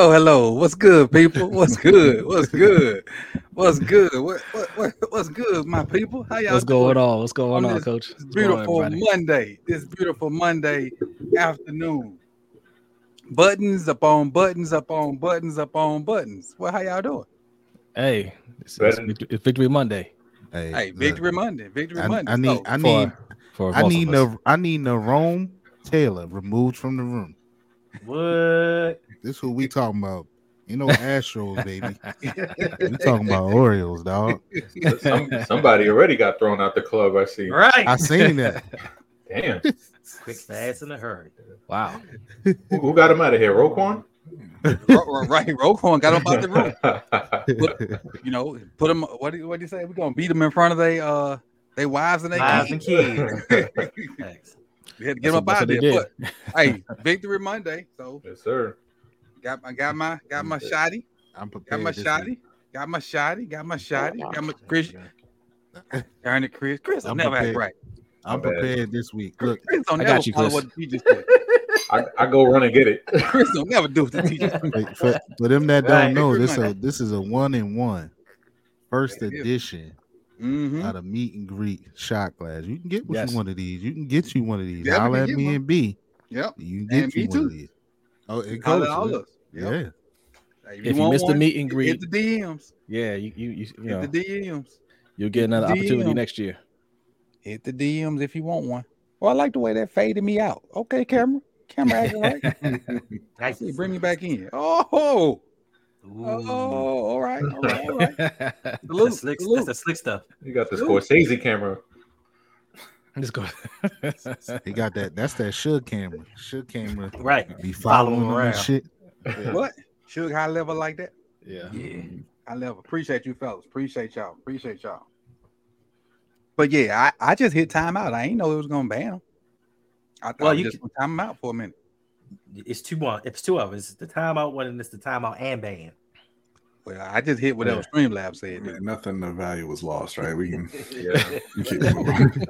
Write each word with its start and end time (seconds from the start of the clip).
Hello, 0.00 0.12
hello. 0.12 0.52
What's 0.52 0.74
good, 0.74 1.12
people? 1.12 1.50
What's 1.50 1.76
good? 1.76 2.24
What's 2.24 2.48
good? 2.48 3.04
What's 3.52 3.78
good? 3.78 4.10
What, 4.14 4.40
what, 4.52 4.68
what 4.74 4.94
what's 5.10 5.28
good, 5.28 5.66
my 5.66 5.84
people? 5.84 6.22
How 6.30 6.38
y'all 6.38 6.54
What's 6.54 6.64
doing 6.64 6.94
going 6.94 6.96
on? 6.96 7.18
What's 7.18 7.34
going 7.34 7.66
on, 7.66 7.74
this 7.74 7.84
coach? 7.84 8.08
What's 8.08 8.24
going 8.24 8.50
on, 8.50 8.64
beautiful? 8.64 9.06
Monday. 9.10 9.58
This 9.66 9.84
beautiful 9.84 10.30
Monday 10.30 10.92
afternoon. 11.36 12.18
Buttons 13.32 13.88
upon 13.88 14.30
buttons 14.30 14.72
upon 14.72 15.18
buttons 15.18 15.58
upon 15.58 16.04
buttons. 16.04 16.54
Well, 16.56 16.72
how 16.72 16.80
y'all 16.80 17.02
doing? 17.02 17.24
Hey, 17.94 18.32
it's, 18.62 18.80
it's, 18.80 18.98
Victory, 19.00 19.26
it's 19.28 19.44
Victory 19.44 19.68
Monday 19.68 20.14
Hey, 20.50 20.72
Hey, 20.72 20.86
look, 20.86 20.96
Victory 20.96 21.32
Monday. 21.32 21.68
Victory 21.68 22.00
I, 22.00 22.08
Monday. 22.08 22.32
I 22.32 22.36
need, 22.36 22.56
So, 22.56 22.62
I 22.64 22.76
need, 22.78 23.12
for 23.52 23.74
I 23.74 23.82
need 23.82 24.08
of 24.08 24.14
us. 24.14 24.30
the, 24.30 24.38
I 24.46 24.56
need 24.56 24.82
Jerome 24.82 25.52
Taylor 25.84 26.26
removed 26.26 26.78
from 26.78 26.96
the 26.96 27.02
room. 27.02 27.36
What? 28.06 29.02
This 29.22 29.38
who 29.38 29.50
we 29.50 29.68
talking 29.68 30.02
about. 30.02 30.26
You 30.66 30.76
know 30.76 30.86
Astros, 30.86 31.64
baby. 31.64 31.96
We 32.90 32.96
talking 32.98 33.26
about 33.28 33.52
Orioles, 33.52 34.04
dog. 34.04 34.40
Some, 35.00 35.28
somebody 35.44 35.88
already 35.88 36.16
got 36.16 36.38
thrown 36.38 36.60
out 36.60 36.76
the 36.76 36.82
club. 36.82 37.16
I 37.16 37.24
see. 37.24 37.50
Right. 37.50 37.88
I 37.88 37.96
seen 37.96 38.36
that. 38.36 38.62
Damn. 39.28 39.60
Quick, 40.22 40.36
fast, 40.36 40.82
in 40.82 40.92
a 40.92 40.96
hurry. 40.96 41.30
Wow. 41.66 42.00
Who, 42.44 42.54
who 42.70 42.94
got 42.94 43.10
him 43.10 43.20
out 43.20 43.34
of 43.34 43.40
here? 43.40 43.52
Roquan? 43.52 44.04
Right, 44.62 45.48
Roquan 45.48 46.00
got 46.00 46.14
him 46.14 46.22
out 46.26 46.42
the 46.42 46.48
room. 46.48 48.20
You 48.24 48.30
know, 48.30 48.58
put 48.76 48.90
him. 48.90 49.02
What 49.02 49.30
do 49.30 49.38
you, 49.38 49.48
what 49.48 49.58
do 49.58 49.64
you 49.64 49.68
say? 49.68 49.84
We're 49.84 49.94
gonna 49.94 50.14
beat 50.14 50.28
them 50.28 50.42
in 50.42 50.50
front 50.50 50.72
of 50.72 50.78
they 50.78 51.00
uh 51.00 51.38
they 51.74 51.86
wives 51.86 52.24
and 52.24 52.32
they 52.32 52.38
Wives 52.38 52.70
and 52.70 52.80
kids. 52.80 53.42
kids. 53.48 53.70
Thanks. 54.18 54.56
We 54.98 55.06
had 55.06 55.16
to 55.16 55.20
get 55.20 55.32
That's 55.32 55.34
them 55.34 55.48
up 55.48 55.48
out 55.48 55.68
that's 55.68 55.80
there. 55.80 56.06
But 56.20 56.32
hey, 56.56 56.84
Victory 57.02 57.38
Monday. 57.38 57.86
So 57.96 58.22
yes, 58.24 58.42
sir. 58.42 58.76
Got 59.42 59.62
my 59.62 59.72
got 59.72 59.94
my 59.96 60.18
got 60.28 60.44
my 60.44 60.58
shotty. 60.58 61.04
I'm 61.34 61.48
Got 61.48 61.80
my 61.80 61.90
this 61.92 62.04
shotty. 62.04 62.38
Got 62.72 62.88
my 62.88 62.98
shotty. 62.98 63.48
Got 63.48 63.66
my 63.66 63.76
shotty. 63.76 64.32
Got 64.34 64.44
my 64.44 64.52
Chris. 64.66 64.92
Darn 66.24 66.44
it, 66.44 66.52
Chris. 66.52 66.80
Chris 66.82 67.04
I'm 67.04 67.16
never 67.16 67.36
act 67.36 67.44
prepared. 67.52 67.56
right. 67.56 67.72
I'm 68.24 68.40
My 68.40 68.44
bad. 68.50 68.52
prepared 68.60 68.92
this 68.92 69.12
week. 69.14 69.40
Look, 69.40 69.64
Chris 69.66 69.82
don't 69.86 70.00
I 70.00 70.04
got 70.04 70.26
you, 70.26 70.32
Chris. 70.34 70.52
what 70.52 70.64
the 70.64 70.70
teacher 70.86 70.98
said. 71.06 71.24
I, 71.90 72.04
I 72.18 72.26
go 72.26 72.44
run 72.44 72.62
and 72.62 72.72
get 72.72 72.86
it. 72.86 73.04
Chris 73.24 73.48
don't 73.54 73.68
never 73.68 73.88
do 73.88 74.04
what 74.04 74.12
the 74.12 74.22
teacher 74.22 74.50
for, 74.50 74.94
for, 74.94 75.20
for 75.38 75.48
them 75.48 75.66
that 75.68 75.86
don't 75.86 76.14
know, 76.14 76.36
this 76.36 76.58
a 76.58 76.74
this 76.74 77.00
is 77.00 77.12
a 77.12 77.20
one 77.20 77.54
in 77.54 77.74
one 77.76 78.10
first 78.90 79.22
It 79.22 79.32
is. 79.32 79.40
edition 79.40 79.92
Mm-hmm. 80.40 80.80
out 80.80 80.96
of 80.96 81.04
meet 81.04 81.34
and 81.34 81.46
greet 81.46 81.82
shot 81.94 82.34
glass. 82.38 82.64
You 82.64 82.78
can 82.78 82.88
get 82.88 83.06
with 83.06 83.16
Yes. 83.18 83.30
you 83.30 83.36
one 83.36 83.46
of 83.48 83.56
these. 83.56 83.82
You 83.82 83.92
can 83.92 84.06
get 84.06 84.34
you 84.34 84.42
one 84.42 84.58
of 84.58 84.64
these. 84.66 84.86
Definitely 84.86 84.98
Holla 85.18 85.20
at 85.22 85.26
get 85.28 85.36
me 85.36 85.44
one. 85.44 85.54
and 85.56 85.66
B. 85.66 85.96
Yep. 86.30 86.54
You 86.56 86.86
can 86.86 86.98
And 86.98 87.12
get 87.12 87.14
you 87.14 87.22
me 87.22 87.28
one 87.28 87.38
too. 87.38 87.44
of 87.44 87.50
these. 87.52 87.68
Oh, 88.30 88.40
it 88.40 88.58
goes. 88.58 88.82
at 88.84 88.88
all 88.88 89.14
us. 89.14 89.26
Yep. 89.52 89.62
Yeah. 89.72 89.90
Hey, 90.70 90.78
If 90.78 90.94
you 90.96 91.00
want 91.02 91.12
missed 91.14 91.26
the 91.26 91.32
one, 91.32 91.38
meet 91.38 91.56
and 91.56 91.68
greet, 91.68 91.88
hit 91.88 92.00
the 92.00 92.06
DMs. 92.40 92.72
yeah, 92.86 93.14
you 93.14 93.32
you 93.34 93.50
you, 93.50 93.66
you 93.78 93.84
know 93.90 94.00
Hit 94.02 94.12
the 94.12 94.24
DMs. 94.24 94.68
you'll 95.16 95.30
get 95.30 95.44
another 95.44 95.66
opportunity 95.66 96.14
next 96.14 96.38
year. 96.38 96.56
Hit 97.40 97.64
the 97.64 97.72
DMs 97.72 98.22
if 98.22 98.36
you 98.36 98.44
want 98.44 98.66
one. 98.66 98.84
Well, 99.18 99.30
I 99.30 99.34
like 99.34 99.52
the 99.54 99.58
way 99.58 99.72
that 99.74 99.90
faded 99.90 100.22
me 100.22 100.38
out. 100.38 100.62
Okay, 100.76 101.04
camera. 101.04 101.40
Camera 101.68 101.98
acting 102.04 102.20
right. 102.22 103.02
Nice. 103.40 103.58
See, 103.58 103.72
bring 103.72 103.90
me 103.92 103.98
back 103.98 104.22
in. 104.22 104.48
Oh, 104.52 105.40
Ooh. 106.06 106.24
oh, 106.24 106.48
all 106.48 107.20
right, 107.20 107.42
all 107.42 107.60
right, 107.60 107.88
all 107.90 107.96
right. 107.98 108.16
That's 108.18 108.80
Salute, 108.86 109.10
the 109.10 109.16
slick, 109.16 109.40
salute. 109.40 109.56
that's 109.56 109.66
the 109.66 109.74
slick 109.74 109.96
stuff. 109.96 110.22
You 110.42 110.52
got 110.54 110.70
the 110.70 110.76
Ooh. 110.76 110.86
Scorsese 110.86 111.40
camera. 111.42 111.78
Let's 113.16 113.30
go. 113.30 113.44
He 114.64 114.72
got 114.72 114.94
that. 114.94 115.12
That's 115.14 115.34
that 115.34 115.52
Suge 115.52 115.84
camera. 115.86 116.20
Suge 116.38 116.68
camera. 116.68 117.10
Right. 117.18 117.60
Be 117.60 117.72
Follow 117.72 118.10
following 118.10 118.20
him 118.20 118.26
him 118.26 118.34
around. 118.36 118.56
shit. 118.56 118.84
What? 119.52 119.72
Sugar 120.06 120.34
high 120.36 120.46
level 120.46 120.74
like 120.74 120.96
that? 120.98 121.10
yeah. 121.46 121.70
Yeah. 121.72 122.02
I 122.46 122.54
love 122.54 122.78
appreciate 122.78 123.26
you 123.26 123.34
fellas. 123.34 123.64
Appreciate 123.66 124.16
y'all. 124.16 124.32
Appreciate 124.32 124.82
y'all. 124.82 125.06
But 126.56 126.70
yeah, 126.72 127.12
I, 127.20 127.30
I 127.30 127.34
just 127.36 127.54
hit 127.54 127.70
timeout. 127.70 128.12
I 128.12 128.24
ain't 128.24 128.36
know 128.36 128.52
it 128.52 128.56
was 128.56 128.66
gonna 128.66 128.88
ban 128.88 129.10
them. 129.12 129.22
I 130.22 130.28
thought 130.28 130.40
Well, 130.40 130.48
well, 130.48 130.54
you 130.54 130.64
just 130.64 130.80
gonna 130.80 130.92
time 130.98 131.10
'em 131.12 131.20
out 131.20 131.38
for 131.38 131.50
a 131.50 131.54
minute. 131.54 131.76
It's 132.54 132.82
two 132.82 132.96
one. 132.96 133.22
It's 133.24 133.40
two 133.40 133.58
of 133.60 133.72
us. 133.72 133.90
It's 133.90 133.94
the 133.94 134.06
timeout 134.06 134.52
one 134.52 134.66
and 134.66 134.80
it's 134.80 134.88
the 134.90 134.98
timeout 134.98 135.40
and 135.40 135.62
ban. 135.62 135.92
Well, 136.84 137.00
I 137.10 137.20
just 137.20 137.40
hit 137.40 137.56
whatever 137.56 137.82
Streamlab 137.82 138.36
said. 138.36 138.62
Man, 138.62 138.82
nothing 138.82 139.22
of 139.22 139.36
value 139.36 139.66
was 139.66 139.82
lost, 139.82 140.16
right? 140.18 140.34
We 140.34 140.50
can, 140.50 140.68
Yeah. 140.90 141.38
we 141.56 141.62
keep 141.62 141.80
moving. 141.82 142.46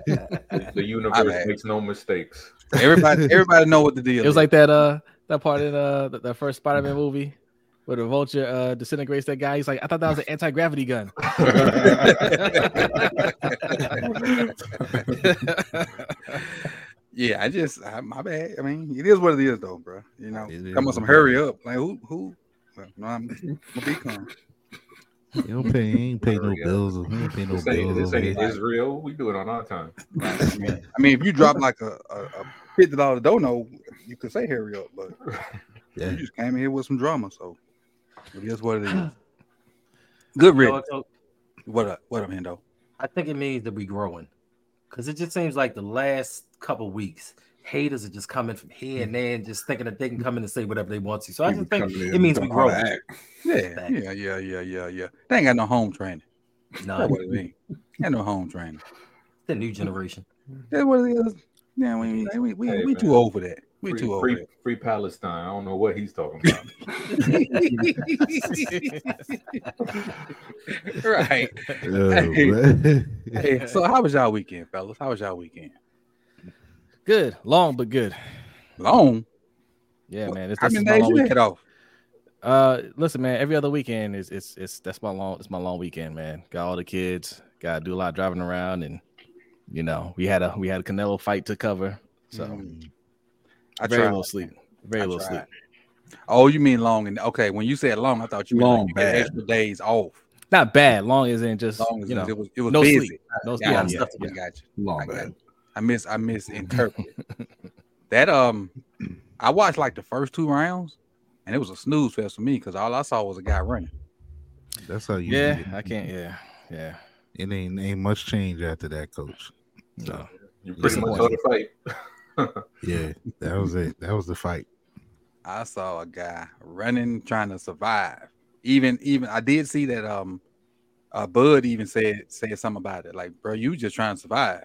The 0.75 0.85
universe 0.85 1.47
makes 1.47 1.65
no 1.65 1.81
mistakes. 1.81 2.53
Everybody, 2.75 3.25
everybody 3.31 3.69
know 3.69 3.83
what 3.83 3.97
the 3.97 4.03
deal 4.03 4.23
It 4.23 4.27
was 4.27 4.35
is. 4.35 4.37
like 4.37 4.51
that 4.51 4.71
uh 4.71 5.01
that 5.29 5.41
part 5.41 5.61
in 5.61 5.75
uh 5.75 6.09
the, 6.09 6.21
the 6.21 6.35
first 6.35 6.59
Spider-Man 6.59 6.95
movie 6.95 7.35
where 7.87 7.97
the 7.97 8.07
vulture 8.07 8.47
uh 8.47 8.75
disintegrates 8.77 9.27
that 9.27 9.37
guy. 9.37 9.57
He's 9.57 9.67
like, 9.69 9.81
I 9.83 9.87
thought 9.89 10.01
that 10.01 10.11
was 10.11 10.19
an 10.21 10.25
anti-gravity 10.29 10.85
gun. 10.85 11.11
yeah, 17.13 17.43
I 17.43 17.49
just 17.49 17.85
I, 17.85 18.01
my 18.01 18.23
bad. 18.23 18.55
I 18.59 18.63
mean, 18.63 18.95
it 18.97 19.07
is 19.07 19.19
what 19.19 19.35
it 19.35 19.41
is, 19.41 19.59
though, 19.59 19.79
bro. 19.79 20.03
You 20.19 20.31
know, 20.31 20.45
It 20.49 20.67
is 20.67 20.75
come 20.75 20.87
on, 20.87 20.93
some 20.93 21.05
hurry 21.05 21.37
up. 21.37 21.57
Like 21.65 21.77
who, 21.77 21.99
who? 22.07 22.35
Well, 22.81 22.89
no, 22.97 23.07
I'm, 23.07 23.61
I'm 23.77 23.85
be 23.85 23.95
calm. 23.95 24.27
You 25.35 25.43
don't 25.43 25.73
pay. 25.73 25.91
He 25.93 26.11
ain't 26.13 26.23
pay 26.23 26.37
no 26.37 26.45
Hurry 26.45 26.63
up. 26.63 26.67
bills. 26.67 27.07
He 27.09 27.15
ain't 27.23 27.33
pay 27.35 27.45
no 27.47 27.55
This 27.57 27.67
ain't, 27.69 27.77
bills. 27.77 27.97
this 27.99 28.07
over 28.09 28.17
ain't 28.17 28.39
here. 28.39 28.49
Israel. 28.49 29.01
We 29.01 29.13
do 29.13 29.31
it 29.31 29.37
on 29.37 29.49
our 29.49 29.63
time. 29.65 29.93
I 30.21 30.57
mean, 30.59 30.83
I 30.99 31.03
mean, 31.03 31.21
if 31.21 31.25
you 31.25 31.33
drop 31.33 31.57
like 31.59 31.81
a, 31.83 31.99
a, 32.11 32.23
a 32.23 32.45
fifty 32.77 32.97
dollar 32.97 33.21
dono, 33.21 33.67
you 34.07 34.17
could 34.17 34.33
say 34.33 34.47
hurry 34.47 34.77
up, 34.77 34.87
but 34.97 35.11
Yeah. 35.95 36.11
you 36.11 36.17
just 36.17 36.35
came 36.35 36.57
here 36.57 36.71
with 36.71 36.87
some 36.87 36.97
drama, 36.99 37.31
so 37.31 37.57
it 38.35 38.45
is 38.45 38.63
what 38.63 38.79
it 38.79 38.85
is. 38.85 38.93
Good 40.39 40.57
So- 40.57 40.83
so 40.91 41.07
What 41.67 41.87
up? 41.87 42.01
What 42.09 42.23
up, 42.25 42.31
Hendo? 42.31 42.59
I 42.99 43.07
think 43.07 43.29
it 43.29 43.35
means 43.35 43.65
that 43.65 43.75
we 43.75 43.85
growing. 43.85 44.27
Cause 44.89 45.07
it 45.07 45.17
just 45.17 45.33
seems 45.33 45.55
like 45.55 45.75
the 45.77 45.83
last 45.83 46.47
couple 46.59 46.91
weeks, 46.91 47.35
haters 47.71 48.05
are 48.05 48.11
just 48.11 48.29
coming 48.29 48.57
from 48.57 48.69
here 48.69 49.05
and 49.05 49.15
there 49.15 49.37
and 49.37 49.45
just 49.45 49.65
thinking 49.65 49.85
that 49.85 49.99
they 49.99 50.09
can 50.09 50.19
mm. 50.19 50.25
come 50.25 50.37
in 50.37 50.43
and 50.43 50.51
say 50.51 50.65
whatever 50.65 50.91
they 50.91 50.99
want 50.99 51.23
to. 51.23 51.33
So 51.33 51.45
I 51.45 51.53
just 51.53 51.71
think 51.71 51.93
it 51.93 52.21
means 52.21 52.41
we 52.41 52.49
don't 52.49 52.57
know 52.57 52.69
how 52.69 52.69
growing. 52.69 52.85
to 52.85 52.93
act. 52.93 53.03
Yeah, 53.45 53.89
yeah, 53.89 54.11
yeah, 54.11 54.39
yeah, 54.39 54.61
yeah, 54.61 54.89
yeah. 54.89 55.07
They 55.29 55.37
ain't 55.37 55.45
got 55.47 55.57
no 55.57 55.67
home 55.67 55.93
training. 55.93 56.23
No, 56.85 56.99
That's 56.99 57.11
what 57.11 57.21
it 57.23 57.31
mean. 57.31 57.55
Ain't 58.03 58.13
no 58.13 58.23
home 58.23 58.51
training. 58.51 58.81
the 59.47 59.55
new 59.55 59.73
generation. 59.73 60.27
That's 60.71 60.85
what 60.85 61.01
it 61.01 61.17
is. 61.17 61.35
Yeah, 61.77 61.99
we 61.99 62.27
we 62.39 62.55
we, 62.55 62.67
Hey, 62.69 62.85
we 62.85 62.95
too 62.95 63.15
old 63.15 63.33
for 63.33 63.41
that. 63.41 63.61
We 63.83 63.93
Free, 63.93 64.01
too 64.01 64.15
old 64.15 64.21
free, 64.21 64.47
free 64.63 64.77
Palestine. 64.77 65.45
I 65.45 65.47
don't 65.47 65.65
know 65.65 65.77
what 65.77 65.97
he's 65.97 66.13
talking 66.13 66.43
about. 66.45 66.67
right. 71.05 71.49
Oh, 71.85 72.11
Hey. 72.33 73.05
Hey, 73.33 73.67
so 73.67 73.85
how 73.85 74.03
was 74.03 74.13
y'all 74.13 74.33
weekend, 74.33 74.69
fellas? 74.69 74.99
How 74.99 75.09
was 75.11 75.21
y'all 75.21 75.37
weekend? 75.37 75.71
Good, 77.05 77.37
long 77.45 77.77
but 77.77 77.89
good. 77.89 78.15
Long. 78.79 79.25
Yeah, 80.09 80.31
man. 80.31 80.51
It's, 80.51 80.61
this 80.61 80.75
is 80.75 80.83
many 80.85 81.01
my 81.01 81.05
long 81.07 81.13
weekend. 81.15 81.39
off? 81.39 81.63
Uh, 82.43 82.83
listen, 82.97 83.21
man. 83.23 83.41
Every 83.41 83.55
other 83.57 83.71
weekend 83.71 84.17
is 84.17 84.31
it's 84.31 84.57
it's 84.57 84.81
that's 84.81 85.03
my 85.03 85.11
long 85.11 85.37
it's 85.39 85.51
my 85.51 85.59
long 85.59 85.79
weekend, 85.79 86.15
man. 86.15 86.43
Got 86.51 86.67
all 86.67 86.77
the 86.77 86.85
kids. 86.85 87.43
Got 87.61 87.81
to 87.81 87.85
do 87.85 87.95
a 87.95 87.97
lot 87.97 88.09
of 88.09 88.15
driving 88.15 88.41
around, 88.41 88.83
and 88.83 89.01
you 89.71 89.83
know 89.83 90.15
we 90.17 90.27
had 90.27 90.43
a 90.43 90.55
we 90.57 90.69
had 90.69 90.81
a 90.81 90.85
Canelo 90.85 91.21
fight 91.21 91.47
to 91.47 91.57
cover, 91.57 92.01
so 92.31 92.45
Mm. 92.47 92.91
I 93.81 93.87
very 93.87 94.01
tried. 94.03 94.09
little 94.09 94.25
sleep. 94.25 94.51
Very 94.85 95.03
I 95.03 95.07
little 95.07 95.21
sleep. 95.21 95.43
Oh, 96.29 96.49
you 96.49 96.59
mean 96.61 96.81
long? 96.81 97.07
And 97.07 97.19
okay, 97.19 97.51
when 97.51 97.67
you 97.67 97.77
said 97.77 97.99
long, 97.99 98.21
I 98.21 98.27
thought 98.27 98.51
you 98.51 98.57
meant 98.57 98.69
Long, 98.69 98.87
like 98.87 98.95
bad. 98.97 99.15
extra 99.17 99.43
days 99.47 99.81
off. 99.81 100.13
Not 100.51 100.75
bad. 100.75 101.05
Long 101.05 101.29
as 101.31 101.43
in 101.43 101.57
just 101.59 101.79
Long 101.79 102.03
as 102.03 102.09
you 102.09 102.17
know 102.17 102.27
it 102.27 102.37
was, 102.37 102.49
it 102.57 102.61
was 102.63 102.73
no 102.73 102.83
busy. 102.83 103.07
sleep. 103.07 103.21
No 103.45 103.57
Yeah, 103.61 103.71
yeah, 103.71 103.87
yeah, 103.89 103.99
got 104.31 104.61
you. 104.61 104.85
Long 104.85 105.03
I 105.03 105.07
bad. 105.07 105.35
You. 105.75 105.77
I 105.77 105.81
miss 105.81 106.07
I 106.07 106.17
misinterpreted. 106.17 107.15
that 108.11 108.29
um 108.29 108.71
I 109.39 109.51
watched 109.51 109.79
like 109.79 109.95
the 109.95 110.03
first 110.03 110.33
two 110.33 110.49
rounds 110.49 110.97
and 111.47 111.55
it 111.55 111.59
was 111.59 111.71
a 111.71 111.77
snooze 111.77 112.15
fest 112.15 112.37
for 112.37 112.43
me 112.43 112.55
because 112.55 112.75
all 112.75 112.95
I 112.95 113.03
saw 113.03 113.23
was 113.23 113.39
a 113.39 113.43
guy 113.43 113.61
running. 113.61 113.91
That's 114.87 115.07
how 115.07 115.17
you. 115.17 115.37
Yeah. 115.37 115.59
I 115.73 115.83
can't. 115.83 116.09
Yeah, 116.09 116.37
yeah. 116.71 116.97
It 117.35 117.53
ain't 117.53 117.79
ain't 117.81 118.01
much 118.01 118.27
change 118.27 118.63
after 118.63 118.89
that, 118.89 119.15
coach. 119.15 119.51
No. 119.97 120.29
You 120.63 120.75
pretty 120.75 121.01
much 121.01 121.17
saw 121.17 121.29
the 121.29 121.39
fight. 121.45 121.71
Yeah, 122.83 123.13
that 123.41 123.59
was 123.59 123.75
it. 123.75 124.01
That 124.01 124.15
was 124.15 124.27
the 124.27 124.35
fight. 124.35 124.67
I 125.45 125.65
saw 125.65 126.01
a 126.01 126.07
guy 126.07 126.47
running 126.61 127.21
trying 127.23 127.51
to 127.51 127.59
survive. 127.59 128.29
Even 128.63 128.99
even 129.03 129.29
I 129.29 129.41
did 129.41 129.69
see 129.69 129.85
that 129.87 130.05
um 130.05 130.41
uh 131.13 131.27
Bud 131.27 131.67
even 131.67 131.87
said 131.87 132.25
said 132.29 132.59
something 132.59 132.79
about 132.79 133.05
it. 133.05 133.15
Like, 133.15 133.33
bro, 133.43 133.53
you 133.53 133.77
just 133.77 133.95
trying 133.95 134.15
to 134.17 134.21
survive. 134.21 134.65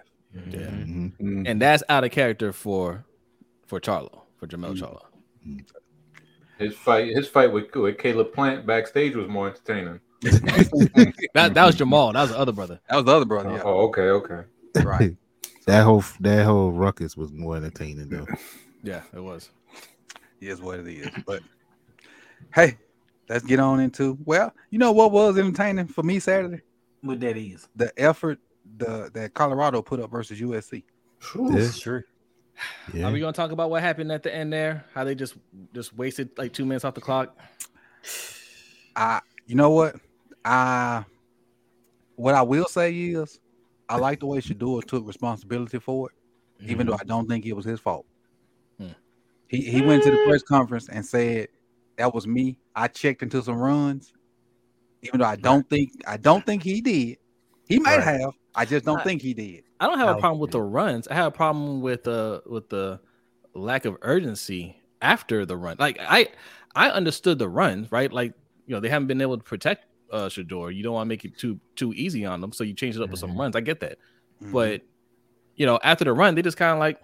Yeah. 0.50 0.58
Mhm. 0.68 1.12
Mm. 1.20 1.48
And 1.48 1.60
that's 1.62 1.82
out 1.88 2.04
of 2.04 2.10
character 2.10 2.52
for 2.52 3.04
for 3.66 3.80
Charlo, 3.80 4.22
for 4.36 4.46
Jermell 4.46 4.76
Mm. 4.76 4.80
Charlo. 4.80 5.02
His 6.58 6.74
fight, 6.74 7.08
his 7.14 7.28
fight 7.28 7.52
with, 7.52 7.74
with 7.74 7.98
Caleb 7.98 8.32
Plant 8.32 8.64
backstage 8.66 9.14
was 9.14 9.28
more 9.28 9.48
entertaining. 9.48 10.00
That 11.34 11.52
that 11.54 11.64
was 11.66 11.76
Jermall. 11.76 12.12
That 12.14 12.22
was 12.22 12.30
the 12.30 12.38
other 12.38 12.52
brother. 12.52 12.80
That 12.88 12.96
was 12.96 13.04
the 13.04 13.12
other 13.12 13.24
brother, 13.26 13.50
yeah. 13.50 13.62
Oh, 13.64 13.86
okay, 13.88 14.08
okay. 14.10 14.42
Right. 14.82 15.16
That 15.66 15.82
whole 15.82 16.04
that 16.20 16.44
whole 16.44 16.70
ruckus 16.70 17.16
was 17.16 17.32
more 17.32 17.56
entertaining 17.56 18.08
though. 18.08 18.26
Yeah, 18.84 19.02
it 19.12 19.18
was. 19.18 19.50
is 20.40 20.60
what 20.62 20.78
it 20.78 20.86
is. 20.86 21.08
But 21.26 21.42
hey, 22.54 22.78
let's 23.28 23.44
get 23.44 23.58
on 23.58 23.80
into 23.80 24.16
well, 24.24 24.54
you 24.70 24.78
know 24.78 24.92
what 24.92 25.10
was 25.10 25.36
entertaining 25.36 25.88
for 25.88 26.04
me 26.04 26.20
Saturday? 26.20 26.62
What 27.00 27.18
that 27.18 27.36
is. 27.36 27.66
The 27.74 27.92
effort 28.00 28.38
the 28.78 29.10
that 29.14 29.34
Colorado 29.34 29.82
put 29.82 30.00
up 30.00 30.10
versus 30.10 30.40
USC. 30.40 30.84
Yeah. 31.34 31.70
Sure. 31.70 32.04
Yeah. 32.92 33.08
Are 33.08 33.12
we 33.12 33.20
gonna 33.20 33.32
talk 33.32 33.50
about 33.50 33.70
what 33.70 33.82
happened 33.82 34.10
at 34.12 34.22
the 34.22 34.34
end 34.34 34.52
there? 34.52 34.84
How 34.94 35.04
they 35.04 35.14
just 35.14 35.36
just 35.74 35.94
wasted 35.96 36.30
like 36.36 36.52
two 36.52 36.64
minutes 36.64 36.84
off 36.84 36.94
the 36.94 37.00
clock? 37.00 37.36
I 38.94 39.20
you 39.46 39.54
know 39.54 39.70
what? 39.70 39.96
I 40.44 41.04
what 42.16 42.34
I 42.34 42.42
will 42.42 42.66
say 42.66 42.94
is 42.94 43.38
I 43.88 43.96
like 43.98 44.20
the 44.20 44.26
way 44.26 44.38
Shedeur 44.38 44.84
took 44.84 45.06
responsibility 45.06 45.78
for 45.78 46.10
it, 46.10 46.70
even 46.70 46.86
though 46.86 46.94
I 46.94 47.04
don't 47.04 47.28
think 47.28 47.46
it 47.46 47.52
was 47.52 47.64
his 47.64 47.80
fault. 47.80 48.06
Hmm. 48.78 48.88
He 49.48 49.60
he 49.60 49.82
went 49.82 50.02
to 50.04 50.10
the 50.10 50.24
press 50.26 50.42
conference 50.42 50.88
and 50.88 51.04
said 51.04 51.48
that 51.96 52.14
was 52.14 52.26
me. 52.26 52.58
I 52.74 52.88
checked 52.88 53.22
into 53.22 53.42
some 53.42 53.56
runs, 53.56 54.12
even 55.02 55.20
though 55.20 55.26
I 55.26 55.36
don't 55.36 55.68
think 55.68 55.92
I 56.06 56.16
don't 56.16 56.44
think 56.44 56.62
he 56.62 56.80
did. 56.80 57.18
He 57.66 57.78
might 57.78 57.98
Right. 57.98 58.20
have. 58.20 58.30
I 58.54 58.64
just 58.64 58.84
don't 58.84 59.00
I- 59.00 59.04
think 59.04 59.22
he 59.22 59.34
did. 59.34 59.64
I 59.80 59.86
don't 59.86 59.98
have 59.98 60.16
a 60.16 60.20
problem 60.20 60.40
with 60.40 60.52
the 60.52 60.62
runs. 60.62 61.06
I 61.08 61.14
have 61.14 61.26
a 61.26 61.30
problem 61.30 61.80
with 61.82 62.04
the 62.04 62.42
with 62.46 62.68
the 62.70 63.00
lack 63.54 63.84
of 63.84 63.96
urgency 64.02 64.80
after 65.02 65.44
the 65.44 65.56
run. 65.56 65.76
Like 65.78 65.98
I 66.00 66.28
I 66.74 66.90
understood 66.90 67.38
the 67.38 67.48
runs, 67.48 67.92
right? 67.92 68.10
Like 68.12 68.32
you 68.66 68.74
know 68.74 68.80
they 68.80 68.88
haven't 68.88 69.08
been 69.08 69.20
able 69.20 69.36
to 69.36 69.44
protect 69.44 69.84
uh 70.10 70.28
Shedeur. 70.28 70.74
You 70.74 70.82
don't 70.82 70.94
want 70.94 71.06
to 71.06 71.08
make 71.08 71.24
it 71.24 71.36
too 71.36 71.60
too 71.74 71.92
easy 71.94 72.24
on 72.24 72.40
them, 72.40 72.52
so 72.52 72.64
you 72.64 72.72
change 72.72 72.96
it 72.96 73.02
up 73.02 73.10
with 73.10 73.20
some 73.20 73.36
runs. 73.38 73.54
I 73.56 73.60
get 73.60 73.80
that, 73.80 73.98
Mhm. 74.42 74.52
but 74.52 74.82
you 75.56 75.66
know 75.66 75.78
after 75.82 76.04
the 76.04 76.12
run, 76.12 76.34
they 76.36 76.42
just 76.42 76.56
kind 76.56 76.72
of 76.72 76.78
like, 76.78 76.98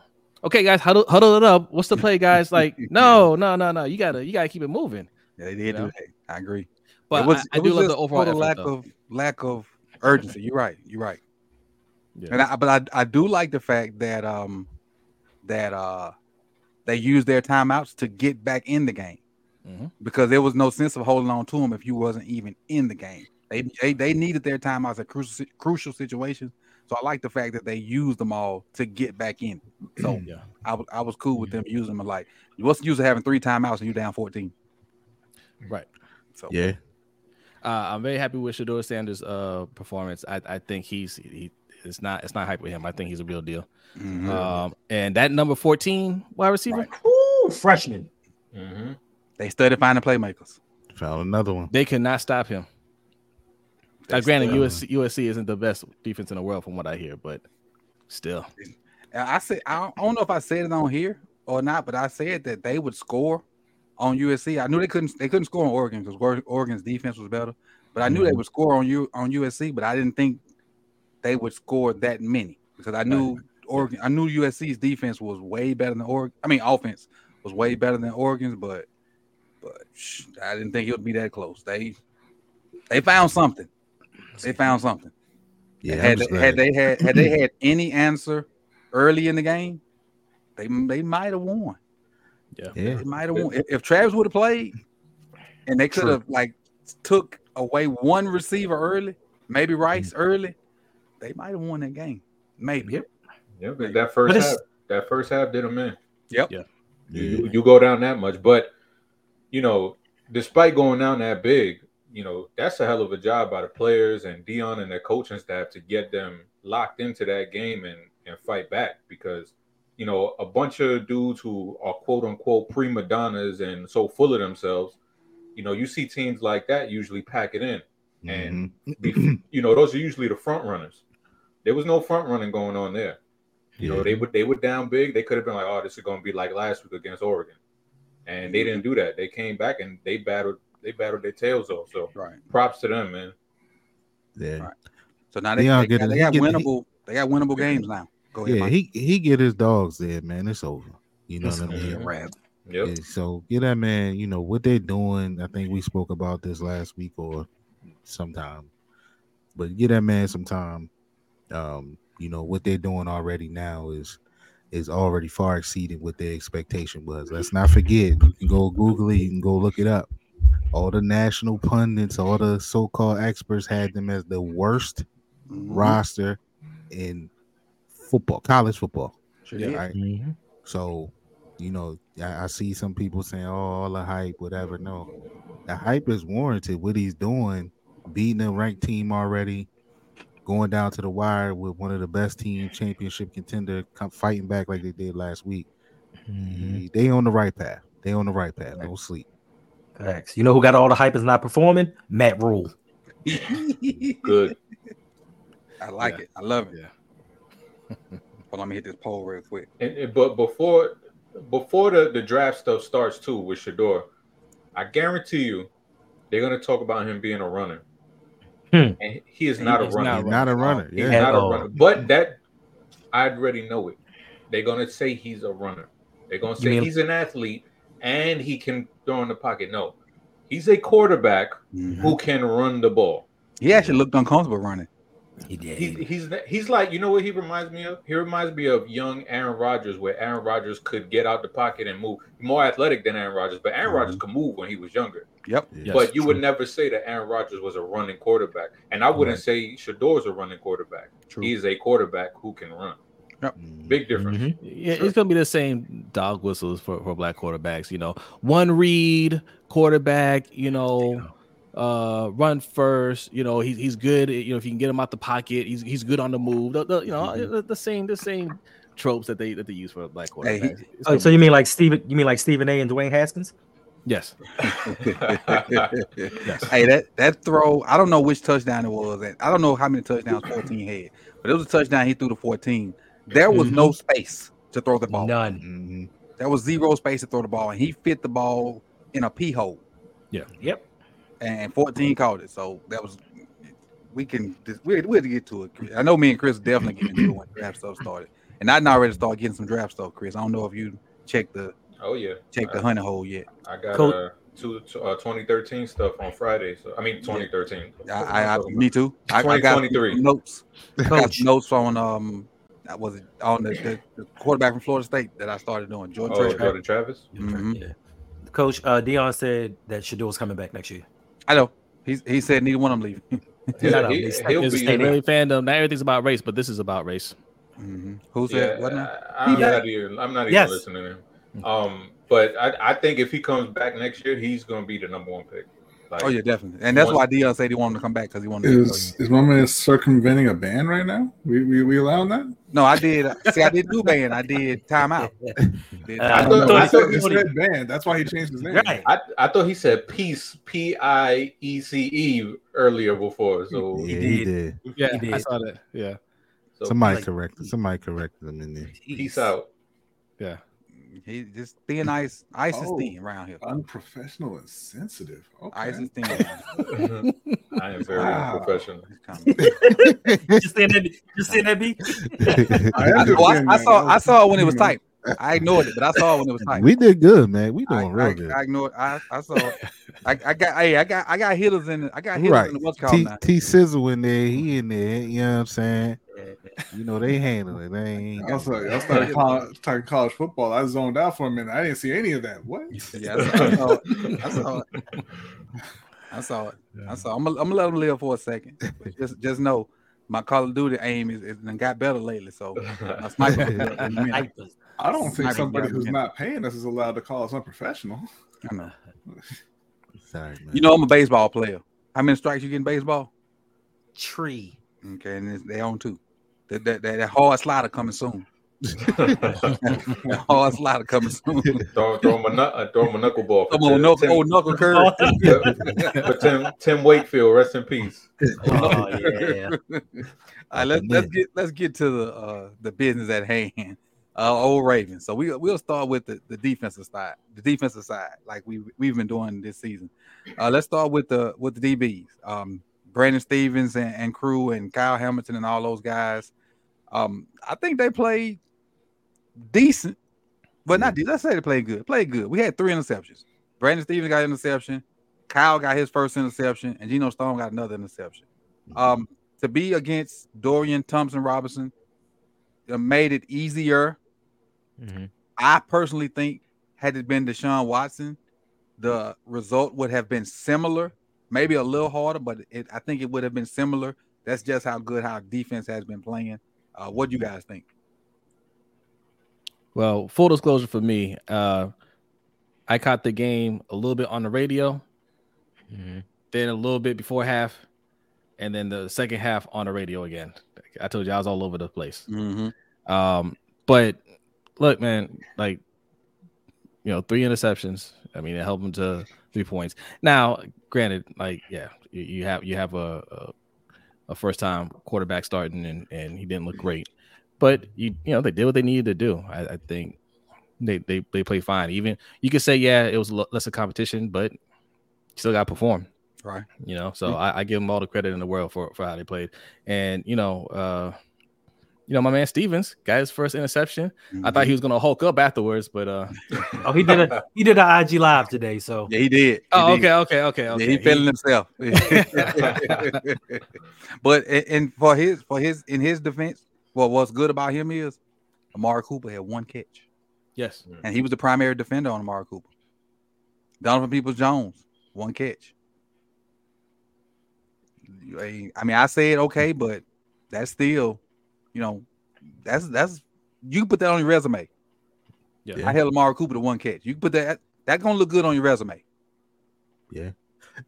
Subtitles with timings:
[0.45, 1.71] okay, guys, huddle huddle it up.
[1.73, 2.51] What's the play, guys?
[2.53, 3.85] Like, no, no, no, no.
[3.85, 5.09] You gotta you gotta keep it moving.
[5.39, 5.95] Yeah, they did you do that.
[6.35, 6.69] I agree.
[7.11, 8.75] But it was, I, I it do was love the overall total effort, lack though.
[8.75, 9.67] of lack of
[10.03, 10.43] urgency.
[10.43, 10.77] You're right.
[10.85, 11.21] You're right.
[12.15, 12.29] Yeah.
[12.33, 14.67] And I, but I, I do like the fact that um
[15.45, 16.13] that uh
[16.85, 19.19] they used their timeouts to get back in the game
[19.67, 19.93] Mhm.
[20.03, 22.89] because there was no sense of holding on to them if you wasn't even in
[22.89, 23.27] the game.
[23.49, 26.53] They they, they needed their timeouts at crucial crucial situations.
[26.89, 29.61] So I like the fact that they used them all to get back in.
[30.01, 30.41] So Yeah.
[30.65, 32.07] I was I was cool with them using them.
[32.07, 32.27] Like
[32.59, 34.53] what's the use of having three timeouts and you down 14?
[35.69, 35.87] Right.
[36.35, 36.73] So yeah.
[37.65, 40.25] Uh, I'm very happy with Shedeur Sanders' uh, performance.
[40.27, 41.51] I, I think he's he.
[41.85, 42.87] It's not it's not hype with him.
[42.87, 43.67] I think he's a real deal.
[43.99, 44.29] mhm.
[44.29, 46.89] Um, and that number 14 wide receiver, Right.
[47.07, 48.09] Ooh, freshman.
[48.57, 48.93] Mm-hmm.
[49.39, 50.61] they studied finding playmakers.
[50.97, 51.69] Found another one.
[51.73, 52.67] they cannot stop him.
[54.09, 56.87] They Now, granted, still- USC, USC isn't the best defense in the world from what
[56.87, 57.41] I hear, but
[58.09, 58.47] still,
[59.15, 62.07] I said I don't know if I said it on here or not, but I
[62.09, 63.43] said that they would score
[64.03, 64.63] on USC.
[64.63, 67.55] I knew they couldn't they couldn't score on Oregon because Oregon's defense was better.
[67.95, 70.39] But I knew they would score on you on USC, but I didn't think
[71.23, 74.01] they would score that many because I knew Oregon.
[74.03, 76.35] I knew USC's defense was way better than Oregon.
[76.43, 77.09] I mean, offense
[77.45, 78.87] was way better than Oregon's, but
[79.63, 79.83] but
[80.43, 81.63] I didn't think it would be that close.
[81.63, 81.95] They
[82.91, 83.69] they found something.
[84.43, 85.13] They found something.
[85.81, 85.97] Yeah.
[85.97, 88.49] had, they, had they had had they had any answer
[88.93, 89.81] early in the game,
[90.57, 91.77] they they might have won.
[92.57, 92.69] Yeah.
[92.75, 92.95] yeah.
[92.95, 93.55] They might have won.
[93.55, 94.75] If, if Travis would have played,
[95.67, 96.55] and they could have like
[97.03, 99.15] took away one receiver early,
[99.49, 100.17] maybe Rice mm.
[100.17, 100.55] early,
[101.21, 102.23] they might have won that game.
[102.59, 102.95] Maybe.
[102.95, 103.09] Yep.
[103.61, 104.57] Yeah, but that first But half,
[104.89, 105.97] that first half did them in.
[106.31, 106.51] Yep.
[106.51, 106.63] Yeah.
[107.11, 108.73] You, you go down that much, but
[109.51, 109.97] you know,
[110.33, 111.81] despite going down that big,
[112.13, 115.01] you know, that's a hell of a job by the players and Deion and their
[115.01, 119.53] coaching staff to get them locked into that game and and fight back because
[120.03, 124.35] you know a bunch of dudes who are quote unquote prima donnas and so full
[124.35, 124.97] of themselves,
[125.55, 127.81] you know, you see teams like that usually pack it in.
[128.27, 129.01] And Mhm.
[129.01, 131.05] be- you know, those are usually the front runners.
[131.65, 133.19] There was no front running going on there.
[133.79, 135.15] You know, they would they were down big.
[135.15, 137.23] They could have been like, "Oh, this is going to be like last week against
[137.23, 137.55] Oregon,"
[138.27, 139.17] and they didn't do that.
[139.17, 140.57] They came back and they battled.
[140.83, 141.91] They battled their tails off.
[141.93, 142.39] So Right.
[142.51, 143.33] props to them, man.
[144.37, 144.59] yeah.
[144.65, 144.75] Right.
[145.31, 146.45] So now they, Deion they, get got, they got get it.
[146.45, 146.85] winnable.
[147.07, 148.09] They got winnable games now.
[148.33, 148.55] Go ahead.
[148.57, 148.73] Yeah, Mike.
[148.73, 150.49] he he get his dogs there, man.
[150.49, 150.91] It's over.
[151.27, 152.05] You know It's what I gonna mean?
[152.05, 152.31] wrap.
[152.71, 152.89] Yep.
[152.89, 155.41] Yeah, so get that man, you know, what they're doing.
[155.41, 157.47] I think we spoke about this last week or
[158.05, 158.71] sometime.
[159.57, 160.89] But get that man some time.
[161.51, 164.19] Um, you know, what they're doing already now is
[164.71, 167.31] is already far exceeding what their expectation was.
[167.31, 170.09] Let's not forget, you can go Google it, you can go look it up.
[170.73, 175.05] All the national pundits, all the so-called experts had them as the worst
[175.51, 175.67] Mhm.
[175.69, 176.39] roster
[176.91, 177.29] in
[178.13, 179.19] football, college football.
[179.45, 179.67] Sure Yeah.
[179.69, 179.77] did.
[179.77, 179.95] Right.
[179.95, 180.31] Mm-hmm.
[180.65, 181.11] So,
[181.59, 185.11] you know, I, I see some people saying, "Oh, all the hype, whatever." No,
[185.67, 186.77] the hype is warranted.
[186.77, 187.73] What he's doing,
[188.13, 189.67] beating a ranked team already,
[190.45, 194.47] going down to the wire with one of the best team championship contender, come fighting
[194.47, 195.67] back like they did last week.
[196.31, 196.77] Mm-hmm.
[196.77, 197.81] He- They on the right path.
[198.03, 198.77] They on the right path.
[198.79, 199.27] No sleep.
[199.99, 200.37] Facts.
[200.37, 201.93] You know who got all the hype is not performing?
[202.09, 202.73] Matt Rhule.
[204.23, 204.57] Good.
[205.81, 206.23] I like Yeah.
[206.25, 206.31] it.
[206.37, 206.81] I love it.
[206.81, 206.87] Yeah.
[208.51, 209.69] But let me hit this poll real quick.
[209.81, 210.99] And, and- but before
[211.51, 214.03] before the, the draft stuff starts too with Shedeur,
[214.77, 215.71] I guarantee you
[216.31, 217.83] they're gonna talk about him being a runner.
[218.73, 218.93] Hmm.
[219.01, 220.11] And he is He not a is runner.
[220.23, 220.89] not not a runner.
[220.91, 221.21] He's Yeah.
[221.23, 221.69] not a runner.
[221.69, 222.39] But that
[223.13, 223.99] I already know it.
[224.51, 225.89] They're gonna say he's a runner.
[226.29, 227.65] They're gonna say mean- he's an athlete
[228.03, 229.71] and he can throw in the pocket.
[229.71, 229.95] No,
[230.51, 231.97] he's a quarterback Mhm.
[231.97, 233.29] who can run the ball.
[233.61, 234.89] He actually looked uncomfortable running.
[235.49, 235.79] He did.
[235.79, 237.99] He, he's he's like you know what he reminds me of.
[238.05, 241.87] He reminds me of young Aaron Rodgers, where Aaron Rodgers could get out the pocket
[241.87, 242.19] and move.
[242.41, 245.27] More athletic than Aaron Rodgers, but Aaron Rodgers could move when he was younger.
[245.47, 245.69] Yep.
[245.85, 249.11] Yes, but you would never say that Aaron Rodgers was a running quarterback, and I
[249.11, 251.11] wouldn't say Shedeur's a running quarterback.
[251.29, 251.43] True.
[251.43, 252.95] He's a quarterback who can run.
[253.41, 253.89] Mhm.
[253.89, 254.55] Big difference.
[254.63, 257.91] Yeah, it's gonna be the same dog whistles for, for black quarterbacks.
[257.91, 260.47] You know, one read quarterback.
[260.57, 261.23] You know,
[261.75, 263.33] uh, run first.
[263.33, 264.29] You know, he's he's good.
[264.31, 266.39] You know, if you can get him out the pocket, he's he's good on the
[266.39, 266.73] move.
[266.75, 268.59] The, the- you know, the, the same the same
[268.97, 270.85] tropes that they that they use for black Hey, he- quarterbacks.
[271.07, 272.03] Oh, so you mean like Stephen?
[272.07, 272.81] You mean like Stephen A.
[272.81, 273.55] and Dwayne Haskins?
[274.05, 274.35] yes,
[275.07, 276.65] yes.
[276.71, 279.23] hey, that that throw, I don't know which touchdown it was.
[279.23, 281.11] And I don't know how many touchdowns 14 had,
[281.41, 282.95] but it was a touchdown he threw to 14.
[283.29, 285.27] There was no space to throw the ball.
[285.27, 285.61] None.
[285.61, 286.09] Mhm.
[286.39, 288.83] There was zero space to throw the ball, and he fit the ball
[289.15, 289.79] in a pee hole.
[290.31, 290.45] Yeah.
[290.61, 290.85] Yep.
[291.43, 292.51] And 14 called it.
[292.51, 293.19] So that was
[294.15, 295.73] we can just we we had to get to it.
[295.97, 298.29] I know me and Chris definitely get into it when draft stuff started.
[298.61, 300.37] And I now ready to start getting some draft stuff, Chris.
[300.37, 300.97] I don't know if you
[301.27, 303.47] checked the oh yeah, check the honey hole yet.
[303.67, 306.77] I got Coach- uh, two, uh, 2013 stuff on Friday.
[306.77, 307.93] So I mean 2013.
[308.09, 309.15] I, I, I me too.
[309.31, 310.21] I, I got some 2023.
[310.21, 310.65] notes.
[310.99, 312.49] I got notes on um
[312.85, 316.13] that was on the, the, the quarterback from Florida State that I started doing.
[316.13, 316.61] Jordan Oh, Travis.
[316.61, 317.29] Jordan Travis.
[317.35, 317.81] Mhm.
[317.81, 317.93] Yeah.
[318.51, 321.03] Coach uh, Deion said that Shedeur's coming back next year.
[321.49, 321.71] I know.
[322.05, 323.23] He he said neither one of them leave.
[323.81, 324.97] Yeah, No, no, he, they- he'll it's be.
[324.97, 325.65] really fandom.
[325.65, 327.35] Not everything's about race, but this is about race.
[327.81, 328.19] Mhm.
[328.33, 329.11] Who Yeah, said what now?
[329.39, 330.19] I, am not even.
[330.19, 330.69] I'm not even Yes.
[330.71, 331.65] listening to him.
[331.65, 334.99] Um, but I, I think if he comes back next year, he's going to be
[334.99, 335.67] the number one pick.
[336.13, 336.79] Like, Oh yeah, definitely.
[336.83, 339.15] And that's why Deion said he wanted to come back because he wanted to Is
[339.19, 341.33] is my man circumventing a ban right now?
[341.45, 342.55] We we, we allowing that?
[342.71, 343.35] No, I did.
[343.55, 344.31] See, I did do ban.
[344.31, 345.31] I did timeout.
[346.07, 347.87] Did Uh, I thought- I I thought he said ban.
[347.87, 348.75] That's why he changed his name.
[348.75, 349.03] Right.
[349.07, 353.67] I, I thought he said peace, P I E C E earlier before.
[353.71, 354.79] So, Yeah, He he did.
[354.85, 354.95] did.
[354.97, 355.79] Yeah, He I saw that.
[355.95, 356.17] Yeah,
[356.75, 357.67] so Somebody like- corrected.
[357.67, 358.91] Somebody corrected him in there.
[359.07, 359.69] peace out.
[360.39, 360.59] yeah.
[361.27, 362.45] He just thin ice.
[362.55, 362.99] Ice is Oh.
[362.99, 363.59] thin around here.
[363.63, 365.47] Unprofessional and sensitive.
[365.63, 365.81] Okay.
[365.81, 366.25] Ice is thin.
[367.81, 368.59] I am very Wow.
[368.59, 369.03] professional.
[370.61, 371.11] Just saying that.
[371.37, 371.79] Just saying that.
[371.79, 371.97] B.
[372.47, 374.07] I, I, understand, oh, I, I saw.
[374.07, 375.05] I saw it when it was you know, typed.
[375.39, 376.85] I ignored it, but I saw it when it was typed.
[376.85, 377.75] we did good, man.
[377.75, 378.51] We I, doing real I, good.
[378.51, 378.93] I ignored.
[378.97, 379.73] I, I saw.
[380.25, 380.77] I, I got.
[380.77, 381.27] Hey, I got.
[381.29, 382.11] I got hitters in.
[382.13, 382.67] I got hitters Right.
[382.69, 383.37] in the what's called T now.
[383.41, 385.19] T Sizzle in there, he in there.
[385.23, 386.19] You know what I'm saying?
[386.97, 387.91] You know they handle it.
[387.91, 388.51] They ain't.
[388.51, 390.73] I was like, I started college, talking college football.
[390.73, 391.73] I zoned out for a minute.
[391.73, 392.65] I didn't see any of that.
[392.65, 392.83] What?
[393.19, 394.45] Yeah, I saw, I saw it.
[394.45, 394.87] I saw it.
[396.33, 396.75] I saw it.
[397.09, 397.37] I saw.
[397.37, 398.79] I'm gonna, I'm gonna let them live for a second.
[398.79, 399.89] But just, just know,
[400.29, 402.51] my Call of Duty aim is, is done got better lately.
[402.51, 402.75] So
[403.19, 403.97] my sniper.
[404.99, 408.21] I don't think Sniper somebody who's not paying us is allowed to call us unprofessional.
[408.71, 408.91] I know.
[410.27, 410.71] Sorry, man.
[410.73, 411.81] You know, I'm a baseball player.
[412.15, 413.33] How many strikes you get in baseball?
[414.15, 414.79] Tree.
[415.15, 416.19] Okay, and it's, they own two.
[416.73, 418.47] That, that, that, that hard slider coming soon.
[418.81, 421.63] that hard slider coming soon.
[421.93, 423.69] throw, throw him a, knuck- uh, throw him a knuckleball.
[423.71, 425.13] Come on, Tim- knuckle, Tim- old knuckle curve.
[426.25, 428.29] for Tim, Tim Wakefield, rest in peace.
[428.67, 429.69] Oh yeah.
[429.91, 430.01] All
[430.73, 433.99] right, let's let's get let's get to the uh the business at hand.
[434.35, 435.27] Uh old Ravens.
[435.27, 439.15] So we we'll start with the, the defensive side, the defensive side, like we we've
[439.15, 440.09] been doing this season.
[440.59, 442.29] Uh let's start with the with the DBs.
[442.43, 446.51] Um Brandon Stephens and, and crew and Kyle Hamilton and all those guys.
[447.13, 448.59] Um, I think they played
[449.71, 450.17] decent,
[450.87, 452.07] but not de- let's say they played good.
[452.07, 452.47] Played good.
[452.47, 453.45] We had three interceptions.
[453.79, 455.03] Brandon Stephens got an interception,
[455.49, 458.47] Kyle got his first interception, and Geno Stone got another interception.
[458.97, 459.29] Um,
[459.61, 461.93] to be against Dorian Thompson Robinson
[462.89, 464.19] made it easier.
[465.01, 465.31] Mhm.
[465.59, 466.63] I personally think
[466.97, 468.37] had it been Deshaun Watson,
[468.99, 471.13] the result would have been similar,
[471.51, 474.17] maybe a little harder, but it, I think it would have been similar.
[474.45, 476.59] That's just how good our defense has been playing.
[476.95, 477.85] Uh, what do you guys think?
[479.95, 481.89] Well, full disclosure for me, uh,
[482.89, 485.01] I caught the game a little bit on the radio,
[485.93, 486.25] Mhm.
[486.51, 487.87] then a little bit before half,
[488.59, 490.55] and then the second half on the radio again.
[491.01, 492.27] I told you I was all over the place.
[492.29, 493.13] Mm-hmm.
[493.13, 493.57] Um,
[493.87, 494.17] but
[494.79, 495.81] look, man, like
[497.05, 498.13] you know, three interceptions.
[498.35, 499.95] I mean, it helped him to three points.
[500.23, 503.53] Now, granted, like yeah, you, you have you have a, a
[504.33, 507.09] a first time quarterback starting, and and he didn't look great,
[507.59, 509.45] but you you know they did what they needed to do.
[509.49, 510.19] I, I think
[510.81, 511.91] they they they play fine.
[511.91, 514.53] Even you could say yeah, it was a lo- lesser competition, but
[515.37, 516.07] still got to perform
[516.45, 516.65] Right.
[516.85, 519.07] you know so I, I give them all the credit in the world for for
[519.07, 519.51] how they played
[519.87, 521.13] and you know uh
[522.07, 524.11] you know, my man Stephens got his first interception.
[524.43, 526.29] I thought he was gonna hulk up afterwards, but uh
[526.85, 528.79] Oh, he did a he did an IG live today.
[528.79, 529.61] So Yeah, he did.
[529.61, 530.05] He oh did.
[530.05, 530.85] okay, okay, okay, okay.
[530.85, 531.69] Yeah, he feeling himself.
[534.23, 537.91] but a- and for his for his in his defense, what what's good about him
[537.91, 538.19] is
[538.75, 540.09] Amari Cooper had one catch,
[540.55, 540.85] yes.
[541.05, 542.69] and he was the primary defender on Amari Cooper.
[543.81, 545.75] Donovan Peoples Jones, one catch.
[548.39, 550.03] I mean, I said okay, but
[550.51, 551.21] that's still,
[551.73, 552.03] you know,
[552.63, 553.23] that's that's
[553.69, 554.69] you can put that on your resume.
[555.65, 555.89] Yeah.
[555.89, 557.05] I held Amari Cooper to one catch.
[557.05, 559.03] You can put that that gonna look good on your resume.
[560.11, 560.31] Yeah,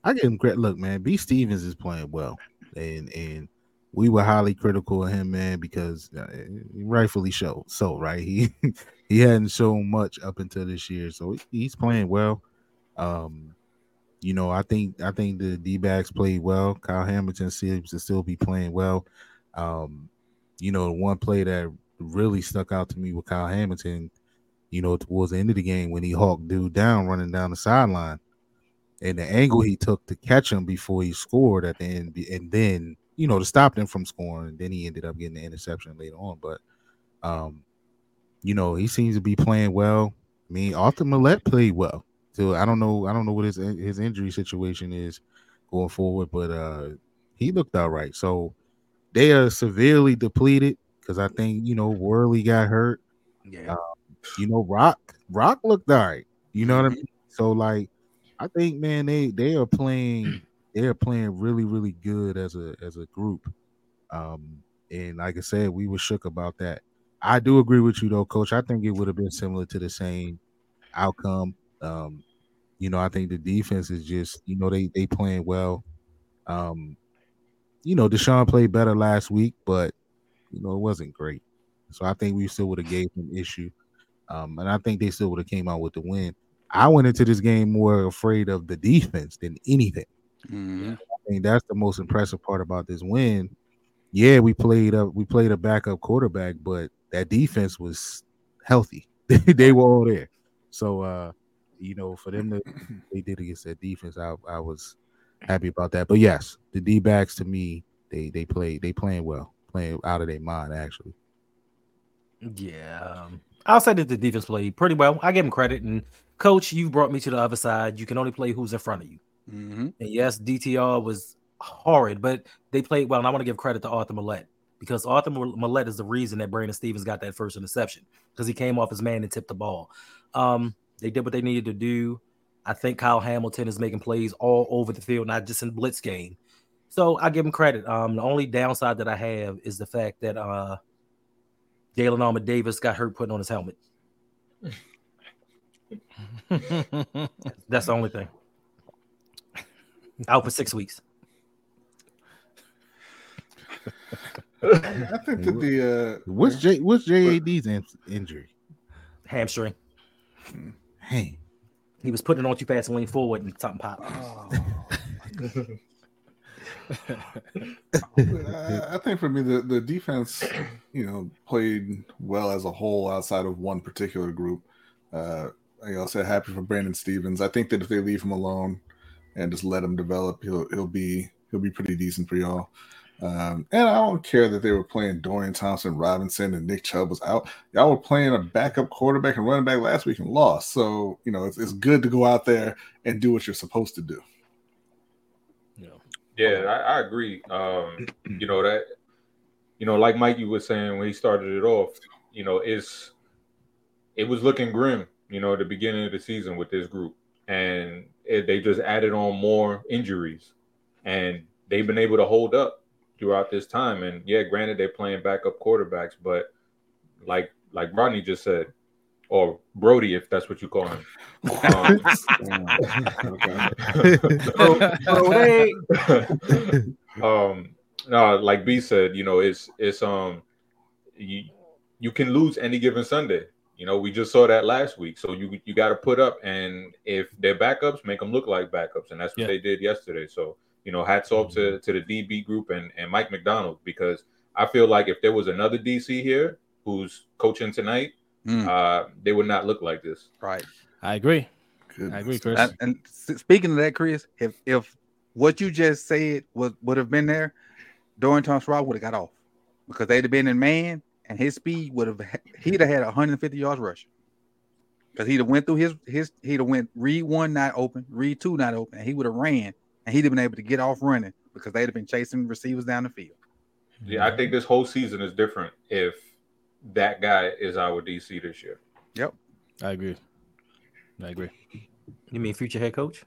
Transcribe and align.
I 0.03 0.13
give 0.13 0.25
him 0.25 0.39
credit. 0.39 0.59
Look, 0.59 0.77
man, 0.77 1.03
B 1.03 1.17
Stephens 1.17 1.65
is 1.65 1.75
playing 1.75 2.11
well, 2.11 2.39
and 2.77 3.13
and 3.15 3.49
we 3.93 4.09
were 4.09 4.25
highly 4.25 4.55
critical 4.55 5.07
of 5.07 5.13
him, 5.13 5.31
man, 5.31 5.61
because 5.61 6.11
uh, 6.17 6.27
rightfully 6.75 7.31
so. 7.31 7.65
So 7.69 7.99
right, 7.99 8.21
he 8.21 8.55
he 9.09 9.21
hadn't 9.21 9.49
shown 9.49 9.91
much 9.91 10.19
up 10.23 10.41
until 10.41 10.67
this 10.67 10.91
year, 10.91 11.11
so 11.11 11.37
he's 11.51 11.77
playing 11.77 12.09
well. 12.09 12.43
Um, 12.97 13.55
you 14.21 14.35
know, 14.35 14.51
I 14.51 14.63
think 14.63 15.01
I 15.01 15.13
think 15.13 15.39
the 15.39 15.57
D 15.57 15.79
backs 15.79 16.11
played 16.11 16.43
well. 16.43 16.75
Kyle 16.75 17.05
Hamilton 17.05 17.51
seems 17.51 17.91
to 17.91 17.99
still 17.99 18.23
be 18.23 18.37
playing 18.37 18.73
well. 18.73 19.07
Um, 19.55 20.09
you 20.61 20.73
know, 20.73 20.87
the 20.87 20.93
one 20.93 21.19
play 21.19 21.45
that 21.45 21.73
really 21.99 22.43
stuck 22.43 22.73
out 22.73 22.89
to 22.91 22.99
me 22.99 23.13
with 23.13 23.27
Kyle 23.27 23.47
Hamilton, 23.47 24.11
you 24.71 24.83
know, 24.83 24.97
towards 24.97 25.33
the 25.33 25.39
end 25.39 25.51
of 25.51 25.57
the 25.57 25.63
game 25.63 25.91
when 25.91 26.03
he 26.03 26.13
hawked 26.13 26.49
dude 26.49 26.73
down 26.73 27.07
running 27.07 27.31
down 27.31 27.51
the 27.51 27.57
sideline 27.57 28.19
and 29.03 29.19
the 29.19 29.25
angle 29.25 29.61
he 29.61 29.77
took 29.77 30.05
to 30.07 30.17
catch 30.17 30.53
him 30.53 30.65
before 30.65 31.03
he 31.03 31.13
scored 31.13 31.65
at 31.65 31.79
the 31.79 31.85
end, 31.85 32.17
and 32.31 32.51
then 32.51 32.97
you 33.17 33.29
know 33.29 33.39
to 33.39 33.45
stop 33.45 33.75
them 33.75 33.87
from 33.87 34.05
scoring, 34.05 34.57
then 34.57 34.73
he 34.73 34.87
ended 34.87 35.05
up 35.05 35.17
getting 35.19 35.35
the 35.35 35.45
interception 35.45 35.97
later 35.99 36.17
on. 36.17 36.39
But 36.41 36.61
um, 37.23 37.63
you 38.43 38.55
know, 38.55 38.75
he 38.75 38.87
seems 38.87 39.15
to 39.17 39.21
be 39.21 39.37
playing 39.37 39.73
well. 39.73 40.15
I 40.49 40.53
mean, 40.53 40.75
Arthur 40.75 41.05
Maulet 41.05 41.45
played 41.45 41.73
well. 41.73 42.05
So 42.33 42.55
I 42.55 42.65
don't 42.65 42.79
know, 42.79 43.07
I 43.07 43.13
don't 43.13 43.27
know 43.27 43.33
what 43.33 43.45
his 43.45 43.57
his 43.57 43.99
injury 43.99 44.31
situation 44.31 44.93
is 44.93 45.21
going 45.71 45.89
forward, 45.89 46.31
but 46.33 46.51
uh 46.51 46.91
he 47.37 47.53
looked 47.53 47.75
all 47.77 47.91
right. 47.91 48.15
So 48.15 48.55
they 49.15 49.33
are 49.33 49.49
severely 49.49 50.17
depleted 50.17 50.77
because 51.01 51.19
I 51.19 51.29
think 51.29 51.67
you 51.67 51.75
know 51.75 51.89
Worley 51.89 52.43
got 52.43 52.69
hurt. 52.69 53.01
Yeah. 53.45 53.77
You 54.39 54.49
know, 54.49 54.65
Rock 54.69 55.15
Rock 55.31 55.61
looked 55.65 55.91
all 55.91 55.99
right. 55.99 56.27
You 56.53 56.67
know 56.67 56.77
what 56.77 56.87
I 56.87 56.89
mean? 56.91 57.05
So 57.29 57.53
like 57.53 57.89
I 58.39 58.49
think 58.49 58.81
man, 58.81 59.07
they 59.07 59.31
they 59.31 59.55
are 59.55 59.67
playing 59.67 60.43
they 60.75 60.87
are 60.87 60.95
playing 60.95 61.39
really, 61.39 61.65
really 61.65 61.93
good 61.93 62.37
as 62.37 62.55
a 62.57 62.75
as 62.83 62.97
a 62.97 63.07
group. 63.07 63.51
Um, 64.11 64.59
and 64.91 65.19
like 65.19 65.37
I 65.37 65.41
said, 65.41 65.71
we 65.71 65.87
were 65.87 65.99
shook 65.99 66.25
about 66.25 66.59
that. 66.59 66.83
I 67.23 67.41
do 67.41 67.59
agree 67.59 67.81
with 67.81 68.03
you 68.03 68.09
though, 68.09 68.25
coach. 68.25 68.53
I 68.53 68.61
think 68.61 68.85
it 68.85 68.91
would 68.91 69.09
have 69.09 69.17
been 69.17 69.31
similar 69.31 69.67
to 69.67 69.79
the 69.79 69.89
same 69.89 70.39
outcome. 70.95 71.55
Um, 71.81 72.23
you 72.79 72.91
know, 72.91 72.99
I 72.99 73.09
think 73.09 73.31
the 73.31 73.39
defense 73.39 73.91
is 73.91 74.05
just, 74.05 74.43
you 74.47 74.57
know, 74.57 74.69
they 74.69 74.91
they 74.95 75.07
playing 75.07 75.45
well. 75.45 75.85
Um, 76.47 76.97
you 77.85 77.95
know, 77.95 78.09
Deshaun 78.09 78.49
played 78.49 78.73
better 78.73 78.97
last 78.97 79.31
week, 79.31 79.55
but 79.65 79.95
you 80.51 80.61
know, 80.63 80.73
it 80.73 80.79
wasn't 80.79 81.13
great. 81.13 81.43
So 81.91 82.05
I 82.05 82.15
think 82.15 82.37
we 82.37 82.49
still 82.49 82.67
would 82.67 82.79
have 82.79 82.89
gave 82.89 83.09
him 83.17 83.31
issue. 83.37 83.71
Um, 84.29 84.59
and 84.59 84.69
I 84.69 84.79
think 84.79 85.01
they 85.01 85.11
still 85.11 85.29
would 85.31 85.39
have 85.39 85.47
came 85.47 85.69
out 85.69 85.81
with 85.81 85.93
the 85.93 86.01
win. 86.01 86.35
I 86.71 86.89
went 86.89 87.07
into 87.07 87.25
this 87.25 87.41
game 87.41 87.71
more 87.71 88.07
afraid 88.07 88.49
of 88.49 88.67
the 88.67 88.77
defense 88.77 89.37
than 89.37 89.57
anything. 89.69 90.07
Mhm. 90.51 90.95
I 90.95 91.29
think 91.29 91.43
that's 91.43 91.65
the 91.69 91.75
most 91.75 91.99
impressive 92.01 92.43
part 92.43 92.61
about 92.61 92.87
this 92.87 93.03
win. 93.03 93.55
Yeah, 94.13 94.41
we 94.41 94.55
played 94.55 94.95
a 94.95 95.07
we 95.07 95.25
played 95.25 95.53
a 95.53 95.57
backup 95.57 96.01
quarterback, 96.01 96.57
but 96.63 96.91
that 97.11 97.29
defense 97.29 97.79
was 97.79 98.23
healthy. 98.65 99.09
they 99.29 99.73
were 99.73 99.83
all 99.83 100.05
there. 100.05 100.29
So 100.71 101.03
uh, 101.03 101.33
you 101.79 101.95
know, 101.95 102.17
for 102.17 102.31
them 102.31 102.51
to 102.51 102.63
they 103.13 103.21
did 103.21 103.41
against 103.41 103.65
that 103.65 103.81
defense, 103.81 104.19
I, 104.19 104.35
I 104.49 104.59
was 104.61 104.97
happy 105.45 105.69
about 105.69 105.93
that. 105.93 106.09
But 106.09 106.19
yes, 106.19 106.57
the 106.73 106.81
D 106.81 106.99
backs 106.99 107.35
to 107.37 107.45
me, 107.45 107.85
they 108.11 108.31
they 108.31 108.45
play 108.45 108.79
they 108.79 108.93
playing 108.93 109.25
well, 109.25 109.55
playing 109.71 110.01
out 110.05 110.21
of 110.21 110.27
their 110.29 110.41
mind 110.41 110.73
actually. 110.73 111.15
Yeah, 112.41 113.01
um, 113.01 113.41
I'll 113.67 113.81
say 113.81 113.95
that 113.95 114.09
the 114.09 114.17
defense 114.17 114.45
played 114.45 114.77
pretty 114.77 114.95
well. 114.95 115.19
I 115.23 115.33
give 115.33 115.45
him 115.45 115.51
credit. 115.51 115.83
And 115.83 116.03
coach, 116.39 116.73
you 116.73 116.91
brought 116.91 117.13
me 117.13 117.21
to 117.21 117.31
the 117.31 117.39
other 117.39 117.57
side. 117.57 117.99
You 117.99 118.07
can 118.07 118.19
only 118.19 118.33
play 118.33 118.53
who's 118.53 118.73
in 118.73 118.79
front 118.79 119.03
of 119.03 119.09
you. 119.09 119.19
Mhm. 119.51 119.95
And 119.99 120.09
yes, 120.09 120.39
DTR 120.39 121.03
was 121.03 121.37
horrid, 121.61 122.21
but 122.21 122.47
they 122.71 122.83
played 122.83 123.09
well. 123.09 123.21
And 123.21 123.27
I 123.27 123.31
want 123.31 123.41
to 123.41 123.45
give 123.45 123.57
credit 123.57 123.83
to 123.83 123.89
Arthur 123.89 124.13
Maulet 124.13 124.47
because 124.79 125.07
Arthur 125.07 125.31
Mill- 125.31 125.57
Maulet 125.57 125.89
is 125.89 125.97
the 125.97 126.05
reason 126.05 126.39
that 126.41 126.51
Brandon 126.51 126.75
Stephens 126.75 127.05
got 127.05 127.21
that 127.23 127.35
first 127.35 127.57
interception 127.57 128.05
because 128.33 128.47
he 128.47 128.53
came 128.53 128.79
off 128.79 128.91
his 128.91 129.01
man 129.01 129.23
and 129.23 129.33
tipped 129.33 129.49
the 129.49 129.55
ball. 129.55 129.91
Um, 130.35 130.75
they 131.01 131.11
did 131.11 131.25
what 131.25 131.33
they 131.33 131.43
needed 131.43 131.65
to 131.67 131.73
do. 131.73 132.21
I 132.67 132.73
think 132.73 132.99
Kyle 132.99 133.21
Hamilton 133.21 133.69
is 133.69 133.79
making 133.79 134.01
plays 134.01 134.33
all 134.35 134.67
over 134.71 134.93
the 134.93 135.01
field, 135.01 135.27
not 135.27 135.47
just 135.47 135.63
in 135.63 135.71
blitz 135.71 136.01
game. 136.01 136.37
So 136.89 137.19
I 137.19 137.31
give 137.31 137.45
him 137.45 137.53
credit. 137.53 137.87
Um, 137.89 138.17
the 138.17 138.23
only 138.23 138.47
downside 138.47 138.99
that 138.99 139.09
I 139.09 139.17
have 139.17 139.59
is 139.65 139.79
the 139.79 139.87
fact 139.87 140.21
that 140.21 140.37
uh, 140.37 140.77
Jalen 141.97 142.23
Armour 142.23 142.41
Davis 142.41 142.79
got 142.81 142.97
hurt 142.97 143.17
putting 143.17 143.33
on 143.33 143.39
his 143.41 143.49
helmet. 143.49 143.77
That's 147.69 147.87
the 147.87 147.93
only 147.93 148.11
thing. 148.11 148.29
Out 150.29 150.45
for 150.45 150.51
six 150.51 150.73
weeks. 150.73 151.01
I 154.63 155.19
think 155.25 155.43
that 155.43 155.59
the 155.61 156.17
uh, 156.17 156.19
What's 156.31 156.57
J 156.57 156.79
what's 156.81 157.05
JAD's 157.05 157.67
in- 157.67 157.85
injury? 158.09 158.49
Hamstring. 159.27 159.75
Hey, 161.01 161.39
He 162.05 162.11
was 162.11 162.21
putting 162.21 162.45
it 162.45 162.49
on 162.49 162.57
too 162.57 162.67
fast 162.67 162.89
and 162.89 162.97
leaned 162.99 163.11
forward 163.11 163.43
and 163.43 163.59
something 163.59 163.79
popped. 163.79 164.05
I 168.19 168.95
I 168.95 168.99
think 168.99 169.19
for 169.19 169.31
me, 169.31 169.41
the, 169.41 169.63
the 169.63 169.81
defense, 169.81 170.45
you 170.93 171.07
know, 171.07 171.31
played 171.47 172.05
well 172.21 172.51
as 172.51 172.67
a 172.67 172.71
whole 172.71 173.11
outside 173.11 173.47
of 173.47 173.59
one 173.59 173.81
particular 173.81 174.33
group. 174.33 174.63
Uh, 175.15 175.49
like 175.83 175.97
I 175.97 176.05
said, 176.05 176.27
happy 176.27 176.53
for 176.53 176.61
Brandon 176.61 176.93
Stephens. 176.93 177.41
I 177.41 177.49
think 177.49 177.71
that 177.71 177.81
if 177.81 177.89
they 177.89 178.01
leave 178.01 178.23
him 178.23 178.33
alone 178.33 178.83
and 179.35 179.51
just 179.51 179.65
let 179.65 179.83
him 179.83 179.97
develop, 179.97 180.43
he'll 180.43 180.69
he'll 180.69 180.87
be 180.87 181.31
he'll 181.51 181.61
be 181.61 181.71
pretty 181.71 181.97
decent 181.97 182.29
for 182.29 182.37
y'all. 182.37 182.69
Um, 183.23 183.67
and 183.71 183.89
I 183.89 183.95
don't 183.95 184.23
care 184.23 184.49
that 184.49 184.63
they 184.63 184.73
were 184.73 184.85
playing 184.85 185.21
Dorian 185.21 185.53
Thompson, 185.53 185.97
Robinson, 185.97 186.55
and 186.55 186.67
Nick 186.67 186.83
Chubb 186.83 187.11
was 187.11 187.23
out. 187.23 187.49
Y'all 187.73 187.91
were 187.91 187.97
playing 187.97 188.35
a 188.35 188.39
backup 188.39 188.91
quarterback 188.91 189.37
and 189.37 189.47
running 189.47 189.65
back 189.65 189.79
last 189.79 190.05
week 190.05 190.19
and 190.19 190.29
lost. 190.29 190.73
So 190.73 191.19
you 191.25 191.33
know 191.33 191.45
it's, 191.45 191.59
it's 191.59 191.73
good 191.73 192.03
to 192.03 192.09
go 192.09 192.25
out 192.25 192.45
there 192.45 192.77
and 193.05 193.21
do 193.21 193.33
what 193.33 193.47
you're 193.47 193.55
supposed 193.55 193.95
to 193.95 194.03
do. 194.03 194.21
Yeah, 196.37 196.65
I, 196.65 196.97
I 196.97 197.01
agree. 197.01 197.43
Um, 197.51 198.07
you 198.39 198.47
know 198.47 198.63
that, 198.63 198.85
you 199.79 199.87
know, 199.87 199.97
like 199.97 200.17
Mikey 200.17 200.45
was 200.45 200.67
saying 200.67 200.99
when 200.99 201.07
he 201.07 201.13
started 201.13 201.57
it 201.57 201.65
off, 201.65 201.91
you 202.33 202.45
know, 202.45 202.59
it's 202.59 203.13
it 204.17 204.25
was 204.25 204.43
looking 204.43 204.73
grim, 204.73 205.07
you 205.29 205.41
know, 205.41 205.53
at 205.53 205.59
the 205.59 205.65
beginning 205.65 206.07
of 206.07 206.13
the 206.13 206.19
season 206.19 206.57
with 206.57 206.71
this 206.71 206.87
group, 206.87 207.15
and 207.49 208.07
it, 208.25 208.47
they 208.47 208.61
just 208.61 208.81
added 208.81 209.13
on 209.13 209.37
more 209.37 209.83
injuries, 209.91 210.53
and 211.05 211.43
they've 211.69 211.87
been 211.87 211.99
able 211.99 212.17
to 212.17 212.25
hold 212.25 212.55
up 212.55 212.84
throughout 213.19 213.51
this 213.51 213.67
time. 213.67 214.03
And 214.03 214.23
yeah, 214.27 214.43
granted 214.43 214.79
they're 214.79 214.89
playing 214.89 215.23
backup 215.23 215.59
quarterbacks, 215.61 216.13
but 216.23 216.53
like 217.27 217.51
like 217.73 217.91
Rodney 217.95 218.23
just 218.23 218.43
said, 218.45 218.67
or 219.29 219.59
Brody, 219.75 220.15
if 220.15 220.29
that's 220.31 220.49
what 220.49 220.63
you 220.63 220.69
call 220.69 220.89
him. 220.89 221.05
Um, 221.75 222.01
um 227.23 227.75
no 228.09 228.37
like 228.37 228.65
b 228.65 228.81
said 228.81 229.15
you 229.17 229.25
know 229.25 229.41
it's 229.41 229.71
it's 229.79 230.03
um 230.03 230.43
you 231.17 231.45
you 232.01 232.11
can 232.11 232.31
lose 232.33 232.59
any 232.59 232.79
given 232.79 233.05
sunday 233.05 233.45
you 233.77 233.87
know 233.87 233.99
we 233.99 234.11
just 234.11 234.33
saw 234.33 234.47
that 234.47 234.65
last 234.65 234.99
week 234.99 235.17
so 235.19 235.33
you 235.33 235.61
you 235.65 235.75
got 235.75 235.89
to 235.89 235.95
put 235.95 236.19
up 236.21 236.39
and 236.43 236.95
if 237.05 237.29
they're 237.39 237.59
backups 237.59 238.05
make 238.05 238.21
them 238.21 238.33
look 238.33 238.47
like 238.47 238.71
backups 238.71 239.11
and 239.11 239.21
that's 239.21 239.37
what 239.37 239.43
Yeah. 239.43 239.47
they 239.49 239.59
did 239.59 239.81
yesterday 239.81 240.27
so 240.27 240.57
you 240.85 240.93
know 240.93 241.05
hats 241.05 241.33
off 241.33 241.53
to 241.55 241.79
to 241.81 241.93
the 241.93 242.03
db 242.03 242.45
group 242.45 242.71
and 242.71 242.91
and 242.97 243.11
mike 243.11 243.31
macdonald 243.31 243.79
because 243.85 244.25
i 244.55 244.67
feel 244.67 244.87
like 244.87 245.09
if 245.09 245.21
there 245.23 245.33
was 245.33 245.47
another 245.49 245.79
dc 245.79 246.07
here 246.23 246.59
who's 246.85 247.27
coaching 247.39 247.73
tonight 247.73 248.13
Mm. 248.47 248.69
uh 248.69 249.09
they 249.23 249.33
would 249.33 249.47
not 249.47 249.65
look 249.67 249.81
like 249.81 250.03
this 250.03 250.29
Right. 250.39 250.63
I 251.01 251.15
agree. 251.15 251.49
Goodness. 251.97 252.13
I 252.15 252.19
agree, 252.21 252.39
Chris. 252.39 252.61
And, 252.61 252.77
and 252.81 253.39
speaking 253.39 253.71
of 253.71 253.77
that, 253.79 253.95
Chris, 253.95 254.27
if 254.39 254.61
if 254.67 254.95
what 255.33 255.63
you 255.63 255.71
just 255.71 256.07
said 256.07 256.45
was 256.53 256.73
would 256.83 256.99
have 256.99 257.11
been 257.11 257.25
there, 257.25 257.55
Dorian 258.19 258.43
Thompson 258.45 258.73
Rock 258.73 258.87
would 258.87 258.97
have 258.97 259.01
got 259.03 259.15
off. 259.15 259.31
because 259.89 260.09
they'd 260.09 260.25
have 260.25 260.31
been 260.31 260.47
in 260.47 260.59
man, 260.59 261.01
and 261.25 261.39
his 261.39 261.55
speed 261.55 261.95
would 261.95 262.07
have 262.07 262.21
he'd 262.61 262.81
have 262.81 262.89
had 262.91 263.03
150 263.03 263.57
yards 263.57 263.81
rushing. 263.81 264.11
Because 265.13 265.27
he'd 265.29 265.39
have 265.39 265.47
went 265.47 265.65
through 265.65 265.77
his 265.77 265.95
his 266.07 266.33
he'd 266.43 266.61
have 266.61 266.69
went 266.69 266.91
read 266.95 267.23
one 267.23 267.55
not 267.55 267.73
open, 267.77 268.05
read 268.11 268.41
two 268.43 268.57
not 268.59 268.75
open, 268.75 268.99
and 268.99 269.09
he 269.09 269.15
would 269.15 269.25
have 269.27 269.35
ran, 269.35 269.73
and 270.07 270.15
he'd 270.15 270.25
have 270.25 270.31
been 270.31 270.39
able 270.39 270.57
to 270.57 270.63
get 270.63 270.81
off 270.81 270.99
running 271.03 271.33
because 271.53 271.73
they'd 271.73 271.87
have 271.87 271.95
been 271.95 272.07
chasing 272.07 272.47
receivers 272.47 272.85
down 272.85 273.05
the 273.05 273.11
field. 273.11 273.37
Yeah, 274.05 274.27
I 274.27 274.37
think 274.37 274.53
this 274.53 274.65
whole 274.65 274.85
season 274.85 275.23
is 275.23 275.33
different 275.33 275.73
if 275.89 276.15
that 276.93 277.21
guy 277.21 277.53
is 277.59 277.77
our 277.77 278.03
DC 278.03 278.43
this 278.43 278.63
year. 278.63 278.81
Yep. 279.15 279.35
I 279.83 279.91
agree. 279.93 280.17
I 281.23 281.29
agree. 281.29 281.51
You 282.31 282.41
mean 282.41 282.55
future 282.55 282.79
head 282.79 282.93
coach? 282.93 283.25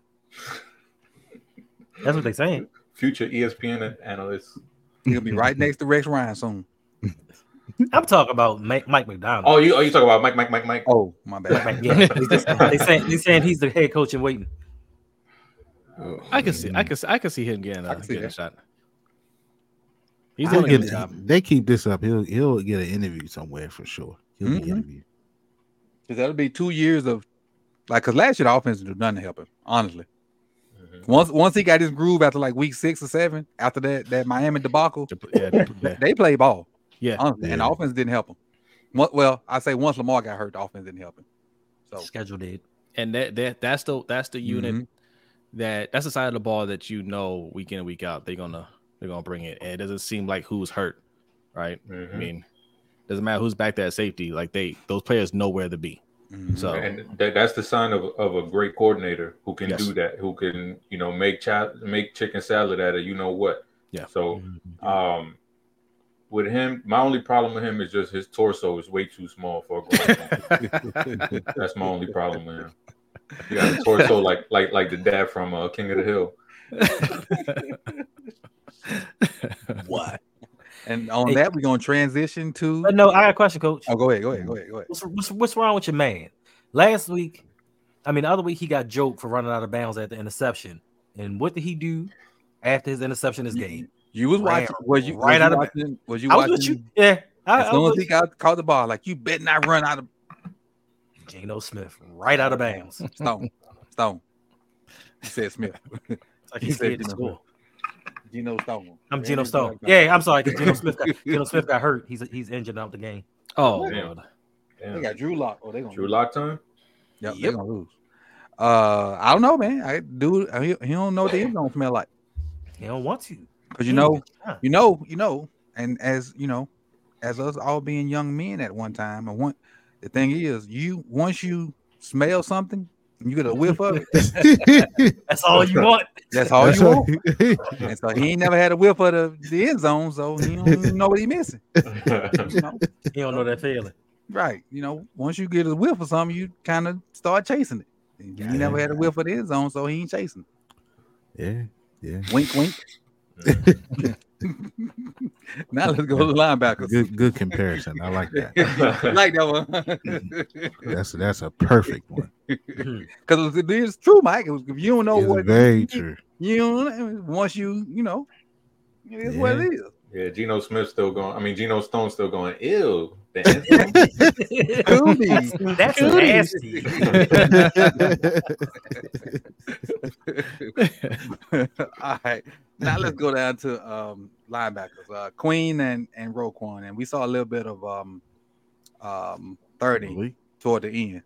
That's 2.03 2.15
what 2.15 2.23
they're 2.23 2.33
saying. 2.33 2.67
Future 2.93 3.27
ESPN 3.27 3.95
analyst. 4.03 4.59
He'll 5.05 5.21
be 5.21 5.31
right 5.31 5.57
next 5.57 5.77
to 5.77 5.85
Rex 5.85 6.05
Ryan 6.05 6.35
soon. 6.35 6.65
I'm 7.93 8.05
talking 8.05 8.31
about 8.31 8.61
Mike, 8.61 8.87
Mike 8.87 9.07
Macdonald. 9.07 9.45
Oh, 9.47 9.57
you 9.57 9.75
oh 9.75 9.81
you 9.81 9.91
talk 9.91 10.03
about 10.03 10.21
Mike, 10.21 10.35
Mike, 10.35 10.49
Mike, 10.49 10.65
Mike. 10.65 10.83
Oh, 10.87 11.13
my 11.25 11.39
bad. 11.39 11.63
Mike- 11.65 11.83
yeah, 11.83 11.93
they, 11.93 12.25
just, 12.25 12.47
they 12.47 12.77
saying 12.77 13.07
they 13.07 13.17
saying 13.17 13.43
he's 13.43 13.59
the 13.59 13.69
head 13.69 13.93
coach 13.93 14.13
in 14.13 14.21
waiting. 14.21 14.47
Oh, 15.99 16.19
I 16.31 16.41
can 16.41 16.53
see. 16.53 16.71
I 16.73 16.83
can. 16.83 16.97
I 17.07 17.17
can 17.17 17.29
see 17.29 17.43
him 17.45 17.62
getting 17.62 17.86
I 17.86 17.91
a, 17.93 17.95
can 17.95 18.03
see 18.03 18.13
getting 18.13 18.27
a 18.29 18.31
shot. 18.31 18.53
He's 20.36 20.49
He'll 20.51 20.62
doing 20.62 20.73
a 20.73 20.77
get- 20.77 20.81
good 20.81 20.91
job. 20.91 21.12
they 21.25 21.41
keep 21.41 21.65
this 21.65 21.88
up. 21.88 22.03
He'll 22.03 22.23
he'll 22.23 22.60
get 22.60 22.79
an 22.81 22.88
interview 22.88 23.27
somewhere 23.27 23.69
for 23.69 23.86
sure. 23.86 24.17
He'll 24.38 24.49
Mhm. 24.49 24.63
be 24.63 24.69
interviewed. 24.69 25.03
Because 26.05 26.17
that'll 26.19 26.36
be 26.36 26.49
two 26.49 26.69
years 26.69 27.05
of 27.05 27.25
like 27.89 28.03
because 28.03 28.15
last 28.15 28.39
year 28.39 28.45
the 28.45 28.53
offense 28.53 28.81
did 28.81 28.97
nothing 28.99 29.15
to 29.15 29.21
help 29.21 29.39
him, 29.39 29.47
honestly. 29.65 30.05
Mhm. 30.79 31.07
Once 31.07 31.29
once 31.31 31.55
he 31.55 31.63
got 31.63 31.81
his 31.81 31.89
groove 31.89 32.21
after 32.21 32.38
like 32.38 32.53
week 32.55 32.75
six 32.75 33.01
or 33.01 33.07
seven, 33.07 33.47
after 33.57 33.79
that 33.79 34.05
that 34.12 34.27
Miami 34.27 34.60
debacle, 34.60 35.07
Yeah, 35.33 35.49
yeah, 35.81 35.95
they 35.99 36.13
played 36.13 36.38
ball. 36.38 36.67
yeah. 36.99 37.15
Honestly, 37.17 37.49
and 37.51 37.62
the 37.62 37.67
offense 37.67 37.93
didn't 37.93 38.12
help 38.12 38.27
him. 38.29 38.36
One- 38.91 39.10
Well, 39.13 39.41
I 39.47 39.57
say 39.60 39.73
once 39.73 39.97
Lamar 39.97 40.21
got 40.21 40.38
hurt, 40.38 40.53
the 40.53 40.62
offense 40.62 40.86
didn't 40.86 41.01
help 41.01 41.17
him. 41.17 41.25
So 41.91 41.99
Schedule 42.01 42.38
did. 42.38 42.62
and 42.95 43.15
that 43.15 43.36
that 43.36 43.60
that's 43.62 43.83
the 43.83 44.03
that's 44.07 44.29
the 44.29 44.39
unit 44.39 44.75
Mhm. 44.75 44.88
That 45.58 45.91
that's 45.91 46.06
the 46.06 46.12
side 46.12 46.28
of 46.28 46.34
the 46.34 46.39
ball 46.39 46.65
that 46.67 46.89
you 46.89 47.04
know 47.04 47.50
week 47.54 47.72
in 47.72 47.80
and 47.80 47.86
week 47.88 48.04
out 48.04 48.26
they're 48.26 48.36
gonna 48.36 48.67
they're 49.00 49.10
gonna 49.10 49.22
bring 49.22 49.43
it. 49.43 49.58
And 49.62 49.72
it 49.72 49.78
doesn't 49.78 50.00
seem 50.00 50.26
like 50.28 50.46
who's 50.46 50.70
hurt, 50.70 51.02
right? 51.54 51.80
I 51.89 51.93
Mhm. 51.93 52.17
mean, 52.17 52.46
doesn't 53.08 53.24
matter 53.24 53.39
who's 53.39 53.54
back 53.56 53.76
there 53.76 53.88
at 53.88 53.93
safety. 53.93 54.32
Like 54.32 54.52
they 54.52 54.76
those 54.88 55.02
players 55.04 55.34
know 55.34 55.50
where 55.50 55.70
to 55.70 55.78
be. 55.78 56.02
mhm. 56.32 56.58
So 56.58 56.74
and 56.74 57.17
that, 57.17 57.34
that's 57.34 57.54
the 57.54 57.63
sign 57.63 57.93
of, 57.93 58.04
of 58.17 58.36
a 58.36 58.43
great 58.43 58.76
coordinator 58.76 59.36
who 59.46 59.54
can 59.56 59.70
Yes. 59.70 59.86
do 59.86 59.93
that, 59.93 60.17
who 60.20 60.34
can 60.34 60.78
you 60.89 60.98
know 60.98 61.12
make 61.12 61.41
cha- 61.41 61.72
make 61.82 62.15
chicken 62.15 62.41
salad 62.41 62.80
out 62.82 62.96
of 62.96 63.04
you 63.04 63.15
know 63.15 63.30
what. 63.32 63.65
Yeah. 63.91 64.06
So 64.08 64.41
um, 64.82 65.38
with 66.30 66.48
him, 66.48 66.84
my 66.86 67.00
only 67.00 67.22
problem 67.22 67.54
with 67.54 67.63
him 67.63 67.80
is 67.82 67.91
just 67.91 68.12
his 68.12 68.28
torso 68.28 68.78
is 68.80 68.89
way 68.89 69.06
too 69.06 69.28
small 69.30 69.62
for 69.62 69.80
a 69.80 69.96
grown 69.96 71.20
man. 71.30 71.41
That's 71.56 71.76
my 71.78 71.86
only 71.88 72.08
problem 72.08 72.46
with 72.46 72.58
him. 72.60 72.72
He 73.49 73.55
got 73.55 73.79
a 73.79 73.83
torso 73.83 74.19
like 74.19 74.45
like 74.49 74.71
like 74.71 74.89
the 74.89 74.97
dad 74.97 75.29
from 75.29 75.53
uh, 75.53 75.67
King 75.69 75.91
of 75.91 75.97
the 75.97 76.03
Hill. 76.03 76.33
What? 79.85 80.21
and 80.85 81.09
on 81.11 81.27
Hey. 81.27 81.33
that 81.35 81.53
we're 81.53 81.61
gonna 81.61 81.77
transition 81.77 82.53
to. 82.53 82.83
No, 82.93 83.09
I 83.09 83.21
got 83.23 83.29
a 83.31 83.33
question, 83.33 83.59
coach. 83.59 83.85
Oh, 83.89 83.95
go 83.95 84.09
ahead, 84.09 84.21
go 84.21 84.31
ahead, 84.31 84.47
go 84.47 84.55
ahead, 84.55 84.69
go 84.69 84.75
ahead. 84.77 84.87
What's, 84.89 85.01
what's 85.05 85.31
what's 85.31 85.55
wrong 85.57 85.75
with 85.75 85.87
your 85.87 85.95
man? 85.95 86.29
Last 86.71 87.09
week, 87.09 87.45
I 88.05 88.11
mean, 88.13 88.23
the 88.23 88.29
other 88.29 88.43
week 88.43 88.57
he 88.57 88.67
got 88.67 88.87
joked 88.87 89.19
for 89.19 89.27
running 89.27 89.51
out 89.51 89.63
of 89.63 89.71
bounds 89.71 89.97
at 89.97 90.09
the 90.09 90.15
interception. 90.17 90.79
And 91.17 91.39
what 91.39 91.53
did 91.55 91.63
he 91.63 91.75
do 91.75 92.07
after 92.63 92.91
his 92.91 93.01
interception 93.01 93.43
this 93.45 93.55
game? 93.55 93.89
You 94.13 94.29
was 94.29 94.39
Ran 94.41 94.61
watching. 94.61 94.75
Was 94.85 95.07
you 95.07 95.17
right 95.17 95.41
was 95.41 95.41
out 95.41 95.51
you 95.51 95.53
of- 95.53 95.57
watching? 95.59 95.99
Was 96.07 96.23
you 96.23 96.29
I 96.31 96.35
was 96.35 96.49
watching? 96.51 96.75
with 96.75 96.79
you. 96.79 96.83
Yeah. 97.03 97.19
I, 97.45 97.61
As 97.61 97.67
I 97.67 97.71
soon 97.71 97.81
was 97.81 97.97
as 97.97 98.03
he 98.03 98.09
got 98.09 98.37
caught 98.37 98.55
the 98.57 98.63
ball, 98.63 98.87
like 98.87 99.07
you 99.07 99.15
better 99.15 99.43
not 99.43 99.65
run 99.65 99.83
out 99.83 99.99
of 99.99 100.07
Geno 101.27 101.59
Smith 101.59 101.97
right 102.13 102.39
out 102.39 102.53
of 102.53 102.59
bounds. 102.59 103.01
Stone. 103.15 103.49
Stone. 103.91 104.21
He 105.21 105.27
said 105.27 105.51
Smith. 105.51 105.79
It's 106.09 106.21
like 106.53 106.61
He 106.61 106.67
he's 106.67 106.77
said 106.77 106.85
scared 106.85 106.99
to 106.99 107.03
Geno 107.05 107.15
score. 107.15 107.39
Geno 108.31 108.57
Stone. 108.59 108.97
I'm 109.11 109.17
Randy 109.19 109.27
Geno 109.29 109.43
Stone. 109.43 109.77
Stone. 109.77 109.89
Yeah, 109.89 110.13
I'm 110.13 110.21
sorry 110.21 110.43
because 110.43 110.59
Geno 110.59 110.73
Smith 110.73 110.97
got 110.97 111.07
Geno 111.25 111.43
Smith 111.43 111.67
got 111.67 111.81
hurt. 111.81 112.05
He's 112.07 112.21
he's 112.31 112.49
injured 112.49 112.77
out 112.77 112.91
the 112.91 112.97
game. 112.97 113.23
oh, 113.57 113.89
Damn. 113.89 114.05
Lord. 114.07 114.19
They 114.79 115.01
got 115.01 115.17
Drew 115.17 115.35
Lock. 115.35 115.59
Oh, 115.63 115.71
they 115.71 115.81
gonna 115.81 115.93
Drew 115.93 116.03
lose. 116.05 116.11
Lock 116.11 116.33
time. 116.33 116.59
Yep, 117.19 117.33
Yep. 117.35 117.41
they're 117.41 117.51
gonna 117.53 117.67
lose. 117.67 117.87
Uh, 118.59 119.17
I 119.19 119.33
don't 119.33 119.41
know, 119.41 119.57
man. 119.57 119.81
I 119.83 119.99
do. 119.99 120.47
He, 120.61 120.75
he 120.85 120.93
don't 120.93 121.15
know 121.15 121.23
what 121.23 121.31
the 121.31 121.41
end 121.41 121.53
zone 121.53 121.71
smell 121.73 121.91
like. 121.93 122.09
He 122.77 122.85
don't 122.85 123.03
want 123.03 123.21
to. 123.21 123.37
Cause 123.75 123.85
you 123.87 123.93
know, 123.93 124.21
Yeah. 124.45 124.57
you 124.61 124.69
know, 124.69 125.03
you 125.07 125.15
know, 125.15 125.49
and 125.75 125.99
as 126.01 126.33
you 126.37 126.47
know, 126.47 126.67
as 127.21 127.39
us 127.39 127.57
all 127.57 127.81
being 127.81 128.07
young 128.07 128.35
men 128.35 128.61
at 128.61 128.71
one 128.71 128.93
time, 128.93 129.27
and 129.27 129.37
one 129.37 129.55
the 130.01 130.10
thing 130.10 130.31
is, 130.31 130.67
you 130.67 131.03
once 131.10 131.41
you 131.43 131.73
smell 131.99 132.43
something, 132.43 132.88
you 133.19 133.36
get 133.36 133.45
a 133.47 133.53
whiff 133.53 133.79
of 133.79 133.97
it. 134.13 135.17
That's 135.27 135.43
all 135.43 135.63
you 135.63 135.81
want. 135.81 136.03
That's 136.31 136.51
all 136.51 136.65
That's 136.67 136.79
you 136.79 136.88
all- 136.88 137.05
want. 137.07 137.81
And 137.81 137.97
so 137.97 138.10
he 138.10 138.29
ain't 138.31 138.39
never 138.39 138.55
had 138.55 138.71
a 138.71 138.75
whiff 138.77 138.99
of 138.99 139.12
the, 139.41 139.49
the 139.49 139.69
end 139.69 139.79
zone, 139.79 140.12
so 140.12 140.38
he 140.38 140.55
don't 140.55 140.67
even 140.67 140.97
know 140.97 141.07
what 141.10 141.19
he 141.19 141.25
missing. 141.25 141.60
You 141.75 142.62
know? 142.62 142.79
He 143.13 143.21
don't 143.21 143.33
know 143.36 143.43
that 143.43 143.60
feeling. 143.60 143.93
Right. 144.29 144.62
You 144.71 144.81
know, 144.81 145.07
once 145.15 145.38
you 145.38 145.47
get 145.47 145.65
a 145.65 145.75
whiff 145.75 145.99
of 146.01 146.07
something, 146.10 146.36
you 146.36 146.51
kind 146.63 146.88
of 146.88 146.99
start 147.13 147.45
chasing 147.45 147.79
it. 147.81 147.88
And 148.19 148.51
He 148.51 148.57
never 148.57 148.77
had 148.79 148.91
a 148.91 148.95
whiff 148.95 149.15
of 149.17 149.25
the 149.25 149.33
end 149.33 149.47
zone, 149.47 149.69
so 149.71 149.86
he 149.88 150.01
ain't 150.01 150.12
chasing. 150.12 150.45
it. 151.36 151.69
yeah, 152.01 152.12
yeah. 152.12 152.21
Wink, 152.33 152.53
wink. 152.53 152.73
now 155.71 155.89
let's 155.89 156.06
go 156.06 156.17
to 156.19 156.26
the 156.26 156.34
linebackers. 156.34 156.89
Good, 156.89 157.15
good 157.15 157.36
comparison. 157.36 158.00
I 158.02 158.10
like 158.10 158.30
that. 158.32 158.52
I 159.04 159.10
like 159.12 159.34
that 159.34 159.45
one. 159.47 159.65
Mm-hmm. 159.65 160.91
That's 160.93 161.12
that's 161.13 161.41
a 161.41 161.50
perfect 161.50 162.10
one. 162.10 162.30
Mm-hmm. 162.50 163.02
Because 163.26 163.58
it 163.58 163.69
is 163.71 163.97
true, 163.97 164.19
Mike. 164.23 164.45
If 164.47 164.78
you 164.80 164.95
don't 164.97 165.06
know 165.06 165.19
It's 165.19 165.28
what 165.28 165.45
very 165.45 165.86
true. 165.88 166.15
you 166.39 166.58
don't 166.58 167.26
once 167.26 167.56
you 167.56 167.86
you 167.91 168.04
know, 168.04 168.28
it 169.10 169.17
is 169.19 169.36
what 169.38 169.60
it 169.60 169.73
is. 169.73 169.82
yeah, 170.13 170.30
Geno 170.30 170.60
Smith 170.60 170.89
still 170.89 171.12
going. 171.12 171.36
I 171.36 171.39
mean, 171.39 171.56
Geno 171.56 171.82
Stone 171.82 172.12
still 172.12 172.30
going. 172.30 172.56
Ew. 172.62 173.17
The 173.43 173.47
end 173.47 173.65
zone? 173.67 175.06
Could 175.06 175.19
be. 175.19 175.73
That's 175.76 176.00
Could 176.00 176.12
be. 176.17 176.28
nasty. 176.28 176.86
All 182.02 182.19
right. 182.23 182.43
Now 182.80 182.97
let's 182.97 183.15
go 183.15 183.34
down 183.34 183.58
to 183.58 183.91
um 183.91 184.30
linebackers. 184.50 185.10
Uh 185.13 185.30
Queen 185.32 185.80
and 185.82 186.08
and 186.15 186.34
Roquan. 186.34 186.88
And 186.88 186.97
we 186.97 187.06
saw 187.06 187.26
a 187.26 187.28
little 187.28 187.45
bit 187.45 187.67
of 187.67 187.84
um 187.84 188.21
um 189.02 189.58
30 189.80 190.34
toward 190.60 190.84
the 190.84 190.89
end. 190.89 191.21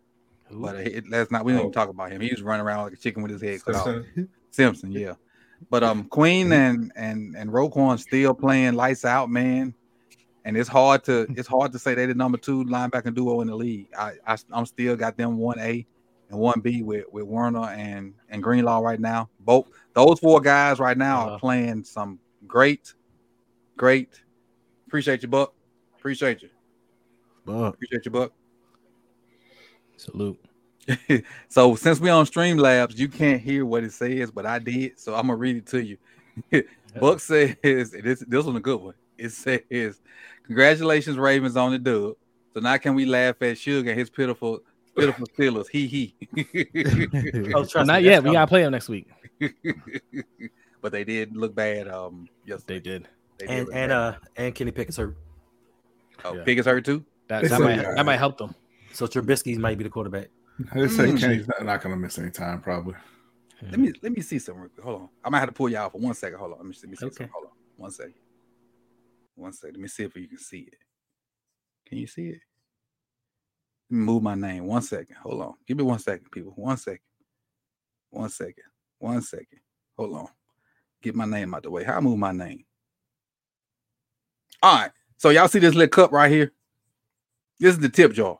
But 0.50 0.76
it, 0.76 1.08
let's 1.08 1.30
not 1.30 1.44
we 1.44 1.52
don't 1.52 1.60
even 1.60 1.72
talk 1.72 1.88
about 1.88 2.12
him. 2.12 2.20
He 2.20 2.30
was 2.30 2.42
running 2.42 2.66
around 2.66 2.84
like 2.84 2.92
a 2.92 2.96
chicken 2.96 3.22
with 3.22 3.32
his 3.32 3.40
head 3.42 3.64
cut 3.64 3.74
off. 3.74 3.84
Simpson? 3.84 4.28
Simpson, 4.50 4.92
yeah. 4.92 5.14
But 5.70 5.82
um 5.82 6.04
Queen 6.04 6.52
and 6.52 6.92
and 6.94 7.34
and 7.36 7.50
Roquan 7.50 7.98
still 7.98 8.34
playing 8.34 8.74
lights 8.74 9.04
out, 9.04 9.30
man. 9.30 9.74
And 10.44 10.56
it's 10.56 10.68
hard 10.68 11.04
to 11.04 11.26
it's 11.36 11.48
hard 11.48 11.72
to 11.72 11.78
say 11.78 11.94
they're 11.94 12.06
the 12.08 12.14
number 12.14 12.38
two 12.38 12.64
linebacker 12.64 13.14
duo 13.14 13.40
in 13.42 13.48
the 13.48 13.56
league. 13.56 13.88
I, 13.96 14.12
I 14.26 14.36
I'm 14.52 14.66
still 14.66 14.96
got 14.96 15.16
them 15.16 15.36
one 15.38 15.58
A 15.60 15.86
and 16.30 16.38
one 16.38 16.60
B 16.60 16.82
with 16.82 17.04
with 17.12 17.24
Warner 17.24 17.68
and 17.70 18.14
and 18.28 18.42
Greenlaw 18.42 18.80
right 18.80 19.00
now. 19.00 19.28
Both 19.40 19.68
those 19.94 20.18
four 20.18 20.40
guys 20.40 20.78
right 20.78 20.96
now 20.98 21.22
Uh-huh. 21.26 21.34
are 21.34 21.38
playing 21.38 21.84
some 21.84 22.18
great, 22.46 22.94
great. 23.76 24.20
Appreciate 24.86 25.22
you, 25.22 25.28
Buck. 25.28 25.54
Appreciate 25.96 26.42
you. 26.42 26.48
But 27.44 27.68
Appreciate 27.74 28.04
you, 28.04 28.10
Buck. 28.10 28.32
Salute. 29.96 30.38
so 31.48 31.76
since 31.76 32.00
we 32.00 32.10
on 32.10 32.26
Streamlabs, 32.26 32.98
you 32.98 33.08
can't 33.08 33.40
hear 33.40 33.64
what 33.64 33.84
it 33.84 33.92
says, 33.92 34.30
but 34.32 34.44
I 34.46 34.58
did, 34.58 34.98
so 34.98 35.14
I'm 35.14 35.22
gonna 35.28 35.36
read 35.36 35.56
it 35.56 35.66
to 35.66 35.82
you. 35.82 35.96
Buck 37.00 37.20
says 37.20 37.54
this 37.62 38.24
this 38.26 38.44
one 38.44 38.56
a 38.56 38.60
good 38.60 38.80
one. 38.80 38.94
It 39.22 39.30
says, 39.30 40.00
Congratulations, 40.44 41.16
Ravens, 41.16 41.56
on 41.56 41.72
the 41.72 41.78
dub. 41.78 42.14
So 42.54 42.60
now 42.60 42.76
can 42.76 42.94
we 42.94 43.06
laugh 43.06 43.36
at 43.40 43.56
Sugar 43.56 43.90
and 43.90 43.98
his 43.98 44.10
pitiful, 44.10 44.60
pitiful 44.96 45.26
Steelers? 45.38 45.66
He 45.70 45.86
he. 45.86 46.14
Oh, 47.54 47.64
trust 47.64 47.74
me, 47.74 47.80
Not 47.86 47.86
that's 47.86 48.04
yet. 48.04 48.24
We 48.24 48.32
gotta 48.32 48.46
play 48.46 48.62
them 48.62 48.72
next 48.72 48.88
week. 48.88 49.06
but 50.80 50.92
they 50.92 51.04
did 51.04 51.36
look 51.36 51.54
bad. 51.54 51.88
Um, 51.88 52.28
yes, 52.46 52.64
They 52.64 52.80
did. 52.80 53.08
They 53.38 53.46
did 53.46 53.50
and 53.56 53.66
look 53.66 53.74
and 53.76 53.88
bad. 53.90 53.96
uh 53.96 54.14
and 54.36 54.54
Kenny 54.54 54.70
Pickett's 54.72 54.96
hurt. 54.96 55.16
oh, 56.24 56.34
yeah. 56.34 56.42
Piggy's 56.44 56.66
hurt 56.66 56.84
too. 56.84 57.04
That, 57.28 57.48
that, 57.48 57.60
might, 57.60 57.76
that 57.94 58.04
might 58.04 58.16
help 58.18 58.36
them. 58.38 58.54
So 58.92 59.06
Trubisky 59.06 59.56
might 59.56 59.78
be 59.78 59.84
the 59.84 59.90
quarterback. 59.90 60.28
I 60.72 60.78
just 60.80 60.96
say 60.96 61.04
Mm. 61.04 61.18
Kenny's 61.18 61.48
not, 61.48 61.64
not 61.64 61.82
going 61.82 61.94
to 61.94 61.98
miss 61.98 62.18
any 62.18 62.30
time, 62.30 62.60
probably. 62.60 62.94
Let 63.62 63.78
me 63.78 63.92
let 64.02 64.12
me 64.12 64.20
see 64.22 64.38
something. 64.40 64.62
real 64.62 64.70
quick. 64.74 64.84
Hold 64.84 65.00
on. 65.02 65.08
I 65.24 65.30
might 65.30 65.38
have 65.38 65.48
to 65.48 65.54
pull 65.54 65.68
y'all 65.68 65.88
for 65.88 65.98
one 65.98 66.14
second. 66.14 66.38
Hold 66.40 66.52
on. 66.52 66.58
Let 66.58 66.66
me, 66.66 66.74
let 66.82 66.90
me 66.90 66.96
see 66.96 67.06
Okay. 67.06 67.14
something. 67.14 67.28
Hold 67.32 67.46
on. 67.46 67.52
One 67.76 67.90
second. 67.92 68.14
One 69.34 69.52
second. 69.52 69.74
Let 69.74 69.82
me 69.82 69.88
see 69.88 70.04
if 70.04 70.16
you 70.16 70.28
can 70.28 70.38
see 70.38 70.60
it. 70.60 70.78
Can 71.86 71.98
you 71.98 72.06
see 72.06 72.28
it? 72.28 72.40
Move 73.90 74.22
my 74.22 74.34
name. 74.34 74.66
One 74.66 74.82
second. 74.82 75.16
Hold 75.22 75.42
on. 75.42 75.54
Give 75.66 75.76
me 75.76 75.84
one 75.84 75.98
second, 75.98 76.30
people. 76.30 76.52
One 76.56 76.76
second. 76.76 77.00
One 78.10 78.28
second. 78.28 78.64
One 78.98 79.22
second. 79.22 79.60
Hold 79.98 80.16
on. 80.16 80.28
Get 81.02 81.14
my 81.14 81.26
name 81.26 81.54
out 81.54 81.64
the 81.64 81.70
way. 81.70 81.84
How 81.84 81.96
I 81.96 82.00
move 82.00 82.18
my 82.18 82.32
name? 82.32 82.64
All 84.62 84.78
right. 84.78 84.90
So 85.16 85.30
y'all 85.30 85.48
see 85.48 85.58
this 85.58 85.74
little 85.74 85.88
cup 85.88 86.12
right 86.12 86.30
here? 86.30 86.52
This 87.58 87.74
is 87.74 87.80
the 87.80 87.88
tip 87.88 88.12
jar. 88.12 88.38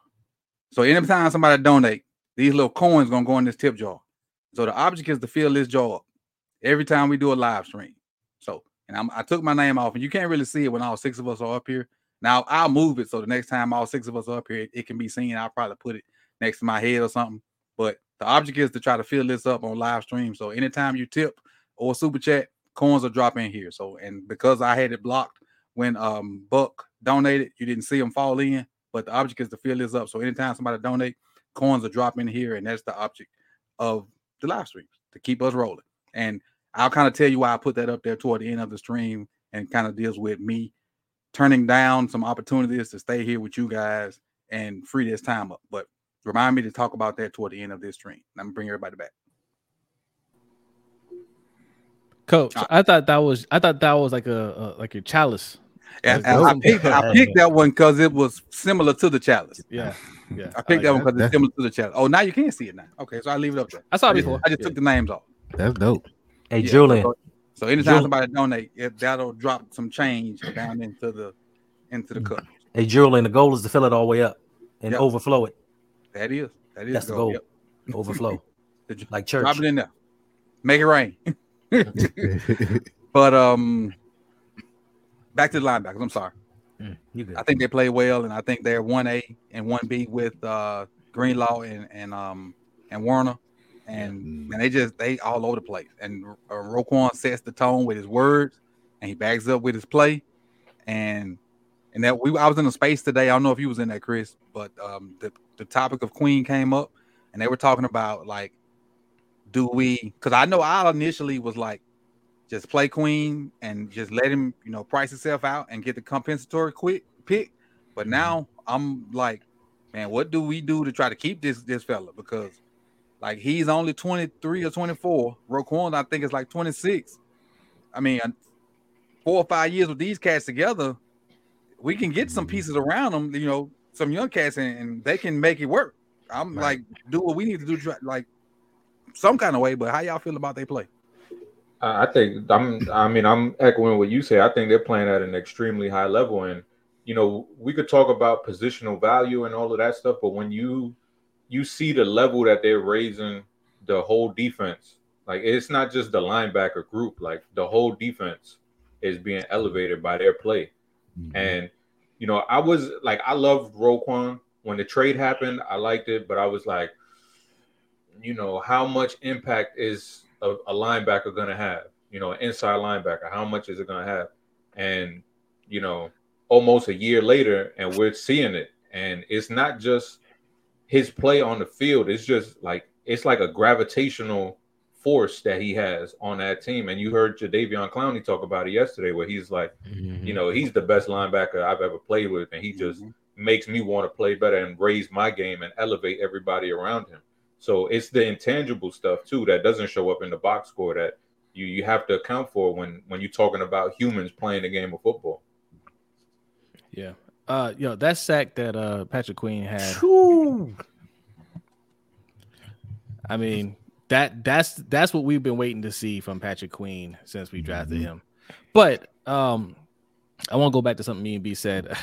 So 0.72 0.82
anytime 0.82 1.30
somebody 1.30 1.62
donate, 1.62 2.04
these 2.36 2.54
little 2.54 2.70
coins 2.70 3.10
gonna 3.10 3.26
go 3.26 3.38
in 3.38 3.44
this 3.44 3.56
tip 3.56 3.76
jar. 3.76 4.00
So 4.54 4.64
the 4.64 4.74
object 4.74 5.08
is 5.08 5.18
to 5.18 5.26
fill 5.26 5.52
this 5.52 5.68
jar 5.68 5.96
up 5.96 6.06
every 6.62 6.84
time 6.84 7.08
we 7.08 7.16
do 7.16 7.32
a 7.32 7.34
live 7.34 7.66
stream. 7.66 7.94
And 8.92 8.98
I'm, 8.98 9.10
I 9.16 9.22
took 9.22 9.42
my 9.42 9.54
name 9.54 9.78
off, 9.78 9.94
and 9.94 10.02
you 10.02 10.10
can't 10.10 10.28
really 10.28 10.44
see 10.44 10.64
it 10.64 10.68
when 10.68 10.82
all 10.82 10.98
six 10.98 11.18
of 11.18 11.26
us 11.26 11.40
are 11.40 11.56
up 11.56 11.66
here. 11.66 11.88
Now 12.20 12.44
I'll 12.46 12.68
move 12.68 12.98
it 12.98 13.08
so 13.08 13.22
the 13.22 13.26
next 13.26 13.46
time 13.46 13.72
all 13.72 13.86
six 13.86 14.06
of 14.06 14.16
us 14.18 14.28
are 14.28 14.36
up 14.36 14.48
here, 14.48 14.60
it, 14.60 14.70
it 14.74 14.86
can 14.86 14.98
be 14.98 15.08
seen. 15.08 15.34
I'll 15.34 15.48
probably 15.48 15.76
put 15.76 15.96
it 15.96 16.04
next 16.42 16.58
to 16.58 16.66
my 16.66 16.78
head 16.78 17.00
or 17.00 17.08
something. 17.08 17.40
But 17.78 17.96
the 18.20 18.26
object 18.26 18.58
is 18.58 18.70
to 18.72 18.80
try 18.80 18.98
to 18.98 19.02
fill 19.02 19.26
this 19.26 19.46
up 19.46 19.64
on 19.64 19.78
live 19.78 20.02
stream. 20.02 20.34
So 20.34 20.50
anytime 20.50 20.94
you 20.94 21.06
tip 21.06 21.40
or 21.76 21.94
super 21.94 22.18
chat, 22.18 22.48
coins 22.74 23.02
are 23.02 23.08
dropping 23.08 23.50
here. 23.50 23.70
So 23.70 23.96
and 23.96 24.28
because 24.28 24.60
I 24.60 24.76
had 24.76 24.92
it 24.92 25.02
blocked 25.02 25.38
when 25.72 25.96
um 25.96 26.44
Buck 26.50 26.84
donated, 27.02 27.52
you 27.58 27.64
didn't 27.64 27.84
see 27.84 27.98
them 27.98 28.12
fall 28.12 28.38
in. 28.40 28.66
But 28.92 29.06
the 29.06 29.12
object 29.12 29.40
is 29.40 29.48
to 29.48 29.56
fill 29.56 29.78
this 29.78 29.94
up. 29.94 30.10
So 30.10 30.20
anytime 30.20 30.54
somebody 30.54 30.82
donate, 30.82 31.16
coins 31.54 31.82
are 31.82 31.88
dropping 31.88 32.28
here, 32.28 32.56
and 32.56 32.66
that's 32.66 32.82
the 32.82 32.94
object 32.94 33.30
of 33.78 34.06
the 34.42 34.48
live 34.48 34.68
streams 34.68 35.00
to 35.14 35.18
keep 35.18 35.40
us 35.40 35.54
rolling. 35.54 35.78
And 36.12 36.42
I'll 36.74 36.90
kind 36.90 37.06
of 37.08 37.14
tell 37.14 37.28
you 37.28 37.38
why 37.40 37.52
I 37.52 37.56
put 37.56 37.74
that 37.76 37.90
up 37.90 38.02
there 38.02 38.16
toward 38.16 38.40
the 38.40 38.50
end 38.50 38.60
of 38.60 38.70
the 38.70 38.78
stream 38.78 39.28
and 39.52 39.70
kind 39.70 39.86
of 39.86 39.96
deals 39.96 40.18
with 40.18 40.40
me 40.40 40.72
turning 41.32 41.66
down 41.66 42.08
some 42.08 42.24
opportunities 42.24 42.90
to 42.90 42.98
stay 42.98 43.24
here 43.24 43.40
with 43.40 43.56
you 43.56 43.68
guys 43.68 44.20
and 44.50 44.86
free 44.86 45.08
this 45.08 45.20
time 45.20 45.52
up. 45.52 45.60
But 45.70 45.86
remind 46.24 46.56
me 46.56 46.62
to 46.62 46.70
talk 46.70 46.94
about 46.94 47.16
that 47.18 47.32
toward 47.32 47.52
the 47.52 47.62
end 47.62 47.72
of 47.72 47.80
this 47.80 47.96
stream. 47.96 48.20
I'm 48.38 48.46
gonna 48.46 48.54
bring 48.54 48.68
everybody 48.68 48.96
back. 48.96 49.10
Coach, 52.26 52.54
I 52.70 52.82
thought 52.82 53.06
that 53.06 53.16
was 53.18 53.46
I 53.50 53.58
thought 53.58 53.80
that 53.80 53.92
was 53.92 54.12
like 54.12 54.26
a, 54.26 54.76
a 54.76 54.78
like 54.78 54.94
a 54.94 55.00
chalice. 55.00 55.58
And, 56.04 56.24
and 56.26 56.44
I, 56.44 56.54
picked, 56.58 56.84
I 56.86 57.12
picked 57.14 57.36
that 57.36 57.52
one 57.52 57.70
because 57.70 57.98
it 57.98 58.10
was 58.10 58.40
similar 58.50 58.94
to 58.94 59.10
the 59.10 59.20
chalice. 59.20 59.60
Yeah, 59.68 59.94
yeah. 60.34 60.50
I 60.56 60.62
picked 60.62 60.82
that 60.84 60.94
one 60.94 61.04
because 61.04 61.20
it's 61.20 61.32
similar 61.32 61.52
to 61.58 61.62
the 61.62 61.70
chalice. 61.70 61.92
Oh, 61.94 62.06
now 62.06 62.20
you 62.20 62.32
can't 62.32 62.52
see 62.52 62.68
it 62.68 62.74
now. 62.74 62.86
Okay, 63.00 63.20
so 63.22 63.30
I 63.30 63.36
leave 63.36 63.54
it 63.54 63.60
up 63.60 63.68
there. 63.68 63.84
I 63.92 63.98
saw 63.98 64.10
it 64.10 64.14
before. 64.14 64.40
I 64.44 64.48
just 64.48 64.60
Yeah. 64.60 64.66
took 64.68 64.74
the 64.76 64.80
names 64.80 65.10
off. 65.10 65.22
That's 65.54 65.74
dope. 65.74 66.08
Hey, 66.52 66.58
Yeah, 66.60 66.70
Julian. 66.70 67.02
So, 67.02 67.14
so 67.54 67.66
anytime 67.66 67.94
Jul- 67.94 68.02
somebody 68.02 68.30
donate, 68.32 68.70
if 68.76 68.98
that'll 68.98 69.32
drop 69.32 69.72
some 69.72 69.88
change 69.88 70.40
down 70.54 70.82
into 70.82 71.10
the 71.10 71.32
into 71.90 72.12
the 72.14 72.20
cup. 72.20 72.44
Hey, 72.74 72.84
Julian. 72.84 73.24
The 73.24 73.30
goal 73.30 73.54
is 73.54 73.62
to 73.62 73.68
fill 73.70 73.84
it 73.86 73.92
all 73.92 74.02
the 74.02 74.06
way 74.06 74.22
up 74.22 74.36
and 74.82 74.92
Yep. 74.92 75.00
overflow 75.00 75.46
it. 75.46 75.56
That 76.12 76.30
is 76.30 76.50
that 76.74 76.86
is 76.88 76.92
That's 76.92 77.06
the 77.06 77.14
goal. 77.14 77.32
goal. 77.32 77.40
Overflow. 78.00 78.42
Like 79.10 79.24
church. 79.24 79.44
Drop 79.44 79.56
it 79.56 79.64
in 79.64 79.76
there. 79.76 79.90
Make 80.62 80.80
it 80.82 80.86
rain. 80.86 81.16
But 83.14 83.34
um, 83.34 83.94
back 85.34 85.50
to 85.52 85.60
the 85.60 85.66
linebackers. 85.66 86.00
I'm 86.02 86.08
sorry. 86.10 86.32
Mm, 86.80 86.96
you 87.14 87.24
good? 87.24 87.36
I 87.36 87.42
think 87.42 87.60
they 87.60 87.68
play 87.68 87.88
well, 87.90 88.24
and 88.24 88.32
I 88.32 88.40
think 88.42 88.62
they're 88.64 88.82
one 88.82 89.06
A 89.06 89.22
and 89.50 89.66
one 89.66 89.80
B 89.86 90.06
with 90.10 90.42
uh, 90.44 90.86
Greenlaw 91.12 91.60
and 91.62 91.88
and 91.90 92.12
um 92.14 92.54
and 92.90 93.02
Warner, 93.04 93.36
and 93.92 94.48
Yeah. 94.48 94.54
and 94.54 94.62
they 94.62 94.70
just 94.70 94.98
they 94.98 95.18
all 95.18 95.44
over 95.46 95.56
the 95.56 95.62
place. 95.62 95.88
And 96.00 96.24
uh, 96.50 96.54
Roquan 96.54 97.14
sets 97.14 97.42
the 97.42 97.52
tone 97.52 97.84
with 97.84 97.96
his 97.96 98.06
words, 98.06 98.58
and 99.00 99.08
he 99.08 99.14
backs 99.14 99.48
up 99.48 99.62
with 99.62 99.74
his 99.74 99.84
play, 99.84 100.22
and 100.86 101.38
and 101.94 102.02
that 102.04 102.20
we 102.20 102.36
I 102.38 102.48
was 102.48 102.58
in 102.58 102.66
a 102.66 102.72
space 102.72 103.02
today. 103.02 103.28
I 103.30 103.34
don't 103.34 103.42
know 103.42 103.52
if 103.52 103.60
you 103.60 103.68
was 103.68 103.78
in 103.78 103.88
that, 103.88 104.02
Chris, 104.02 104.36
but 104.52 104.72
um 104.82 105.14
the 105.20 105.32
the 105.58 105.64
topic 105.64 106.02
of 106.02 106.12
Queen 106.14 106.44
came 106.44 106.72
up, 106.72 106.90
and 107.32 107.42
they 107.42 107.48
were 107.48 107.56
talking 107.56 107.84
about 107.84 108.26
like, 108.26 108.52
do 109.50 109.66
we? 109.68 109.98
Because 110.02 110.32
I 110.32 110.46
know 110.46 110.60
I 110.60 110.88
initially 110.90 111.38
was 111.38 111.56
like 111.56 111.82
just 112.48 112.68
play 112.68 112.88
Queen 112.88 113.50
and 113.62 113.90
just 113.90 114.10
let 114.10 114.26
him, 114.30 114.54
you 114.64 114.70
know, 114.70 114.84
price 114.84 115.10
himself 115.10 115.44
out 115.44 115.66
and 115.70 115.84
get 115.84 115.94
the 115.94 116.02
compensatory 116.02 116.72
quick 116.72 117.04
pick. 117.24 117.50
But 117.94 118.06
now 118.06 118.48
I'm 118.66 119.10
like, 119.12 119.42
man, 119.92 120.10
what 120.10 120.30
do 120.30 120.40
we 120.40 120.60
do 120.60 120.84
to 120.84 120.92
try 120.92 121.08
to 121.08 121.14
keep 121.14 121.40
this 121.42 121.62
this 121.62 121.84
fella? 121.84 122.12
Because 122.14 122.50
like 123.22 123.38
he's 123.38 123.68
only 123.68 123.94
23 123.94 124.64
or 124.64 124.70
24. 124.70 125.36
Roquan, 125.48 125.94
I 125.94 126.02
think, 126.02 126.24
is 126.24 126.32
like 126.32 126.50
26. 126.50 127.18
I 127.94 128.00
mean, 128.00 128.20
uh, 128.22 128.28
four 129.24 129.36
or 129.38 129.44
five 129.44 129.72
years 129.72 129.88
with 129.88 129.98
these 129.98 130.18
cats 130.18 130.44
together, 130.44 130.96
we 131.80 131.94
can 131.94 132.10
get 132.10 132.30
some 132.30 132.44
mm-hmm. 132.44 132.50
pieces 132.50 132.76
around 132.76 133.12
them, 133.12 133.34
you 133.34 133.46
know, 133.46 133.70
some 133.92 134.10
young 134.10 134.28
cats, 134.28 134.56
and, 134.56 134.76
and 134.76 135.04
they 135.04 135.16
can 135.16 135.38
make 135.38 135.60
it 135.60 135.66
work. 135.66 135.94
I'm 136.30 136.56
Right. 136.56 136.78
like, 136.78 136.80
do 137.10 137.20
what 137.20 137.36
we 137.36 137.44
need 137.44 137.60
to 137.60 137.76
do, 137.76 137.94
like 138.02 138.26
some 139.14 139.38
kind 139.38 139.54
of 139.54 139.62
way. 139.62 139.76
But 139.76 139.92
how 139.94 140.00
y'all 140.00 140.18
feel 140.18 140.36
about 140.36 140.56
they 140.56 140.64
play? 140.64 140.88
I 141.80 142.02
I 142.02 142.12
think 142.12 142.50
I'm. 142.50 142.90
I 142.90 143.06
mean, 143.06 143.24
I'm 143.24 143.54
echoing 143.60 143.98
what 143.98 144.08
you 144.08 144.22
say. 144.22 144.40
I 144.40 144.48
think 144.48 144.68
they're 144.68 144.80
playing 144.80 145.08
at 145.08 145.22
an 145.22 145.36
extremely 145.36 145.88
high 145.88 146.06
level, 146.06 146.44
and 146.44 146.64
you 147.04 147.14
know, 147.14 147.46
we 147.56 147.72
could 147.72 147.88
talk 147.88 148.08
about 148.08 148.44
positional 148.44 149.00
value 149.00 149.44
and 149.44 149.54
all 149.54 149.72
of 149.72 149.78
that 149.78 149.94
stuff, 149.94 150.16
but 150.22 150.30
when 150.30 150.50
you 150.50 150.94
you 151.52 151.64
see 151.64 151.92
the 151.92 152.04
level 152.04 152.44
that 152.44 152.62
they're 152.62 152.80
raising 152.80 153.42
the 153.84 154.00
whole 154.00 154.30
defense, 154.30 154.96
like 155.26 155.42
it's 155.44 155.68
not 155.68 155.92
just 155.92 156.10
the 156.10 156.20
linebacker 156.20 156.88
group, 156.88 157.20
like 157.20 157.44
the 157.54 157.66
whole 157.66 157.92
defense 157.92 158.56
is 159.02 159.18
being 159.18 159.44
elevated 159.50 160.02
by 160.02 160.16
their 160.16 160.32
play. 160.32 160.70
Mhm. 161.20 161.32
And 161.34 161.70
you 162.18 162.26
know, 162.26 162.38
I 162.48 162.58
was 162.58 162.90
like, 163.02 163.20
I 163.26 163.34
loved 163.34 163.74
Roquan 163.74 164.40
when 164.62 164.78
the 164.78 164.84
trade 164.84 165.16
happened. 165.16 165.60
I 165.68 165.76
liked 165.76 166.08
it, 166.08 166.26
but 166.26 166.38
I 166.38 166.46
was 166.46 166.64
like, 166.64 166.90
you 168.22 168.32
know, 168.32 168.60
how 168.60 168.86
much 168.86 169.16
impact 169.22 169.78
is 169.78 170.22
a, 170.40 170.52
a 170.68 170.72
linebacker 170.72 171.34
going 171.34 171.48
to 171.48 171.56
have? 171.56 171.88
You 172.10 172.20
know, 172.20 172.32
an 172.32 172.40
inside 172.40 172.76
linebacker, 172.76 173.30
how 173.30 173.44
much 173.44 173.68
is 173.68 173.78
it 173.78 173.86
going 173.86 174.06
to 174.06 174.10
have? 174.10 174.28
And 174.76 175.22
you 175.68 175.82
know, 175.82 176.10
almost 176.48 176.88
a 176.88 176.94
year 176.94 177.20
later, 177.20 177.74
and 177.76 177.94
we're 177.94 178.14
seeing 178.14 178.54
it, 178.54 178.70
and 178.92 179.24
it's 179.28 179.50
not 179.50 179.78
just 179.78 180.21
his 180.92 181.10
play 181.10 181.40
on 181.40 181.58
the 181.58 181.64
field. 181.80 182.10
is 182.10 182.26
just 182.26 182.62
like 182.62 182.82
it's 183.06 183.24
like 183.24 183.40
a 183.40 183.48
gravitational 183.48 184.58
force 185.04 185.40
that 185.40 185.58
he 185.60 185.72
has 185.74 186.14
on 186.20 186.36
that 186.38 186.60
team. 186.62 186.88
And 186.90 187.00
you 187.00 187.10
heard 187.10 187.38
Jadeveon 187.38 187.90
Clowney 187.90 188.22
talk 188.22 188.42
about 188.42 188.68
it 188.68 188.72
yesterday, 188.72 189.12
where 189.12 189.26
he's 189.26 189.50
like 189.50 189.72
Mhm. 189.84 190.26
you 190.26 190.34
know, 190.34 190.50
he's 190.50 190.70
the 190.72 190.82
best 190.92 191.08
linebacker 191.08 191.62
I've 191.62 191.80
ever 191.88 191.98
played 191.98 192.30
with, 192.30 192.48
and 192.52 192.62
he 192.62 192.72
just 192.72 193.02
makes 193.36 193.66
me 193.68 193.80
want 193.80 194.04
to 194.04 194.14
play 194.20 194.34
better 194.34 194.58
and 194.64 194.78
raise 194.78 195.10
my 195.10 195.30
game 195.30 195.62
and 195.62 195.72
elevate 195.78 196.20
everybody 196.20 196.70
around 196.70 197.08
him. 197.08 197.22
So 197.58 197.86
it's 197.86 198.10
the 198.10 198.24
intangible 198.26 198.92
stuff 198.92 199.24
too 199.24 199.46
that 199.46 199.62
doesn't 199.62 199.88
show 199.94 200.10
up 200.10 200.22
in 200.22 200.28
the 200.30 200.36
box 200.48 200.68
score 200.68 200.94
that 200.94 201.14
you 201.54 201.64
you 201.76 201.82
have 201.84 202.06
to 202.08 202.14
account 202.20 202.50
for 202.54 202.66
when 202.78 203.02
when 203.08 203.20
you're 203.22 203.38
talking 203.42 203.62
about 203.62 203.94
humans 204.00 204.30
playing 204.42 204.62
the 204.62 204.68
game 204.78 204.92
of 204.92 205.00
football. 205.00 205.40
Yeah. 207.02 207.12
Uh, 207.52 207.74
yo, 207.76 207.94
that 207.96 208.16
sack 208.16 208.54
that 208.54 208.74
uh 208.76 209.04
Patrick 209.04 209.36
Queen 209.36 209.62
had. 209.64 209.82
Whew. 209.96 210.74
I 213.28 213.36
mean, 213.36 213.76
that 214.08 214.42
that's 214.42 214.74
that's 214.74 215.12
what 215.12 215.24
we've 215.24 215.42
been 215.42 215.58
waiting 215.58 215.82
to 215.82 215.92
see 215.92 216.20
from 216.20 216.40
Patrick 216.40 216.72
Queen 216.72 217.18
since 217.26 217.52
we 217.52 217.60
drafted 217.60 217.98
Mhm. 218.00 218.04
him. 218.04 218.22
But 218.72 219.08
um, 219.26 219.76
I 220.50 220.56
want 220.56 220.72
to 220.72 220.76
go 220.76 220.80
back 220.82 220.96
to 220.96 221.02
something 221.02 221.22
me 221.22 221.34
and 221.34 221.44
B 221.44 221.54
said. 221.54 221.94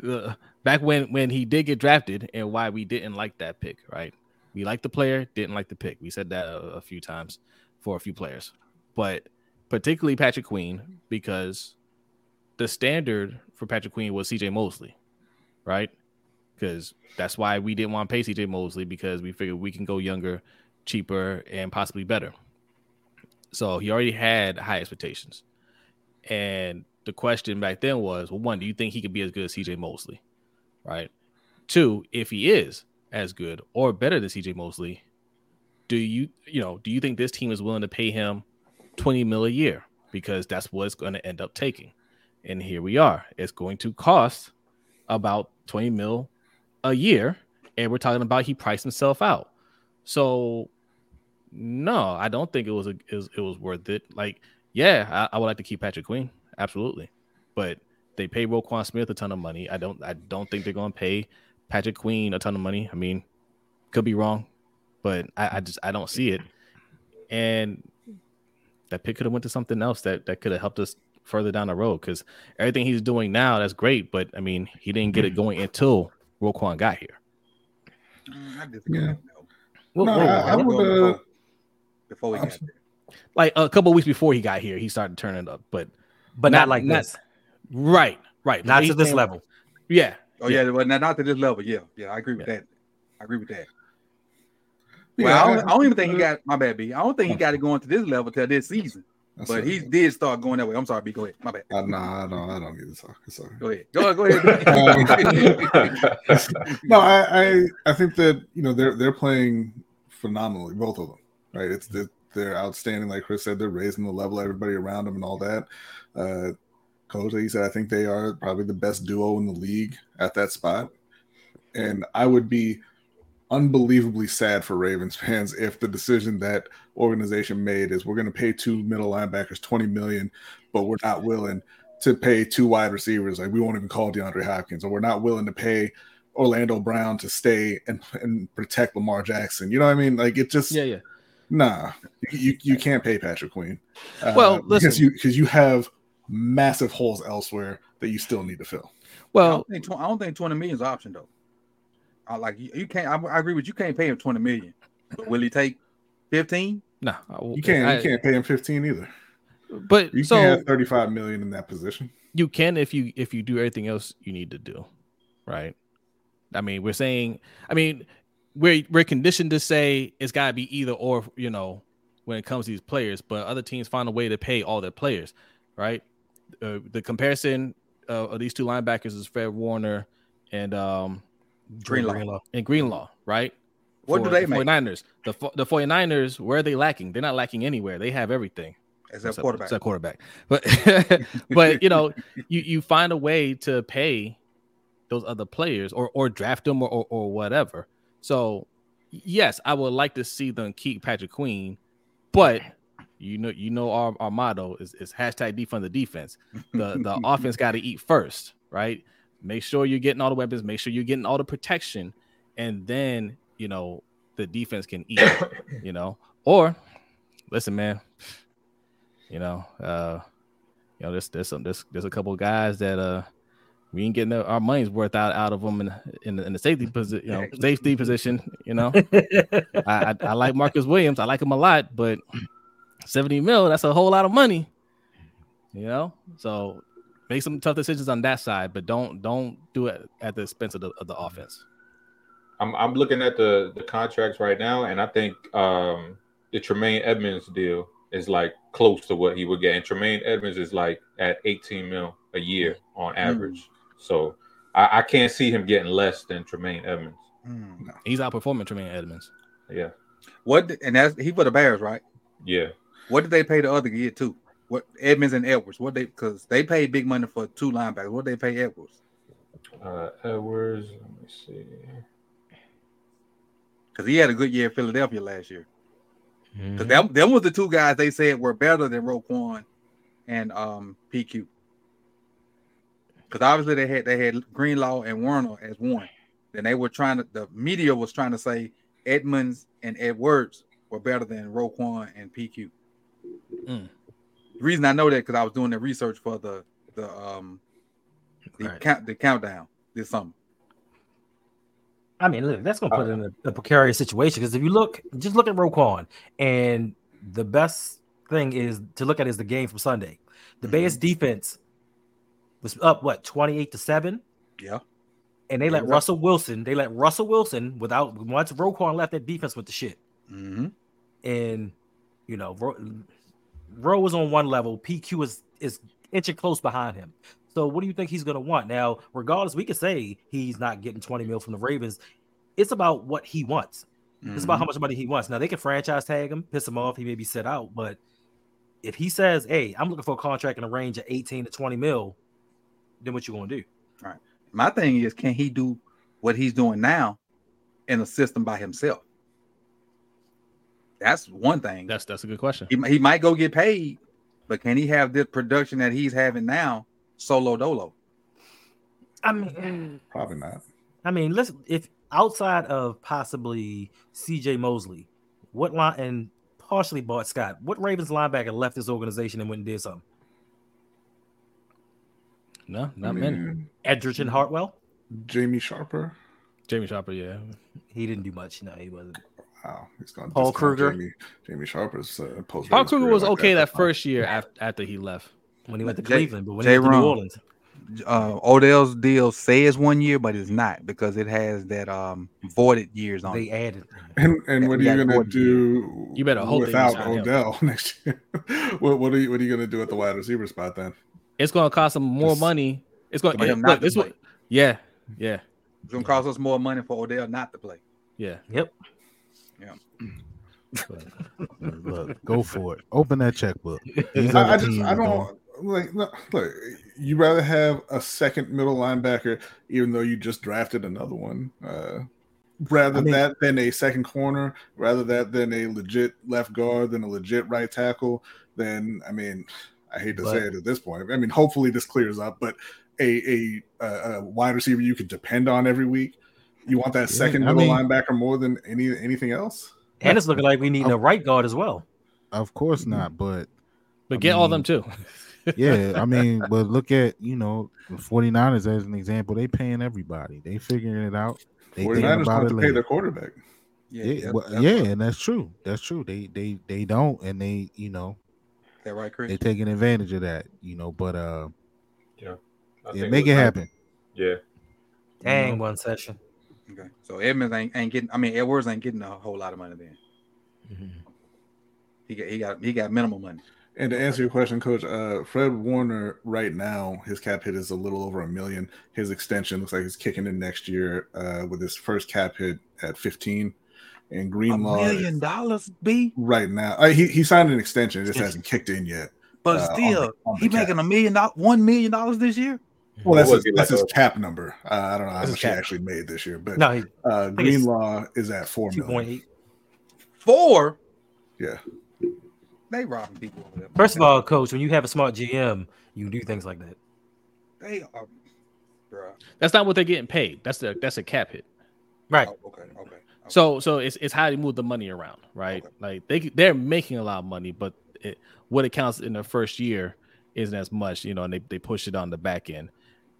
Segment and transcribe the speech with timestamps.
[0.64, 4.12] Back when when he did get drafted and why we didn't like that pick, right?
[4.54, 5.98] We liked the player, didn't like the pick.
[6.00, 7.38] We said that a, a few times
[7.80, 8.52] for a few players,
[8.96, 9.28] but
[9.68, 11.74] particularly Patrick Queen because
[12.58, 14.96] the standard for Patrick Queen was CJ Mosley,
[15.64, 15.90] right?
[16.54, 19.84] Because that's why we didn't want to pay CJ Mosley because we figured we can
[19.84, 20.42] go younger,
[20.86, 22.32] cheaper, and possibly better.
[23.52, 25.42] So he already had high expectations.
[26.24, 29.32] And the question back then was, well, one, do you think he could be as
[29.32, 30.20] good as CJ Mosley?
[30.84, 31.10] Right.
[31.66, 35.02] Two, if he is as good or better than CJ Mosley,
[35.88, 38.44] do you, you know, do you think this team is willing to pay him
[38.96, 39.84] 20 mil a year?
[40.12, 41.92] Because that's what it's going to end up taking.
[42.44, 43.24] And here we are.
[43.36, 44.52] It's going to cost
[45.08, 46.30] about 20 mil
[46.84, 47.36] a year.
[47.76, 49.50] And we're talking about he priced himself out.
[50.04, 50.70] So
[51.52, 54.02] no, I don't think it was a it was, it was worth it.
[54.14, 54.40] Like,
[54.72, 57.10] yeah, I, I would like to keep Patrick Queen, absolutely,
[57.54, 57.78] but
[58.16, 59.68] they pay Roquan Smith a ton of money.
[59.70, 61.28] I don't I don't think they're going to pay
[61.68, 62.88] Patrick Queen a ton of money.
[62.92, 63.22] I mean,
[63.90, 64.46] could be wrong,
[65.02, 66.40] but I, I just I don't see it.
[67.30, 67.82] And
[68.90, 70.96] that pick could have went to something else that that could have helped us
[71.28, 72.24] further down the road because
[72.58, 76.10] everything he's doing now that's great, but I mean he didn't get it going until
[76.42, 77.20] Roquan got here.
[78.28, 79.00] Mm, I disagree.
[79.00, 79.14] Yeah.
[79.94, 80.04] No.
[80.04, 81.18] No, whoa, I- I would, Before- uh,
[82.08, 82.68] before we I'm got there.
[83.34, 85.88] Like a couple weeks before he got here, he started turning up, but
[86.36, 87.16] but not, not- like not- this.
[87.72, 89.42] right, right, Not to this came- level.
[89.88, 91.62] Yeah, Oh yeah, well, not, not to this level.
[91.62, 92.64] Yeah, yeah, I agree with that.
[93.20, 93.66] I agree with that.
[95.18, 96.92] Well, I, I- don't, I don't even think he got my bad, B.
[96.92, 99.02] I don't think he got it going to this level till this season.
[99.38, 100.74] That's But he did start going that way.
[100.74, 101.12] I'm sorry, B.
[101.12, 101.36] Go ahead.
[101.40, 101.62] My bad.
[101.70, 102.50] Uh, nah, I don't.
[102.50, 102.96] I don't get it.
[102.96, 103.14] Sorry.
[103.28, 103.54] Sorry.
[103.60, 103.86] Go ahead.
[103.92, 104.44] Go, go ahead.
[106.82, 109.72] no, I, I I think that you know they're they're playing
[110.08, 111.18] phenomenally, both of them.
[111.54, 111.70] Right?
[111.70, 113.08] It's that they're outstanding.
[113.08, 115.68] Like Chris said, they're raising the level, everybody around them, and all that.
[116.16, 116.52] Uh,
[117.06, 120.34] Coach, he said, I think they are probably the best duo in the league at
[120.34, 120.90] that spot.
[121.74, 122.80] And I would be
[123.50, 128.32] unbelievably sad for Ravens fans if the decision that organization made is we're going to
[128.32, 130.30] pay two middle linebackers 20 million,
[130.72, 131.62] but we're not willing
[132.02, 133.38] to pay two wide receivers.
[133.38, 135.90] Like we won't even call DeAndre Hopkins, or we're not willing to pay
[136.36, 139.70] Orlando Brown to stay and, and protect Lamar Jackson.
[139.70, 140.16] You know what I mean?
[140.16, 140.98] Like it just yeah, yeah.
[141.50, 141.92] nah.
[142.30, 143.80] You you can't pay Patrick Queen.
[144.22, 145.88] Uh, Well, because you because you have
[146.28, 148.92] massive holes elsewhere that you still need to fill.
[148.92, 151.28] I Well, don't think I don't think 20 million is an option though.
[152.28, 153.06] I like you, you can't.
[153.08, 153.72] I, I agree with you.
[153.74, 154.74] Can't pay him 20 million.
[155.26, 155.78] Will he take
[156.30, 156.82] 15?
[157.00, 157.14] no,
[157.56, 159.08] You can't I- you can't pay him 15 either.
[159.70, 162.10] But You so can't have 35 million in that position.
[162.34, 164.84] you can if you if you do everything else you need to do,
[165.46, 165.76] right?
[166.54, 168.06] I mean, we're saying, I mean,
[168.54, 171.82] we're we're conditioned to say it's got to be either or, you know,
[172.24, 173.20] when it comes to these players.
[173.20, 175.34] But other teams find a way to pay all their players,
[175.76, 176.02] right?
[176.62, 177.74] Uh, the comparison
[178.08, 180.06] uh, of these two linebackers is Fred Warner
[180.50, 181.22] and um
[181.84, 182.40] Greenlaw.
[182.52, 183.52] and Greenlaw, right?
[184.06, 184.60] What do they the make?
[184.60, 185.02] 49ers.
[185.24, 187.12] The the 49ers, where are they lacking?
[187.12, 187.98] They're not lacking anywhere.
[187.98, 188.74] They have everything
[189.12, 189.66] As a quarterback.
[189.66, 190.20] except quarterback.
[190.48, 190.64] But
[191.50, 192.12] but you know,
[192.48, 194.38] you you find a way to pay
[195.10, 197.86] those other players or or draft them or or, or whatever.
[198.22, 198.66] So
[199.10, 201.76] yes, I would like to see them keep Patrick Queen,
[202.32, 202.62] but
[203.18, 206.38] you know you know our, our motto is, is hashtag defund the defense.
[206.72, 209.04] The the offense got to eat first, right?
[209.42, 212.12] Make sure you're getting all the weapons, make sure you're getting all the protection,
[212.56, 214.02] and then you know
[214.36, 215.20] the defense can eat,
[215.82, 216.16] you know.
[216.44, 216.74] Or
[217.50, 218.00] listen, man,
[219.28, 220.20] you know, uh,
[220.98, 223.22] you know, there's there's some there's there's a couple of guys that uh
[223.92, 226.58] we ain't getting our money's worth out out of them in in, the- in the
[226.58, 228.40] safety position, you know, safety position.
[228.64, 232.18] You know, I, I I like Marcus Williams, I like him a lot, but
[233.06, 234.68] seventy mil that's a whole lot of money.
[235.72, 236.82] You know, so
[237.28, 240.74] make some tough decisions on that side, but don't don't do it at the expense
[240.74, 241.64] of the of the offense.
[242.60, 246.16] I'm I'm looking at the the contracts right now, and I think um
[246.52, 249.76] the Tremaine Edmunds deal is like close to what he would get.
[249.76, 253.68] And Tremaine Edmunds is like at 18 mil a year on average.
[253.98, 254.34] So
[254.74, 257.18] I, I can't see him getting less than Tremaine Edmunds.
[257.44, 257.90] Hmm.
[258.06, 259.30] He's outperforming Tremaine Edmunds.
[259.70, 259.90] Yeah,
[260.44, 262.00] What and that's he for the Bears, right?
[262.46, 262.68] yeah.
[263.08, 264.36] What did they pay the other kid too?
[264.68, 265.80] What Edmunds and Edwards?
[265.80, 268.10] What they because they paid big money for two linebackers.
[268.10, 269.00] What they pay Edwards?
[269.82, 270.88] Uh, Edwards.
[270.90, 271.64] Let me see.
[273.90, 275.66] Because he had a good year in Philadelphia last year.
[276.52, 276.88] Because Mhm.
[276.88, 279.64] them, them was the two guys they said were better than Roquan
[280.26, 281.46] and um PQ.
[283.28, 286.08] Because obviously they had they had Greenlaw and Warner as one.
[286.52, 288.72] Then they were trying to the media was trying to say
[289.06, 292.70] Edmunds and Edwards were better than Roquan and PQ.
[293.66, 293.88] Mm.
[294.58, 297.60] The reason I know that because I was doing the research for the the um
[298.58, 298.80] the Right.
[298.80, 300.32] count the countdown this summer.
[302.20, 304.70] I mean, look, that's gonna put it in a, a precarious situation because if you
[304.70, 306.06] look, just look at Roquan,
[306.38, 306.94] and
[307.32, 310.18] the best thing is to look at is the game from Sunday.
[310.60, 311.58] The Bears defense
[312.62, 314.20] was up what twenty eight to seven,
[314.60, 314.80] Yeah.
[315.50, 315.86] and they let.
[315.86, 316.64] Russell Wilson.
[316.64, 319.98] They let Russell Wilson without once Roquan left, that defense with the shit.
[320.32, 320.66] Mm-hmm.
[321.22, 321.72] And
[322.26, 322.74] you know, Ro,
[323.76, 325.80] Rowe is on one level, PQ is is
[326.12, 327.12] inching close behind him.
[327.54, 328.68] So what do you think he's going to want?
[328.68, 331.98] Now, regardless, we could say he's not getting 20 mil from the Ravens.
[332.56, 333.84] It's about what he wants.
[334.20, 334.44] It's Mm-hmm.
[334.44, 335.28] about how much money he wants.
[335.28, 336.96] Now they can franchise tag him, piss him off.
[336.96, 337.98] He may be set out, but
[338.82, 341.50] if he says, "Hey, I'm looking for a contract in a range of 18 to
[341.50, 342.16] 20 mil,"
[343.00, 343.62] then what you gonna do?
[344.02, 344.16] Right.
[344.50, 345.78] My thing is, can he do
[346.20, 347.18] what he's doing now
[347.86, 349.02] in a system by himself?
[351.00, 351.86] That's one thing.
[351.86, 352.66] That's that's a good question.
[352.70, 353.98] he, he might go get paid,
[354.48, 356.86] but can he have this production that he's having now
[357.16, 357.92] solo dolo?
[359.22, 360.62] I mean, Probably not.
[361.04, 364.56] I mean, let's if outside of possibly C.J.
[364.56, 365.06] Mosley,
[365.52, 369.66] what line and partially Bart Scott, what Ravens linebacker left this organization and went and
[369.66, 370.02] did something?
[372.66, 373.36] No, not I many.
[373.36, 374.74] mean, Edgerton Hartwell.
[375.26, 376.12] Jamie Sharper.
[376.66, 377.38] Jamie Sharper, yeah.
[377.86, 378.62] He didn't do much.
[378.62, 379.16] No, he wasn't.
[379.64, 380.92] Wow, he's going to Paul Kruger.
[380.92, 381.12] Jamie,
[381.46, 382.70] Jamie Sharper's uh, post.
[382.70, 385.28] Paul Kruger was okay that first year after, after he left.
[385.66, 387.38] when he went to Jay- Cleveland, but when Jay he went to New Orleans,
[388.06, 392.90] Uh, Odell's deal says one year, but it's not because it has that um voided
[392.92, 393.52] years on they it.
[393.52, 393.84] added.
[394.16, 396.08] And, and what are you going to Gordon, do?
[396.14, 397.20] You better hope they without resign him.
[397.20, 398.22] Odell next year.
[398.78, 400.76] what, what are you What are you going to do at the wide receiver spot
[400.76, 400.92] then?
[401.38, 402.82] It's going to cost him more Just- money.
[403.10, 403.66] It's gonna him look.
[403.66, 404.08] not This play.
[404.08, 404.16] what,
[404.50, 404.76] yeah,
[405.16, 405.40] yeah,
[405.82, 407.76] It's gonna cost us more money for Odell not to play.
[408.18, 408.36] yeah.
[408.50, 408.70] Yep.
[411.60, 412.84] Look, go for it.
[412.92, 413.80] Open that checkbook.
[413.96, 416.52] I, I just I don't- like no, look.
[416.96, 421.50] You rather have a second middle linebacker, even though you just drafted another one.
[421.64, 422.00] Uh,
[422.70, 426.92] rather I mean- that than a second corner, rather that than a legit left guard,
[426.92, 428.22] than a legit right tackle.
[428.56, 429.46] Then I mean,
[429.94, 431.10] I hate to But- say it at this point.
[431.10, 432.38] I mean, hopefully this clears up.
[432.40, 432.54] But
[433.00, 436.14] a a, a, a wide receiver you can depend on every week.
[436.68, 439.72] You want that Yeah, second I middle mean- linebacker more than any anything else.
[440.00, 441.84] And it's looking like we need a right guard as well.
[442.30, 443.48] Of course not, but
[444.08, 444.84] But I get all them too.
[445.56, 449.34] yeah, I mean, but look at you know the 49ers as an example.
[449.34, 450.40] They paying everybody.
[450.44, 451.42] They figuring it out.
[451.74, 452.72] They thinking 49ers about want it to pay later.
[452.74, 453.30] their quarterback.
[453.90, 455.50] Yeah, Yeah, that's- well, that's yeah, and that's true.
[455.64, 456.04] That's true.
[456.04, 458.16] They they they don't, and they you know
[458.84, 459.30] that right, Chris.
[459.30, 460.46] they taking advantage of that.
[460.60, 461.48] You know, but uh,
[462.20, 463.70] I yeah, make it was- happen.
[464.14, 464.34] Yeah,
[465.22, 466.18] Dang, one session.
[466.72, 468.10] Okay, so Edmunds ain't, ain't getting.
[468.12, 469.96] I mean, Edwards ain't getting a whole lot of money then.
[472.08, 473.40] He got he got he got minimal money.
[473.76, 477.70] And to answer your question, Coach, uh, Fred Warner right now his cap hit is
[477.70, 478.68] a little over a million.
[478.92, 482.58] His extension looks like he's kicking in next year uh, with his first cap hit
[482.82, 483.54] at 15.
[484.10, 486.12] And Greenlaw A million dollars, B.
[486.16, 488.02] right now, uh, he he signed an extension.
[488.02, 489.10] It just hasn't kicked in yet.
[489.42, 490.60] But Uh, on still, the- on the he cap.
[490.62, 492.58] making a million dollars, one million dollars this year.
[493.04, 494.54] Well, that's his, that's like his a- cap number.
[494.64, 497.30] Uh, I don't know how much he actually made this year, but No, he uh,
[497.30, 498.94] Greenlaw is at four two million.
[498.94, 499.24] point eight.
[500.18, 500.78] Four.
[501.38, 501.58] Yeah.
[502.70, 503.68] They robbing people over there.
[503.76, 506.76] First of all, coach, when you have a smart GM, you do things like that.
[507.60, 508.06] they are,
[508.92, 509.12] bruh.
[509.38, 510.40] That's not what they're getting paid.
[510.42, 511.46] That's the that's a cap hit.
[512.10, 512.28] Right.
[512.28, 512.80] Oh, okay, okay.
[512.80, 512.96] okay.
[513.28, 515.64] So so it's it's how they move the money around, right?
[515.64, 515.74] Okay.
[515.80, 517.72] Like they they're making a lot of money, but
[518.02, 518.18] it,
[518.48, 519.96] what it counts in the first year
[520.34, 521.22] isn't as much, you know.
[521.22, 522.68] And they, they push it on the back end,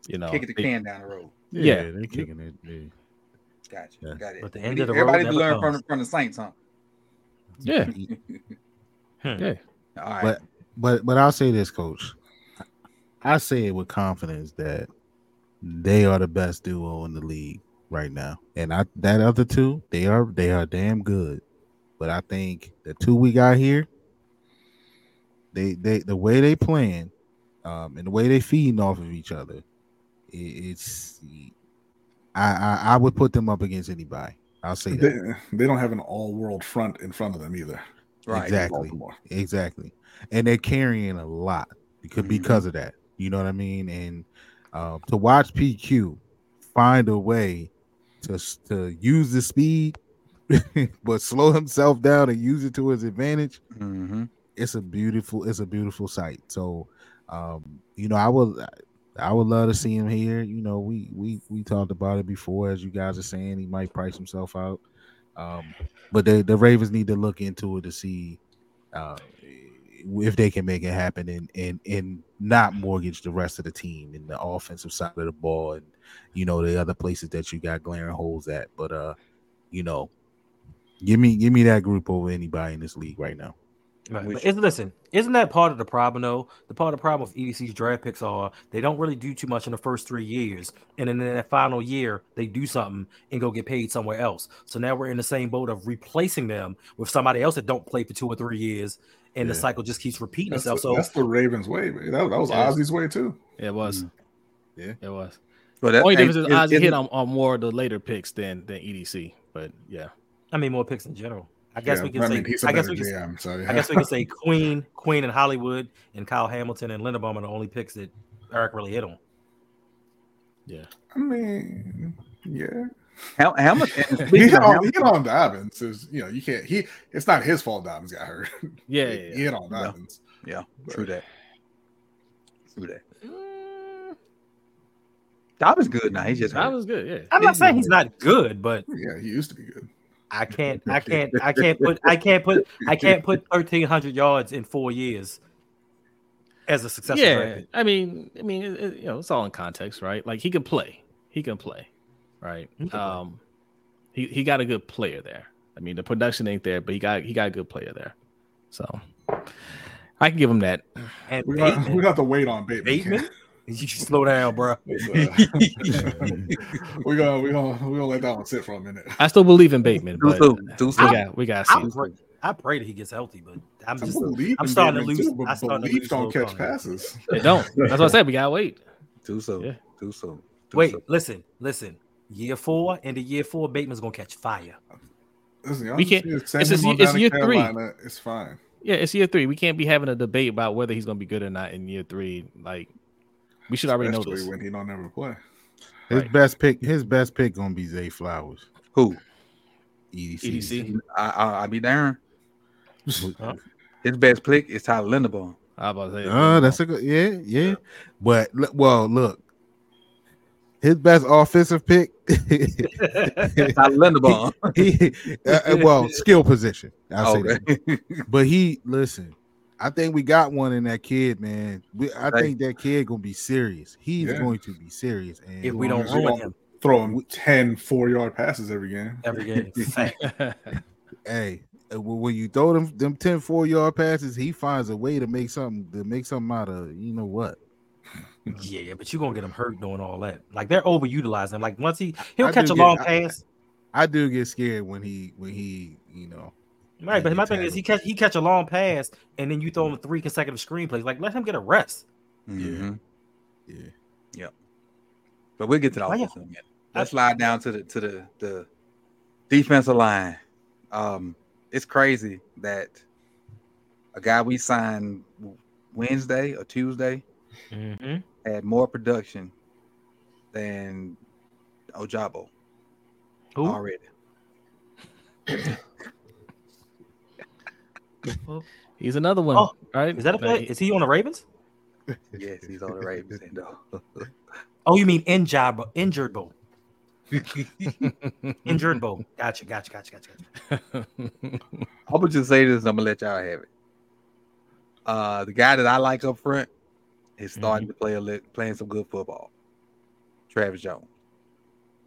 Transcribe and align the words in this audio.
you 0.06 0.18
know. 0.18 0.30
kicking 0.30 0.48
the 0.48 0.54
They- 0.54 0.62
can 0.62 0.82
down 0.84 1.00
the 1.02 1.06
road. 1.06 1.30
Yeah. 1.50 1.90
they're 1.90 2.02
kicking 2.06 2.38
it. 2.40 2.54
yeah. 2.62 2.78
Gotcha. 3.70 3.98
Yeah. 4.00 4.14
Got 4.14 4.36
it. 4.36 4.42
But 4.42 4.52
the 4.52 4.60
end 4.60 4.80
of 4.80 4.86
the 4.86 4.94
road 4.94 5.00
Everybody 5.10 5.24
never 5.24 5.36
learn 5.36 5.60
from 5.60 5.72
the, 5.74 5.82
from 5.86 5.98
the 5.98 6.04
Saints, 6.04 6.36
huh? 6.38 6.50
yeah, 7.60 7.84
Hmm. 9.22 9.42
yeah. 9.42 9.54
All 9.96 10.04
right. 10.04 10.22
But 10.22 10.42
but 10.76 11.04
but 11.06 11.18
I'll 11.18 11.32
say 11.32 11.50
this, 11.50 11.70
coach. 11.70 12.12
I 13.22 13.38
say 13.38 13.66
it 13.66 13.74
with 13.74 13.88
confidence 13.88 14.52
that 14.52 14.88
they 15.60 16.04
are 16.04 16.18
the 16.20 16.28
best 16.28 16.62
duo 16.62 17.04
in 17.04 17.12
the 17.14 17.20
league 17.20 17.60
right 17.90 18.12
now. 18.12 18.38
And 18.56 18.72
I 18.72 18.84
that 18.96 19.20
other 19.20 19.44
two, 19.44 19.82
they 19.90 20.06
are 20.06 20.24
they 20.32 20.50
are 20.52 20.64
damn 20.66 21.02
good. 21.02 21.42
But 21.98 22.10
I 22.10 22.20
think 22.20 22.72
the 22.84 22.94
two 22.94 23.16
we 23.16 23.32
got 23.32 23.56
here, 23.56 23.88
they 25.52 25.74
they 25.74 25.98
the 25.98 26.16
way 26.16 26.40
they 26.40 26.54
playing, 26.54 27.10
um, 27.64 27.96
and 27.96 28.06
the 28.06 28.10
way 28.10 28.28
they 28.28 28.40
feeding 28.40 28.80
off 28.80 28.98
of 28.98 29.10
each 29.12 29.32
other, 29.32 29.54
it, 29.54 29.64
it's 30.32 31.20
I, 32.34 32.52
I 32.52 32.80
I 32.94 32.96
would 32.96 33.16
put 33.16 33.32
them 33.32 33.48
up 33.48 33.62
against 33.62 33.90
anybody. 33.90 34.34
I'll 34.62 34.76
say 34.76 34.92
that. 34.96 35.36
They, 35.50 35.56
they 35.56 35.66
don't 35.66 35.78
have 35.78 35.92
an 35.92 36.00
all 36.00 36.34
world 36.34 36.64
front 36.64 37.00
in 37.00 37.12
front 37.12 37.34
of 37.34 37.40
them 37.40 37.54
either. 37.56 37.80
right. 38.26 38.44
exactly. 38.44 38.90
Exactly. 39.30 39.92
And 40.32 40.46
they're 40.46 40.56
carrying 40.56 41.16
a 41.18 41.26
lot 41.26 41.68
because 42.02 42.24
Mhm. 42.24 42.28
because 42.28 42.66
of 42.66 42.72
that. 42.74 42.94
You 43.18 43.30
know 43.30 43.38
what 43.38 43.46
I 43.46 43.52
mean? 43.52 43.88
And 43.88 44.24
uh, 44.72 44.98
to 45.08 45.16
watch 45.16 45.52
PQ 45.54 46.18
find 46.74 47.08
a 47.08 47.18
way 47.18 47.70
to 48.22 48.38
to 48.68 48.88
use 49.00 49.32
the 49.32 49.42
speed, 49.42 49.98
but 51.04 51.22
slow 51.22 51.52
himself 51.52 52.00
down 52.02 52.30
and 52.30 52.40
use 52.42 52.64
it 52.64 52.74
to 52.74 52.88
his 52.88 53.04
advantage. 53.04 53.60
Mm-hmm. 53.78 54.24
It's 54.56 54.74
a 54.74 54.80
beautiful, 54.82 55.48
it's 55.48 55.60
a 55.60 55.66
beautiful 55.66 56.08
sight. 56.08 56.40
So, 56.48 56.88
um, 57.28 57.78
you 57.94 58.08
know, 58.08 58.16
I 58.16 58.26
would, 58.28 58.58
I 59.18 59.32
would 59.32 59.46
love 59.46 59.68
to 59.68 59.74
see 59.74 59.96
him 59.96 60.08
here. 60.08 60.42
You 60.42 60.62
know, 60.62 60.78
we 60.78 61.10
we 61.14 61.40
we 61.48 61.62
talked 61.62 61.90
about 61.90 62.18
it 62.18 62.26
before, 62.26 62.70
as 62.70 62.82
you 62.82 62.90
guys 62.90 63.18
are 63.18 63.22
saying, 63.22 63.58
he 63.58 63.66
might 63.66 63.92
price 63.92 64.16
himself 64.16 64.54
out. 64.56 64.80
Um, 65.36 65.74
but 66.12 66.24
the 66.24 66.42
the 66.42 66.56
Ravens 66.56 66.90
need 66.90 67.06
to 67.08 67.16
look 67.16 67.40
into 67.40 67.78
it 67.78 67.82
to 67.82 67.92
see 67.92 68.38
uh, 68.92 69.16
if 70.20 70.36
they 70.36 70.50
can 70.50 70.64
make 70.64 70.82
it 70.82 70.92
happen 70.92 71.28
and 71.28 71.50
and 71.54 71.80
and 71.86 72.22
not 72.40 72.74
mortgage 72.74 73.22
the 73.22 73.30
rest 73.30 73.58
of 73.58 73.64
the 73.64 73.72
team 73.72 74.14
in 74.14 74.26
the 74.26 74.38
offensive 74.40 74.92
side 74.92 75.12
of 75.16 75.26
the 75.26 75.32
ball 75.32 75.74
and 75.74 75.86
you 76.34 76.44
know 76.44 76.64
the 76.64 76.80
other 76.80 76.94
places 76.94 77.28
that 77.30 77.52
you 77.52 77.58
got 77.58 77.82
glaring 77.82 78.14
holes 78.14 78.48
at. 78.48 78.68
But 78.76 78.92
uh, 78.92 79.14
you 79.70 79.82
know, 79.82 80.10
give 81.04 81.20
me 81.20 81.36
give 81.36 81.52
me 81.52 81.62
that 81.64 81.82
group 81.82 82.08
over 82.10 82.30
anybody 82.30 82.74
in 82.74 82.80
this 82.80 82.96
league 82.96 83.18
right 83.18 83.36
now. 83.36 83.54
Right. 84.10 84.24
Which- 84.24 84.34
But 84.36 84.44
isn't 84.46 84.60
listen, 84.62 84.92
isn't 85.12 85.32
that 85.32 85.50
part 85.50 85.70
of 85.72 85.78
the 85.78 85.84
problem 85.84 86.22
though? 86.22 86.48
The 86.68 86.74
part 86.74 86.94
of 86.94 86.98
the 86.98 87.02
problem 87.02 87.28
with 87.28 87.36
EDC's 87.36 87.74
draft 87.74 88.02
picks 88.02 88.22
are 88.22 88.50
they 88.70 88.80
don't 88.80 88.98
really 88.98 89.16
do 89.16 89.34
too 89.34 89.46
much 89.46 89.66
in 89.66 89.70
the 89.72 89.78
first 89.78 90.08
three 90.08 90.24
years, 90.24 90.72
and 90.96 91.08
then 91.08 91.20
in 91.20 91.34
that 91.34 91.50
final 91.50 91.82
year 91.82 92.22
they 92.34 92.46
do 92.46 92.66
something 92.66 93.06
and 93.32 93.40
go 93.40 93.50
get 93.50 93.66
paid 93.66 93.92
somewhere 93.92 94.18
else. 94.18 94.48
So 94.66 94.78
now 94.78 94.94
we're 94.94 95.10
in 95.10 95.16
the 95.18 95.22
same 95.22 95.50
boat 95.50 95.68
of 95.68 95.86
replacing 95.86 96.46
them 96.46 96.76
with 96.96 97.10
somebody 97.10 97.42
else 97.42 97.56
that 97.56 97.66
don't 97.66 97.84
play 97.86 98.04
for 98.04 98.14
two 98.14 98.26
or 98.28 98.34
three 98.36 98.58
years, 98.58 98.98
and 99.36 99.48
the 99.50 99.54
cycle 99.54 99.82
just 99.82 100.00
keeps 100.00 100.20
repeating 100.20 100.52
That's, 100.52 100.62
itself. 100.62 100.78
the, 100.78 100.82
So 100.82 100.94
that's 100.94 101.08
the 101.10 101.24
Ravens 101.24 101.68
way. 101.68 101.90
man. 101.90 102.10
That, 102.12 102.30
that 102.30 102.38
was 102.38 102.50
Yeah. 102.50 102.66
Ozzie's 102.68 102.90
way 102.90 103.08
too. 103.08 103.36
It 103.58 103.74
was. 103.74 104.04
Yeah. 104.76 104.94
It 105.00 105.08
was. 105.10 105.34
Mm-hmm. 105.34 105.42
But 105.80 105.92
that, 105.92 106.02
Only 106.02 106.16
difference 106.16 106.36
is 106.36 106.46
is- 106.46 106.52
Ozzie 106.52 106.80
hit 106.80 106.92
on, 106.92 107.08
on 107.12 107.28
more 107.28 107.56
of 107.56 107.60
the 107.60 107.70
later 107.70 108.00
picks 108.00 108.32
than 108.32 108.64
than 108.66 108.78
EDC. 108.78 109.34
But 109.52 109.70
yeah. 109.88 110.08
I 110.50 110.56
mean 110.56 110.72
more 110.72 110.84
picks 110.84 111.04
in 111.06 111.14
general. 111.14 111.48
I 111.78 111.80
guess 111.80 111.98
Yeah, 111.98 112.02
we 112.04 112.10
can 112.10 112.22
I 112.22 112.28
say 112.28 112.34
mean, 112.34 112.44
he's 112.44 112.64
a 112.64 112.68
I 112.68 112.72
guess 112.72 112.88
we 112.88 112.96
can 112.96 113.04
GM. 113.06 113.40
So 113.40 113.56
yeah. 113.56 113.70
I 113.70 113.74
guess 113.74 113.88
we 113.88 113.94
can 113.94 114.04
say 114.04 114.24
Queen, 114.44 114.84
Queen 114.96 115.22
and 115.22 115.32
Hollywood 115.32 115.88
and 116.14 116.26
Kyle 116.26 116.48
Hamilton 116.48 116.90
and 116.90 117.04
Linderbaum 117.04 117.36
are 117.36 117.40
the 117.42 117.46
only 117.48 117.68
picks 117.68 117.94
that 117.94 118.10
Eric 118.52 118.74
really 118.74 118.90
hit 118.90 119.04
on. 119.04 119.16
Yeah. 120.66 120.84
I 121.14 121.18
mean, 121.20 122.16
yeah. 122.44 122.86
Ham- 123.38 123.54
Hamilton. 123.56 124.26
He 124.30 124.38
hit 124.48 124.54
on, 124.54 124.82
he 124.84 124.86
hit 124.92 125.02
on 125.02 125.22
Dobbins. 125.22 125.80
Is 125.82 126.08
you 126.10 126.22
know 126.22 126.28
you 126.28 126.42
can't. 126.42 126.64
He 126.64 126.86
it's 127.12 127.26
not 127.28 127.42
his 127.44 127.62
fault. 127.62 127.84
Dobbins 127.84 128.12
got 128.12 128.26
hurt. 128.26 128.48
Yeah. 128.88 129.06
he, 129.10 129.12
yeah, 129.12 129.22
he 129.22 129.28
yeah. 129.28 129.36
hit 129.36 129.54
on 129.54 129.68
Yeah. 129.70 129.82
Dobbins. 129.84 130.20
Yeah, 130.46 130.62
true 130.90 131.06
that. 131.06 131.24
True 132.74 132.86
that. 132.88 133.02
Mm, 133.24 134.16
Dobbins 135.58 135.88
good 135.88 136.12
now. 136.12 136.22
He's 136.24 136.38
just 136.40 136.54
That 136.54 136.72
hurt. 136.72 136.86
good. 136.86 137.06
Yeah. 137.06 137.18
I'm 137.32 137.42
not 137.42 137.56
saying 137.56 137.76
he's 137.76 137.88
not 137.88 138.18
good, 138.18 138.60
but 138.62 138.84
Yeah, 138.88 139.18
he 139.20 139.28
used 139.28 139.50
to 139.50 139.56
be 139.56 139.62
good. 139.64 139.88
I 140.30 140.44
can't, 140.44 140.82
I 140.88 141.00
can't, 141.00 141.32
I 141.42 141.52
can't 141.52 141.80
put, 141.80 141.98
I 142.04 142.16
can't 142.26 142.44
put, 142.44 142.66
I 142.86 142.96
can't 142.96 143.22
put 143.24 143.44
thirteen 143.52 143.86
hundred 143.86 144.14
yards 144.14 144.52
in 144.52 144.64
four 144.64 144.90
years. 144.92 145.40
as 146.68 146.84
a 146.84 146.90
successful 146.90 147.24
yeah, 147.24 147.34
draft 147.36 147.56
pick. 147.56 147.68
I 147.72 147.82
mean, 147.82 148.30
I 148.38 148.42
mean, 148.42 148.62
it, 148.62 148.80
it- 148.80 148.96
you 148.98 149.04
know, 149.06 149.18
it's 149.18 149.30
all 149.30 149.44
in 149.44 149.50
context, 149.50 150.02
right? 150.02 150.26
Like 150.26 150.40
he 150.40 150.50
can 150.50 150.62
play, 150.62 151.02
he 151.30 151.42
can 151.42 151.56
play, 151.56 151.88
right? 152.40 152.68
He 152.76 152.84
can 152.84 152.90
play. 152.90 153.00
Um, 153.00 153.40
he 154.12 154.26
he 154.26 154.44
got 154.44 154.60
a 154.60 154.64
good 154.66 154.86
player 154.86 155.22
there. 155.22 155.46
I 155.76 155.80
mean, 155.80 155.96
the 155.96 156.02
production 156.02 156.46
ain't 156.48 156.62
there, 156.64 156.80
but 156.80 156.92
he 156.92 156.98
got 156.98 157.22
he 157.22 157.32
got 157.32 157.46
a 157.48 157.50
good 157.50 157.68
player 157.70 157.92
there, 157.94 158.14
so 158.70 159.00
I 160.20 160.28
can 160.30 160.38
give 160.38 160.50
him 160.50 160.58
that. 160.60 160.82
And 161.30 161.46
We 161.46 161.56
got, 161.56 161.76
Bateman, 161.76 161.96
we 161.96 162.02
got 162.02 162.16
to 162.16 162.22
wait 162.24 162.48
on 162.48 162.66
Bateman. 162.66 162.84
Bateman? 162.84 163.28
you 163.80 163.86
should 163.86 164.00
slow 164.06 164.24
down, 164.24 164.54
bro. 164.54 164.76
It's, 164.86 165.08
uh, 165.08 165.46
we 167.04 167.16
gonna 167.16 167.40
we 167.40 167.50
gonna 167.52 167.72
we 167.86 167.98
gonna 167.98 168.06
let 168.06 168.22
that 168.22 168.34
one 168.34 168.46
sit 168.46 168.64
for 168.64 168.74
a 168.74 168.80
minute. 168.80 169.06
I 169.18 169.26
still 169.26 169.44
believe 169.44 169.74
in 169.74 169.82
Bateman, 169.82 170.18
Too 170.18 170.28
but 170.28 170.38
soon. 170.38 170.74
Too 170.78 170.86
we 170.86 170.92
got 170.94 171.36
we 171.36 171.46
got 171.46 171.66
to 171.66 171.72
I 171.72 171.88
pray, 171.92 172.10
I 172.42 172.52
pray 172.54 172.78
that 172.78 172.86
he 172.86 172.94
gets 172.94 173.10
healthy, 173.10 173.42
but 173.44 173.56
I'm 173.86 173.98
just 173.98 174.18
believe 174.18 174.56
I'm 174.58 174.64
in 174.64 174.72
starting 174.72 175.00
to 175.00 175.06
lose- 175.06 175.18
too, 175.18 175.44
I'm 175.46 175.56
starting 175.56 175.82
to 175.82 175.88
belief 175.88 176.00
lose 176.02 176.08
don't 176.08 176.22
hope 176.22 176.32
catch 176.32 176.56
passes. 176.56 177.18
They 177.28 177.40
don't. 177.40 177.68
That's 177.76 177.90
what 177.90 178.00
I 178.00 178.08
said. 178.08 178.26
We 178.26 178.32
gotta 178.32 178.50
wait. 178.50 178.78
Too 179.24 179.40
soon. 179.40 179.62
Yeah. 179.62 179.74
Too 180.00 180.12
soon. 180.12 180.42
Too 180.70 180.76
wait. 180.78 180.92
soon. 180.92 181.02
Listen, 181.06 181.44
listen. 181.60 181.96
Year 182.30 182.56
four, 182.56 182.98
and 183.02 183.16
the 183.16 183.22
year 183.22 183.44
four, 183.44 183.68
Bateman's 183.68 184.00
gonna 184.00 184.12
catch 184.12 184.34
fire. 184.34 184.76
Listen, 185.64 185.94
We 185.96 186.04
can't- 186.06 186.24
need 186.24 186.40
to 186.40 186.46
send 186.46 186.62
it's 186.62 186.82
him 186.82 186.90
it's 186.90 187.04
down 187.04 187.14
to 187.14 187.20
year 187.20 187.30
three. 187.30 187.60
It's 188.04 188.18
fine. 188.18 188.58
Yeah, 188.82 188.94
it's 188.94 189.14
year 189.14 189.26
three. 189.26 189.46
We 189.46 189.56
can't 189.56 189.76
be 189.76 189.84
having 189.84 190.08
a 190.08 190.14
debate 190.14 190.48
about 190.50 190.74
whether 190.74 190.94
he's 190.94 191.04
gonna 191.04 191.18
be 191.18 191.26
good 191.26 191.42
or 191.42 191.50
not 191.50 191.72
in 191.72 191.88
year 191.88 192.02
three. 192.02 192.46
Like 192.62 192.88
we 193.70 193.76
should 193.76 193.90
already 193.90 194.10
know 194.10 194.18
Especially 194.20 194.40
this. 194.40 194.48
when 194.48 194.60
he 194.60 194.70
don't 194.70 194.90
ever 194.90 195.08
play. 195.08 195.34
His 196.08 196.22
Right. 196.22 196.32
best 196.32 196.58
pick, 196.58 196.80
his 196.80 197.04
best 197.04 197.34
pick 197.34 197.54
gonna 197.54 197.74
be 197.74 197.86
Zay 197.86 198.08
Flowers. 198.08 198.70
Who? 198.92 199.16
EDC. 200.14 200.40
EDC. 200.58 200.98
I, 201.16 201.28
I, 201.28 201.62
I 201.64 201.66
be 201.66 201.80
darn. 201.80 202.16
Huh? 203.38 203.54
His 204.04 204.16
best 204.16 204.42
pick 204.42 204.68
is 204.70 204.82
Tyler 204.84 205.08
Linderbaum. 205.08 205.56
I 205.76 205.90
was 205.90 206.08
about 206.12 206.16
to 206.18 206.24
say. 206.24 206.30
Uh, 206.30 206.60
that's 206.60 206.80
a 206.80 206.86
good, 206.86 207.02
yeah, 207.02 207.38
yeah. 207.44 207.74
But 208.20 208.50
well, 208.74 209.06
look, 209.08 209.40
his 210.82 210.94
best 210.96 211.24
offensive 211.28 211.84
pick, 211.86 212.10
Tyler 212.26 213.96
Linderbaum. 213.96 214.52
he, 214.76 215.36
uh, 215.46 215.60
uh, 215.72 215.76
well, 215.82 216.08
skill 216.08 216.42
position. 216.44 216.92
I'll 217.10 217.34
say 217.34 217.42
that. 217.42 218.00
But 218.28 218.46
he, 218.46 218.80
listen, 218.84 219.34
I 219.80 219.90
think 219.90 220.14
we 220.14 220.22
got 220.22 220.52
one 220.52 220.72
in 220.72 220.84
that 220.84 221.02
kid, 221.02 221.40
man. 221.40 221.82
We, 221.94 222.12
I 222.12 222.30
Right. 222.30 222.42
think 222.42 222.58
that 222.58 222.78
kid 222.78 223.06
gonna 223.06 223.18
be 223.20 223.32
serious. 223.32 223.96
He's 224.00 224.28
Yeah. 224.28 224.38
going 224.38 224.58
to 224.60 224.74
be 224.74 224.88
serious, 224.88 225.40
and 225.46 225.64
If 225.64 225.74
we 225.74 225.88
don't 225.88 226.06
ruin 226.12 226.38
him 226.40 226.54
Throw 226.80 227.02
him 227.04 227.20
10 227.28 227.74
four 227.76 228.08
yard 228.08 228.34
passes 228.36 228.70
every 228.70 228.90
game. 228.90 229.18
every 229.24 229.44
game, 229.46 229.72
fact. 229.72 230.22
hey, 231.26 231.62
when 231.90 232.20
when 232.20 232.34
you 232.36 232.46
throw 232.48 232.72
them 232.72 232.92
them 232.96 233.16
10 233.16 233.40
four 233.40 233.66
yard 233.66 233.96
passes, 233.96 234.36
he 234.36 234.52
finds 234.52 234.88
a 234.90 234.96
way 234.96 235.18
to 235.18 235.26
make 235.26 235.50
something 235.50 235.90
to 235.92 236.04
make 236.04 236.24
something 236.26 236.54
out 236.56 236.68
of 236.68 236.92
you 236.96 237.12
know 237.12 237.24
what. 237.24 237.58
yeah, 238.60 238.94
but 238.94 239.12
you're 239.12 239.18
gonna 239.20 239.34
get 239.34 239.42
him 239.44 239.50
hurt 239.50 239.80
doing 239.80 240.00
all 240.00 240.18
that. 240.20 240.40
Like 240.54 240.68
they're 240.68 240.82
overutilizing 240.82 241.54
him. 241.54 241.60
Like 241.60 241.78
once 241.78 241.98
he 241.98 242.14
he'll 242.36 242.46
I 242.46 242.52
catch 242.52 242.66
a 242.70 242.74
get- 242.74 242.78
long 242.78 242.98
I- 243.00 243.04
pass. 243.22 243.44
I 243.94 244.06
do 244.06 244.28
get 244.30 244.46
scared 244.46 244.82
when 244.82 245.02
he 245.02 245.32
when 245.36 245.50
he 245.52 245.96
you 246.14 246.28
know 246.28 246.52
Right, 247.00 247.22
but 247.22 247.32
my 247.36 247.44
thing 247.44 247.62
is 247.62 247.74
he 247.74 247.82
catch 247.82 248.02
he 248.02 248.14
catch 248.14 248.34
a 248.34 248.40
long 248.40 248.66
pass 248.66 249.10
and 249.38 249.50
then 249.50 249.60
you 249.60 249.70
throw 249.70 249.86
him 249.88 249.98
three 249.98 250.20
consecutive 250.20 250.58
screenplays. 250.60 251.04
Like 251.04 251.20
let 251.20 251.32
him 251.32 251.44
get 251.44 251.54
a 251.54 251.60
rest. 251.60 252.06
Mhm. 252.48 252.98
yeah 253.66 253.76
yep. 254.34 254.54
But 255.58 255.68
we'll 255.68 255.78
get 255.78 255.92
to 255.94 256.00
the 256.00 256.08
Why 256.08 256.16
you- 256.16 256.24
offense 256.24 256.36
in 256.36 256.42
a 256.42 256.46
minute. 256.46 256.64
Let's 256.94 257.10
slide 257.10 257.38
down 257.38 257.60
to 257.60 257.70
the 257.72 257.82
to 257.84 258.00
the 258.00 258.26
the 258.40 258.66
defensive 259.48 259.94
line. 259.94 260.36
Um, 260.90 261.36
it's 261.70 261.84
crazy 261.84 262.40
that 262.56 262.88
a 264.14 264.20
guy 264.20 264.42
we 264.42 264.56
signed 264.58 265.22
Wednesday 265.94 266.54
or 266.54 266.64
Tuesday 266.64 267.22
Mm-hmm. 267.70 268.16
had 268.50 268.62
more 268.64 268.86
production 268.88 269.50
than 270.52 271.16
Ojabo 271.94 272.48
Who? 273.56 273.66
already. 273.66 273.98
he's 278.98 279.16
another 279.16 279.42
one, 279.42 279.56
Oh, 279.56 279.72
right? 279.94 280.16
Is 280.16 280.24
that 280.24 280.34
a 280.34 280.38
play? 280.38 280.64
Is 280.64 280.78
he 280.78 280.90
on 280.92 281.00
the 281.00 281.08
Ravens? 281.08 281.44
Yes, 282.38 282.64
he's 282.66 282.82
on 282.82 282.92
the 282.92 283.06
Ravens 283.06 283.38
end. 283.42 283.58
Oh, 284.86 284.96
you 284.96 285.04
mean 285.04 285.20
injured 285.26 285.76
bo- 285.76 285.90
injured 285.94 286.32
bowl. 286.32 286.52
Injured 288.64 289.00
bowl. 289.00 289.22
Gotcha, 289.36 289.64
gotcha, 289.66 289.90
gotcha, 289.90 290.12
gotcha. 290.12 290.30
gotcha. 290.70 291.06
I'm 291.18 291.60
gonna 292.10 292.28
just 292.28 292.48
say 292.48 292.64
this. 292.64 292.84
I'm 292.86 292.96
gonna 292.96 293.02
let 293.02 293.20
y'all 293.20 293.36
have 293.36 293.60
it. 293.60 293.68
Uh, 295.04 295.44
the 295.44 295.52
guy 295.52 295.76
that 295.76 295.86
I 295.86 295.98
like 295.98 296.24
up 296.24 296.38
front 296.38 296.68
is 297.36 297.52
starting 297.52 297.88
to 297.88 297.94
play 297.94 298.14
a 298.14 298.20
li- 298.20 298.40
playing 298.54 298.74
some 298.74 298.88
good 298.88 299.06
football. 299.10 299.50
Travis 300.48 300.80
Jones. 300.80 301.04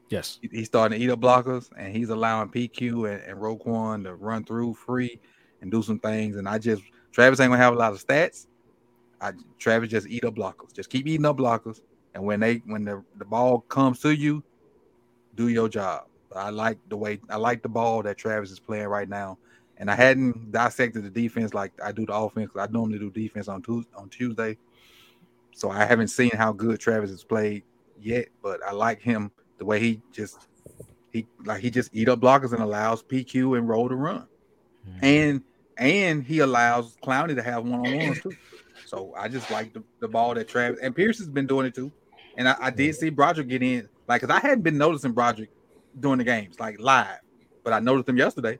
yes. 0.10 0.40
He's 0.52 0.66
starting 0.66 0.98
to 0.98 1.06
eat 1.06 1.12
up 1.12 1.20
blockers, 1.20 1.70
and 1.78 1.96
he's 1.96 2.10
allowing 2.10 2.50
PQ 2.50 3.12
and, 3.14 3.22
and 3.24 3.38
Roquan 3.40 4.04
to 4.06 4.16
run 4.16 4.44
through 4.44 4.74
free 4.74 5.20
and 5.62 5.72
do 5.72 5.82
some 5.82 6.00
things. 6.00 6.36
And 6.36 6.48
I 6.48 6.58
just 6.58 6.84
Travis 7.12 7.40
ain't 7.40 7.52
gonna 7.52 7.62
have 7.62 7.74
a 7.74 7.78
lot 7.78 7.94
of 7.94 8.06
stats. 8.06 8.48
I 9.20 9.34
Travis 9.60 9.90
just 9.90 10.08
eat 10.08 10.26
up 10.26 10.36
blockers. 10.36 10.74
Just 10.74 10.90
keep 10.90 11.08
eating 11.08 11.26
up 11.26 11.38
blockers, 11.38 11.82
and 12.14 12.24
when 12.24 12.40
they 12.40 12.62
when 12.66 12.86
the, 12.86 13.04
the 13.18 13.26
ball 13.26 13.62
comes 13.62 14.00
to 14.02 14.14
you, 14.14 14.44
do 15.36 15.48
your 15.48 15.70
job. 15.70 16.06
I 16.36 16.50
like 16.50 16.78
the 16.90 16.98
way 16.98 17.20
I 17.30 17.38
like 17.38 17.62
the 17.62 17.70
ball 17.70 18.02
that 18.04 18.18
Travis 18.18 18.52
is 18.52 18.60
playing 18.60 18.88
right 18.88 19.08
now. 19.08 19.38
And 19.78 19.90
I 19.90 19.96
hadn't 19.96 20.52
dissected 20.52 21.04
the 21.04 21.10
defense 21.10 21.56
like 21.56 21.72
I 21.84 21.92
do 21.92 22.06
the 22.06 22.14
offense. 22.14 22.52
I 22.56 22.68
normally 22.68 23.00
do 23.00 23.10
defense 23.10 23.48
on 23.48 23.64
Tuesday, 23.64 23.90
on 23.96 24.10
Tuesday, 24.10 24.58
so 25.56 25.72
I 25.72 25.86
haven't 25.86 26.10
seen 26.10 26.32
how 26.36 26.52
good 26.52 26.80
Travis 26.80 27.10
has 27.10 27.24
played 27.24 27.64
yet. 28.00 28.28
But 28.44 28.64
I 28.64 28.74
like 28.74 29.02
him 29.02 29.32
the 29.58 29.66
way 29.66 29.80
he 29.80 30.02
just 30.12 30.48
he 31.12 31.26
like 31.46 31.62
he 31.62 31.70
just 31.70 31.90
eat 31.94 32.10
up 32.10 32.20
blockers 32.20 32.54
and 32.54 32.62
allows 32.62 33.02
PQ 33.02 33.58
and 33.58 33.68
roll 33.68 33.90
to 33.90 33.96
run, 33.96 34.28
mm-hmm. 34.88 35.06
and 35.06 35.44
and 35.78 36.24
he 36.24 36.40
allows 36.40 36.98
Clowney 37.04 37.36
to 37.36 37.44
have 37.44 37.66
one 37.66 37.86
on 37.86 37.98
ones 37.98 38.22
too. 38.22 38.34
So 38.86 39.14
I 39.18 39.28
just 39.28 39.50
like 39.50 39.74
the, 39.74 39.84
the 40.00 40.08
ball 40.08 40.34
that 40.36 40.48
Travis 40.48 40.80
and 40.82 40.96
Pierce 40.96 41.18
has 41.20 41.30
been 41.30 41.48
doing 41.48 41.66
it 41.66 41.76
too. 41.76 41.92
And 42.38 42.48
I, 42.48 42.56
I 42.60 42.70
did 42.70 42.96
see 42.96 43.10
Broderick 43.10 43.48
get 43.48 43.64
in, 43.64 43.88
like, 44.08 44.22
cause 44.22 44.30
I 44.30 44.40
hadn't 44.40 44.62
been 44.62 44.78
noticing 44.78 45.12
Broderick 45.12 45.50
during 46.00 46.18
the 46.18 46.24
games, 46.24 46.60
like 46.60 46.80
live, 46.80 47.20
but 47.64 47.74
I 47.74 47.80
noticed 47.80 48.10
him 48.10 48.18
yesterday. 48.18 48.60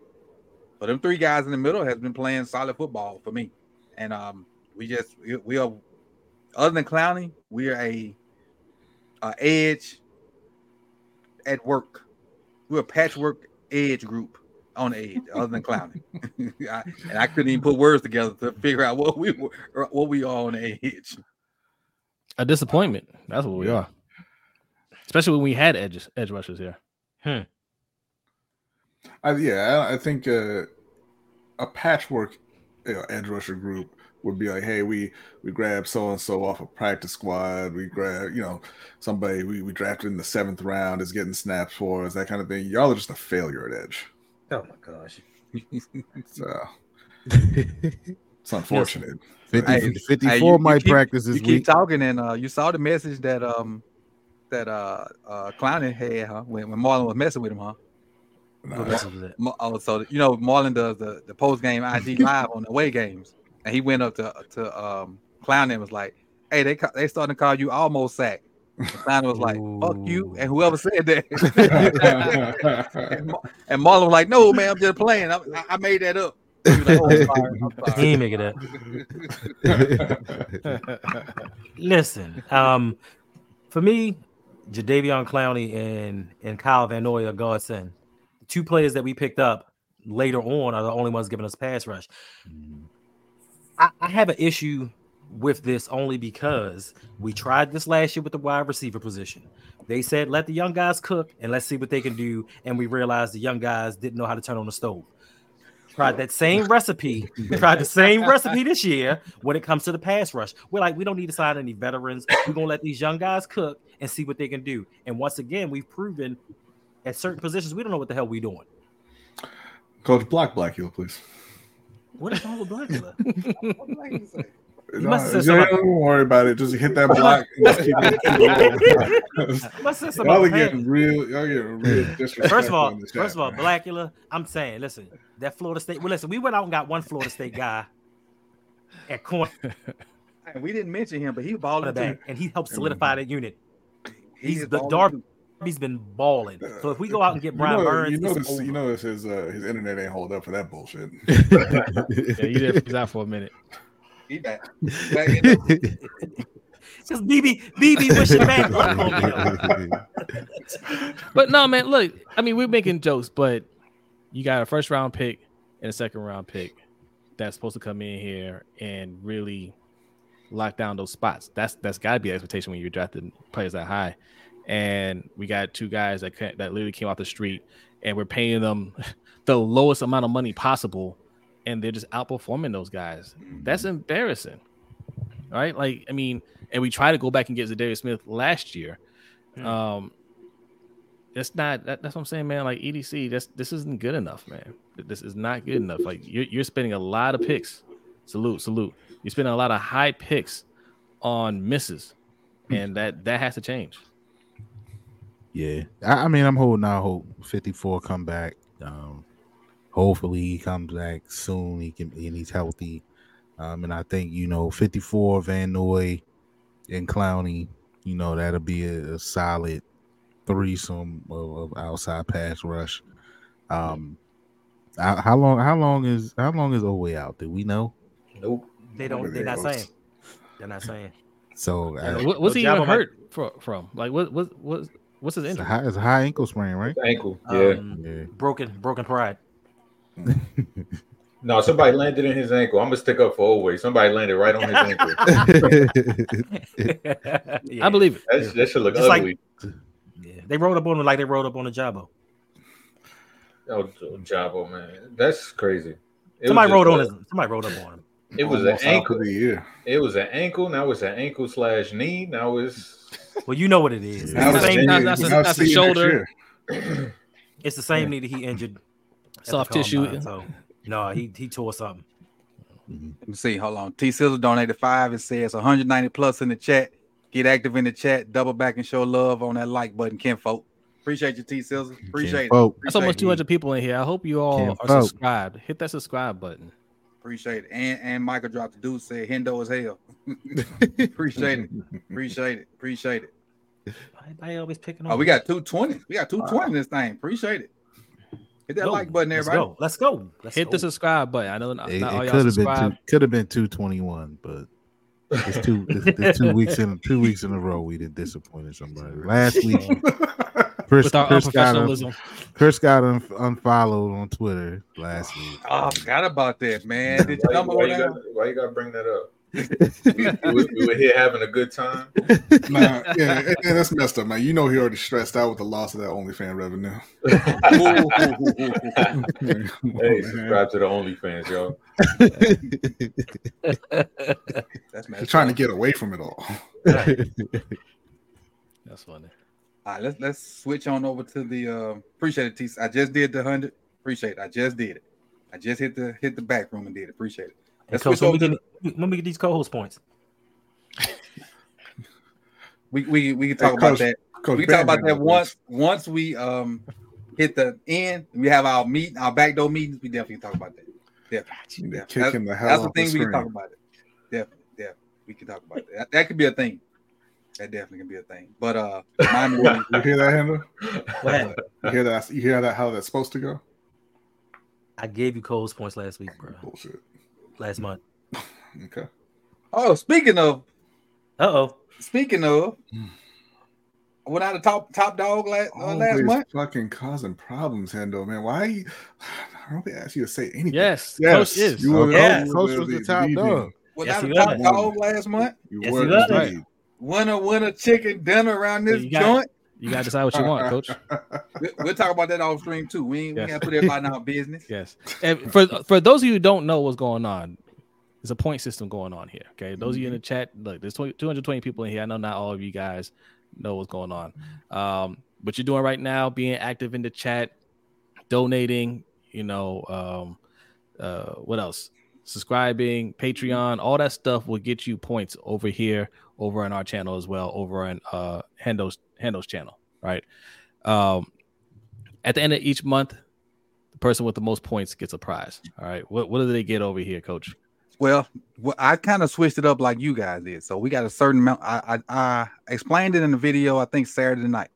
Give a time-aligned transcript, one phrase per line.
[0.80, 3.52] So them three guys in the middle has been playing solid football for me,
[3.98, 4.46] and um,
[4.76, 5.72] we just we, we are
[6.56, 8.16] other than Clowney, we are a,
[9.22, 10.02] a edge
[11.46, 12.04] at work.
[12.68, 14.38] We're a patchwork edge group
[14.82, 16.02] on the edge, other than Clowney.
[16.70, 19.50] I, and I couldn't even put words together to figure out what we were,
[19.92, 21.18] what we are on edge.
[22.38, 23.10] A disappointment.
[23.28, 23.88] That's what we are.
[25.06, 26.78] Especially when we had edges, edge rushers here.
[29.24, 30.64] I, yeah, I, I think uh,
[31.60, 32.38] a patchwork
[32.86, 35.12] you know, edge rusher group would be like, hey, we
[35.44, 37.74] we grab so and so off a practice squad.
[37.74, 38.62] We grab, you know,
[39.00, 42.42] somebody we, we drafted in the seventh round is getting snaps for us, that kind
[42.42, 42.66] of thing.
[42.68, 44.06] Y'all are just a failure at edge.
[44.52, 45.20] Oh my gosh.
[46.26, 46.46] So
[47.26, 49.20] it's unfortunate.
[49.48, 51.66] 50, Hey, 54 Hey, you- you might keep- practice You this keep week.
[51.66, 53.84] talking, and uh, you saw the message that um
[54.50, 56.42] that uh uh Clowney had, huh?
[56.42, 57.74] When, when Marlon was messing with him, huh?
[58.64, 59.36] Nah, What else is it?
[59.38, 62.70] Ma- Oh, so you know Marlon does the, the post game IG live on the
[62.70, 63.36] away games,
[63.66, 66.16] and he went up to to um Clowney and was like,
[66.50, 68.42] "Hey, they ca- they starting to call you almost sack."
[68.82, 71.26] And Clowney was like, "Fuck you," and whoever said that,
[73.12, 73.34] and,
[73.68, 75.32] and Marlon was like, "No, man, I'm just playing.
[75.32, 78.08] I, I- I made that up." He was like, "Oh, I'm sorry, I'm He sorry."
[78.08, 78.56] ain't make it up.
[81.78, 82.98] Listen, um,
[83.70, 84.18] for me,
[84.72, 87.92] Jadeveon Clowney and and Kyle Van Noy are godsend.
[88.40, 89.74] The two players that we picked up
[90.06, 92.08] later on are the only ones giving us pass rush.
[93.78, 94.90] I, I have an issue
[95.32, 99.44] with this only because we tried this last year with the wide receiver position.
[99.88, 102.78] They said let the young guys cook and let's see what they can do, and
[102.78, 105.04] we realized the young guys didn't know how to turn on the stove.
[105.90, 110.00] Tried that same recipe, tried the same recipe this year when it comes to the
[110.00, 110.54] pass rush.
[110.70, 112.26] We're like, we don't need to sign any veterans.
[112.48, 114.86] We're gonna let these young guys cook and see what they can do.
[115.06, 116.38] And once again, we've proven
[117.06, 118.66] at certain positions we don't know what the hell we're doing.
[120.04, 121.20] Coach block Black Blackula, please.
[122.14, 124.46] What is wrong with Blackula?
[124.94, 126.56] No, must have said don't something- don't worry about it.
[126.56, 127.46] Just hit that block.
[127.58, 129.24] and just keep it-
[129.78, 131.30] You must have said y'all are getting real.
[131.30, 132.50] Y'all getting real disrespectful.
[132.50, 133.60] First of all, in chat, first of all, man.
[133.62, 135.08] Blackula, I'm saying, listen,
[135.40, 136.00] that Florida State.
[136.00, 137.86] Well, listen, we went out and got one Florida State guy
[139.10, 139.52] at corner
[140.54, 141.94] Hey, we didn't mention him, but he balling too.
[141.94, 143.56] back, and he helped solidify that unit.
[144.40, 145.12] He He's is the balling dark.
[145.14, 145.24] too.
[145.64, 146.60] He's been balling.
[146.82, 148.60] So if we go out and get You Brian know, Burns, you know, it's this,
[148.62, 151.12] you know, this his uh, his internet ain't hold up for that bullshit.
[151.28, 153.52] Yeah, you did freeze out for a minute.
[154.32, 154.64] He back.
[155.14, 155.98] back in
[157.08, 158.72] Just BB, BB wishing back.
[158.72, 161.14] on me.
[161.34, 163.66] But no, man, look, I mean, we're making jokes, but
[164.32, 165.40] you got a first round pick
[165.82, 166.76] and a second round pick
[167.36, 169.74] that's supposed to come in here and really
[170.50, 171.52] lock down those spots.
[171.54, 174.16] That's that's got to be the expectation when you're drafting players that high.
[174.66, 177.66] And we got two guys that ca- that literally came off the street,
[178.04, 178.94] and we're paying them
[179.46, 181.18] the lowest amount of money possible,
[181.66, 183.36] and they're just outperforming those guys.
[183.64, 184.60] That's embarrassing,
[185.50, 185.76] right?
[185.76, 186.42] Like, I mean,
[186.72, 189.00] and we try to go back and get Za'Darius Smith last year.
[189.58, 190.12] Um,
[191.36, 192.64] it's not that, that's what I'm saying, man.
[192.64, 194.74] Like EDC, this this isn't good enough, man.
[194.98, 196.02] This is not good enough.
[196.04, 197.84] Like you're you're spending a lot of picks.
[198.26, 198.94] Salute, salute.
[199.24, 200.66] You're spending a lot of high picks
[201.22, 202.16] on misses,
[202.70, 203.98] and that that has to change.
[205.54, 207.46] Yeah, I, I mean, I'm holding out hope.
[207.46, 208.56] 54 come back.
[208.82, 209.26] Um,
[210.02, 211.80] hopefully he comes back soon.
[211.80, 213.04] He can and he's healthy.
[213.60, 216.22] Um, and I think you know, 54 Van Noy
[216.90, 217.68] and Clowney.
[218.04, 219.84] You know, that'll be a, a solid
[220.48, 223.04] threesome of, of outside pass rush.
[223.70, 224.18] Um,
[224.98, 225.60] how how long?
[225.60, 227.38] How long is how long is Owe out?
[227.38, 227.94] Do we know?
[228.42, 228.66] Nope.
[228.98, 229.32] They don't.
[229.32, 229.86] They're not saying.
[230.58, 231.12] They're not saying.
[231.56, 233.90] So I, What, what's he Jabba even hurt fro- from?
[233.94, 234.88] Like what what what
[235.20, 235.66] what's his it's a injury?
[235.66, 236.96] high, it's a high ankle sprain, right?
[237.06, 237.40] Ankle.
[237.52, 237.60] Yeah.
[237.78, 238.24] Um, Yeah.
[238.38, 239.38] broken, broken pride.
[241.44, 242.80] no, somebody landed in his ankle.
[242.80, 243.82] I'm gonna stick up for always.
[243.82, 245.10] Somebody landed right on his ankle.
[246.78, 247.86] Yeah.
[247.86, 248.24] I believe it.
[248.30, 249.38] That, that should look Just like- ugly.
[250.22, 250.42] Yeah.
[250.48, 252.08] They rolled up on him like they rolled up on Ojabo.
[253.70, 253.84] Oh,
[254.24, 255.96] Jabo, man, that's crazy.
[256.40, 257.14] It Somebody rolled on a- his.
[257.30, 258.04] Somebody rolled up on him.
[258.38, 259.18] It was an Almost out ankle.
[259.18, 259.24] for.
[259.86, 260.70] It was an ankle.
[260.70, 262.26] Now it's an ankle slash knee.
[262.26, 263.10] Now it's
[263.46, 264.34] Well, you know what it is.
[264.34, 264.80] It's the same.
[264.80, 267.14] it's- That's- that's a- that's a see you next shoulder.
[267.64, 268.78] It's the same knee that he injured.
[269.42, 270.04] At the Soft tissue.
[270.04, 270.44] combine, So
[270.86, 272.04] no, he he tore something.
[272.88, 273.58] Let me see.
[273.58, 273.94] Hold on.
[273.94, 275.14] T Sizzle donated five.
[275.14, 276.92] It says 190 plus in the chat.
[277.32, 278.32] Get active in the chat.
[278.32, 280.66] Double back and show love on that like button, Ken folk.
[281.02, 281.96] Appreciate you, T Sizzle.
[282.10, 282.50] Appreciate it.
[282.50, 282.78] Folk.
[282.84, 283.38] That's almost Appreciate it.
[283.38, 283.98] 200 people in here.
[283.98, 285.02] I hope you all Can't are vote.
[285.04, 285.58] subscribed.
[285.60, 286.72] Hit that subscribe button.
[287.20, 287.70] Appreciate it.
[287.72, 290.00] And and Michael dropped the dude said Hendo as hell.
[291.04, 291.70] Appreciate it.
[292.10, 292.68] Appreciate it.
[292.74, 293.34] Appreciate it.
[294.42, 295.14] I always picking oh, on.
[295.16, 296.02] Oh, we got 220.
[296.08, 297.14] We got 220 in this thing.
[297.14, 297.72] Appreciate it.
[298.72, 298.92] Hit that Go.
[298.92, 299.70] like button, Let's everybody.
[299.70, 299.78] go.
[299.80, 300.30] Let's go.
[300.44, 300.72] Let's Hit go.
[300.72, 301.52] the subscribe button.
[301.52, 302.92] I know not, It, not all it y'all could have been subscribe.
[302.92, 304.66] two, could have been two twenty one, but
[305.32, 308.76] it's two it's, it's two weeks in two weeks in a row we did disappointed
[308.76, 309.16] somebody.
[309.18, 309.82] Last week,
[310.88, 312.14] Chris, with our Chris got un.
[312.54, 315.60] Chris got un, unfollowed on Twitter last week.
[315.70, 317.26] Oh, I forgot about that, man.
[317.28, 318.10] Did why, come why you there?
[318.10, 319.32] got, why you got to bring that up?
[319.54, 319.68] We,
[320.54, 322.08] we- we were here having a good time.
[322.70, 324.42] Nah, yeah, and, and that's messed up, man.
[324.42, 326.94] You know he already stressed out with the loss of that OnlyFans revenue.
[330.02, 331.78] hey, subscribe to the OnlyFans, y'all.
[334.92, 336.46] That's He's messed trying to get away from it all.
[338.86, 339.28] That's funny.
[339.86, 342.58] All right, let's let's switch on over to the uh, appreciate it.
[342.58, 342.70] T.
[342.80, 343.74] I just did the hundred.
[344.02, 344.40] Appreciate it.
[344.40, 345.04] I just did it.
[345.54, 347.10] I just hit the hit the back room and did it.
[347.10, 347.56] Appreciate it.
[347.92, 350.00] Hey, Let's Coach, switch when we get when we get these co-host points.
[352.92, 354.16] we we we can talk Hey, about Coach, that.
[354.44, 356.86] Coach we can talk about that Bam once once we um
[357.38, 358.28] hit the end.
[358.34, 360.00] We have our meet our backdoor meetings.
[360.02, 360.86] We definitely talk about that.
[361.30, 361.90] Definitely.
[361.90, 362.32] They're definitely.
[362.32, 363.80] kicking the hell That's the off the thing we can talk about it.
[364.32, 365.04] Definitely, definitely.
[365.28, 365.98] We can talk about that.
[365.98, 366.80] That, that could be a thing.
[367.60, 368.56] That definitely can be a thing.
[368.58, 369.02] But uh
[369.34, 370.66] mine will be- You hear that, Handler?
[371.24, 371.56] What happened?
[371.84, 372.30] You hear that?
[372.30, 372.78] You hear that?
[372.78, 373.60] How that's supposed to go?
[374.98, 376.54] I gave you co-host points last week, bro.
[376.62, 377.02] Bullshit.
[377.62, 378.02] Last month.
[378.86, 379.08] Okay.
[379.72, 380.64] Oh, speaking of
[381.38, 381.78] Uh oh.
[382.00, 382.76] speaking of
[384.26, 386.48] went out of top top dog last uh, last month.
[386.52, 388.42] fucking causing problems, Hendo, man.
[388.42, 388.66] Why?
[388.66, 388.86] You,
[389.70, 390.74] I don't think I asked you to say anything.
[390.74, 391.84] Yes, Yes, Coach is.
[391.84, 392.46] you were Yeah.
[392.46, 393.36] the- Coach was the top leading.
[393.46, 393.72] dog.
[393.96, 395.54] without Yes, he a top dog last month.
[395.70, 396.32] You Yes, were he does.
[396.50, 396.66] indeed.
[397.00, 399.52] Winner, winner, chicken dinner around this you got- joint.
[399.82, 400.90] You gotta decide what you want, coach.
[401.62, 403.04] We- We'll talk about that off stream too.
[403.04, 403.48] We ain't, Yes.
[403.48, 404.64] we gotta put everybody in our business.
[404.70, 404.96] Yes.
[405.22, 407.58] And for for those of you who don't know what's going on,
[408.22, 409.44] there's a point system going on here.
[409.54, 409.76] Okay.
[409.76, 412.04] Those of you in the chat, look, there's 20, 220 people in here.
[412.04, 413.12] I know not all of you guys
[413.58, 414.34] know what's going on.
[414.70, 417.52] Um, what you're doing right now, being active in the chat,
[418.30, 420.38] donating, you know, um,
[421.00, 421.90] uh, what else?
[422.24, 427.18] Subscribing, Patreon, all that stuff will get you points over here, over on our channel
[427.18, 430.24] as well, over on uh Hendo's Hendo's channel, right?
[430.86, 431.32] Um,
[432.24, 433.14] at the end of each month,
[433.92, 435.62] the person with the most points gets a prize.
[435.80, 436.10] All right.
[436.12, 437.56] What what do they get over here, coach?
[438.00, 438.28] Well,
[438.60, 440.64] well I kind of switched it up like you guys did.
[440.64, 441.62] So we got a certain amount.
[441.62, 444.70] I, I, I explained it in the video, I think Saturday night.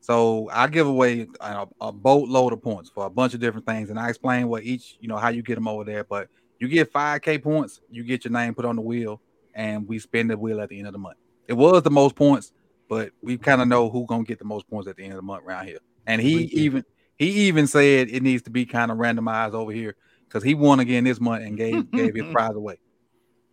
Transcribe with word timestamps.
So 0.00 0.48
I 0.50 0.66
give 0.66 0.86
away 0.86 1.28
a, 1.40 1.66
a 1.80 1.92
boatload 1.92 2.54
of 2.54 2.62
points 2.62 2.90
for 2.90 3.04
a 3.04 3.10
bunch 3.10 3.34
of 3.34 3.40
different 3.40 3.66
things, 3.66 3.90
and 3.90 3.98
I 3.98 4.08
explain 4.08 4.48
what 4.48 4.62
each, 4.64 4.96
you 4.98 5.08
know, 5.08 5.18
how 5.18 5.28
you 5.28 5.42
get 5.42 5.56
them 5.56 5.68
over 5.68 5.84
there. 5.84 6.04
But 6.04 6.28
you 6.58 6.68
get 6.68 6.92
5K 6.92 7.42
points, 7.42 7.80
you 7.90 8.02
get 8.02 8.24
your 8.24 8.32
name 8.32 8.54
put 8.54 8.64
on 8.64 8.76
the 8.76 8.82
wheel, 8.82 9.20
and 9.54 9.86
we 9.86 9.98
spin 9.98 10.28
the 10.28 10.38
wheel 10.38 10.60
at 10.60 10.70
the 10.70 10.78
end 10.78 10.86
of 10.86 10.94
the 10.94 10.98
month. 10.98 11.18
It 11.48 11.52
was 11.52 11.82
the 11.82 11.90
most 11.90 12.16
points, 12.16 12.52
but 12.90 13.12
we 13.22 13.38
kind 13.38 13.62
of 13.62 13.68
know 13.68 13.88
who 13.88 14.04
gonna 14.04 14.24
get 14.24 14.40
the 14.40 14.44
most 14.44 14.68
points 14.68 14.88
at 14.88 14.96
the 14.96 15.04
end 15.04 15.12
of 15.12 15.16
the 15.16 15.22
month 15.22 15.44
around 15.46 15.66
here. 15.66 15.78
And 16.06 16.20
he 16.20 16.42
even 16.52 16.84
he 17.16 17.30
even 17.46 17.68
said 17.68 18.08
it 18.10 18.20
needs 18.20 18.42
to 18.42 18.50
be 18.50 18.66
kind 18.66 18.90
of 18.90 18.98
randomized 18.98 19.54
over 19.54 19.70
here 19.70 19.94
because 20.26 20.42
he 20.42 20.54
won 20.54 20.80
again 20.80 21.04
this 21.04 21.20
month 21.20 21.44
and 21.44 21.56
gave 21.56 21.88
gave 21.92 22.16
his 22.16 22.30
prize 22.32 22.56
away. 22.56 22.78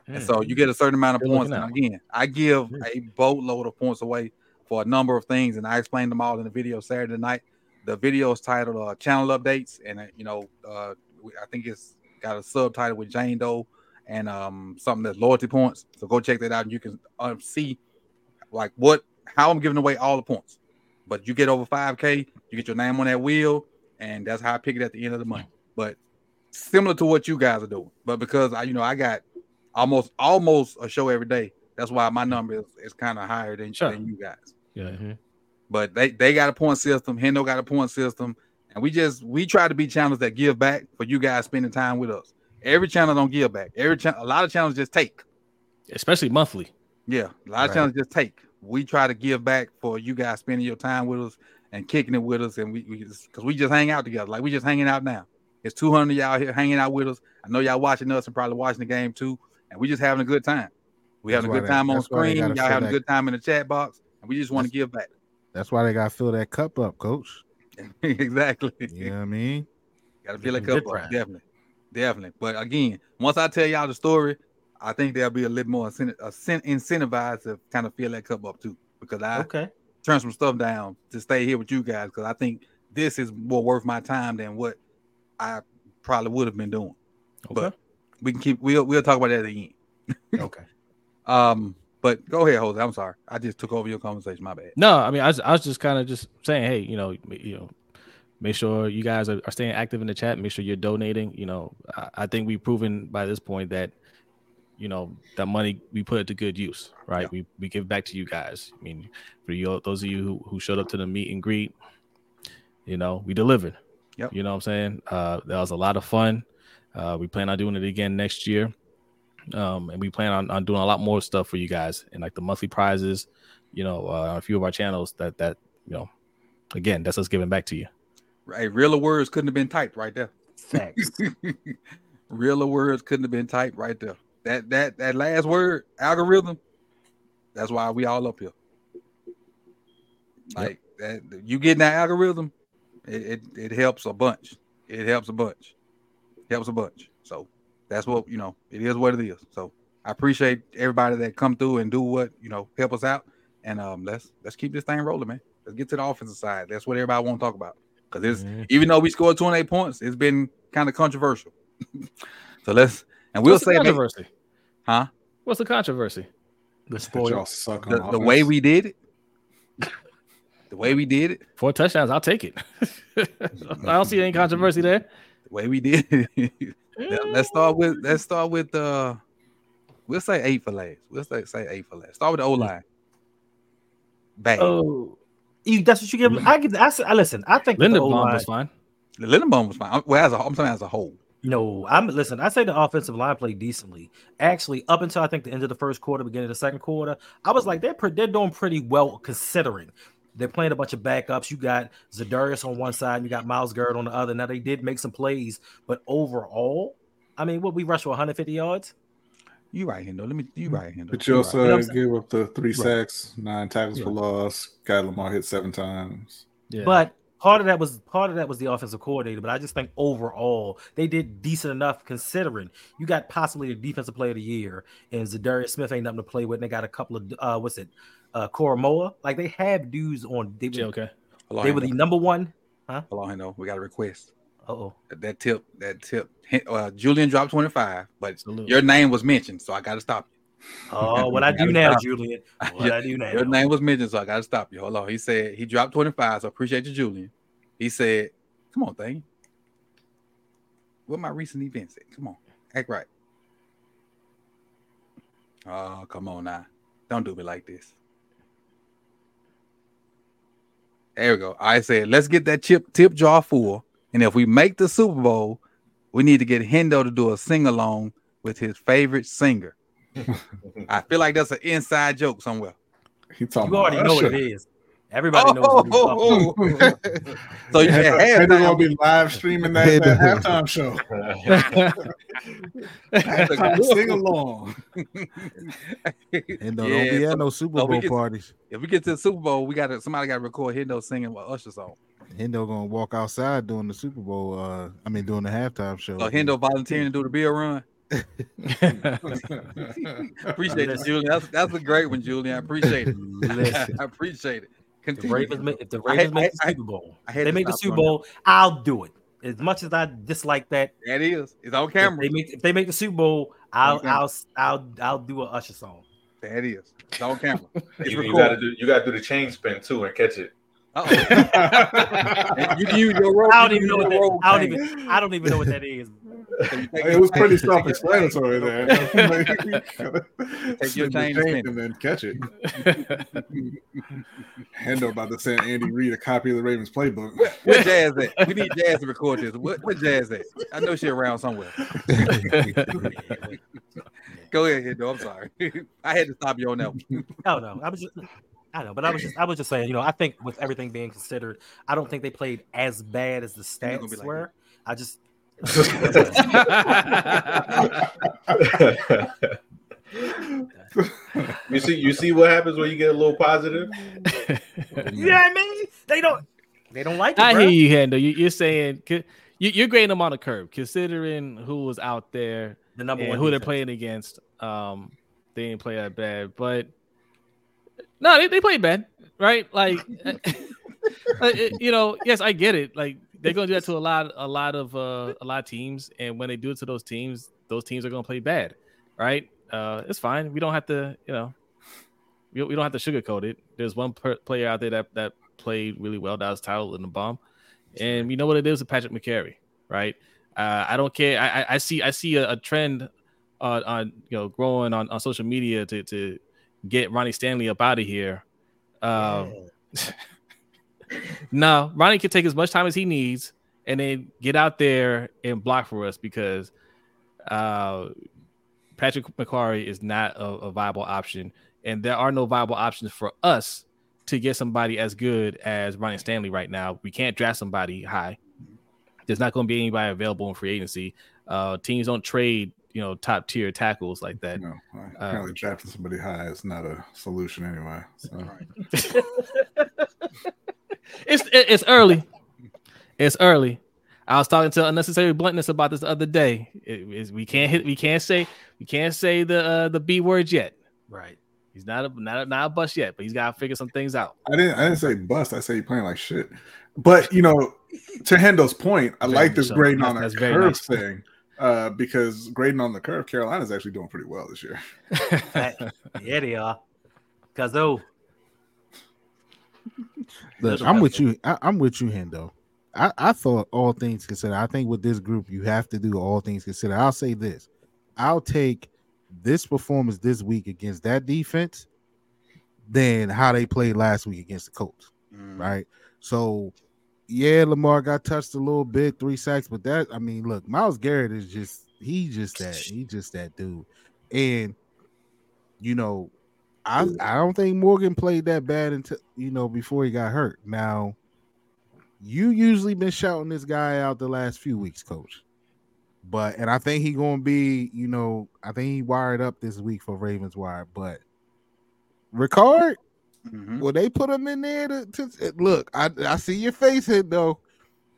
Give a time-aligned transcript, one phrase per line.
[0.08, 1.52] And so you get a certain amount of You're points.
[1.52, 4.32] Again, I give a boatload of points away
[4.66, 7.42] for a number of things, and I explained them all in the video Saturday night.
[7.86, 10.94] The video is titled uh, "Channel Updates," and uh, you know, uh,
[11.40, 13.68] I think it's got a subtitle with Jane Doe
[14.08, 15.86] and um, something that's loyalty points.
[15.98, 17.78] So go check that out, and you can uh, see
[18.52, 19.04] like what
[19.36, 20.60] how I'm giving away all the points.
[21.08, 23.66] But you get over 5K, you get your name on that wheel,
[24.00, 25.48] and that's how I pick it at the end of the month.
[25.76, 25.96] But
[26.52, 29.22] similar to what you guys are doing, but because I, you know, I got
[29.74, 31.54] almost almost a show every day.
[31.76, 33.92] That's why my number is, is kind of higher than, Sure.
[33.92, 34.56] than you guys.
[34.74, 35.14] Yeah.
[35.70, 37.20] But they they got a point system.
[37.20, 38.36] Hendo got a point system,
[38.74, 41.72] and we just we try to be channels that give back for you guys spending
[41.72, 42.34] time with us.
[42.64, 43.72] Every channel don't give back.
[43.76, 45.22] Every channel, a lot of channels just take.
[45.92, 46.70] Especially monthly.
[47.06, 48.40] Yeah, a lot of channels just take.
[48.62, 51.38] We try to give back for you guys spending your time with us
[51.72, 54.30] and kicking it with us, and we because we just hang out together.
[54.30, 55.26] Like we just hanging out now.
[55.64, 57.20] It's 200 of y'all here hanging out with us.
[57.44, 59.38] I know y'all watching us and probably watching the game too,
[59.70, 60.70] and we just having a good time.
[61.24, 62.48] We That's having a good they- time on that's why they screen.
[62.48, 64.72] Y'all fill having a good time in the chat box, and we just want to
[64.72, 65.08] give back.
[65.54, 67.44] That's why they got to fill that cup up, coach.
[68.02, 68.72] exactly.
[68.80, 69.68] You know what I mean?
[70.26, 71.42] Got to feel Get it some up, definitely,
[71.94, 72.34] definitely.
[72.40, 74.38] But again, once I tell y'all the story,
[74.82, 76.16] I think there'll be a little more incent-
[76.66, 79.70] incentivized to kind of fill that cup up too, because I Okay.
[80.04, 83.32] turn some stuff down to stay here with you guys, because I think this is
[83.32, 84.76] more worth my time than what
[85.40, 85.62] I
[86.02, 86.96] probably would have been doing.
[87.52, 87.54] Okay.
[87.62, 87.76] But
[88.22, 89.74] we can keep we'll we'll talk about that at the
[90.32, 90.42] end.
[90.42, 90.64] Okay.
[91.26, 92.80] Um, but go ahead, Jose.
[92.80, 94.44] I'm sorry, I just took over your conversation.
[94.44, 94.72] My bad.
[94.76, 97.12] No, I mean, I was, I was just kind of just saying, hey, you know,
[97.30, 97.70] you know,
[98.40, 100.40] make sure you guys are, are staying active in the chat.
[100.40, 101.34] Make sure you're donating.
[101.36, 103.92] You know, I, I think we've proven by this point that,
[104.78, 107.24] you know, that money we put it to good use, right?
[107.24, 107.30] Yeah.
[107.32, 108.72] We we give back to you guys.
[108.80, 109.10] I mean,
[109.46, 111.74] for you, those of you who, who showed up to the meet and greet,
[112.86, 113.76] you know, we delivered.
[114.18, 114.34] Yep.
[114.34, 115.02] You know what I'm saying?
[115.08, 116.44] Uh, that was a lot of fun.
[116.96, 118.74] Uh, we plan on doing it again next year.
[119.54, 122.22] Um, and we plan on, on doing a lot more stuff for you guys and
[122.22, 123.28] like the monthly prizes,
[123.72, 126.10] you know, uh, on a few of our channels that, that, you know,
[126.76, 127.88] again, that's us giving back to you.
[128.54, 130.32] Hey, realer words couldn't have been typed right there.
[130.58, 131.12] Facts.
[132.30, 134.16] realer words couldn't have been typed right there.
[134.48, 136.58] That that that last word algorithm.
[137.54, 138.54] That's why we all up here.
[140.56, 142.54] Like that, you getting that algorithm,
[143.06, 144.56] it, it it helps a bunch.
[144.88, 145.76] It helps a bunch.
[146.50, 147.10] Helps a bunch.
[147.24, 147.50] So
[147.90, 148.56] that's what you know.
[148.72, 149.38] It is what it is.
[149.52, 149.74] So
[150.06, 153.26] I appreciate everybody that come through and do what you know help us out.
[153.66, 155.42] And um, let's let's keep this thing rolling, man.
[155.66, 156.68] Let's get to the offensive side.
[156.70, 157.76] That's what everybody want to talk about.
[158.10, 158.66] Because it's Mhm.
[158.70, 161.52] even though we scored 28 points, it's been kind of controversial.
[162.64, 164.28] so let's and we'll What's say, maybe-?
[164.88, 165.08] Huh?
[165.44, 166.26] What's the controversy?
[166.90, 167.30] The spoil.
[167.30, 168.96] y'all suck on The, the way we did it,
[170.70, 172.56] the way we did it, Four touchdowns, I'll take it.
[173.18, 175.00] I don't see any controversy there.
[175.00, 176.52] the way we did it.
[176.98, 179.16] Let- let's start with let's start with uh
[180.08, 180.98] we'll say eight for last.
[181.12, 182.16] We'll say say eight for last.
[182.16, 182.82] Start with the O line.
[184.38, 184.60] Bang.
[184.62, 185.18] Oh,
[185.64, 186.32] you, that's what you give.
[186.32, 186.40] Me.
[186.44, 186.76] I get.
[186.76, 187.44] I, s- I listen.
[187.48, 188.70] I think the Linderbaum O-line- was fine.
[189.20, 190.02] The Linderbaum was fine.
[190.08, 191.14] Well, as a, I'm saying as a whole.
[191.48, 192.42] No, I'm listen.
[192.42, 194.12] I say the offensive line played decently.
[194.38, 196.80] Actually, up until I think the end of the first quarter, beginning of the second
[196.80, 199.90] quarter, I was like, they're pre- they're doing pretty well considering.
[200.36, 201.50] They're playing a bunch of backups.
[201.50, 204.34] You got Za'Darius on one side, and you got Myles Garrett on the other.
[204.34, 206.98] Now they did make some plays, but overall,
[207.38, 208.94] I mean, what we rushed for 150 yards.
[209.72, 210.28] You right, Hendo.
[210.28, 211.12] Let me you right, Hendo.
[211.12, 211.46] But you right.
[211.46, 212.76] also You know gave up the three Right.
[212.76, 214.68] sacks, nine tackles for loss.
[214.84, 216.46] Got Lamar hit seven times.
[216.70, 216.84] Yeah.
[216.84, 219.74] But part of that was part of that was the offensive coordinator, but I just
[219.74, 222.70] think overall they did decent enough considering
[223.00, 226.24] you got possibly a defensive player of the year and Za'Darius Smith ain't nothing to
[226.24, 226.58] play with.
[226.58, 227.90] And they got a couple of uh what's it,
[228.34, 229.14] uh Koromoa.
[229.24, 231.10] Like they have dudes on they, Yeah, okay.
[231.50, 232.54] Hold on, they were the number one.
[232.90, 233.54] Hold on, Hendo.
[233.58, 234.34] We got a request.
[234.68, 236.30] Uh oh, That, that tip, that tip.
[236.68, 238.68] Uh, Julian dropped 25, but Salute.
[238.68, 240.37] your name was mentioned, so I got to stop you.
[240.92, 242.02] Oh, what I do now, stop.
[242.04, 242.42] Julian?
[242.74, 243.32] What I do now?
[243.32, 244.80] Your name was mentioned, so I got to stop you.
[244.80, 245.10] Hold on.
[245.10, 247.32] He said he dropped 25, so appreciate you, Julian.
[247.80, 248.32] He said,
[248.74, 249.24] Come on, thing.
[251.06, 252.14] What my recent events at?
[252.16, 252.36] Come on,
[252.76, 253.06] act right.
[255.66, 256.66] Oh, come on now.
[257.10, 257.94] Don't do me like this.
[261.16, 261.56] There we go.
[261.60, 263.84] I said, let's get that chip tip jar full.
[264.14, 265.60] And if we make the Super Bowl,
[266.12, 269.76] we need to get Hendo to do a sing along with his favorite singer.
[270.90, 272.74] I feel like that's an inside joke somewhere.
[273.38, 274.68] He talking You already about know what it is.
[275.10, 277.38] Everybody knows what he's talking
[277.72, 280.98] so you Hendo- had Hendo gonna be live streaming that, that halftime show.
[283.14, 284.76] Halftime sing along.
[286.62, 288.54] And don't, Yeah, don't be so- at no Super Bowl can- parties.
[288.70, 291.02] if we get to the Super Bowl, we got to somebody got to record Hendo
[291.02, 291.94] singing what Usher song.
[292.38, 294.60] Hendo gonna walk outside during the Super Bowl.
[294.60, 296.18] Uh, I mean, during the halftime show.
[296.20, 297.84] So Hendo volunteering to do the bill run.
[300.46, 301.26] Appreciate it, Julian.
[301.26, 302.56] That's that's a great one, Julian.
[302.56, 303.18] I appreciate it.
[303.20, 303.98] Listen.
[304.00, 304.70] I appreciate it.
[305.06, 307.18] If the Ravens make, if the I had- Ravens make the I- I- Super Bowl,
[307.28, 309.12] I if had they make the Super doing Bowl, I'll do it.
[309.44, 311.56] As much as I dislike that, That is.
[311.64, 312.26] It's on if camera.
[312.26, 314.08] they make if they make the Super Bowl, I'll Okay.
[314.08, 316.04] I'll I'll I'll do a Usher song.
[316.42, 316.94] That is.
[317.12, 317.62] It's on camera.
[318.00, 320.54] It's You, you gotta do you gotta do the chain spin too and catch it.
[320.96, 321.10] Uh-oh.
[322.80, 323.54] You can use your rope.
[323.54, 325.68] I don't you even know what that, I don't even I don't even know what
[325.68, 326.10] that is.
[326.70, 328.88] So you take It was pretty take your chain- self-explanatory there.
[330.78, 331.68] Take your Spin the chain chain spin.
[331.68, 332.38] and then catch it.
[334.80, 337.36] Hendo about to send Andy Reid a copy of the Ravens playbook.
[337.64, 338.48] Where Jazz at?
[338.48, 339.54] We need Jazz to record this.
[339.54, 340.44] What where Jazz at?
[340.74, 341.72] I know she around somewhere.
[344.50, 345.12] Go ahead, Hendo.
[345.12, 345.50] I'm sorry.
[346.04, 346.94] I had to stop you on that.
[346.94, 347.26] one.
[347.46, 348.14] No, no, I was just
[348.74, 350.58] I know, but I was just I was just saying, you know, I think with
[350.60, 353.58] everything being considered, I don't think they played as bad as the
[353.90, 354.52] You're stats like were.
[354.86, 355.20] I just
[361.70, 363.90] you see you see what happens when you get a little positive?
[365.12, 365.86] you know what I mean?
[366.06, 366.46] They don't
[366.92, 367.42] they don't like it.
[367.42, 367.62] I bro.
[367.62, 368.22] hear you, Hendo.
[368.22, 369.24] You, you're saying you,
[369.60, 373.40] you're grading them on a curve, considering who was out there The number and one
[373.40, 374.40] who they're playing against.
[374.60, 375.12] Um,
[375.56, 376.88] they didn't play that bad, but
[378.20, 379.06] no, they, they played bad,
[379.40, 379.72] right?
[379.74, 380.00] Like,
[381.42, 382.96] uh, you know, yes, I get it.
[382.96, 385.66] Like they're gonna do that to a lot, a lot of uh, a lot of
[385.66, 388.76] teams, and when they do it to those teams, those teams are gonna play bad,
[389.18, 389.50] right?
[389.72, 390.54] Uh, it's fine.
[390.54, 391.54] We don't have to, you know,
[392.54, 393.60] we, we don't have to sugarcoat it.
[393.76, 396.38] There's one per- player out there that that played really well.
[396.38, 397.38] That was Tyler Linderbaum,
[398.00, 399.56] and you know what it is with Patrick Mekari,
[399.90, 400.16] right?
[400.56, 401.40] Uh, I don't care.
[401.40, 403.10] I, I, I see I see a, a trend
[403.62, 406.40] on, on you know growing on, on social media to to
[406.88, 408.44] get Ronnie Stanley up out of here.
[409.02, 409.54] Um,
[411.52, 413.54] no, Ronnie can take as much time as he needs
[413.86, 416.72] and then get out there and block for us because
[417.50, 418.10] uh,
[418.98, 421.54] Patrick Mekari is not a, a viable option,
[421.84, 423.86] and there are no viable options for us
[424.26, 427.00] to get somebody as good as Ronnie Stanley right now.
[427.02, 428.38] We can't draft somebody high.
[429.26, 431.14] There's not going to be anybody available in free agency.
[431.48, 434.60] Uh, teams don't trade, you know, top tier tackles like that.
[434.60, 438.02] No, Uh, apparently drafting somebody high is not a solution anyway.
[438.18, 439.18] So.
[441.26, 442.24] it's it's early.
[443.18, 443.80] It's early.
[444.28, 446.70] I was talking to unnecessary bluntness about this the other day.
[446.84, 447.86] It, it's- we can't hit.
[447.86, 448.48] We can't say.
[448.80, 450.74] We can't say the uh, the b word yet.
[451.10, 451.38] Right.
[451.74, 453.90] He's not a not a, not a bust yet, but he's got to figure some
[453.90, 454.36] things out.
[454.52, 454.76] I didn't.
[454.80, 455.54] I didn't say bust.
[455.54, 456.50] I say you playing like shit.
[456.98, 457.76] But you know,
[458.26, 460.86] to Hendo's point, I Very like this grading on a curve nice.
[460.86, 461.24] thing,
[461.60, 464.80] uh, because grading on the curve, Carolina's actually doing pretty well this year.
[466.24, 466.80] yeah, they are.
[467.54, 468.02] Cause oh,
[470.62, 471.38] Look, I'm with you.
[471.44, 472.52] I, I'm with you, Hendo.
[472.96, 474.56] I, I thought all things considered.
[474.56, 476.96] I think with this group, you have to do all things considered.
[476.96, 477.70] I'll say this:
[478.18, 478.90] I'll take
[479.44, 481.86] this performance this week against that defense
[482.90, 485.12] than how they played last week against the Colts.
[485.36, 485.60] Mm.
[485.60, 485.86] Right.
[486.20, 486.74] So,
[487.28, 490.98] yeah, Lamar got touched a little bit, three sacks, but that I mean, look, Myles
[490.98, 493.86] Garrett is just he just that he just that dude,
[494.32, 494.74] and
[495.80, 496.32] you know,
[496.88, 500.60] I I don't think Morgan played that bad until you know before he got hurt.
[500.66, 501.16] Now,
[502.22, 505.44] you usually been shouting this guy out the last few weeks, Coach,
[506.24, 509.80] but and I think he gonna be you know I think he wired up this
[509.80, 511.20] week for Ravens wire, but
[512.34, 512.96] Ricard
[513.52, 513.80] Mhm.
[513.80, 515.90] Well, they put him in there to, to look.
[515.94, 517.60] I I see your face hit though.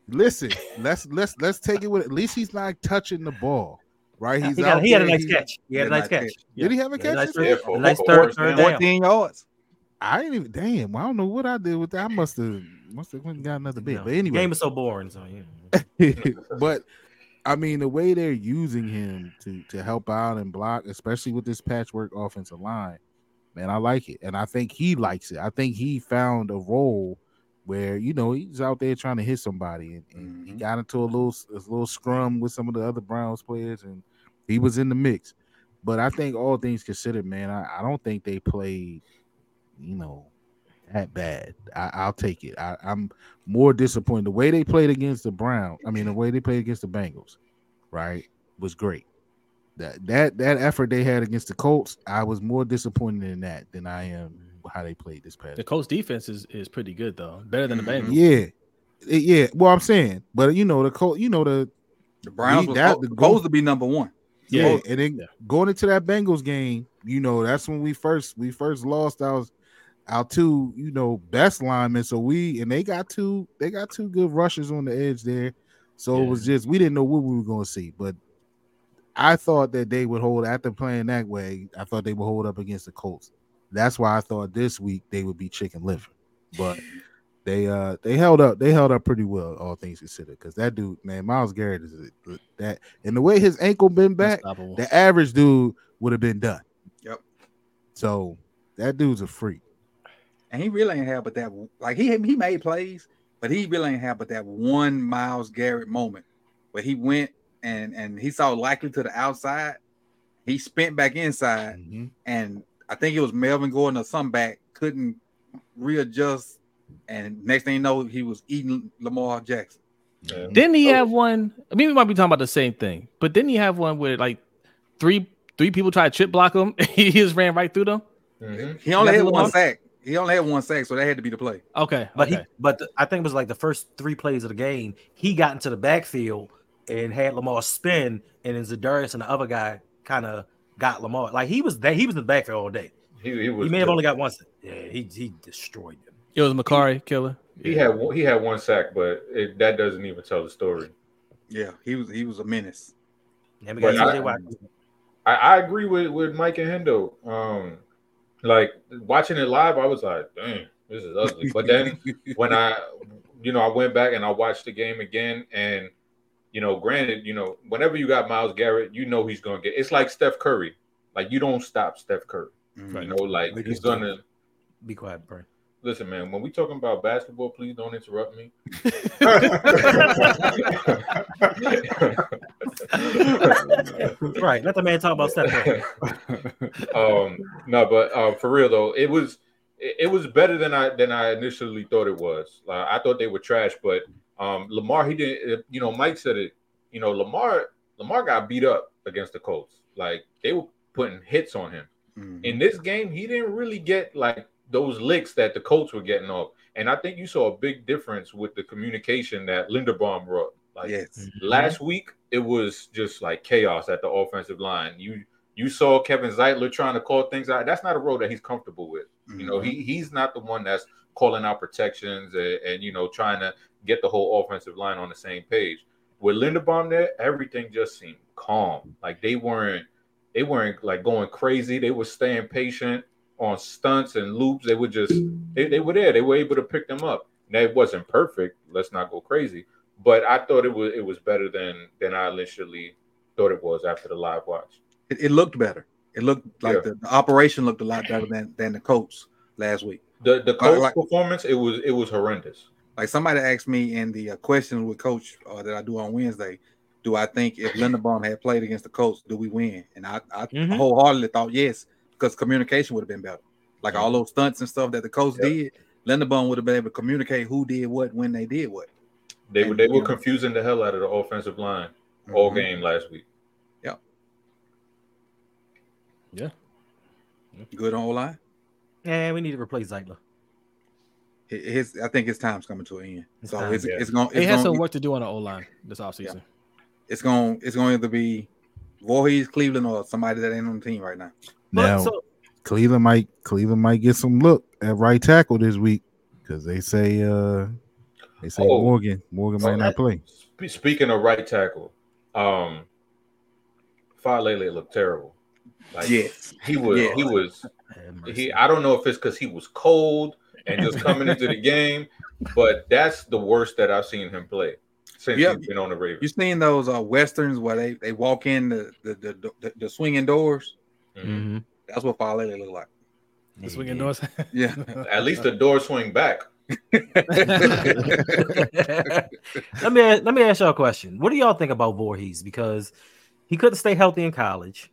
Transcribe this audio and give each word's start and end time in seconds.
Listen, 0.07 0.51
let's 0.79 1.05
let's 1.07 1.35
let's 1.39 1.59
take 1.59 1.83
it 1.83 1.87
with. 1.91 2.03
At 2.03 2.11
least 2.11 2.35
he's 2.35 2.53
not 2.53 2.81
touching 2.81 3.23
the 3.23 3.31
ball, 3.33 3.79
right? 4.19 4.43
He's 4.43 4.57
he, 4.57 4.63
out 4.63 4.75
got, 4.75 4.83
he 4.83 4.91
had 4.91 5.01
a 5.01 5.05
nice 5.05 5.23
he- 5.23 5.29
catch. 5.31 5.57
He 5.69 5.75
had 5.75 5.87
a 5.87 5.89
nice 5.89 6.01
nice 6.01 6.09
catch. 6.09 6.21
catch. 6.23 6.45
Did 6.57 6.71
he 6.71 6.77
have 6.77 6.93
a 6.93 6.97
Yeah, 6.97 7.13
nice 7.13 7.27
catch? 7.27 7.35
third- 7.35 7.59
a 7.75 7.79
nice 7.79 7.97
for 7.97 8.05
third, 8.07 8.25
first 8.25 8.37
third 8.37 8.47
down. 8.49 8.57
down. 8.57 8.71
14 8.71 9.03
yards. 9.03 9.45
I 10.01 10.21
didn't 10.21 10.35
even. 10.35 10.51
Damn, 10.51 10.95
I 10.95 11.01
don't 11.03 11.17
know 11.17 11.25
what 11.25 11.45
I 11.45 11.57
did 11.57 11.75
with 11.75 11.91
that. 11.91 12.05
I 12.05 12.07
must 12.07 12.37
have 12.37 12.61
must 12.91 13.11
have 13.11 13.23
went 13.23 13.43
got 13.43 13.57
another 13.57 13.81
bit. 13.81 13.95
No, 13.95 14.03
But 14.05 14.13
anyway, 14.13 14.39
game 14.39 14.51
is 14.51 14.59
so 14.59 14.69
boring. 14.69 15.09
So 15.09 15.21
yeah. 15.29 15.81
but 16.59 16.83
I 17.45 17.55
mean, 17.55 17.79
the 17.79 17.87
way 17.89 18.13
they're 18.13 18.31
using 18.31 18.87
him 18.87 19.33
to 19.41 19.61
to 19.69 19.83
help 19.83 20.09
out 20.09 20.37
and 20.37 20.51
block, 20.53 20.85
especially 20.87 21.33
with 21.33 21.43
this 21.45 21.59
patchwork 21.61 22.11
offensive 22.15 22.61
line, 22.61 22.97
man, 23.55 23.69
I 23.69 23.75
like 23.77 24.07
it, 24.07 24.19
and 24.21 24.37
I 24.37 24.45
think 24.45 24.71
he 24.71 24.95
likes 24.95 25.31
it. 25.31 25.37
I 25.37 25.49
think 25.49 25.75
he 25.75 25.99
found 25.99 26.49
a 26.49 26.55
role 26.55 27.17
where 27.69 27.97
you 27.97 28.15
know 28.15 28.31
he's 28.31 28.61
out 28.61 28.79
there 28.79 28.95
trying 28.95 29.17
to 29.17 29.23
hit 29.23 29.37
somebody, 29.37 29.93
and, 29.93 30.03
and 30.15 30.47
he 30.47 30.53
Mhm. 30.53 30.59
got 30.59 30.79
into 30.79 31.03
a 31.03 31.05
little 31.05 31.35
a 31.51 31.53
little 31.53 31.85
scrum 31.85 32.39
with 32.39 32.51
some 32.51 32.67
of 32.67 32.73
the 32.73 32.81
other 32.81 32.99
Browns 32.99 33.43
players, 33.43 33.83
and 33.83 34.01
he 34.47 34.57
was 34.57 34.79
in 34.79 34.89
the 34.89 34.95
mix. 34.95 35.35
But 35.83 35.99
I 35.99 36.09
think 36.09 36.35
all 36.35 36.57
things 36.57 36.83
considered, 36.83 37.27
man, 37.27 37.51
I, 37.51 37.77
I 37.77 37.83
don't 37.83 38.03
think 38.03 38.23
they 38.23 38.39
played, 38.39 39.03
you 39.79 39.93
know, 39.95 40.31
that 40.91 41.13
bad. 41.13 41.53
I, 41.75 41.91
I'll 41.93 42.11
take 42.13 42.43
it. 42.43 42.57
I, 42.57 42.75
I'm 42.83 43.11
more 43.45 43.71
disappointed. 43.71 44.25
The 44.25 44.31
way 44.31 44.49
they 44.49 44.63
played 44.63 44.89
against 44.89 45.23
the 45.23 45.31
Browns, 45.31 45.77
I 45.85 45.91
mean, 45.91 46.05
the 46.05 46.13
way 46.13 46.31
they 46.31 46.39
played 46.39 46.61
against 46.61 46.81
the 46.81 46.87
Bengals, 46.87 47.37
right, 47.91 48.25
was 48.57 48.73
great. 48.73 49.05
That 49.77 50.03
that 50.07 50.37
that 50.39 50.57
effort 50.57 50.89
they 50.89 51.03
had 51.03 51.21
against 51.21 51.49
the 51.49 51.53
Colts, 51.53 51.97
I 52.07 52.23
was 52.23 52.41
more 52.41 52.65
disappointed 52.65 53.29
in 53.29 53.41
that 53.41 53.71
than 53.71 53.85
I 53.85 54.05
am 54.05 54.48
how 54.73 54.83
they 54.83 54.93
played 54.93 55.23
this 55.23 55.35
past. 55.35 55.57
The 55.57 55.63
Colts 55.63 55.87
defense 55.87 56.29
is, 56.29 56.45
is 56.49 56.67
pretty 56.67 56.93
good 56.93 57.17
though, 57.17 57.41
better 57.45 57.67
than 57.67 57.77
the 57.77 57.83
Mhm. 57.83 58.03
Bengals. 58.07 58.13
Yeah, 58.13 59.07
It- 59.15 59.23
yeah. 59.23 59.47
Well, 59.53 59.71
I'm 59.71 59.79
saying, 59.79 60.23
but 60.35 60.55
you 60.55 60.65
know 60.65 60.83
the 60.83 60.91
Colt, 60.91 61.19
you 61.19 61.29
know 61.29 61.43
the 61.43 61.69
The 62.23 62.31
Browns 62.31 62.63
We- 62.63 62.67
was 62.71 62.75
that- 62.75 62.89
supposed- 62.95 63.03
the 63.03 63.15
supposed 63.15 63.43
to 63.45 63.49
be 63.49 63.61
number 63.61 63.85
one. 63.85 64.11
Yeah, 64.49 64.63
Supposed- 64.63 64.87
and 64.87 64.99
then 64.99 65.15
yeah. 65.15 65.25
going 65.47 65.69
into 65.69 65.85
that 65.85 66.05
Bengals 66.05 66.43
game, 66.43 66.85
you 67.05 67.21
know, 67.21 67.43
that's 67.43 67.67
when 67.69 67.81
we 67.81 67.93
first 67.93 68.37
we 68.37 68.51
first 68.51 68.85
lost 68.85 69.21
our 69.21 69.45
our 70.07 70.25
two, 70.25 70.73
you 70.75 70.91
know, 70.91 71.21
best 71.29 71.61
linemen. 71.63 72.03
So 72.03 72.17
we 72.19 72.59
and 72.61 72.69
they 72.71 72.83
got 72.83 73.07
two 73.09 73.47
they 73.59 73.69
got 73.71 73.89
two 73.89 74.09
good 74.09 74.31
rushers 74.31 74.69
on 74.71 74.83
the 74.85 74.91
edge 74.93 75.23
there. 75.23 75.53
So 75.95 76.21
it 76.21 76.27
was 76.27 76.43
just 76.45 76.67
we 76.67 76.77
didn't 76.77 76.95
know 76.95 77.03
what 77.05 77.23
we 77.23 77.37
were 77.37 77.43
going 77.43 77.63
to 77.63 77.69
see, 77.69 77.93
but 77.97 78.15
I 79.15 79.35
thought 79.35 79.71
that 79.73 79.89
they 79.89 80.05
would 80.05 80.21
hold 80.21 80.45
after 80.45 80.71
playing 80.71 81.05
that 81.07 81.27
way. 81.27 81.67
I 81.77 81.83
thought 81.85 82.03
they 82.03 82.13
would 82.13 82.25
hold 82.25 82.45
up 82.45 82.57
against 82.57 82.85
the 82.85 82.91
Colts. 82.91 83.31
That's 83.71 83.99
why 83.99 84.17
I 84.17 84.21
thought 84.21 84.53
this 84.53 84.79
week 84.79 85.03
they 85.09 85.23
would 85.23 85.37
be 85.37 85.49
chicken 85.49 85.83
liver, 85.83 86.09
but 86.57 86.79
they 87.45 87.67
uh 87.67 87.97
they 88.01 88.17
held 88.17 88.41
up 88.41 88.59
they 88.59 88.71
held 88.71 88.91
up 88.91 89.03
pretty 89.05 89.23
well 89.23 89.55
all 89.55 89.75
things 89.75 89.99
considered 89.99 90.37
because 90.37 90.55
that 90.55 90.75
dude 90.75 90.97
man 91.03 91.25
Myles 91.25 91.53
Garrett 91.53 91.81
is 91.81 91.93
a- 91.93 92.37
that 92.57 92.79
and 93.03 93.15
the 93.15 93.21
way 93.21 93.39
his 93.39 93.59
ankle 93.61 93.89
been 93.89 94.13
back 94.13 94.41
the 94.75 94.93
average 94.93 95.33
dude 95.33 95.73
would 95.99 96.11
have 96.11 96.19
been 96.19 96.39
done. 96.39 96.61
Yep. 97.01 97.19
So 97.93 98.37
that 98.77 98.97
dude's 98.97 99.21
a 99.21 99.27
freak. 99.27 99.61
And 100.51 100.61
he 100.61 100.69
really 100.69 100.97
ain't 100.97 101.07
have 101.07 101.23
but 101.23 101.35
that 101.35 101.51
like 101.79 101.97
he 101.97 102.09
he 102.17 102.35
made 102.35 102.61
plays, 102.61 103.07
but 103.39 103.51
he 103.51 103.65
really 103.67 103.91
ain't 103.91 104.01
have 104.01 104.17
but 104.17 104.29
that 104.29 104.45
one 104.45 105.01
Myles 105.01 105.49
Garrett 105.49 105.87
moment 105.87 106.25
where 106.71 106.83
he 106.83 106.95
went 106.95 107.31
and 107.63 107.95
and 107.95 108.19
he 108.19 108.31
saw 108.31 108.49
likely 108.51 108.89
to 108.91 109.03
the 109.03 109.17
outside. 109.17 109.75
He 110.45 110.57
spent 110.57 110.95
back 110.95 111.15
inside, 111.15 111.75
and 112.25 112.63
I 112.89 112.95
think 112.95 113.15
it 113.15 113.19
was 113.21 113.31
Melvin 113.31 113.69
Gordon 113.69 113.97
or 113.99 114.03
some 114.03 114.31
back 114.31 114.59
couldn't 114.73 115.15
readjust, 115.77 116.59
and 117.07 117.43
next 117.45 117.63
thing 117.63 117.75
you 117.75 117.79
know, 117.79 118.03
he 118.03 118.23
was 118.23 118.43
eating 118.47 118.91
Lamar 118.99 119.41
Jackson. 119.41 119.81
Yeah. 120.23 120.47
Didn't 120.51 120.73
he 120.73 120.89
Oh. 120.89 120.93
have 120.95 121.09
one? 121.09 121.53
I 121.71 121.75
mean, 121.75 121.87
we 121.89 121.93
might 121.93 122.05
be 122.05 122.13
talking 122.13 122.25
about 122.25 122.39
the 122.39 122.47
same 122.47 122.73
thing, 122.73 123.07
but 123.19 123.31
didn't 123.33 123.49
he 123.49 123.55
have 123.55 123.77
one 123.77 123.97
where 123.97 124.17
like 124.17 124.39
three 124.99 125.29
three 125.57 125.71
people 125.71 125.91
tried 125.91 126.13
to 126.13 126.17
chip 126.17 126.31
block 126.31 126.55
him? 126.55 126.73
he 126.91 127.11
just 127.11 127.35
ran 127.35 127.53
right 127.55 127.73
through 127.73 127.85
them. 127.85 128.01
Mhm. 128.41 128.79
He 128.81 128.93
only 128.93 129.11
That's 129.11 129.17
had 129.17 129.25
Lamar? 129.25 129.41
one 129.43 129.51
sack. 129.51 129.79
He 130.01 130.17
only 130.17 130.35
had 130.35 130.45
one 130.45 130.61
sack, 130.61 130.85
so 130.85 130.95
that 130.95 131.05
had 131.05 131.17
to 131.17 131.23
be 131.23 131.29
the 131.29 131.37
play. 131.37 131.61
Okay, 131.75 132.09
But 132.15 132.29
okay. 132.29 132.37
he, 132.41 132.45
but 132.57 132.77
the- 132.79 132.89
I 132.97 133.05
think 133.05 133.19
it 133.19 133.23
was 133.23 133.33
like 133.33 133.47
the 133.49 133.55
first 133.55 133.87
three 133.97 134.15
plays 134.15 134.43
of 134.43 134.49
the 134.49 134.55
game. 134.55 134.95
He 135.13 135.33
got 135.33 135.51
into 135.53 135.69
the 135.69 135.77
backfield 135.77 136.49
and 136.89 137.13
had 137.13 137.33
Lamar 137.35 137.61
spin, 137.61 138.21
and 138.43 138.55
then 138.55 138.63
Za'Darius 138.63 139.13
and 139.13 139.21
the 139.21 139.29
other 139.29 139.45
guy 139.45 139.81
kind 140.05 140.25
of 140.25 140.45
got 140.79 141.01
Lamar. 141.03 141.31
Like 141.31 141.47
he 141.49 141.61
was 141.61 141.77
there, 141.79 141.93
he 141.93 142.07
was 142.07 142.15
in 142.15 142.21
the 142.21 142.25
backfield 142.25 142.57
all 142.57 142.69
day. 142.69 142.91
He, 143.21 143.39
he 143.43 143.49
was 143.49 143.67
He 143.67 143.71
may 143.71 143.79
have 143.79 143.89
only 143.89 144.01
got 144.03 144.17
one. 144.17 144.31
sack. 144.31 144.47
Yeah, 144.63 144.73
he 144.89 145.03
he 145.11 145.33
destroyed 145.43 145.97
them. 146.05 146.15
it 146.33 146.41
was 146.41 146.53
Mekari 146.53 147.03
killer. 147.05 147.37
he 147.61 147.75
had 147.75 147.89
one- 147.89 148.15
he 148.15 148.21
had 148.23 148.41
one 148.41 148.57
sack, 148.59 148.87
but 148.95 149.23
it, 149.31 149.57
that 149.59 149.77
doesn't 149.77 150.05
even 150.05 150.23
tell 150.23 150.43
the 150.43 150.49
story. 150.49 150.89
Yeah, 151.49 151.71
he 151.85 151.95
was 151.95 152.09
he 152.09 152.23
was 152.25 152.39
a 152.39 152.43
menace. 152.43 152.93
And 153.67 153.75
we 153.75 153.81
got 153.81 154.23
But 154.23 154.27
I- 154.27 154.35
I, 155.25 155.35
I 155.35 155.57
agree 155.57 155.85
with 155.85 156.07
with 156.07 156.33
Mike 156.35 156.57
and 156.57 156.69
Hendo. 156.69 157.13
Um, 157.27 157.77
like 158.43 158.71
watching 159.01 159.37
it 159.37 159.49
live, 159.49 159.77
I 159.77 159.85
was 159.85 160.01
like, 160.01 160.29
"Dang, 160.35 160.65
this 160.89 161.03
is 161.03 161.15
ugly." 161.17 161.51
But 161.53 161.67
then 161.67 161.99
when 162.37 162.53
I, 162.53 162.77
you 163.43 163.51
know, 163.51 163.59
I 163.59 163.67
went 163.67 163.93
back 163.93 164.13
and 164.13 164.23
I 164.23 164.29
watched 164.31 164.63
the 164.65 164.71
game 164.71 165.01
again, 165.01 165.45
and 165.51 165.89
you 166.51 166.61
know, 166.61 166.79
granted, 166.79 167.25
you 167.25 167.33
know, 167.33 167.57
whenever 167.67 167.97
you 167.97 168.07
got 168.07 168.29
Myles 168.29 168.53
Garrett, 168.55 168.93
you 168.93 169.05
know 169.05 169.27
he's 169.27 169.41
gonna 169.41 169.61
get. 169.61 169.73
It's 169.75 169.91
like 169.91 170.09
Steph 170.09 170.39
Curry. 170.39 170.75
Like 171.15 171.31
you 171.31 171.39
don't 171.39 171.61
stop 171.61 171.97
Steph 171.97 172.25
Curry. 172.27 172.49
Mhm. 172.77 173.03
You 173.03 173.07
know, 173.09 173.23
like 173.23 173.55
Like 173.55 173.65
he's 173.65 173.79
gonna. 173.79 174.17
Be 174.85 174.95
quiet, 174.95 175.27
Brian. 175.27 175.45
Listen, 175.81 176.09
man. 176.09 176.31
When 176.31 176.41
we 176.41 176.49
talking 176.49 176.77
about 176.77 177.03
basketball, 177.03 177.49
please 177.51 177.75
don't 177.75 177.93
interrupt 177.93 178.35
me. 178.35 178.51
Right, 184.41 184.63
let 184.63 184.75
the 184.75 184.81
man 184.83 184.99
talk 184.99 185.13
about 185.13 185.31
Steph 185.31 185.49
Curry. 185.49 185.83
um 186.95 187.37
no 187.67 187.85
but 187.85 188.13
uh 188.15 188.33
for 188.35 188.49
real 188.49 188.69
though 188.69 188.93
it 188.93 189.09
was 189.09 189.37
it, 189.77 189.95
it 189.99 190.07
was 190.07 190.27
better 190.27 190.57
than 190.57 190.73
i 190.73 190.89
than 190.89 191.11
i 191.11 191.31
initially 191.31 191.83
thought 191.83 192.07
it 192.07 192.17
was 192.17 192.61
like, 192.65 192.87
i 192.89 192.99
thought 192.99 193.19
they 193.19 193.27
were 193.27 193.39
trash 193.39 193.73
but 193.83 194.03
um 194.39 194.67
lamar 194.69 195.07
he 195.07 195.13
didn't 195.15 195.65
you 195.69 195.79
know 195.79 195.91
mike 195.91 196.17
said 196.17 196.37
it 196.37 196.53
you 196.91 196.99
know 196.99 197.11
lamar 197.11 197.67
lamar 197.97 198.23
got 198.23 198.47
beat 198.49 198.63
up 198.63 198.91
against 199.05 199.33
the 199.33 199.39
colts 199.39 199.81
like 199.95 200.23
they 200.43 200.53
were 200.53 200.65
putting 200.93 201.19
hits 201.25 201.55
on 201.55 201.71
him 201.71 201.85
Mhm. 202.17 202.43
in 202.43 202.57
this 202.59 202.77
game 202.79 203.11
he 203.11 203.27
didn't 203.27 203.53
really 203.53 203.79
get 203.79 204.15
like 204.15 204.47
those 204.71 204.99
licks 204.99 205.33
that 205.35 205.53
the 205.53 205.59
colts 205.59 205.93
were 205.93 206.01
getting 206.01 206.29
off 206.29 206.49
and 206.75 206.89
i 206.89 206.95
think 206.95 207.17
you 207.17 207.27
saw 207.27 207.53
a 207.53 207.57
big 207.57 207.85
difference 207.85 208.33
with 208.33 208.55
the 208.55 208.63
communication 208.63 209.45
that 209.45 209.69
linderbaum 209.69 210.25
brought 210.25 210.53
like 210.75 210.89
yes. 210.89 211.27
Last 211.41 211.81
week 211.81 212.11
it 212.31 212.39
was 212.39 212.87
just 212.87 213.21
like 213.21 213.43
chaos 213.43 213.89
at 213.89 214.01
the 214.01 214.07
offensive 214.07 214.59
line. 214.59 214.93
You 214.97 215.23
you 215.55 215.67
saw 215.67 215.99
Kevin 216.01 216.31
Zeitler 216.31 216.71
trying 216.71 216.93
to 216.93 217.01
call 217.01 217.23
things 217.23 217.49
out. 217.49 217.65
That's 217.65 217.83
not 217.83 217.97
a 217.97 217.99
role 217.99 218.17
that 218.19 218.29
he's 218.31 218.39
comfortable 218.39 218.89
with. 218.89 219.07
You 219.37 219.45
know, 219.45 219.55
Mhm. 219.59 219.65
he 219.65 219.81
he's 219.83 220.13
not 220.13 220.33
the 220.33 220.39
one 220.39 220.63
that's 220.63 220.85
calling 221.19 221.43
out 221.43 221.59
protections 221.59 222.33
and, 222.33 222.59
and 222.65 222.83
you 222.83 222.93
know 222.93 223.07
trying 223.07 223.39
to 223.41 223.53
get 223.85 224.01
the 224.01 224.07
whole 224.07 224.43
offensive 224.43 224.77
line 224.77 224.97
on 224.97 225.09
the 225.09 225.15
same 225.15 225.43
page. 225.49 225.85
With 226.19 226.35
Linderbaum 226.35 226.89
there, 226.89 227.09
everything 227.19 227.67
just 227.71 227.99
seemed 227.99 228.17
calm. 228.35 228.95
Like 229.03 229.21
they 229.21 229.35
weren't 229.35 229.85
they 230.33 230.43
weren't 230.43 230.83
like 230.83 231.03
going 231.03 231.29
crazy. 231.29 231.77
They 231.79 231.91
were 231.91 232.05
staying 232.05 232.47
patient 232.47 233.03
on 233.37 233.57
stunts 233.57 234.15
and 234.15 234.35
loops. 234.35 234.65
They 234.65 234.75
were 234.75 234.87
just 234.87 235.13
they, 235.53 235.67
they 235.67 235.79
were 235.81 235.93
there. 235.93 236.13
They 236.13 236.21
were 236.21 236.35
able 236.35 236.55
to 236.55 236.63
pick 236.63 236.87
them 236.87 237.03
up. 237.03 237.27
Now 237.49 237.59
it 237.59 237.75
wasn't 237.75 238.07
perfect. 238.07 238.57
Let's 238.71 238.91
not 238.91 239.11
go 239.11 239.21
crazy 239.21 239.65
but 240.03 240.23
I 240.23 240.45
thought 240.45 240.65
it 240.65 240.73
was 240.73 240.93
it 240.95 241.05
was 241.05 241.19
better 241.19 241.49
than 241.49 241.87
than 241.99 242.13
I 242.13 242.29
initially 242.29 242.95
thought 243.35 243.51
it 243.51 243.63
was 243.63 243.83
after 243.85 244.07
the 244.07 244.15
live 244.15 244.43
watch. 244.47 244.81
It, 245.09 245.19
it 245.21 245.31
looked 245.31 245.57
better. 245.57 245.85
It 246.13 246.23
looked 246.23 246.47
like 246.63 246.75
Yeah. 246.75 246.81
the, 246.81 246.95
the 246.95 247.13
operation 247.13 247.65
looked 247.65 247.81
a 247.81 247.85
lot 247.85 248.07
better 248.07 248.25
than 248.25 248.53
than 248.57 248.73
the 248.73 248.79
Colts 248.79 249.27
last 249.59 249.83
week. 249.83 250.01
The 250.23 250.41
the 250.41 250.55
Colts 250.55 250.79
like- 250.81 250.95
performance 250.95 251.45
it 251.45 251.53
was 251.53 251.79
it 251.85 251.91
was 251.91 252.09
horrendous. 252.09 252.69
Like 252.97 253.07
somebody 253.09 253.39
asked 253.39 253.67
me 253.67 253.95
in 253.95 254.11
the 254.11 254.31
uh, 254.31 254.35
question 254.37 254.85
with 254.85 254.97
Coach 254.97 255.37
uh, 255.49 255.61
that 255.63 255.73
I 255.73 255.81
do 255.81 255.99
on 255.99 256.11
Wednesday, 256.11 256.59
do 257.03 257.15
I 257.15 257.25
think 257.27 257.57
if 257.57 257.71
Linderbaum 257.73 258.25
had 258.25 258.41
played 258.41 258.61
against 258.63 258.83
the 258.83 258.89
Colts, 258.89 259.23
do 259.25 259.37
we 259.37 259.47
win? 259.47 259.85
And 259.95 260.05
I, 260.05 260.19
I 260.35 260.47
Mhm. 260.47 260.75
wholeheartedly 260.75 261.29
thought 261.29 261.53
yes, 261.53 261.85
because 262.11 262.35
communication 262.35 262.95
would 262.95 263.03
have 263.03 263.07
been 263.07 263.21
better. 263.21 263.39
Like 263.81 263.95
all 263.95 264.11
those 264.11 264.29
stunts 264.29 264.59
and 264.59 264.67
stuff 264.67 264.91
that 264.91 265.03
the 265.03 265.09
Colts 265.09 265.37
Yep. 265.41 265.47
did, 265.49 265.71
Linderbaum 266.05 266.49
would 266.49 266.57
have 266.57 266.65
been 266.65 266.75
able 266.75 266.89
to 266.89 266.93
communicate 266.93 267.47
who 267.47 267.65
did 267.65 267.85
what 267.87 268.13
when 268.13 268.33
they 268.33 268.45
did 268.45 268.67
what. 268.69 268.87
They 269.51 269.63
were 269.63 269.69
And, 269.71 269.79
they 269.79 269.83
you 269.85 269.93
were 269.93 269.99
know- 270.01 270.05
confusing 270.05 270.51
the 270.53 270.61
hell 270.61 270.83
out 270.83 270.93
of 270.93 270.99
the 270.99 271.07
offensive 271.07 271.57
line 271.57 271.87
all 272.33 272.51
Mhm. 272.51 272.55
game 272.55 272.81
last 272.81 273.09
week. 273.11 273.23
Yeah. 273.81 273.95
Yeah. 276.33 276.49
Good 277.75 277.93
on 277.93 278.13
line. 278.13 278.37
Yeah, 279.09 279.31
we 279.31 279.41
need 279.41 279.53
to 279.53 279.61
replace 279.61 279.89
Zeitler. 279.89 280.17
His, 281.47 281.97
I 282.03 282.07
think 282.09 282.27
his 282.27 282.37
time's 282.37 282.67
coming 282.67 282.85
to 282.85 282.99
an 282.99 283.05
end. 283.07 283.25
It's 283.41 283.49
so 283.49 283.59
time, 283.59 283.73
it's, 283.73 283.83
yeah. 283.83 283.95
it's 283.97 284.11
going. 284.11 284.29
He 284.31 284.43
has 284.43 284.61
going. 284.61 284.75
some 284.75 284.77
work 284.77 284.91
to 284.91 284.99
do 284.99 285.15
on 285.15 285.21
the 285.21 285.27
O 285.27 285.37
line 285.37 285.65
this 285.83 285.99
offseason. 285.99 286.41
It's 287.07 287.23
going. 287.23 287.59
It's 287.63 287.75
going 287.75 287.87
to 287.87 287.93
either 287.95 288.07
be 288.07 288.47
Vorhees, 289.03 289.51
Cleveland, 289.51 289.87
or 289.87 290.05
somebody 290.05 290.41
that 290.41 290.53
ain't 290.55 290.67
on 290.67 290.79
the 290.79 290.85
team 290.85 291.01
right 291.01 291.17
now. 291.17 291.31
But 291.73 291.87
Now, 291.87 292.03
so 292.03 292.23
Cleveland 292.63 293.03
might 293.03 293.27
Cleveland 293.43 293.81
might 293.81 293.99
get 293.99 294.15
some 294.15 294.37
look 294.37 294.63
at 294.79 294.95
right 294.95 295.19
tackle 295.19 295.57
this 295.57 295.77
week 295.77 296.03
because 296.39 296.63
they 296.63 296.79
say 296.79 297.23
uh 297.23 297.65
they 298.43 298.49
say 298.49 298.61
Oh. 298.61 298.83
Morgan 298.83 299.23
Morgan 299.31 299.59
might 299.63 299.77
not 299.77 299.95
play. 299.95 300.21
Speaking 300.67 301.09
of 301.09 301.21
right 301.21 301.47
tackle, 301.47 301.91
um, 302.35 302.81
Faalele 304.23 304.71
looked 304.71 304.93
terrible. 304.93 305.33
Like 305.95 306.09
Yes. 306.09 306.53
he 306.63 306.77
was, 306.77 307.01
Yeah. 307.01 307.15
he 307.15 307.23
was, 307.23 307.63
Have 307.63 307.71
mercy. 307.71 307.78
He. 308.33 308.51
I 308.53 308.67
don't 308.67 308.83
know 308.83 308.93
if 308.93 309.05
it's 309.07 309.17
because 309.17 309.37
he 309.37 309.47
was 309.47 309.67
cold 309.67 310.35
and 310.67 310.81
just 310.81 310.99
coming 311.05 311.27
into 311.27 311.47
the 311.47 311.59
game, 311.59 312.07
but 312.55 312.87
that's 312.89 313.23
the 313.25 313.39
worst 313.39 313.77
that 313.77 313.91
I've 313.91 314.05
seen 314.05 314.29
him 314.29 314.47
play 314.47 314.75
since 315.17 315.39
Yep. 315.39 315.57
he's 315.57 315.67
been 315.67 315.77
on 315.77 315.89
the 315.89 315.95
Ravens. 315.97 316.21
You 316.21 316.27
seen 316.29 316.59
those 316.59 316.87
uh, 316.87 317.01
westerns 317.01 317.59
where 317.59 317.75
they, 317.75 317.93
they 317.93 318.11
walk 318.11 318.45
in 318.45 318.69
the 318.69 318.91
the, 319.03 319.15
the, 319.15 319.51
the, 319.61 319.73
the 319.75 319.89
swinging 319.89 320.25
doors? 320.25 320.77
Mhm. 321.17 321.25
Mhm. 321.25 321.63
That's 321.87 322.03
what 322.03 322.17
Faalele 322.17 322.57
look 322.59 322.71
like. 322.71 322.87
The 323.57 323.69
swinging 323.69 323.97
doors. 323.97 324.21
Yeah. 324.53 324.75
At 325.11 325.23
least 325.23 325.43
the 325.43 325.51
door 325.51 325.79
swing 325.79 326.13
back. 326.13 326.43
let 329.81 329.91
me 329.91 330.01
let 330.21 330.33
me 330.33 330.43
ask 330.43 330.59
y'all 330.59 330.69
a 330.69 330.73
question. 330.73 331.19
What 331.19 331.31
do 331.31 331.35
y'all 331.35 331.55
think 331.55 331.71
about 331.71 331.97
Vorhees? 331.97 332.43
Because 332.43 332.93
he 333.47 333.57
couldn't 333.57 333.77
stay 333.77 333.95
healthy 333.95 334.23
in 334.23 334.31
college. 334.31 334.91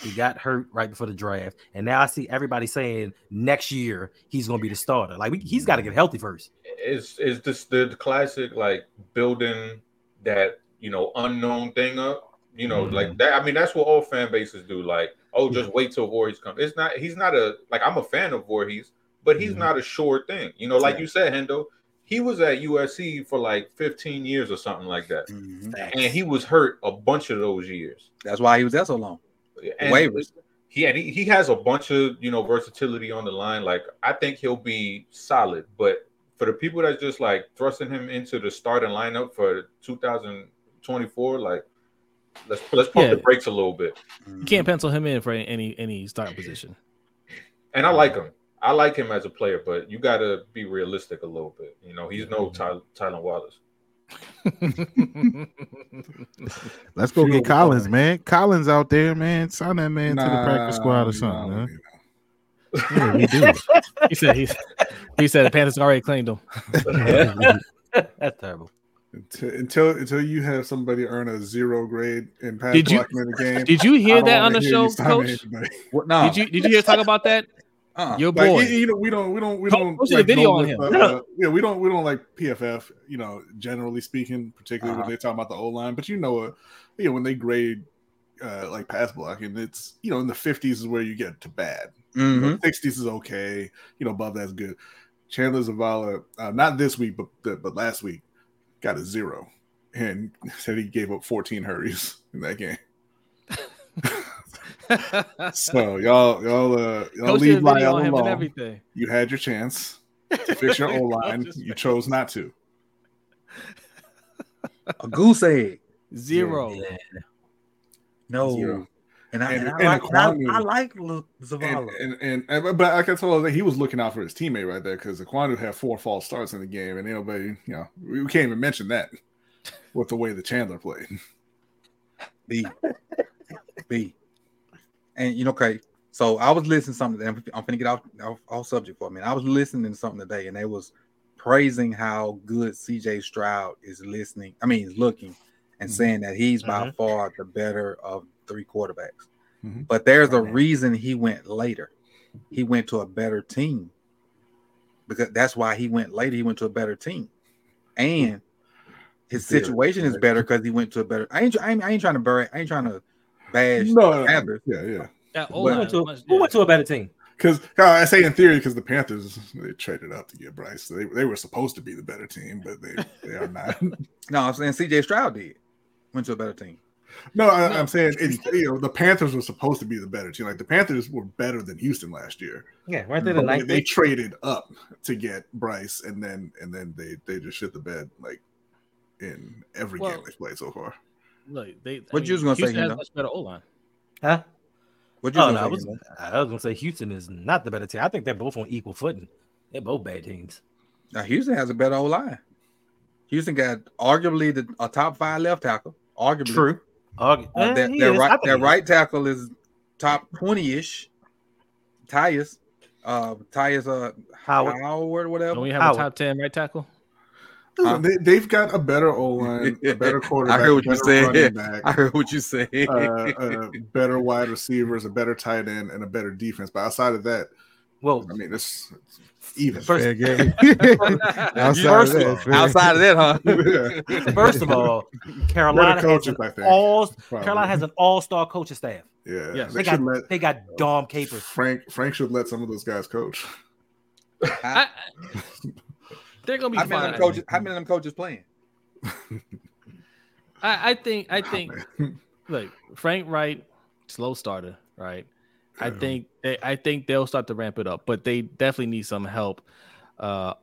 He 0.00 0.10
got 0.12 0.38
hurt 0.38 0.66
right 0.72 0.90
before 0.90 1.06
the 1.06 1.14
draft, 1.14 1.56
and 1.74 1.86
now 1.86 2.00
I 2.00 2.06
see 2.06 2.28
everybody 2.28 2.66
saying 2.66 3.12
next 3.30 3.70
year 3.70 4.10
he's 4.28 4.48
going 4.48 4.58
to 4.58 4.62
be 4.62 4.68
the 4.68 4.74
starter. 4.74 5.16
Like 5.16 5.32
we, 5.32 5.38
he's 5.38 5.64
got 5.64 5.76
to 5.76 5.82
get 5.82 5.94
healthy 5.94 6.18
first. 6.18 6.50
It's 6.64 7.16
it's 7.18 7.40
just 7.40 7.70
the, 7.70 7.86
the 7.86 7.96
classic 7.96 8.52
like 8.54 8.84
building 9.14 9.80
that 10.24 10.58
you 10.80 10.90
know 10.90 11.12
unknown 11.16 11.72
thing 11.72 11.98
up. 11.98 12.30
You 12.56 12.68
know, 12.68 12.84
like 12.84 13.16
that. 13.18 13.34
I 13.34 13.44
mean, 13.44 13.54
that's 13.54 13.74
what 13.74 13.86
all 13.88 14.00
fan 14.00 14.30
bases 14.30 14.64
do. 14.68 14.80
Like, 14.82 15.10
oh, 15.32 15.50
just 15.50 15.72
wait 15.74 15.90
till 15.90 16.08
Vorhees 16.08 16.40
comes. 16.40 16.60
It's 16.60 16.76
not. 16.76 16.92
He's 16.92 17.16
not 17.16 17.34
a 17.34 17.56
like. 17.70 17.82
I'm 17.84 17.98
a 17.98 18.02
fan 18.04 18.32
of 18.32 18.46
Vorhees, 18.46 18.90
but 19.24 19.40
he's 19.40 19.54
Mhm. 19.54 19.58
not 19.58 19.76
a 19.78 19.82
sure 19.82 20.24
thing. 20.26 20.52
You 20.56 20.68
know, 20.68 20.78
like 20.78 20.94
Yeah. 20.94 21.00
you 21.00 21.06
said, 21.08 21.32
Hendo. 21.32 21.64
He 22.06 22.20
was 22.20 22.38
at 22.40 22.60
USC 22.60 23.26
for 23.26 23.38
like 23.38 23.70
15 23.76 24.26
years 24.26 24.50
or 24.50 24.56
something 24.58 24.86
like 24.86 25.08
that, 25.08 25.26
Mhm. 25.28 25.74
and 25.94 26.12
he 26.12 26.22
was 26.22 26.44
hurt 26.44 26.78
a 26.82 26.92
bunch 26.92 27.30
of 27.30 27.40
those 27.40 27.68
years. 27.68 28.10
That's 28.22 28.40
why 28.40 28.58
he 28.58 28.64
was 28.64 28.74
there 28.74 28.84
so 28.84 28.96
long. 28.96 29.18
And 29.78 29.92
Waivers. 29.92 30.32
He, 30.68 30.86
and 30.86 30.98
he 30.98 31.10
he 31.12 31.24
has 31.26 31.48
a 31.48 31.54
bunch 31.56 31.90
of 31.90 32.16
you 32.20 32.30
know 32.30 32.42
versatility 32.42 33.12
on 33.12 33.24
the 33.24 33.30
line. 33.30 33.62
Like 33.62 33.82
I 34.02 34.12
think 34.12 34.38
he'll 34.38 34.56
be 34.56 35.06
solid, 35.10 35.66
but 35.78 36.08
for 36.36 36.46
the 36.46 36.52
people 36.52 36.82
that's 36.82 37.00
just 37.00 37.20
like 37.20 37.44
thrusting 37.56 37.90
him 37.90 38.08
into 38.08 38.38
the 38.38 38.50
starting 38.50 38.90
lineup 38.90 39.34
for 39.34 39.70
2024, 39.82 41.38
like 41.38 41.64
let's 42.48 42.62
let's 42.72 42.88
pump 42.88 43.10
the 43.10 43.16
brakes 43.16 43.46
a 43.46 43.50
little 43.50 43.72
bit. 43.72 43.96
You 44.26 44.44
can't 44.44 44.66
pencil 44.66 44.90
him 44.90 45.06
in 45.06 45.20
for 45.20 45.32
any 45.32 45.78
any 45.78 46.06
starting 46.06 46.34
position. 46.34 46.76
And 47.72 47.86
I 47.86 47.90
like 47.90 48.14
him. 48.14 48.30
I 48.62 48.72
like 48.72 48.96
him 48.96 49.12
as 49.12 49.26
a 49.26 49.30
player, 49.30 49.62
but 49.64 49.90
you 49.90 49.98
got 49.98 50.18
to 50.18 50.44
be 50.54 50.64
realistic 50.64 51.22
a 51.22 51.26
little 51.26 51.54
bit. 51.58 51.76
You 51.82 51.94
know, 51.94 52.08
he's 52.08 52.28
no 52.28 52.46
mm-hmm. 52.46 52.80
Ty, 52.96 53.10
Tylan 53.10 53.20
Wallace. 53.20 53.58
Let's 56.94 57.12
go 57.12 57.24
Fuel 57.24 57.28
get 57.40 57.44
Collins, 57.44 57.84
boy. 57.86 57.90
man. 57.90 58.18
Collins 58.18 58.68
out 58.68 58.90
there, 58.90 59.14
man. 59.14 59.50
Sign 59.50 59.76
that 59.76 59.88
man 59.90 60.16
to 60.16 60.22
the 60.22 60.42
practice 60.44 60.76
squad 60.76 61.08
or 61.08 61.12
something. 61.12 61.50
nah, 61.50 61.66
huh? 61.66 62.86
Yeah, 62.96 63.16
we 63.16 63.26
do. 63.26 63.52
he 64.08 64.14
said 64.14 64.36
he's, 64.36 64.54
he 65.18 65.28
said 65.28 65.46
the 65.46 65.50
Panthers 65.50 65.78
already 65.78 66.00
claimed 66.00 66.28
him. 66.28 66.40
That's 68.18 68.40
terrible. 68.40 68.70
Until, 69.12 69.50
until 69.50 69.90
until 69.90 70.20
you 70.20 70.42
have 70.42 70.66
somebody 70.66 71.06
earn 71.06 71.28
a 71.28 71.38
zero 71.40 71.86
grade 71.86 72.26
in 72.42 72.58
pass 72.58 72.72
Did 72.74 72.90
you- 72.90 72.98
blocking 72.98 73.18
in 73.18 73.30
the 73.30 73.36
game. 73.36 73.64
Did 73.64 73.84
you 73.84 73.94
hear 73.94 74.20
that 74.22 74.42
on 74.42 74.52
the 74.52 74.60
show, 74.60 74.88
Coach? 74.88 75.46
What? 75.92 76.08
No. 76.08 76.24
Did 76.24 76.36
you 76.36 76.46
did 76.46 76.64
you 76.64 76.70
hear 76.70 76.82
talk 76.82 76.98
about 76.98 77.22
that? 77.24 77.46
Uh-uh. 77.96 78.16
Your 78.18 78.32
Like, 78.32 78.50
boy. 78.50 78.60
you, 78.62 78.78
you 78.78 78.86
know, 78.88 78.96
we 78.96 79.08
don't, 79.10 79.32
we 79.32 79.40
don't, 79.40 79.60
we 79.60 79.70
don't, 79.70 79.96
we 79.98 80.06
Po- 80.08 80.14
a 80.14 80.16
like, 80.16 80.26
video 80.26 80.50
on 80.52 80.60
with, 80.62 80.70
him. 80.70 80.80
uh, 80.80 81.20
yeah, 81.38 81.48
we 81.48 81.60
don't, 81.60 81.78
we 81.80 81.88
don't 81.88 82.04
like 82.04 82.20
PFF. 82.36 82.90
You 83.08 83.18
know, 83.18 83.42
generally 83.58 84.00
speaking, 84.00 84.52
particularly 84.56 84.98
Uh-huh. 84.98 85.06
when 85.06 85.10
they 85.10 85.16
talk 85.16 85.34
about 85.34 85.48
the 85.48 85.54
O 85.54 85.68
line. 85.68 85.94
But 85.94 86.08
you 86.08 86.16
know, 86.16 86.38
uh, 86.40 86.50
you 86.98 87.04
know, 87.06 87.12
when 87.12 87.22
they 87.22 87.34
grade 87.34 87.84
uh, 88.42 88.68
like 88.70 88.88
pass 88.88 89.12
blocking, 89.12 89.56
it's 89.56 89.94
you 90.02 90.10
know 90.10 90.18
in 90.18 90.26
the 90.26 90.34
fifties 90.34 90.80
is 90.80 90.88
where 90.88 91.02
you 91.02 91.14
get 91.14 91.40
to 91.42 91.48
bad. 91.48 91.92
Mhm. 92.16 92.60
Sixties 92.64 92.98
is 92.98 93.06
okay. 93.06 93.70
You 93.98 94.06
know, 94.06 94.10
above 94.12 94.34
that's 94.34 94.52
good. 94.52 94.76
Chandler 95.28 95.62
Zavala, 95.62 96.24
uh, 96.38 96.50
not 96.50 96.76
this 96.78 96.98
week, 96.98 97.16
but 97.16 97.62
but 97.62 97.74
last 97.76 98.02
week, 98.02 98.22
got 98.80 98.96
a 98.96 99.04
zero, 99.04 99.46
and 99.94 100.32
said 100.58 100.78
he 100.78 100.84
gave 100.84 101.12
up 101.12 101.24
14 101.24 101.62
hurries 101.62 102.16
in 102.32 102.40
that 102.40 102.58
game. 102.58 102.76
So 105.54 105.96
y'all, 105.98 106.42
y'all, 106.42 106.72
uh, 106.78 107.04
y'all 107.14 107.26
Coach 107.26 107.40
leave 107.40 107.54
did 107.54 107.62
a 107.62 107.66
Lyle 107.66 107.98
him 107.98 108.06
and 108.06 108.14
alone. 108.14 108.28
everything. 108.28 108.80
You 108.94 109.08
had 109.08 109.30
your 109.30 109.38
chance 109.38 110.00
to 110.30 110.54
fix 110.56 110.78
your 110.78 110.90
O 110.92 111.02
line. 111.02 111.46
You 111.56 111.74
chose 111.74 112.08
not 112.08 112.28
to. 112.30 112.52
A 115.00 115.08
goose 115.08 115.42
egg. 115.42 115.80
Zero. 116.16 116.72
Yeah. 116.72 116.96
No. 118.28 118.54
Zero. 118.56 118.88
And 119.32 119.42
I, 119.42 119.52
And- 119.54 119.66
and, 119.68 119.88
I, 119.88 119.94
and 119.94 120.02
like, 120.02 120.38
and 120.38 120.50
I, 120.50 120.54
I 120.56 120.58
like 120.60 120.94
Lu- 120.94 121.24
And, 121.40 121.48
Zavala. 121.48 121.88
and, 122.00 122.16
and, 122.20 122.44
and 122.48 122.78
but 122.78 122.94
like 122.94 123.08
I 123.08 123.14
told 123.16 123.42
you, 123.44 123.48
he 123.50 123.62
was 123.62 123.76
looking 123.76 123.98
out 124.00 124.14
for 124.14 124.20
his 124.20 124.32
teammate 124.34 124.68
right 124.68 124.82
there 124.82 124.96
because 124.96 125.20
Ekwonu 125.20 125.58
had 125.58 125.74
four 125.74 125.98
false 125.98 126.24
starts 126.26 126.52
in 126.52 126.60
the 126.60 126.66
game, 126.66 126.98
and 126.98 127.08
nobody, 127.08 127.56
you 127.66 127.74
know, 127.74 127.88
we 128.00 128.22
we 128.22 128.26
can't 128.30 128.46
even 128.46 128.60
mention 128.60 128.88
that 128.88 129.10
with 129.92 130.08
the 130.08 130.16
way 130.16 130.32
the 130.32 130.42
Chandler 130.42 130.78
played. 130.78 131.06
B. 132.46 132.64
B. 133.88 134.14
And 135.16 135.34
you 135.34 135.44
know, 135.44 135.50
okay. 135.50 135.80
So 136.10 136.38
I 136.38 136.50
was 136.50 136.66
listening 136.66 136.94
to 136.94 136.98
something. 136.98 137.26
I'm, 137.26 137.42
I'm 137.52 137.64
finna 137.64 137.78
get 137.78 137.86
off, 137.86 138.02
off 138.22 138.38
off 138.48 138.66
subject 138.66 138.98
for 138.98 139.08
a 139.08 139.10
minute. 139.10 139.26
I 139.26 139.32
was 139.32 139.44
listening 139.44 139.90
to 139.90 139.98
something 139.98 140.20
today, 140.20 140.46
and 140.46 140.56
they 140.56 140.64
was 140.64 140.92
praising 141.36 141.92
how 141.92 142.38
good 142.46 142.74
CJ 142.74 143.22
Stroud 143.22 143.74
is 143.82 144.00
listening. 144.00 144.54
I 144.62 144.66
mean, 144.66 144.86
is 144.88 144.96
looking, 144.96 145.34
and 145.80 145.90
Mhm. 145.90 145.92
saying 145.92 146.20
that 146.20 146.36
he's 146.36 146.62
by 146.62 146.84
Mhm. 146.84 146.94
far 146.96 147.32
the 147.36 147.44
better 147.44 147.98
of 148.02 148.26
three 148.46 148.64
quarterbacks. 148.64 149.28
Mhm. 149.64 149.86
But 149.88 150.04
there's 150.04 150.30
a 150.32 150.40
Right. 150.40 150.52
reason 150.52 150.94
he 150.94 151.14
went 151.14 151.46
later. 151.46 151.90
He 152.50 152.62
went 152.62 152.88
to 152.88 153.00
a 153.00 153.06
better 153.06 153.42
team 153.42 153.90
because 155.08 155.30
that's 155.30 155.56
why 155.56 155.74
he 155.74 155.88
went 155.88 156.12
later. 156.14 156.36
He 156.36 156.42
went 156.42 156.58
to 156.58 156.66
a 156.66 156.70
better 156.70 156.94
team, 156.94 157.28
and 157.96 158.40
his 159.28 159.46
situation 159.46 160.04
is 160.04 160.16
better 160.18 160.42
because 160.42 160.64
he 160.64 160.70
went 160.70 160.92
to 160.92 161.00
a 161.00 161.04
better. 161.04 161.26
I 161.30 161.42
ain't, 161.42 161.60
I 161.60 161.72
ain't, 161.72 161.82
I 161.82 161.90
ain't 161.90 162.00
trying 162.00 162.14
to 162.14 162.20
bury. 162.20 162.48
I 162.52 162.60
ain't 162.60 162.68
trying 162.68 162.84
to 162.84 163.02
bash. 163.54 163.86
No, 163.88 164.10
no, 164.10 164.26
Panthers. 164.26 164.60
yeah, 164.66 164.82
yeah. 164.82 165.06
That 165.32 165.48
Who 165.48 165.54
O-line 165.54 165.78
went 165.78 165.90
to, 165.90 166.02
was- 166.02 166.24
who 166.28 166.38
went 166.40 166.52
to 166.52 166.60
a 166.60 166.66
better 166.66 166.84
team? 166.84 167.10
Because 167.36 167.60
uh, 167.78 167.82
I 167.84 168.04
say 168.04 168.22
in 168.22 168.32
theory, 168.32 168.56
because 168.58 168.76
the 168.76 168.82
Panthers 168.82 169.36
they 169.54 169.72
traded 169.72 170.12
up 170.12 170.28
to 170.28 170.36
get 170.36 170.54
Bryce. 170.54 170.86
They, 170.86 171.04
they 171.04 171.24
were 171.24 171.34
supposed 171.34 171.74
to 171.74 171.80
be 171.80 171.92
the 171.92 172.02
better 172.02 172.28
team, 172.28 172.62
but 172.64 172.80
they 172.80 172.94
they 173.28 173.34
are 173.36 173.48
not. 173.48 173.80
No, 174.30 174.40
I'm 174.40 174.54
saying 174.54 174.72
CJ 174.72 175.02
Stroud 175.02 175.34
did 175.34 175.56
went 176.12 176.26
to 176.26 176.32
a 176.32 176.36
better 176.36 176.52
team. 176.54 176.78
No, 177.34 177.48
I, 177.50 177.68
No. 177.68 177.74
I'm 177.76 177.86
saying 177.88 178.14
in, 178.20 178.38
you 178.52 178.66
know 178.72 178.78
the 178.78 178.88
Panthers 178.88 179.34
were 179.34 179.42
supposed 179.42 179.80
to 179.80 179.84
be 179.84 179.98
the 179.98 180.06
better 180.06 180.30
team. 180.30 180.46
Like 180.46 180.58
the 180.58 180.64
Panthers 180.64 181.10
were 181.10 181.24
better 181.24 181.60
than 181.60 181.76
Houston 181.78 182.10
last 182.12 182.40
year. 182.40 182.64
Yeah, 182.86 183.04
right 183.08 183.22
there. 183.24 183.34
The 183.34 183.42
But 183.42 183.58
they, 183.58 183.62
they 183.64 183.80
traded 183.82 184.34
up 184.44 184.72
to 185.02 185.14
get 185.16 185.52
Bryce, 185.54 186.02
and 186.06 186.22
then 186.22 186.52
and 186.60 186.72
then 186.72 186.94
they 186.96 187.16
they 187.26 187.40
just 187.40 187.58
shit 187.58 187.72
the 187.72 187.80
bed 187.80 188.08
like 188.20 188.40
in 189.20 189.62
every 189.74 189.98
Well- 189.98 190.12
game 190.12 190.22
they've 190.24 190.38
played 190.38 190.56
so 190.58 190.70
far. 190.70 190.94
Look, 191.48 191.68
they. 191.82 192.02
What 192.10 192.26
you 192.26 192.34
was 192.34 192.42
gonna 192.42 192.56
say, 192.56 192.62
Houston 192.62 192.82
has 192.82 192.92
Hendo? 192.92 192.96
much 192.96 193.14
better 193.14 193.28
O 193.28 193.40
line. 193.40 193.62
Huh? 194.22 194.42
What 195.20 195.34
you 195.34 195.40
Oh, 195.40 195.46
gonna 195.46 195.60
no, 195.60 195.64
I 195.64 195.66
was, 195.66 195.86
I 196.18 196.38
was 196.40 196.46
gonna 196.48 196.58
say 196.60 196.74
Houston 196.74 197.10
is 197.12 197.28
not 197.30 197.64
the 197.64 197.70
better 197.70 197.86
team. 197.86 198.00
I 198.02 198.08
think 198.08 198.24
they're 198.24 198.34
both 198.34 198.56
on 198.56 198.66
equal 198.68 198.94
footing. 198.94 199.28
They're 199.72 199.80
both 199.80 200.04
bad 200.04 200.24
teams. 200.24 200.60
Now 201.12 201.22
Houston 201.22 201.54
has 201.54 201.70
a 201.70 201.74
better 201.74 201.94
O 201.96 202.04
line. 202.04 202.38
Houston 203.28 203.54
got 203.54 203.78
arguably 203.98 204.54
the 204.54 204.66
a 204.78 204.88
top 204.88 205.16
five 205.16 205.40
left 205.40 205.62
tackle. 205.62 205.94
Arguably, 206.18 206.78
Argu- 207.18 207.48
Uh, 207.56 207.60
eh, 207.60 207.74
their, 207.74 207.88
he 207.88 208.00
their 208.00 208.12
is. 208.14 208.18
I 208.20 208.22
right 208.22 208.30
think 208.30 208.44
their 208.44 208.58
right 208.58 208.86
tackle 208.86 209.26
is 209.26 209.50
top 209.98 210.26
twenty 210.36 210.72
ish. 210.74 211.08
Tytus, 212.06 212.58
uh, 213.04 213.34
Tytus, 213.50 213.86
uh, 213.86 214.12
Howard. 214.44 214.74
Howard, 214.82 215.28
whatever. 215.28 215.54
Don't 215.54 215.62
we 215.64 215.70
have 215.70 215.80
Howard. 215.82 215.96
a 216.00 216.02
top 216.04 216.14
ten 216.16 216.38
right 216.38 216.52
tackle? 216.52 216.86
Huh? 217.78 217.98
They, 217.98 218.16
they've 218.20 218.48
got 218.48 218.72
a 218.72 218.78
better 218.78 219.10
O 219.14 219.30
line, 219.34 219.78
a 219.84 219.92
better 219.94 220.20
quarterback, 220.20 220.60
I 220.60 220.62
heard 220.64 220.74
what 220.74 220.84
you 220.84 220.90
better 220.92 221.04
said. 221.04 221.24
running 221.26 221.54
back, 221.54 221.82
I 221.84 221.92
heard 221.92 222.14
what 222.14 222.30
you 222.32 222.40
said. 222.40 222.68
uh, 222.72 222.92
uh, 222.92 223.68
better 223.92 224.18
wide 224.20 224.48
receivers, 224.48 225.04
a 225.04 225.10
better 225.10 225.34
tight 225.34 225.68
end, 225.68 225.90
and 225.90 226.04
a 226.04 226.06
better 226.06 226.30
defense. 226.30 226.70
But 226.70 226.80
outside 226.80 227.14
of 227.14 227.24
that, 227.24 227.48
Well, 228.00 228.24
I 228.30 228.34
mean, 228.34 228.54
it's, 228.54 228.92
it's 229.08 229.58
even. 229.58 229.82
First- 229.82 230.04
Fair 230.04 230.14
game. 230.14 230.54
outside, 231.56 231.82
First 231.82 232.14
of 232.14 232.20
of 232.22 232.36
that, 232.36 232.40
fair- 232.44 232.52
Outside 232.54 232.92
of 232.92 233.00
that, 233.00 233.16
huh? 233.16 234.02
Yeah. 234.08 234.32
first 234.32 234.62
of 234.62 234.70
all, 234.70 235.04
Carolina 235.48 235.96
Better 235.96 236.08
has 236.10 236.26
an 236.28 236.36
I 236.40 236.50
think. 236.50 236.66
all 236.68 237.06
Probably. 237.08 237.44
Carolina 237.44 237.66
has 237.66 237.82
an 237.82 237.90
all-star 237.96 238.46
coaching 238.46 238.76
staff. 238.76 239.02
Yeah, 239.26 239.52
Yes. 239.54 239.72
they, 239.72 239.82
They 239.82 239.90
got 239.90 240.00
let 240.02 240.28
they 240.28 240.38
got 240.38 240.58
Dom 240.76 241.06
Capers. 241.06 241.42
Frank. 241.42 241.80
Frank 241.90 242.14
should 242.14 242.30
let 242.30 242.46
some 242.46 242.62
of 242.62 242.68
those 242.68 242.84
guys 242.84 243.06
coach. 243.06 243.44
I, 244.62 244.86
they're 246.46 246.58
gonna 246.58 246.70
be 246.70 246.76
How 246.76 246.84
many, 246.84 246.96
of 246.96 247.02
fine. 247.02 247.12
them 247.12 247.20
coaches, 247.20 247.44
how 247.48 247.58
many 247.58 247.70
of 247.70 247.74
them 247.74 247.84
coaches 247.84 248.12
playing? 248.12 248.44
I, 250.62 250.90
I 250.90 250.94
think 250.94 251.26
I 251.30 251.42
think 251.42 251.72
look, 252.48 252.70
Frank 252.94 253.28
Reich, 253.28 253.64
slow 254.06 254.34
starter, 254.34 254.76
right? 254.96 255.26
I 255.80 255.90
think 255.90 256.26
they, 256.42 256.56
I 256.62 256.76
think 256.76 257.06
they'll 257.06 257.26
start 257.26 257.48
to 257.48 257.54
ramp 257.54 257.78
it 257.78 257.86
up, 257.86 258.06
but 258.06 258.24
they 258.24 258.42
definitely 258.42 258.86
need 258.86 259.06
some 259.06 259.24
help 259.24 259.60
uh, 260.18 260.54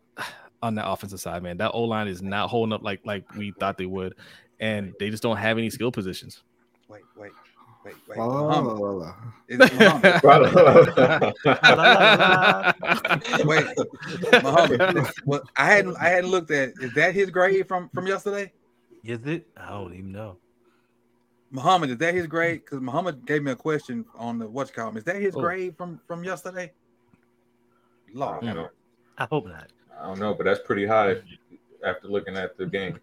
on 0.63 0.75
the 0.75 0.87
offensive 0.87 1.19
side. 1.19 1.43
Man, 1.43 1.57
that 1.57 1.71
O 1.73 1.83
line 1.83 2.07
is 2.07 2.21
not 2.21 2.49
holding 2.49 2.73
up 2.73 2.83
like 2.83 3.01
like 3.05 3.31
we 3.35 3.51
thought 3.59 3.77
they 3.77 3.85
would, 3.85 4.15
and 4.59 4.93
they 4.99 5.09
just 5.09 5.21
don't 5.21 5.37
have 5.37 5.57
any 5.57 5.69
skill 5.69 5.91
positions. 5.91 6.43
Wait, 6.87 7.01
wait, 7.15 7.31
wait, 7.85 7.95
wait. 8.07 8.17
La, 8.17 8.25
la, 8.25 8.61
Muhammad. 8.61 8.79
la, 8.79 8.89
la. 8.91 9.13
It's 9.47 9.73
Muhammad. 9.73 10.21
Wait, 13.45 13.65
Muhammad. 14.43 15.07
Well, 15.25 15.41
I 15.57 15.65
hadn't 15.65 15.97
I 15.97 16.09
hadn't 16.09 16.29
looked 16.31 16.51
at. 16.51 16.73
Is 16.81 16.93
that 16.93 17.13
his 17.13 17.29
grade 17.29 17.67
from 17.67 17.89
from 17.89 18.07
yesterday? 18.07 18.51
Is 19.03 19.19
it? 19.25 19.47
I 19.57 19.69
don't 19.69 19.93
even 19.93 20.11
know. 20.11 20.37
Muhammad, 21.51 21.89
is 21.89 21.97
that 21.97 22.13
his 22.13 22.27
grade? 22.27 22.61
Because 22.63 22.79
Muhammad 22.81 23.25
gave 23.25 23.43
me 23.43 23.51
a 23.51 23.55
question 23.55 24.05
on 24.15 24.39
the 24.39 24.47
what's 24.47 24.71
called. 24.71 24.95
Is 24.97 25.03
that 25.05 25.17
his 25.17 25.35
Oh. 25.35 25.41
grade 25.41 25.75
from 25.77 25.99
from 26.07 26.23
yesterday? 26.23 26.71
Lord, 28.13 28.43
I 28.43 28.53
don't, 28.53 28.71
I 29.17 29.25
hope 29.29 29.47
not. 29.47 29.71
I 29.99 30.07
don't 30.07 30.19
know, 30.19 30.33
but 30.33 30.45
that's 30.45 30.59
pretty 30.65 30.85
high 30.85 31.15
after 31.85 32.07
looking 32.07 32.37
at 32.37 32.57
the 32.57 32.65
game. 32.65 32.99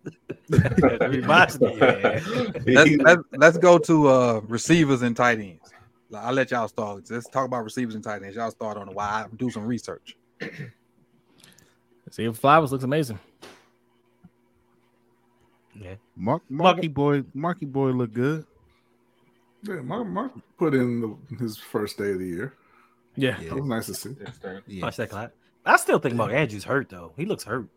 That 0.48 1.10
reminds 1.10 1.60
let's, 1.60 3.02
let's, 3.02 3.22
let's 3.32 3.58
go 3.58 3.78
to 3.78 4.08
uh 4.08 4.40
receivers 4.46 5.02
and 5.02 5.16
tight 5.16 5.40
ends. 5.40 5.72
I'll 6.14 6.32
let 6.32 6.50
y'all 6.50 6.68
start. 6.68 7.10
Let's 7.10 7.28
talk 7.28 7.44
about 7.44 7.64
receivers 7.64 7.94
and 7.94 8.02
tight 8.02 8.22
ends. 8.22 8.36
Y'all 8.36 8.50
start 8.50 8.76
on 8.78 8.88
it 8.88 8.94
while 8.94 9.08
I 9.08 9.26
do 9.36 9.50
some 9.50 9.66
research. 9.66 10.16
See 12.10 12.24
if 12.24 12.36
Flowers 12.38 12.72
looks 12.72 12.84
amazing. 12.84 13.18
Yeah. 15.74 15.94
Mark, 16.16 16.42
Mark- 16.48 16.76
Marky 16.76 16.88
boy, 16.88 17.24
Marky 17.34 17.66
boy 17.66 17.90
look 17.90 18.12
good. 18.12 18.46
Yeah, 19.62 19.80
Mark, 19.80 20.06
Mark 20.06 20.32
put 20.56 20.74
in 20.74 21.00
the, 21.00 21.36
his 21.36 21.58
first 21.58 21.98
day 21.98 22.12
of 22.12 22.18
the 22.20 22.26
year. 22.26 22.54
Yeah, 23.16 23.40
It 23.40 23.52
was 23.52 23.64
nice 23.64 23.86
to 23.86 23.94
see. 23.94 24.16
Yeah. 24.66 24.84
Watch 24.84 24.96
that 24.96 25.10
clock. 25.10 25.32
I 25.66 25.76
still 25.76 25.98
think 25.98 26.14
Mark 26.14 26.32
Andrews 26.32 26.64
hurt 26.64 26.88
though. 26.88 27.12
He 27.16 27.26
looks 27.26 27.44
hurt. 27.44 27.68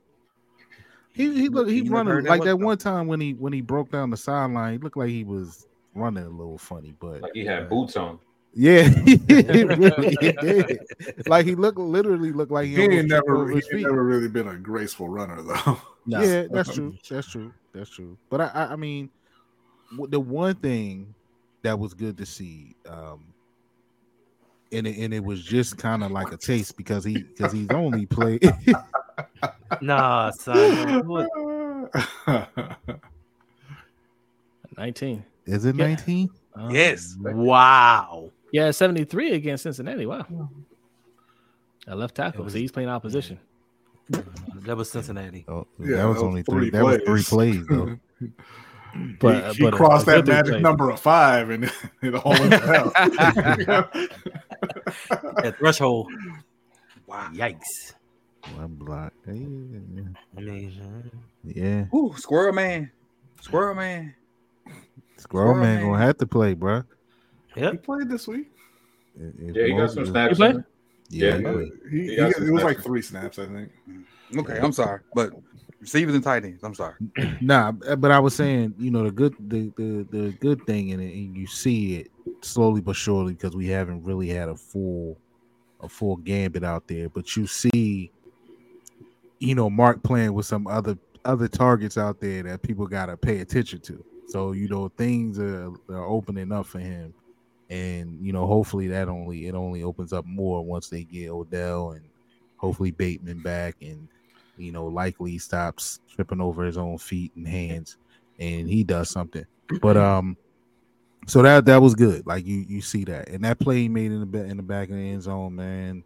He 1.13 1.33
he 1.33 1.49
look 1.49 1.67
he 1.67 1.81
You 1.81 1.93
running 1.93 2.23
like 2.23 2.43
that 2.43 2.57
one 2.57 2.77
time 2.77 3.07
when 3.07 3.19
he 3.19 3.33
when 3.33 3.51
he 3.51 3.61
broke 3.61 3.91
down 3.91 4.09
the 4.09 4.17
sideline. 4.17 4.73
He 4.73 4.79
looked 4.79 4.97
like 4.97 5.09
he 5.09 5.23
was 5.23 5.67
running 5.93 6.23
a 6.23 6.29
little 6.29 6.57
funny, 6.57 6.93
but 6.99 7.21
Like 7.21 7.31
he 7.33 7.45
had 7.45 7.69
boots 7.69 7.97
on. 7.97 8.19
yeah, 8.53 8.83
he 9.05 9.15
really 9.63 10.15
did. 10.41 10.79
Like 11.27 11.45
he 11.45 11.55
looked 11.55 11.77
literally 11.77 12.31
looked 12.31 12.51
like 12.51 12.67
he, 12.67 12.75
He 12.75 12.81
ain't 12.83 13.09
never, 13.09 13.49
he 13.49 13.57
ain't 13.57 13.81
never 13.81 14.03
really 14.03 14.29
been 14.29 14.47
a 14.47 14.55
graceful 14.55 15.09
runner 15.09 15.41
though. 15.41 15.77
no. 16.05 16.21
Yeah, 16.23 16.47
that's 16.49 16.73
true. 16.73 16.95
That's 17.09 17.29
true. 17.29 17.53
That's 17.73 17.89
true. 17.89 18.17
But 18.29 18.41
I, 18.41 18.45
I, 18.47 18.73
I 18.73 18.75
mean, 18.75 19.09
the 20.09 20.19
one 20.19 20.55
thing 20.55 21.13
that 21.63 21.77
was 21.77 21.93
good 21.93 22.17
to 22.17 22.25
see, 22.25 22.75
um, 22.87 23.33
and 24.71 24.87
it, 24.87 24.97
and 24.97 25.13
it 25.13 25.23
was 25.23 25.43
just 25.43 25.77
kind 25.77 26.03
of 26.03 26.11
like 26.11 26.31
a 26.31 26.37
taste 26.37 26.77
because 26.77 27.03
he 27.03 27.21
because 27.23 27.51
he's 27.51 27.69
only 27.71 28.05
played. 28.05 28.41
Nah, 29.81 30.31
son. 30.31 31.07
What? 31.07 31.29
nineteen. 34.77 35.23
Is 35.45 35.65
it 35.65 35.75
Yeah. 35.75 35.87
nineteen? 35.87 36.29
Uh, 36.55 36.69
Yes. 36.71 37.15
Wow. 37.19 38.31
Yeah, 38.51 38.71
seventy 38.71 39.03
three 39.05 39.33
against 39.33 39.63
Cincinnati. 39.63 40.05
Wow. 40.05 40.25
A 41.87 41.95
left 41.95 42.15
tackle. 42.15 42.47
So 42.49 42.57
he's 42.57 42.71
playing 42.71 42.89
opposition. 42.89 43.39
That 44.65 44.75
was 44.77 44.89
Cincinnati. 44.91 45.45
Oh, 45.47 45.65
Yeah, 45.79 45.85
that 45.87 45.87
was 45.87 45.89
that 45.97 46.07
was 46.07 46.23
only 46.23 46.43
three. 46.43 46.69
three 46.69 46.69
That 46.71 46.83
was 46.83 46.97
three 47.05 47.23
plays. 47.23 47.63
plays 47.63 47.67
though. 47.67 47.97
But 49.21 49.53
he, 49.53 49.53
he 49.53 49.63
but 49.63 49.73
crossed 49.73 50.03
a 50.05 50.11
that 50.11 50.25
good 50.25 50.27
magic 50.27 50.51
play. 50.51 50.59
number 50.61 50.89
of 50.89 50.99
five 50.99 51.49
and 51.49 51.63
it 52.01 52.13
all 52.13 52.31
went 52.33 52.51
to 52.51 52.59
hell. 52.59 52.91
That 55.41 55.55
threshold. 55.57 56.11
Wow. 57.07 57.29
Yikes. 57.33 57.93
One 58.55 58.75
block. 58.75 59.13
Yeah, 59.27 59.33
I 59.33 60.41
mean, 60.41 60.81
uh, 60.81 61.17
yeah. 61.43 61.85
Ooh, 61.95 62.13
squirrel 62.17 62.53
man. 62.53 62.91
Squirrel 63.41 63.75
man. 63.75 64.13
Squirrel 64.65 64.83
Squirrel 65.17 65.55
man 65.55 65.75
man. 65.81 65.85
gonna 65.91 66.03
have 66.03 66.17
to 66.17 66.27
play, 66.27 66.53
bro. 66.53 66.83
he 67.55 67.77
played 67.77 68.09
this 68.09 68.27
week. 68.27 68.49
Yeah, 69.19 69.65
he 69.65 69.73
got 69.75 69.91
some 69.91 70.05
snaps. 70.05 70.37
played? 70.37 70.63
Yeah, 71.09 71.37
Yeah, 71.37 71.37
he 71.37 71.43
he. 71.43 71.71
He, 71.89 72.03
He 72.05 72.09
he 72.11 72.15
got 72.15 72.23
got- 72.31 72.35
some 72.37 72.47
it 72.47 72.51
was 72.51 72.63
like 72.63 72.81
three 72.83 73.01
snaps, 73.01 73.37
I 73.39 73.45
think. 73.45 73.69
Okay, 74.35 74.59
I'm 74.59 74.71
sorry, 74.71 75.01
but 75.13 75.31
receivers 75.81 76.15
and 76.15 76.23
tight 76.23 76.45
ends. 76.45 76.63
I'm 76.63 76.73
sorry. 76.75 76.95
Nah, 77.41 77.71
but 77.73 78.11
I 78.11 78.19
was 78.19 78.33
saying, 78.35 78.73
you 78.79 78.89
know, 78.91 79.03
the 79.03 79.11
good 79.11 79.35
the 79.39 79.71
the, 79.75 80.07
the 80.09 80.31
good 80.39 80.65
thing 80.65 80.89
in 80.89 80.99
it, 80.99 81.13
and 81.13 81.35
you 81.35 81.45
see 81.47 81.97
it 81.97 82.11
slowly 82.41 82.81
but 82.81 82.95
surely 82.95 83.33
because 83.33 83.55
we 83.55 83.67
haven't 83.67 84.03
really 84.03 84.29
had 84.29 84.47
a 84.49 84.55
full 84.55 85.17
a 85.81 85.89
full 85.89 86.15
gambit 86.17 86.63
out 86.63 86.87
there. 86.87 87.09
But 87.09 87.35
you 87.35 87.45
see, 87.47 88.11
you 89.41 89.55
know, 89.55 89.69
Mark 89.69 90.03
playing 90.03 90.33
with 90.33 90.45
some 90.45 90.67
other 90.67 90.97
other 91.25 91.47
targets 91.47 91.97
out 91.97 92.19
there 92.19 92.43
that 92.43 92.61
people 92.61 92.87
gotta 92.87 93.17
pay 93.17 93.39
attention 93.39 93.79
to. 93.81 94.03
So 94.27 94.53
you 94.53 94.69
know, 94.69 94.87
things 94.89 95.39
are, 95.39 95.71
are 95.89 96.05
opening 96.05 96.51
up 96.51 96.67
for 96.67 96.79
him, 96.79 97.13
and 97.69 98.23
you 98.25 98.31
know, 98.31 98.45
hopefully 98.45 98.87
that 98.87 99.09
only 99.09 99.47
it 99.47 99.55
only 99.55 99.83
opens 99.83 100.13
up 100.13 100.25
more 100.25 100.63
once 100.63 100.89
they 100.89 101.03
get 101.03 101.29
Odell 101.29 101.91
and 101.91 102.05
hopefully 102.57 102.91
Bateman 102.91 103.39
back 103.39 103.75
and 103.81 104.07
you 104.57 104.71
know, 104.71 104.85
likely 104.85 105.37
stops 105.39 105.99
tripping 106.13 106.39
over 106.39 106.63
his 106.63 106.77
own 106.77 106.99
feet 106.99 107.31
and 107.35 107.47
hands, 107.47 107.97
and 108.39 108.69
he 108.69 108.83
does 108.83 109.09
something. 109.09 109.45
But 109.81 109.97
um, 109.97 110.37
so 111.25 111.41
that 111.41 111.65
that 111.65 111.81
was 111.81 111.95
good. 111.95 112.27
Like 112.27 112.45
you 112.45 112.63
you 112.67 112.81
see 112.81 113.03
that, 113.05 113.29
and 113.29 113.43
that 113.43 113.59
play 113.59 113.81
he 113.81 113.89
made 113.89 114.11
in 114.11 114.31
the 114.31 114.43
in 114.43 114.57
the 114.57 114.63
back 114.63 114.89
of 114.89 114.95
the 114.95 115.09
end 115.09 115.23
zone, 115.23 115.55
man, 115.55 116.03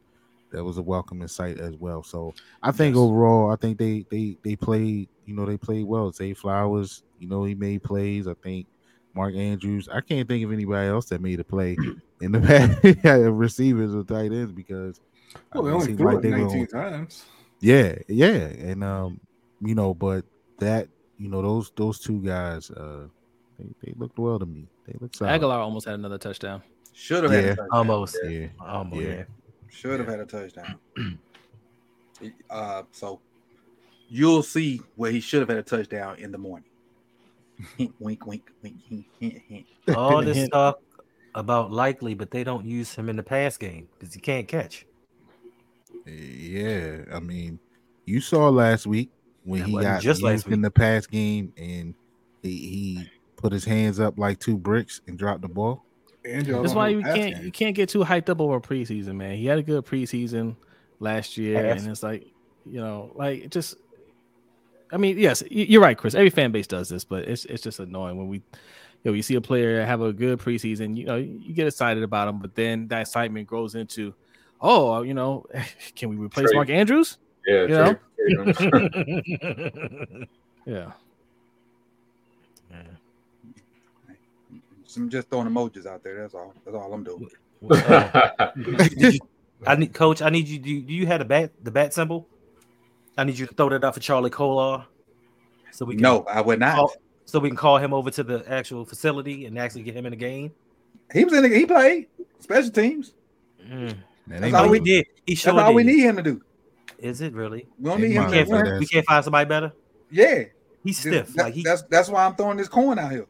that 0.51 0.63
was 0.63 0.77
a 0.77 0.81
welcoming 0.81 1.27
sight 1.27 1.59
as 1.59 1.75
well. 1.75 2.03
So 2.03 2.33
I 2.63 2.71
think 2.71 2.95
Yes. 2.95 3.01
overall, 3.01 3.51
I 3.51 3.55
think 3.55 3.77
they 3.77 4.05
they 4.09 4.37
they 4.43 4.55
played, 4.55 5.09
you 5.25 5.35
know, 5.35 5.45
they 5.45 5.57
played 5.57 5.85
well. 5.85 6.11
Zay 6.11 6.33
Flowers, 6.33 7.03
you 7.19 7.27
know, 7.27 7.43
he 7.43 7.55
made 7.55 7.83
plays. 7.83 8.27
I 8.27 8.33
think 8.35 8.67
Mark 9.13 9.35
Andrews. 9.35 9.87
I 9.91 10.01
can't 10.01 10.27
think 10.27 10.43
of 10.45 10.51
anybody 10.51 10.87
else 10.87 11.05
that 11.07 11.21
made 11.21 11.39
a 11.39 11.43
play 11.43 11.75
in 12.21 12.31
the 12.31 12.39
back 12.39 12.81
receivers 13.03 13.93
or 13.95 14.03
tight 14.03 14.31
ends 14.31 14.51
because. 14.51 14.99
Well, 15.53 15.63
they 15.63 15.71
mean, 15.71 15.79
it 15.79 15.81
only 15.83 15.95
threw 15.95 16.05
like 16.05 16.17
it 16.17 16.21
they 16.21 16.31
were 16.31 16.37
19 16.37 16.59
on- 16.61 16.67
times. 16.67 17.25
yeah, 17.59 17.95
yeah, 18.07 18.27
and 18.29 18.83
um, 18.83 19.19
you 19.61 19.75
know, 19.75 19.93
but 19.93 20.23
that 20.59 20.87
you 21.17 21.27
know 21.27 21.41
those 21.41 21.71
those 21.75 21.99
two 21.99 22.21
guys, 22.21 22.71
uh, 22.71 23.07
they, 23.59 23.65
they 23.83 23.93
looked 23.97 24.17
well 24.17 24.39
to 24.39 24.45
me. 24.45 24.67
They 24.87 24.95
looked 25.01 25.17
solid. 25.17 25.41
Agholor 25.41 25.57
almost 25.57 25.85
had 25.87 25.95
another 25.95 26.17
touchdown. 26.17 26.61
Should 26.93 27.23
have 27.23 27.33
had 27.33 27.43
Yeah. 27.43 27.51
a 27.51 27.55
touchdown. 27.55 27.69
Almost. 27.73 28.17
Yeah, 28.23 28.47
Almost. 28.61 29.01
Yeah. 29.01 29.07
Yeah. 29.09 29.23
Should 29.75 29.99
have 29.99 30.07
had 30.07 30.19
a 30.21 30.25
touchdown. 30.25 30.79
uh, 32.49 32.83
so 32.91 33.19
you'll 34.07 34.43
see 34.43 34.81
where 34.95 35.11
he 35.11 35.19
should 35.19 35.41
have 35.41 35.49
had 35.49 35.57
a 35.57 35.63
touchdown 35.63 36.17
in 36.17 36.31
the 36.31 36.37
morning. 36.37 36.69
Wink, 37.99 38.25
wink, 38.25 38.51
wink. 38.61 39.65
All 39.95 40.21
this 40.21 40.49
talk 40.49 40.81
about 41.35 41.71
likely, 41.71 42.13
but 42.13 42.31
they 42.31 42.43
don't 42.43 42.65
use 42.65 42.93
him 42.93 43.07
in 43.07 43.15
the 43.15 43.23
pass 43.23 43.55
game 43.55 43.87
because 43.97 44.13
he 44.13 44.19
can't 44.19 44.47
catch. 44.47 44.85
yeah. 46.05 47.03
I 47.13 47.19
mean, 47.21 47.59
you 48.05 48.19
saw 48.19 48.49
last 48.49 48.85
week 48.85 49.09
when 49.45 49.61
That 49.61 49.67
he 49.67 49.79
got 49.79 50.01
just 50.01 50.21
last 50.21 50.45
used 50.45 50.47
in 50.51 50.61
the 50.61 50.71
pass 50.71 51.07
game 51.07 51.53
and 51.57 51.93
he, 52.41 52.49
he 52.49 53.09
put 53.37 53.53
his 53.53 53.63
hands 53.63 53.99
up 53.99 54.19
like 54.19 54.39
two 54.39 54.57
bricks 54.57 55.01
and 55.07 55.17
dropped 55.17 55.41
the 55.41 55.47
ball. 55.47 55.84
And 56.27 56.47
y'all 56.47 56.61
That's 56.63 56.73
why 56.73 56.87
you 56.89 57.01
can't 57.01 57.35
game. 57.35 57.45
you 57.45 57.51
can't 57.51 57.75
get 57.75 57.89
too 57.89 57.99
hyped 57.99 58.29
up 58.29 58.41
over 58.41 58.59
preseason, 58.59 59.15
man. 59.15 59.37
He 59.37 59.45
had 59.45 59.57
a 59.59 59.63
good 59.63 59.85
preseason 59.85 60.55
last 60.99 61.37
year, 61.37 61.65
and 61.65 61.87
it's 61.87 62.01
like 62.03 62.27
you 62.65 62.79
know, 62.79 63.11
like 63.15 63.49
just. 63.49 63.75
I 64.91 64.97
mean, 64.97 65.17
yes, 65.17 65.43
you're 65.49 65.81
right, 65.81 65.97
Chris. 65.97 66.13
Every 66.13 66.29
fan 66.29 66.51
base 66.51 66.67
does 66.67 66.89
this, 66.89 67.03
but 67.03 67.23
it's 67.27 67.45
it's 67.45 67.63
just 67.63 67.79
annoying 67.79 68.17
when 68.17 68.27
we, 68.27 68.37
you 68.37 68.43
know, 69.05 69.13
you 69.13 69.23
see 69.23 69.35
a 69.35 69.41
player 69.41 69.83
have 69.85 70.01
a 70.01 70.13
good 70.13 70.39
preseason. 70.39 70.95
You 70.95 71.05
know, 71.05 71.15
you 71.17 71.53
get 71.53 71.67
excited 71.67 72.03
about 72.03 72.27
him, 72.27 72.39
but 72.39 72.53
then 72.55 72.87
that 72.89 73.01
excitement 73.01 73.47
grows 73.47 73.73
into, 73.75 74.13
oh, 74.61 74.93
uh, 74.93 75.01
you 75.01 75.13
know, 75.15 75.45
can 75.95 76.09
we 76.09 76.15
replace 76.15 76.45
Trade. 76.45 76.55
Mark 76.55 76.69
Andrews? 76.69 77.17
Yeah, 77.47 77.61
You 77.63 77.67
know? 77.67 77.95
trade- 78.53 78.55
trade. 78.55 80.27
Yeah, 80.67 80.91
I'm 84.97 85.09
just 85.09 85.29
throwing 85.29 85.47
emojis 85.47 85.85
out 85.85 86.03
there. 86.03 86.21
That's 86.21 86.33
all. 86.33 86.53
That's 86.65 86.75
all 86.75 86.93
I'm 86.93 87.03
doing. 87.03 87.27
Uh, 87.67 88.51
you- 88.55 89.19
I 89.67 89.75
need 89.75 89.93
coach. 89.93 90.21
I 90.21 90.29
need 90.29 90.47
you. 90.47 90.59
Do 90.59 90.69
you, 90.69 90.81
do 90.81 90.93
you 90.93 91.07
have 91.07 91.19
the 91.19 91.25
bat 91.25 91.51
the 91.63 91.71
bat 91.71 91.93
symbol? 91.93 92.27
I 93.17 93.23
need 93.23 93.39
you 93.39 93.47
to 93.47 93.53
throw 93.55 93.69
that 93.69 93.83
out 93.83 93.93
for 93.93 94.01
Charlie 94.01 94.29
Kolar, 94.29 94.85
so 95.71 95.85
we 95.85 95.95
can 95.95 96.03
No, 96.03 96.25
I 96.25 96.41
would 96.41 96.59
not. 96.59 96.75
call, 96.75 96.93
so 97.23 97.39
we 97.39 97.49
can 97.49 97.55
call 97.55 97.77
him 97.77 97.93
over 97.93 98.11
to 98.11 98.23
the 98.23 98.43
actual 98.51 98.85
facility 98.85 99.45
and 99.45 99.57
actually 99.57 99.83
get 99.83 99.95
him 99.95 100.05
in 100.05 100.11
the 100.11 100.17
game. 100.17 100.51
He 101.13 101.23
was 101.23 101.33
in. 101.33 101.43
The, 101.43 101.49
he 101.57 101.65
played 101.65 102.07
special 102.41 102.69
teams. 102.71 103.13
Mm. 103.65 103.95
Man, 104.27 104.41
That's 104.41 104.53
all 104.53 104.69
we 104.69 104.79
might- 104.79 104.87
he 104.87 104.95
did. 104.97 105.05
He 105.25 105.33
That's 105.33 105.41
sure 105.41 105.59
all 105.59 105.73
we 105.73 105.83
need 105.83 106.01
him 106.01 106.17
to 106.17 106.21
do. 106.23 106.41
Is 106.99 107.21
it 107.21 107.33
really? 107.33 107.65
We 107.79 107.89
don't 107.89 108.01
They 108.01 108.09
need 108.09 108.13
him 108.15 108.25
We 108.25 108.31
can't, 108.33 108.49
well, 108.49 108.57
run. 108.59 108.65
that's- 108.65 108.79
we 108.81 108.85
can't 108.87 109.05
find 109.07 109.23
somebody 109.23 109.47
better. 109.47 109.73
Yeah, 110.11 110.43
He's 110.83 110.99
stiff. 110.99 111.29
That- 111.33 111.43
like 111.45 111.53
he. 111.55 111.63
that's 111.63 111.81
that's 111.83 112.09
why 112.09 112.25
I'm 112.25 112.35
throwing 112.35 112.57
this 112.57 112.67
coin 112.67 112.99
out 112.99 113.11
here. 113.11 113.25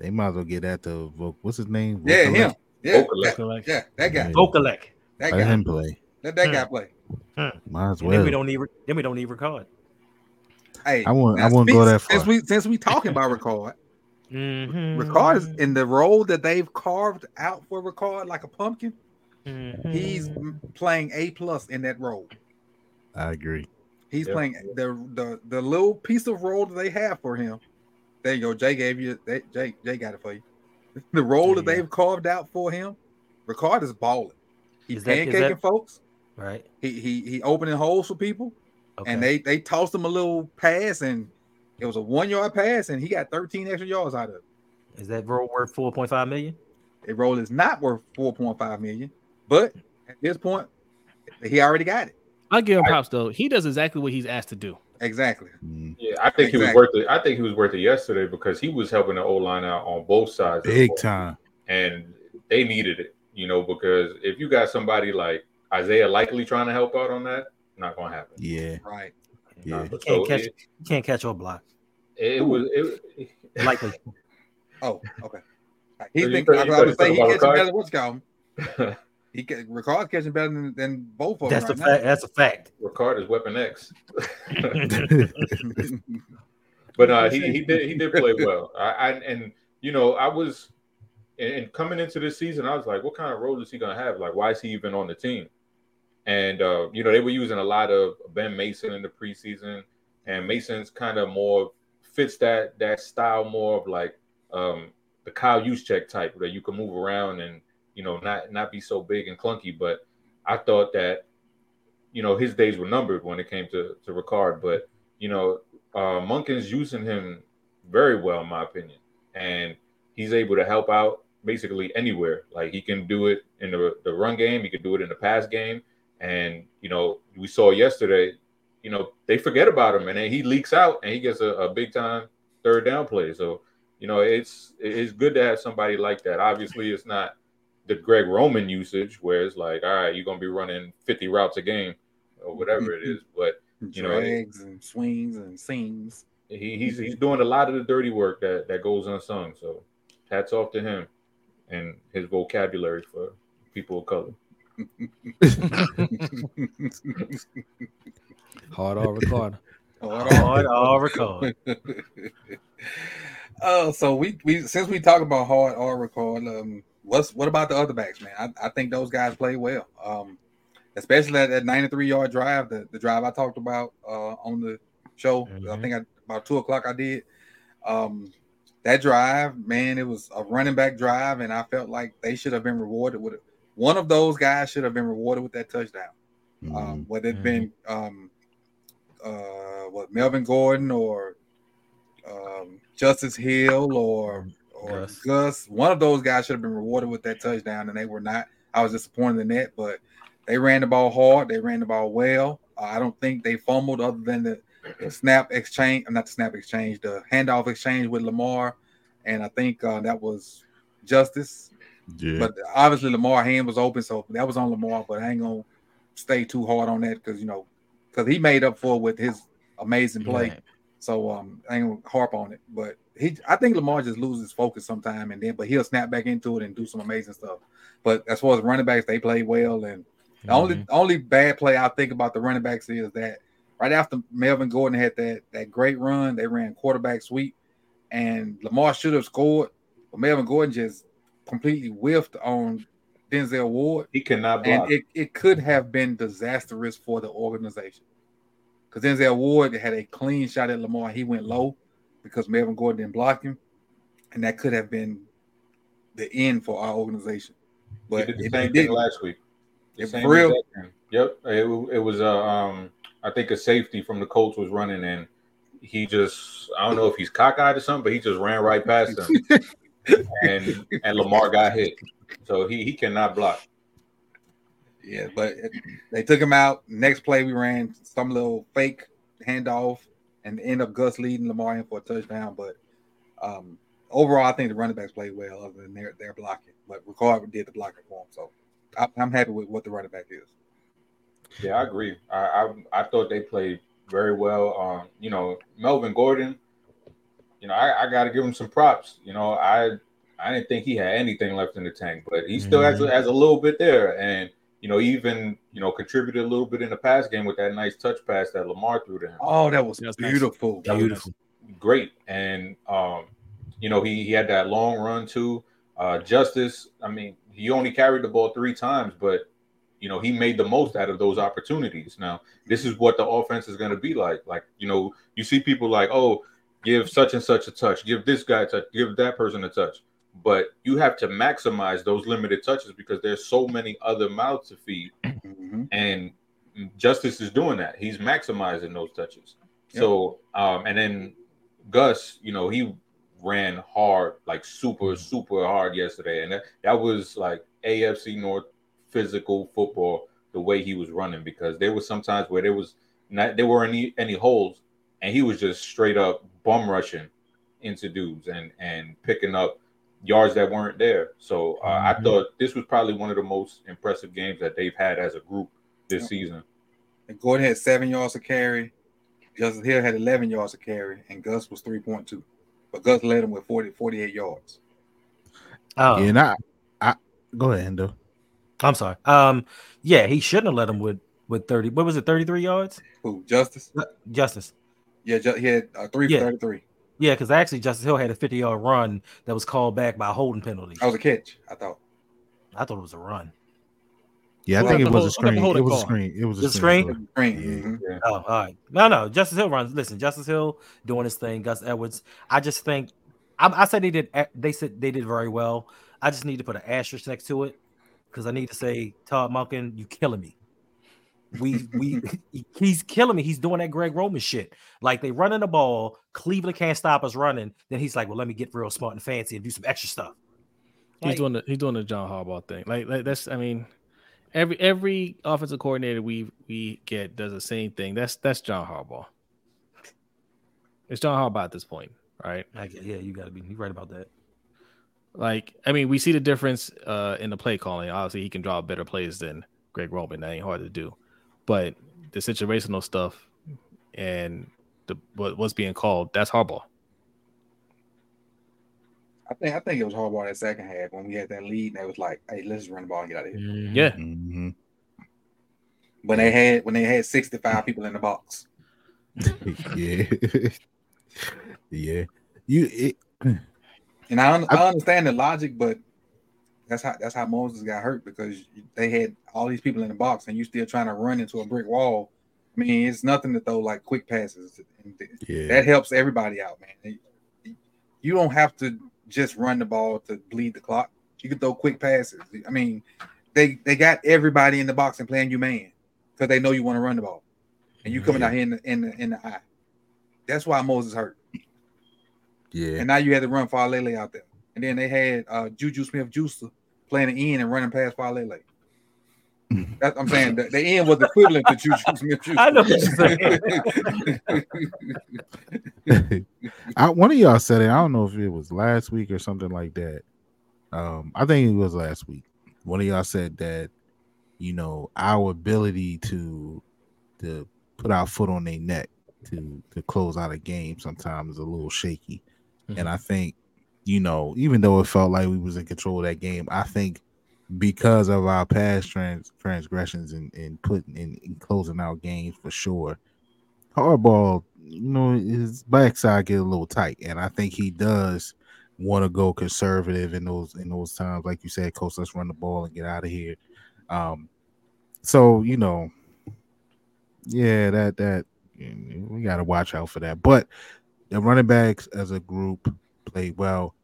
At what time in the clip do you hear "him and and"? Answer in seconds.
269.18-271.16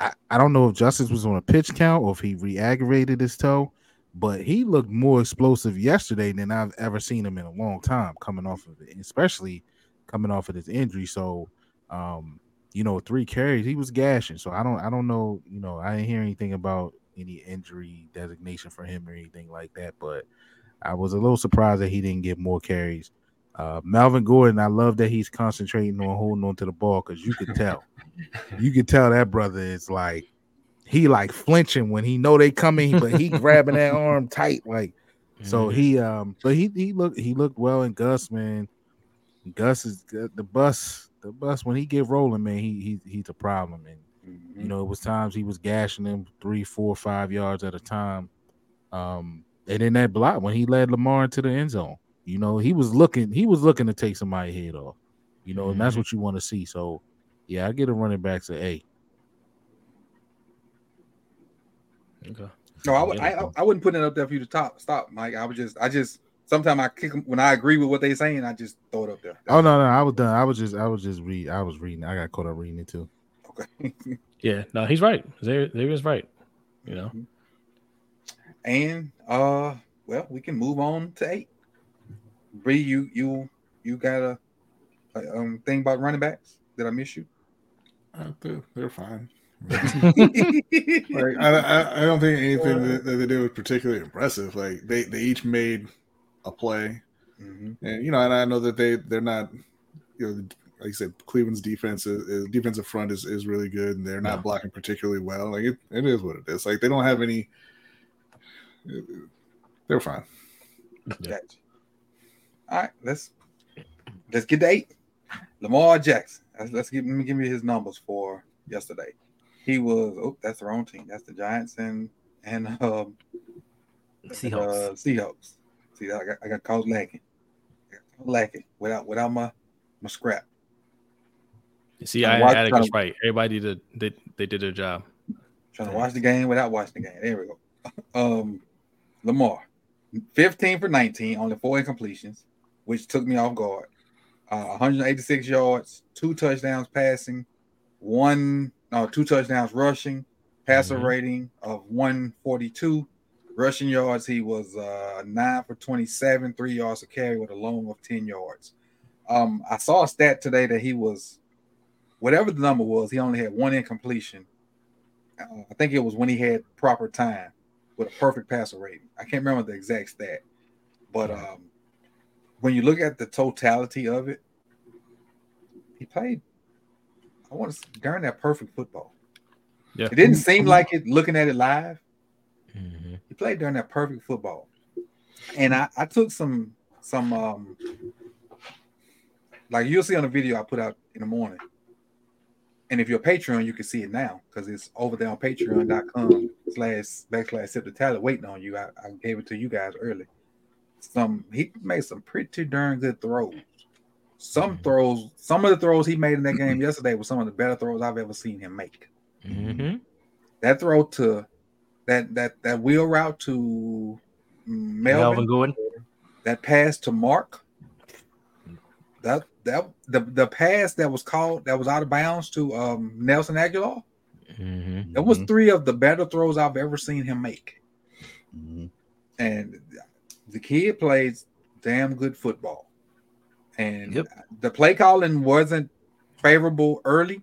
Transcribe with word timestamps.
I, 0.00 0.12
I 0.30 0.38
don't 0.38 0.52
know 0.52 0.68
if 0.68 0.76
Justice 0.76 1.10
was 1.10 1.26
on 1.26 1.36
a 1.36 1.42
pitch 1.42 1.74
count 1.74 2.04
or 2.04 2.12
if 2.12 2.20
he 2.20 2.34
re-aggravated 2.34 3.20
his 3.20 3.36
toe, 3.36 3.72
but 4.14 4.42
he 4.42 4.64
looked 4.64 4.90
more 4.90 5.20
explosive 5.20 5.78
yesterday 5.78 6.32
than 6.32 6.50
I've 6.50 6.74
ever 6.78 7.00
seen 7.00 7.24
him 7.24 7.38
in 7.38 7.46
a 7.46 7.50
long 7.50 7.80
time 7.80 8.14
coming 8.20 8.46
off 8.46 8.66
of 8.66 8.80
it, 8.80 8.96
especially 8.98 9.62
coming 10.06 10.30
off 10.30 10.48
of 10.48 10.54
his 10.54 10.68
injury. 10.68 11.06
So 11.06 11.48
um, 11.90 12.40
you 12.72 12.84
know, 12.84 13.00
three 13.00 13.24
carries, 13.24 13.64
he 13.64 13.74
was 13.74 13.90
gashing. 13.90 14.36
So 14.36 14.50
I 14.50 14.62
don't 14.62 14.78
I 14.80 14.90
don't 14.90 15.06
know, 15.06 15.40
you 15.46 15.60
know, 15.60 15.78
I 15.78 15.96
didn't 15.96 16.08
hear 16.08 16.20
anything 16.20 16.52
about 16.52 16.92
any 17.16 17.36
injury 17.46 18.06
designation 18.12 18.70
for 18.70 18.84
him 18.84 19.08
or 19.08 19.12
anything 19.12 19.48
like 19.50 19.72
that, 19.74 19.94
but 19.98 20.26
I 20.82 20.92
was 20.92 21.14
a 21.14 21.18
little 21.18 21.38
surprised 21.38 21.80
that 21.80 21.88
he 21.88 22.02
didn't 22.02 22.22
get 22.22 22.38
more 22.38 22.60
carries. 22.60 23.12
Uh, 23.56 23.80
Melvin 23.84 24.24
Gordon, 24.24 24.58
I 24.58 24.66
love 24.66 24.98
that 24.98 25.08
he's 25.08 25.28
concentrating 25.28 26.00
on 26.00 26.16
holding 26.16 26.44
on 26.44 26.56
to 26.56 26.66
the 26.66 26.72
ball 26.72 27.00
because 27.00 27.24
you 27.24 27.34
could 27.34 27.54
tell, 27.54 27.84
you 28.58 28.70
could 28.70 28.86
tell 28.86 29.10
that 29.10 29.30
brother 29.30 29.58
is 29.58 29.88
like 29.88 30.26
he 30.84 31.08
like 31.08 31.32
flinching 31.32 31.90
when 31.90 32.04
he 32.04 32.18
know 32.18 32.36
they 32.36 32.50
coming, 32.50 32.98
but 32.98 33.12
he 33.12 33.28
grabbing 33.30 33.74
that 33.76 33.94
arm 33.94 34.28
tight, 34.28 34.62
like 34.66 34.92
so 35.42 35.68
he 35.68 35.98
um, 35.98 36.36
but 36.42 36.54
he 36.54 36.70
he 36.74 36.92
looked 36.92 37.18
he 37.18 37.34
looked 37.34 37.58
well 37.58 37.82
in 37.82 37.92
Gus 37.92 38.30
man. 38.30 38.68
Gus 39.54 39.84
is 39.84 40.04
the 40.10 40.42
bus, 40.42 41.10
the 41.20 41.32
bus 41.32 41.64
when 41.64 41.76
he 41.76 41.86
get 41.86 42.08
rolling, 42.08 42.42
man. 42.42 42.58
He 42.58 42.80
he 43.04 43.10
he's 43.10 43.28
a 43.28 43.34
problem, 43.34 43.86
and 43.86 43.98
Mhm. 44.56 44.62
You 44.62 44.68
know, 44.68 44.80
it 44.80 44.88
was 44.88 45.00
times 45.00 45.34
he 45.34 45.44
was 45.44 45.58
gashing 45.58 46.04
them 46.04 46.26
three, 46.40 46.64
four, 46.64 46.96
five 46.96 47.32
yards 47.32 47.64
at 47.64 47.74
a 47.74 47.80
time. 47.80 48.28
Um, 48.92 49.44
and 49.68 49.80
then 49.80 49.92
that 49.94 50.12
block 50.12 50.42
when 50.42 50.54
he 50.54 50.66
led 50.66 50.90
Lamar 50.90 51.24
into 51.24 51.42
the 51.42 51.50
end 51.50 51.70
zone, 51.70 51.96
you 52.26 52.38
know, 52.38 52.58
he 52.58 52.74
was 52.74 52.94
looking, 52.94 53.30
he 53.32 53.46
was 53.46 53.62
looking 53.62 53.86
to 53.86 53.94
take 53.94 54.16
somebody 54.16 54.52
head 54.52 54.74
off. 54.74 54.96
You 55.44 55.54
know, 55.54 55.70
and 55.70 55.80
that's 55.80 55.96
what 55.96 56.10
you 56.12 56.18
want 56.18 56.36
to 56.36 56.40
see. 56.40 56.64
So, 56.64 57.00
yeah, 57.46 57.68
I 57.68 57.72
get 57.72 57.88
a 57.88 57.92
running 57.92 58.20
back 58.20 58.42
to 58.44 58.62
A. 58.62 58.84
Okay. 62.28 62.48
No, 62.84 62.94
I, 62.94 63.02
would. 63.04 63.20
I, 63.20 63.44
I 63.56 63.62
wouldn't 63.62 63.82
put 63.82 63.94
it 63.94 64.02
up 64.02 64.14
there 64.14 64.26
for 64.26 64.34
you 64.34 64.40
to 64.40 64.46
top 64.46 64.80
stop, 64.80 65.10
Mike. 65.10 65.34
I 65.34 65.44
would 65.44 65.56
just 65.56 65.78
I 65.80 65.88
just 65.88 66.20
sometimes 66.46 66.80
I 66.80 66.88
kick 66.88 67.14
'em- 67.14 67.22
when 67.26 67.38
I 67.38 67.52
agree 67.52 67.76
with 67.76 67.88
what 67.88 68.00
they're 68.00 68.14
saying, 68.16 68.44
I 68.44 68.52
just 68.52 68.76
throw 68.90 69.04
it 69.04 69.10
up 69.10 69.22
there. 69.22 69.40
Oh 69.48 69.60
no, 69.60 69.78
no, 69.78 69.84
I 69.84 70.02
was 70.02 70.14
done. 70.14 70.34
I 70.34 70.44
was 70.44 70.58
just, 70.58 70.74
I 70.74 70.86
was 70.88 71.02
just 71.02 71.20
read. 71.20 71.48
I 71.48 71.62
was 71.62 71.78
reading. 71.78 72.04
I 72.04 72.14
got 72.16 72.32
caught 72.32 72.46
up 72.46 72.56
reading 72.56 72.80
it 72.80 72.88
too. 72.88 73.08
Okay. 73.50 73.94
Yeah, 74.42 74.64
no, 74.74 74.84
he's 74.84 75.00
right. 75.00 75.24
There, 75.40 75.66
there 75.68 75.88
is 75.90 76.04
right. 76.04 76.28
You 76.84 76.94
know, 76.94 77.10
and 78.64 79.10
uh, 79.26 79.74
well, 80.06 80.26
we 80.28 80.40
can 80.40 80.54
move 80.54 80.78
on 80.78 81.12
to 81.16 81.32
eight. 81.32 81.48
Bree, 82.62 82.78
you 82.78 83.08
you 83.12 83.48
you 83.84 83.96
got 83.96 84.22
a, 84.22 84.38
a 85.14 85.36
um 85.38 85.62
thing 85.64 85.80
about 85.80 86.00
running 86.00 86.20
backs? 86.20 86.58
Did 86.76 86.86
I 86.86 86.90
miss 86.90 87.16
you? 87.16 87.26
Uh, 88.14 88.32
they're, 88.40 88.62
they're 88.74 88.90
fine. 88.90 89.28
Like 89.70 91.36
I, 91.38 91.58
I, 91.58 92.02
I 92.02 92.04
don't 92.04 92.20
think 92.20 92.38
anything 92.38 92.82
that, 92.86 93.04
that 93.04 93.16
they 93.16 93.26
did 93.26 93.40
was 93.40 93.50
particularly 93.54 94.02
impressive. 94.02 94.54
Like 94.54 94.86
they, 94.86 95.04
they 95.04 95.20
each 95.20 95.44
made 95.44 95.88
a 96.44 96.50
play, 96.52 97.02
Mhm. 97.40 97.76
and 97.82 98.04
you 98.04 98.10
know, 98.10 98.20
and 98.20 98.32
I 98.34 98.44
know 98.44 98.60
that 98.60 98.76
they 98.76 98.96
they're 98.96 99.20
not, 99.20 99.50
you 100.18 100.26
know, 100.26 100.44
like 100.80 100.88
I 100.90 100.92
said, 100.92 101.14
Cleveland's 101.26 101.60
defense 101.62 102.06
is, 102.06 102.28
is 102.28 102.46
defensive 102.50 102.86
front 102.86 103.10
is, 103.10 103.24
is 103.24 103.46
really 103.46 103.68
good, 103.70 103.96
and 103.96 104.06
they're 104.06 104.20
not 104.20 104.36
Yeah. 104.36 104.42
blocking 104.42 104.70
particularly 104.70 105.20
well. 105.20 105.52
Like 105.52 105.64
it, 105.64 105.78
it 105.90 106.04
is 106.06 106.20
what 106.20 106.36
it 106.36 106.44
is. 106.48 106.66
Like 106.66 106.80
they 106.80 106.88
don't 106.88 107.04
have 107.04 107.22
any. 107.22 107.48
They're 109.88 110.00
fine. 110.00 110.24
Gotcha. 111.22 111.40
All 112.68 112.80
right, 112.82 112.90
let's 113.02 113.30
let's 114.32 114.46
get 114.46 114.60
to 114.60 114.68
eight. 114.68 114.94
Lamar 115.60 115.98
Jackson. 115.98 116.44
Let's, 116.58 116.72
let's 116.72 116.90
give 116.90 117.04
me 117.04 117.24
give 117.24 117.36
me 117.36 117.48
his 117.48 117.62
numbers 117.62 118.00
for 118.06 118.44
yesterday. 118.68 119.12
He 119.64 119.78
was 119.78 120.16
oh 120.18 120.36
that's 120.42 120.60
the 120.60 120.66
wrong 120.66 120.84
team. 120.84 121.06
That's 121.08 121.22
the 121.22 121.32
Giants 121.32 121.76
and 121.78 122.08
and 122.44 122.68
um 122.80 123.16
Seahawks. 124.26 124.52
Uh, 124.52 124.90
Seahawks. 124.92 125.52
See, 125.94 126.10
I 126.10 126.24
got 126.24 126.38
I 126.42 126.48
got 126.48 126.62
caught 126.62 126.88
lacking. 126.88 127.20
Got 127.90 128.28
lacking 128.28 128.64
without 128.78 129.06
without 129.06 129.32
my 129.32 129.50
my 130.00 130.08
scrap. 130.08 130.44
You 131.98 132.06
see, 132.06 132.26
I'm 132.26 132.42
I 132.42 132.54
had 132.54 132.66
it 132.68 132.90
right. 132.92 133.14
Everybody 133.24 133.60
did, 133.60 133.80
they, 133.94 134.12
they 134.36 134.46
did 134.46 134.60
their 134.60 134.72
job. 134.72 135.04
Trying 135.72 135.90
to 135.90 135.94
watch 135.94 136.12
the 136.12 136.20
game 136.20 136.48
without 136.48 136.70
watching 136.70 137.02
the 137.02 137.08
game. 137.08 137.18
There 137.22 137.40
we 137.40 137.46
go. 137.46 137.58
Um, 138.14 138.62
Lamar, 139.22 139.68
15 140.34 140.80
for 140.80 140.88
19, 140.88 141.38
only 141.38 141.56
four 141.56 141.80
incompletions, 141.80 142.42
which 142.86 143.06
took 143.06 143.26
me 143.26 143.36
off 143.36 143.54
guard. 143.54 143.86
Uh, 144.50 144.64
186 144.64 145.46
yards, 145.46 146.02
two 146.14 146.34
touchdowns 146.34 146.88
passing, 146.88 147.44
one 147.98 148.72
no 148.90 149.06
two 149.06 149.24
touchdowns 149.24 149.72
rushing, 149.74 150.24
passer 150.64 150.98
Mhm. 150.98 151.04
rating 151.04 151.50
of 151.62 151.84
142. 151.90 153.06
Rushing 153.56 153.88
yards, 153.88 154.26
he 154.26 154.40
was 154.40 154.76
uh, 154.76 155.22
nine 155.26 155.64
for 155.64 155.74
27, 155.74 156.54
three 156.54 156.72
yards 156.74 157.00
to 157.00 157.06
carry 157.06 157.38
with 157.38 157.50
a 157.50 157.54
long 157.54 157.88
of 157.88 158.00
10 158.02 158.26
yards. 158.26 158.74
Um, 159.28 159.62
I 159.70 159.78
saw 159.78 160.04
a 160.04 160.08
stat 160.08 160.40
today 160.40 160.66
that 160.66 160.80
he 160.80 160.92
was, 160.92 161.40
whatever 162.20 162.50
the 162.50 162.60
number 162.60 162.84
was, 162.84 163.10
he 163.10 163.18
only 163.18 163.38
had 163.40 163.52
one 163.52 163.74
incompletion 163.74 164.46
uh, 165.38 165.62
I 165.70 165.74
think 165.74 165.92
it 165.92 165.98
was 165.98 166.14
when 166.14 166.28
he 166.30 166.38
had 166.38 166.62
proper 166.76 167.08
time 167.08 167.52
with 167.98 168.08
a 168.08 168.18
perfect 168.18 168.48
passer 168.48 168.78
rating. 168.78 169.08
I 169.18 169.24
can't 169.24 169.44
remember 169.44 169.62
the 169.70 169.76
exact 169.76 170.08
stat, 170.10 170.40
but 171.12 171.30
um, 171.30 171.64
when 172.60 172.74
you 172.74 172.82
look 172.82 173.00
at 173.00 173.18
the 173.18 173.26
totality 173.26 174.08
of 174.08 174.28
it, 174.28 174.40
he 175.98 176.04
played. 176.04 176.40
I 177.50 177.54
want 177.54 177.72
to 177.72 178.00
darn 178.00 178.22
that 178.22 178.40
perfect 178.40 178.74
football. 178.74 179.12
Yeah. 179.94 180.06
It 180.06 180.16
didn't 180.16 180.36
seem 180.36 180.66
like 180.66 180.92
it 180.92 181.06
looking 181.06 181.36
at 181.36 181.48
it 181.48 181.54
live. 181.54 182.00
Mhm. 182.76 183.18
He 183.28 183.34
played 183.34 183.58
during 183.58 183.74
that 183.74 183.88
perfect 183.88 184.22
football, 184.24 184.68
and 185.56 185.74
I, 185.74 185.88
I 185.96 186.04
took 186.04 186.30
some 186.30 186.74
some 187.00 187.32
um 187.32 187.76
like 189.70 189.86
you'll 189.86 190.02
see 190.02 190.16
on 190.16 190.22
the 190.22 190.28
video 190.28 190.58
I 190.58 190.62
put 190.62 190.78
out 190.78 190.96
in 191.14 191.20
the 191.20 191.26
morning. 191.26 191.58
And 192.90 193.00
if 193.00 193.08
you're 193.08 193.18
a 193.18 193.22
Patreon, 193.22 193.64
you 193.64 193.72
can 193.72 193.84
see 193.84 194.02
it 194.02 194.12
now 194.12 194.40
because 194.48 194.68
it's 194.68 194.90
over 194.94 195.16
there 195.16 195.28
on 195.28 195.38
patreon.com 195.38 196.50
slash 196.72 197.04
backslash 197.32 197.70
sip 197.70 197.84
the 197.84 197.90
talent 197.90 198.22
waiting 198.22 198.44
on 198.44 198.62
you. 198.62 198.76
I, 198.76 198.90
I 199.04 199.10
gave 199.22 199.38
it 199.40 199.46
to 199.48 199.56
you 199.56 199.68
guys 199.68 199.94
early. 200.00 200.26
Some 201.12 201.44
he 201.52 201.72
made 201.82 202.04
some 202.04 202.20
pretty 202.22 202.64
darn 202.64 202.98
good 202.98 203.20
throws. 203.20 203.54
Some 204.38 204.78
Mhm. 204.78 204.82
throws, 204.84 205.30
some 205.36 205.64
of 205.64 205.70
the 205.70 205.76
throws 205.78 206.06
he 206.06 206.16
made 206.16 206.34
in 206.34 206.42
that 206.42 206.54
game 206.54 206.80
yesterday 206.82 207.14
were 207.14 207.24
some 207.24 207.38
of 207.38 207.46
the 207.46 207.52
better 207.52 207.76
throws 207.76 208.02
I've 208.02 208.18
ever 208.18 208.34
seen 208.34 208.58
him 208.60 208.76
make 208.76 209.08
Mhm. 209.44 210.00
that 210.60 210.80
throw 210.80 211.04
to 211.04 211.46
that 212.06 212.34
that 212.34 212.62
that 212.62 212.80
wheel 212.82 213.06
route 213.06 213.38
to 213.40 214.18
Melvin, 214.66 215.02
Melvin 215.02 215.46
Gordon. 215.46 215.74
that 216.44 216.60
pass 216.62 216.98
to 216.98 217.12
Mark, 217.12 217.64
that 219.22 219.44
that 219.64 219.88
the 220.08 220.20
the 220.20 220.46
pass 220.46 220.94
that 220.94 221.10
was 221.10 221.22
called 221.22 221.64
that 221.64 221.78
was 221.78 221.88
out 221.88 222.02
of 222.02 222.08
bounds 222.10 222.50
to 222.50 222.74
um 222.74 223.12
Nelson 223.16 223.56
Agholor. 223.56 224.02
Mhm. 224.58 225.14
That 225.14 225.22
was 225.22 225.38
three 225.46 225.70
of 225.70 225.84
the 225.84 225.92
better 225.92 226.24
throws 226.26 226.56
I've 226.58 226.76
ever 226.76 226.96
seen 226.96 227.24
him 227.24 227.42
make, 227.42 227.82
Mhm. 228.56 228.90
and 229.38 229.80
the 230.48 230.58
kid 230.60 230.98
plays 230.98 231.46
damn 231.82 232.14
good 232.14 232.36
football. 232.36 232.90
And 233.78 234.14
Yep. 234.14 234.26
the 234.60 234.70
play 234.70 234.94
calling 234.94 235.42
wasn't 235.42 235.90
favorable 236.42 237.00
early. 237.04 237.42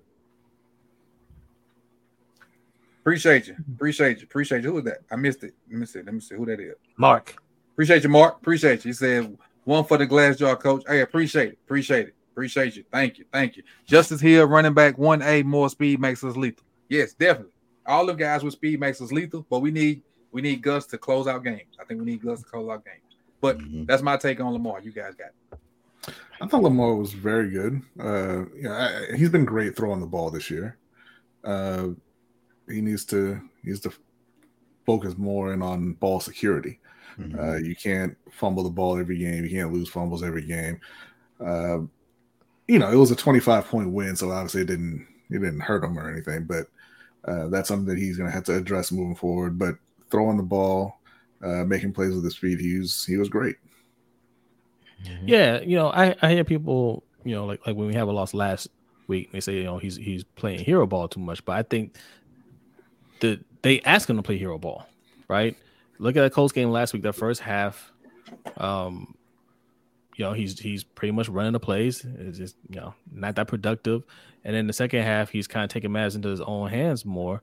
Appreciate 3.01 3.47
you. 3.47 3.55
Appreciate 3.75 4.19
you. 4.19 4.23
Appreciate 4.23 4.63
you. 4.63 4.69
Who 4.69 4.75
was 4.75 4.85
that? 4.85 4.99
I 5.11 5.15
missed 5.17 5.43
it. 5.43 5.53
Let 5.69 5.79
me 5.79 5.85
see. 5.85 6.01
Let 6.01 6.13
me 6.13 6.19
see 6.21 6.35
who 6.35 6.45
that 6.45 6.59
is. 6.59 6.75
Mark. 6.97 7.35
Appreciate 7.73 8.03
you, 8.03 8.09
Mark. 8.09 8.37
Appreciate 8.37 8.85
you. 8.85 8.89
He 8.89 8.93
said 8.93 9.37
one 9.65 9.83
for 9.83 9.97
the 9.97 10.05
glass 10.05 10.37
jar, 10.37 10.55
coach. 10.55 10.83
Hey, 10.87 11.01
appreciate 11.01 11.49
it. 11.49 11.57
Appreciate 11.65 12.07
it. 12.07 12.15
Appreciate 12.31 12.75
you. 12.77 12.83
Thank 12.91 13.19
you. 13.19 13.25
Thank 13.31 13.57
you. 13.57 13.63
Justice 13.85 14.21
Hill, 14.21 14.45
running 14.45 14.73
back, 14.73 14.97
one 14.97 15.21
A, 15.21 15.43
more 15.43 15.69
speed 15.69 15.99
makes 15.99 16.23
us 16.23 16.35
lethal. 16.35 16.65
Yes, 16.89 17.13
definitely. 17.13 17.51
All 17.85 18.05
the 18.05 18.13
guys 18.13 18.43
with 18.43 18.53
speed 18.53 18.79
makes 18.79 19.01
us 19.01 19.11
lethal, 19.11 19.45
but 19.49 19.59
we 19.59 19.69
need 19.69 20.01
we 20.33 20.41
need 20.41 20.61
Gus 20.61 20.85
to 20.87 20.97
close 20.97 21.27
out 21.27 21.43
games. 21.43 21.77
I 21.79 21.85
think 21.85 21.99
we 21.99 22.05
need 22.05 22.21
Gus 22.23 22.39
to 22.41 22.45
close 22.45 22.69
out 22.69 22.83
games. 22.83 22.99
But 23.39 23.59
Mhm. 23.59 23.85
that's 23.87 24.01
my 24.01 24.17
take 24.17 24.39
on 24.41 24.51
Lamar. 24.53 24.81
You 24.81 24.91
guys 24.91 25.13
got 25.15 25.27
it. 25.53 26.13
I 26.41 26.47
thought 26.47 26.63
Lamar 26.63 26.95
was 26.95 27.13
very 27.13 27.49
good. 27.51 27.81
Uh, 27.99 28.45
you 28.55 28.63
know, 28.63 28.73
I, 28.73 29.15
he's 29.15 29.29
been 29.29 29.45
great 29.45 29.75
throwing 29.77 30.01
the 30.01 30.07
ball 30.07 30.29
this 30.31 30.49
year. 30.49 30.77
Uh, 31.43 31.89
he 32.67 32.81
needs 32.81 33.05
to 33.05 33.35
he 33.61 33.69
needs 33.69 33.79
to 33.81 33.93
focus 34.85 35.17
more 35.17 35.53
in 35.53 35.61
on 35.61 35.93
ball 35.93 36.19
security. 36.19 36.79
Mhm. 37.17 37.37
Uh, 37.39 37.57
you 37.57 37.75
can't 37.75 38.17
fumble 38.31 38.63
the 38.63 38.69
ball 38.69 38.97
every 38.97 39.17
game. 39.17 39.43
You 39.43 39.49
can't 39.49 39.71
lose 39.71 39.87
fumbles 39.87 40.23
every 40.23 40.45
game. 40.45 40.79
Uh, 41.39 41.81
you 42.67 42.79
know, 42.79 42.89
it 42.91 42.95
was 42.95 43.11
a 43.11 43.15
25 43.15 43.65
point 43.67 43.91
win, 43.91 44.15
so 44.15 44.31
obviously 44.31 44.61
it 44.61 44.67
didn't 44.67 45.05
it 45.29 45.39
didn't 45.39 45.59
hurt 45.61 45.83
him 45.83 45.97
or 45.97 46.09
anything. 46.09 46.45
But 46.45 46.67
uh, 47.25 47.47
that's 47.47 47.67
something 47.69 47.87
that 47.87 47.97
he's 47.97 48.17
going 48.17 48.29
to 48.29 48.33
have 48.33 48.43
to 48.45 48.55
address 48.55 48.91
moving 48.91 49.15
forward. 49.15 49.57
But 49.57 49.75
throwing 50.13 50.37
the 50.37 50.43
ball, 50.43 50.99
uh, 51.43 51.65
making 51.65 51.91
plays 51.91 52.13
with 52.13 52.23
his 52.23 52.35
feet, 52.35 52.59
he 52.59 52.77
was 52.77 53.03
he 53.03 53.17
was 53.17 53.29
great. 53.29 53.55
Yeah, 55.25 55.59
you 55.59 55.75
know, 55.75 55.89
I, 55.89 56.15
I 56.21 56.31
hear 56.31 56.43
people, 56.43 57.03
you 57.25 57.35
know, 57.35 57.45
like 57.45 57.65
like 57.65 57.75
when 57.75 57.87
we 57.87 57.95
have 57.95 58.07
a 58.07 58.11
loss 58.11 58.33
last 58.33 58.69
week, 59.07 59.31
they 59.31 59.41
say, 59.41 59.55
you 59.55 59.63
know, 59.63 59.79
he's 59.79 59.97
he's 59.97 60.23
playing 60.23 60.59
hero 60.59 60.85
ball 60.85 61.07
too 61.07 61.19
much. 61.19 61.43
But 61.43 61.57
I 61.57 61.63
think 61.63 61.97
that 63.19 63.43
they 63.63 63.81
ask 63.81 64.09
him 64.09 64.17
to 64.17 64.23
play 64.23 64.37
hero 64.37 64.57
ball, 64.57 64.87
right? 65.27 65.57
Look 65.97 66.15
at 66.15 66.21
that 66.21 66.31
Colts 66.31 66.53
game 66.53 66.69
last 66.69 66.93
week, 66.93 67.01
that 67.01 67.13
first 67.13 67.41
half. 67.41 67.91
Um, 68.57 69.15
you 70.15 70.25
know, 70.25 70.33
he's 70.33 70.59
he's 70.59 70.83
pretty 70.83 71.11
much 71.11 71.27
running 71.27 71.53
the 71.53 71.59
plays. 71.59 72.05
It's 72.05 72.37
just, 72.37 72.55
you 72.69 72.79
know, 72.79 72.93
not 73.11 73.35
that 73.35 73.47
productive. 73.47 74.03
And 74.45 74.55
then 74.55 74.67
the 74.67 74.73
second 74.73 75.03
half, 75.03 75.29
he's 75.29 75.47
kind 75.47 75.63
of 75.63 75.69
taking 75.69 75.91
matters 75.91 76.15
into 76.15 76.29
his 76.29 76.41
own 76.41 76.69
hands 76.69 77.03
more. 77.03 77.41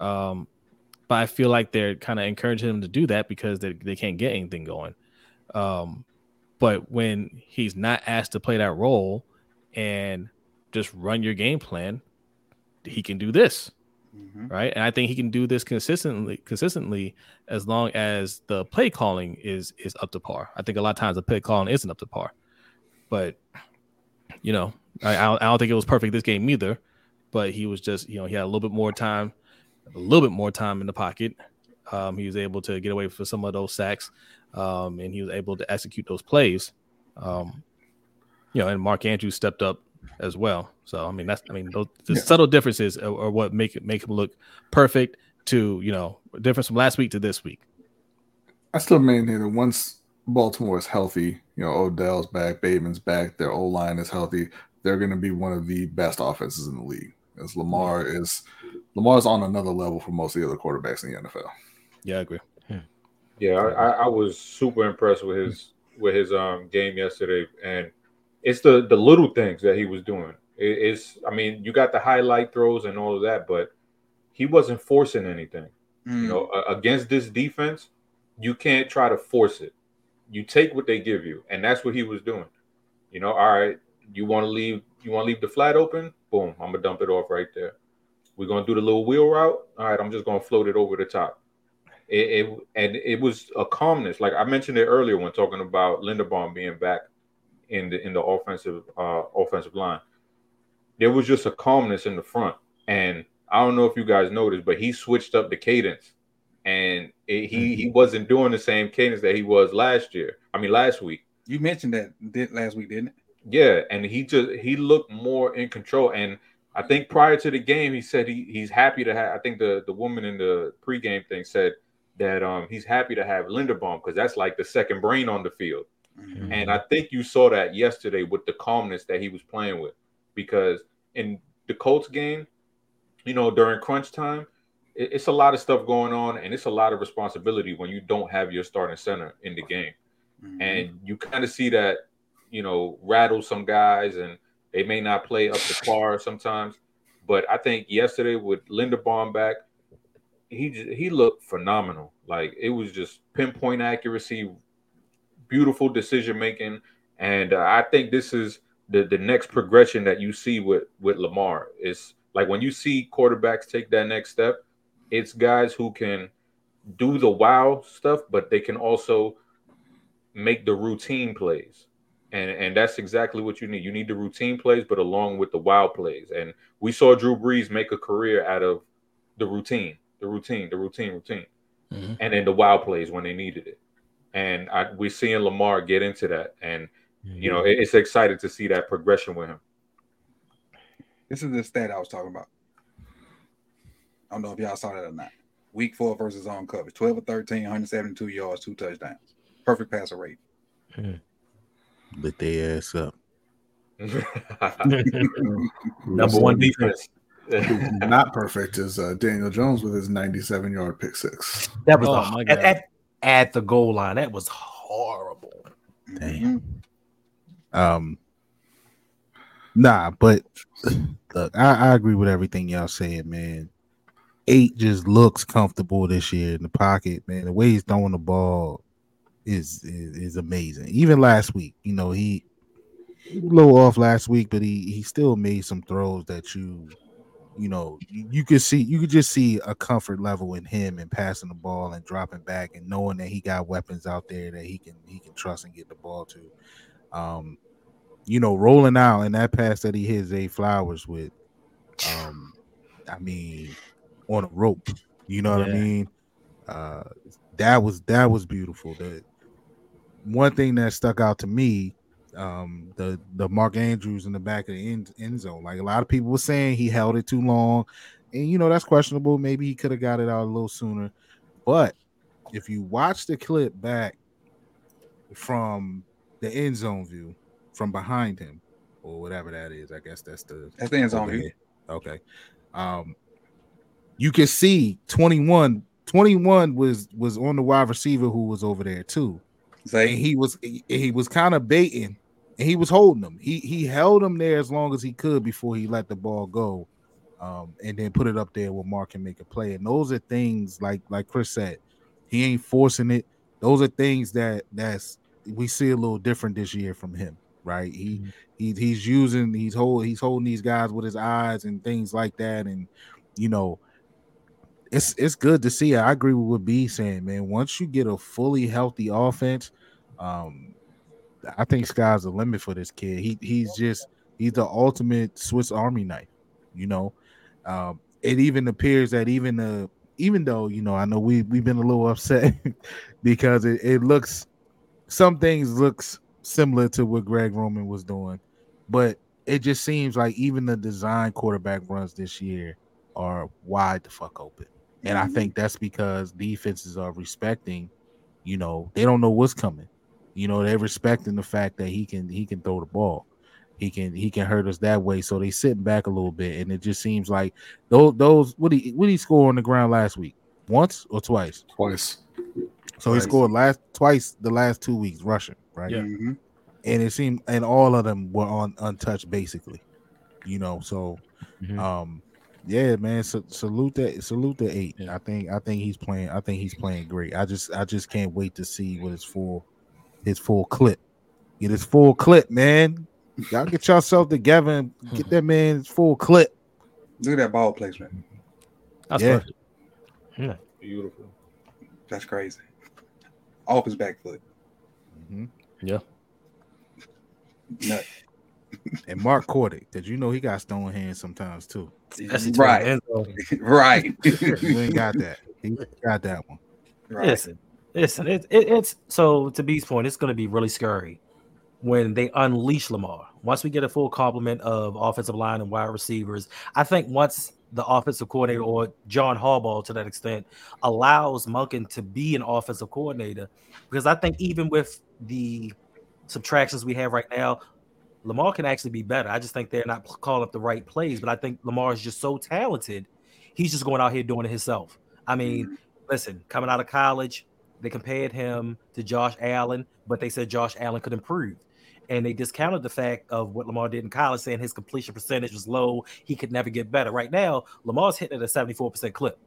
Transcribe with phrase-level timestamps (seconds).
[0.00, 0.48] Um,
[1.08, 3.96] but I feel like they're kind of encouraging him to do that because they, they
[3.96, 4.94] can't get anything going.
[5.54, 6.04] Um,
[6.58, 9.24] but when he's not asked to play that role
[9.74, 10.28] and
[10.72, 12.00] just run your game plan,
[12.84, 13.70] he can do this,
[14.16, 14.50] Mhm.
[14.50, 14.72] right?
[14.74, 17.14] And I think he can do this consistently, consistently
[17.48, 20.50] as long as the play calling is is up to par.
[20.56, 22.32] I think a lot of times the play calling isn't up to par,
[23.10, 23.36] but
[24.42, 24.72] you know,
[25.02, 26.78] I I don't think it was perfect this game either.
[27.32, 29.32] but he was just you know he had a little bit more time,
[29.94, 31.34] a little bit more time in the pocket.
[31.92, 34.10] Um, he was able to get away for some of those sacks,
[34.54, 36.72] um, and he was able to execute those plays.
[37.16, 37.62] Um,
[38.52, 39.80] you know, and Mark Andrews stepped up
[40.20, 40.70] as well.
[40.84, 42.20] So I mean, that's I mean, those, the Yeah.
[42.20, 44.32] subtle differences are, are what make it make him look
[44.70, 45.16] perfect.
[45.46, 47.60] To you know, difference from last week to this week.
[48.74, 53.52] I still maintain that once Baltimore is healthy, you know, Odell's back, Bateman's back, their
[53.52, 54.48] O line is healthy,
[54.82, 57.14] they're going to be one of the best offenses in the league.
[57.42, 58.42] As Lamar is,
[58.94, 61.48] Lamar's on another level for most of the other quarterbacks in the NFL.
[62.04, 62.40] Yeah, I agree.
[63.38, 67.90] Yeah, I, I I was super impressed with his with his um game yesterday, and
[68.42, 70.34] it's the the little things that he was doing.
[70.56, 73.72] It, it's I mean, you got the highlight throws and all of that, but
[74.32, 75.68] he wasn't forcing anything.
[76.06, 76.22] Mm.
[76.22, 77.88] You know, against this defense,
[78.38, 79.74] you can't try to force it.
[80.30, 82.46] You take what they give you, and that's what he was doing.
[83.10, 83.78] You know, all right,
[84.12, 87.00] you want to leave, you want to leave the flat open, boom, I'm gonna dump
[87.00, 87.74] it off right there.
[88.36, 89.58] We're gonna do the little wheel route.
[89.78, 91.40] All right, I'm just gonna float it over the top.
[92.08, 96.02] It, it and it was a calmness, like I mentioned it earlier when talking about
[96.02, 97.00] Linderbaum being back
[97.68, 100.00] in the in the offensive uh offensive line.
[100.98, 102.56] There was just a calmness in the front,
[102.88, 106.12] and I don't know if you guys noticed, but he switched up the cadence,
[106.64, 110.38] and it, he he wasn't doing the same cadence that he was last year.
[110.52, 111.22] I mean, last week.
[111.46, 113.14] You mentioned that did last week, didn't it?
[113.48, 116.10] Yeah, and he just he looked more in control.
[116.10, 116.38] And
[116.74, 119.34] I think prior to the game, he said he he's happy to have.
[119.34, 121.74] I think the the woman in the pregame thing said
[122.18, 125.50] that um he's happy to have Linderbaum because that's like the second brain on the
[125.50, 125.86] field.
[126.18, 126.50] Mhm.
[126.50, 129.94] And I think you saw that yesterday with the calmness that he was playing with,
[130.34, 130.82] because
[131.14, 132.46] in the Colts game,
[133.24, 134.46] you know, during crunch time,
[134.94, 137.90] it- it's a lot of stuff going on, and it's a lot of responsibility when
[137.90, 139.92] you don't have your starting center in the game
[140.42, 140.62] Mhm.
[140.62, 141.98] and you kind of see that
[142.56, 144.38] you know rattle some guys and
[144.72, 146.74] they may not play up to par sometimes.
[147.28, 149.56] But i think yesterday with linderbaum back
[150.48, 150.70] he
[151.00, 152.12] he looked phenomenal.
[152.26, 154.50] Like it was just pinpoint accuracy
[155.48, 156.80] beautiful decision making.
[157.18, 161.16] And uh, i think this is the the next progression that you see with with
[161.16, 161.68] lamar.
[161.90, 164.56] Is like when you see quarterbacks take that next step
[165.10, 166.28] it's guys who can
[166.96, 169.36] do the wow stuff but they can also
[170.34, 171.86] make the routine plays.
[172.36, 173.82] And and that's exactly what you need.
[173.82, 176.30] You need the routine plays, but along with the wild plays.
[176.36, 178.82] And we saw Drew Brees make a career out of
[179.38, 181.46] the routine, the routine, the routine, routine,
[181.92, 182.16] Mhm.
[182.20, 183.78] and then the wild plays when they needed it.
[184.34, 186.54] And I, we're seeing Lamar get into that.
[186.60, 186.88] And
[187.24, 189.60] you know, it- it's excited to see that progression with him.
[191.28, 192.48] This is the stat I was talking about.
[194.30, 195.30] I don't know if y'all saw that or not.
[195.72, 199.34] Week four versus on coverage 12 or 13, 172 yards, two touchdowns.
[199.64, 200.38] Perfect passer rate.
[202.18, 203.14] Lit their ass up.
[206.06, 207.08] Number one defense.
[208.00, 211.68] Not perfect is uh, Daniel Jones with his 97 yard pick six.
[211.86, 212.58] That was Oh, a- my at, God.
[212.58, 212.84] at,
[213.22, 214.16] at the goal line.
[214.16, 215.52] That was horrible.
[216.18, 216.82] Damn.
[217.72, 218.18] Um,
[219.74, 220.42] nah, but
[221.34, 223.70] look, I, I agree with everything y'all saying, man.
[224.48, 227.46] Eight just looks comfortable this year in the pocket, man.
[227.46, 228.82] The way he's throwing the ball
[229.46, 230.88] is is, is amazing.
[230.88, 232.44] Even last week, you know, he,
[233.30, 236.88] a little off last week, but he he still made some throws that you
[237.56, 240.98] you know you, you could see you could just see a comfort level in him
[240.98, 244.50] and passing the ball and dropping back and knowing that he got weapons out there
[244.52, 246.50] that he can he can trust and get the ball to.
[247.12, 247.58] Um
[248.26, 251.32] you know rolling out and that pass that he hits a Flowers with
[252.04, 252.52] um
[253.08, 253.76] I mean
[254.28, 254.88] on a rope.
[255.26, 256.08] You know what I mean?
[256.68, 257.04] Uh
[257.58, 258.94] that was that was beautiful.
[258.94, 259.22] The
[260.26, 261.94] one thing that stuck out to me
[262.36, 265.62] um the the Mark Andrews in the back of the end, end zone.
[265.62, 267.86] Like a lot of people were saying he held it too long.
[268.32, 269.38] And you know that's questionable.
[269.38, 271.10] Maybe he could have got it out a little sooner.
[271.64, 271.94] But
[272.52, 274.18] if you watch the clip back
[275.34, 276.04] from
[276.40, 277.34] the end zone view
[277.72, 278.60] from behind him
[279.02, 281.50] or whatever that is i guess that's the That's the end zone view.
[281.88, 282.20] okay.
[282.74, 283.14] Um
[284.18, 289.02] you can see 21 21 was was on the wide receiver who was over there
[289.02, 289.40] too
[289.86, 292.16] Say he was he, was kind of baiting
[292.58, 295.42] and he was holding him he he held him there as long as he could
[295.42, 296.88] before he let the ball go
[297.40, 299.74] um and then put it up there where mark can make a play.
[299.74, 301.78] And those are things like like chris said
[302.28, 303.26] he ain't forcing it.
[303.60, 307.36] Those are things that that's we see a little different this year from him
[307.66, 307.92] right?
[307.92, 308.22] He
[308.56, 312.36] he he's using he's hold he's holding these guys with his eyes and things like
[312.38, 312.66] that.
[312.66, 312.86] And
[313.36, 313.78] you know
[314.92, 315.96] it's it's good to see.
[315.96, 317.48] I agree with what B saying, man.
[317.48, 319.70] Once you get a fully healthy offense,
[320.18, 320.74] um,
[321.56, 323.18] I think sky's the limit for this kid.
[323.18, 324.06] He he's just
[324.38, 326.28] he's the ultimate Swiss Army knife,
[326.74, 327.12] you know.
[327.64, 331.64] Um, it even appears that even the even though you know I know we we've
[331.64, 332.54] been a little upset
[333.22, 334.46] because it, it looks
[335.08, 338.40] some things looks similar to what Greg Roman was doing,
[338.88, 342.76] but it just seems like even the design quarterback runs this year
[343.14, 344.66] are wide the fuck open.
[345.06, 347.90] And I think that's because defenses are respecting,
[348.44, 349.88] you know, they don't know what's coming.
[350.34, 353.26] You know, they're respecting the fact that he can he can throw the ball.
[353.78, 355.20] He can he can hurt us that way.
[355.20, 356.60] So they sitting back a little bit.
[356.60, 357.54] And it just seems like
[357.88, 360.34] those those what he what he score on the ground last week?
[360.68, 361.64] Once or twice?
[361.74, 362.18] Twice.
[362.98, 365.90] So he scored last twice the last two weeks rushing, right?
[365.90, 366.00] Yeah.
[366.00, 366.36] Mhm.
[366.84, 369.82] And it seemed and all of them were on untouched basically.
[370.44, 371.18] You know, so
[371.62, 371.78] Mhm.
[371.78, 372.22] um
[372.66, 373.22] yeah, man.
[373.22, 374.22] So, salute that.
[374.22, 374.96] Salute the eight.
[374.98, 375.14] Yeah.
[375.14, 375.50] I think.
[375.50, 376.30] I think he's playing.
[376.30, 377.34] I think he's playing great.
[377.34, 377.72] I just.
[377.72, 379.64] I just can't wait to see what his full,
[380.24, 381.00] his full clip.
[381.60, 383.06] Get his full clip, man.
[383.50, 386.54] Y'all get yourself together and get that man his full clip.
[387.20, 388.12] Look at that ball placement.
[389.08, 389.40] That's Yeah.
[390.36, 390.60] perfect.
[390.80, 391.24] Beautiful.
[392.08, 392.60] That's crazy.
[393.66, 394.40] Off his back foot.
[395.32, 395.48] Mhm.
[395.82, 396.04] Nut.
[399.08, 401.90] And Mark caught it because you know he got stone hands sometimes too.
[402.12, 402.84] Especially Right.
[402.84, 403.34] the end zone.
[403.60, 404.16] right.
[404.62, 405.38] You ain't got that.
[405.62, 406.58] He got that one.
[407.08, 407.26] right.
[407.26, 407.58] Listen,
[407.94, 408.26] listen.
[408.28, 410.06] It, it, it's so to B's point.
[410.06, 411.20] It's going to be really scary
[411.80, 413.28] when they unleash Lamar.
[413.42, 417.52] Once we get a full complement of offensive line and wide receivers, I think once
[417.72, 420.46] the offensive coordinator or John Harbaugh to that extent
[420.82, 423.48] allows Monken to be an offensive coordinator,
[423.90, 425.72] because I think even with the
[426.28, 427.60] subtractions we have right now,
[428.26, 429.28] Lamar can actually be better.
[429.28, 432.00] I just think they're not calling up the right plays, but I think Lamar is
[432.00, 433.06] just so talented.
[433.54, 434.98] He's just going out here doing it himself.
[435.26, 435.74] I mean, mm-hmm.
[436.10, 437.46] listen, coming out of college,
[437.80, 441.56] they compared him to Josh Allen, but they said Josh Allen could improve.
[442.08, 445.52] And they discounted the fact of what Lamar did in college, saying his completion percentage
[445.52, 446.04] was low.
[446.24, 447.10] He could never get better.
[447.10, 449.38] Right now, Lamar's hitting at a 74% clip.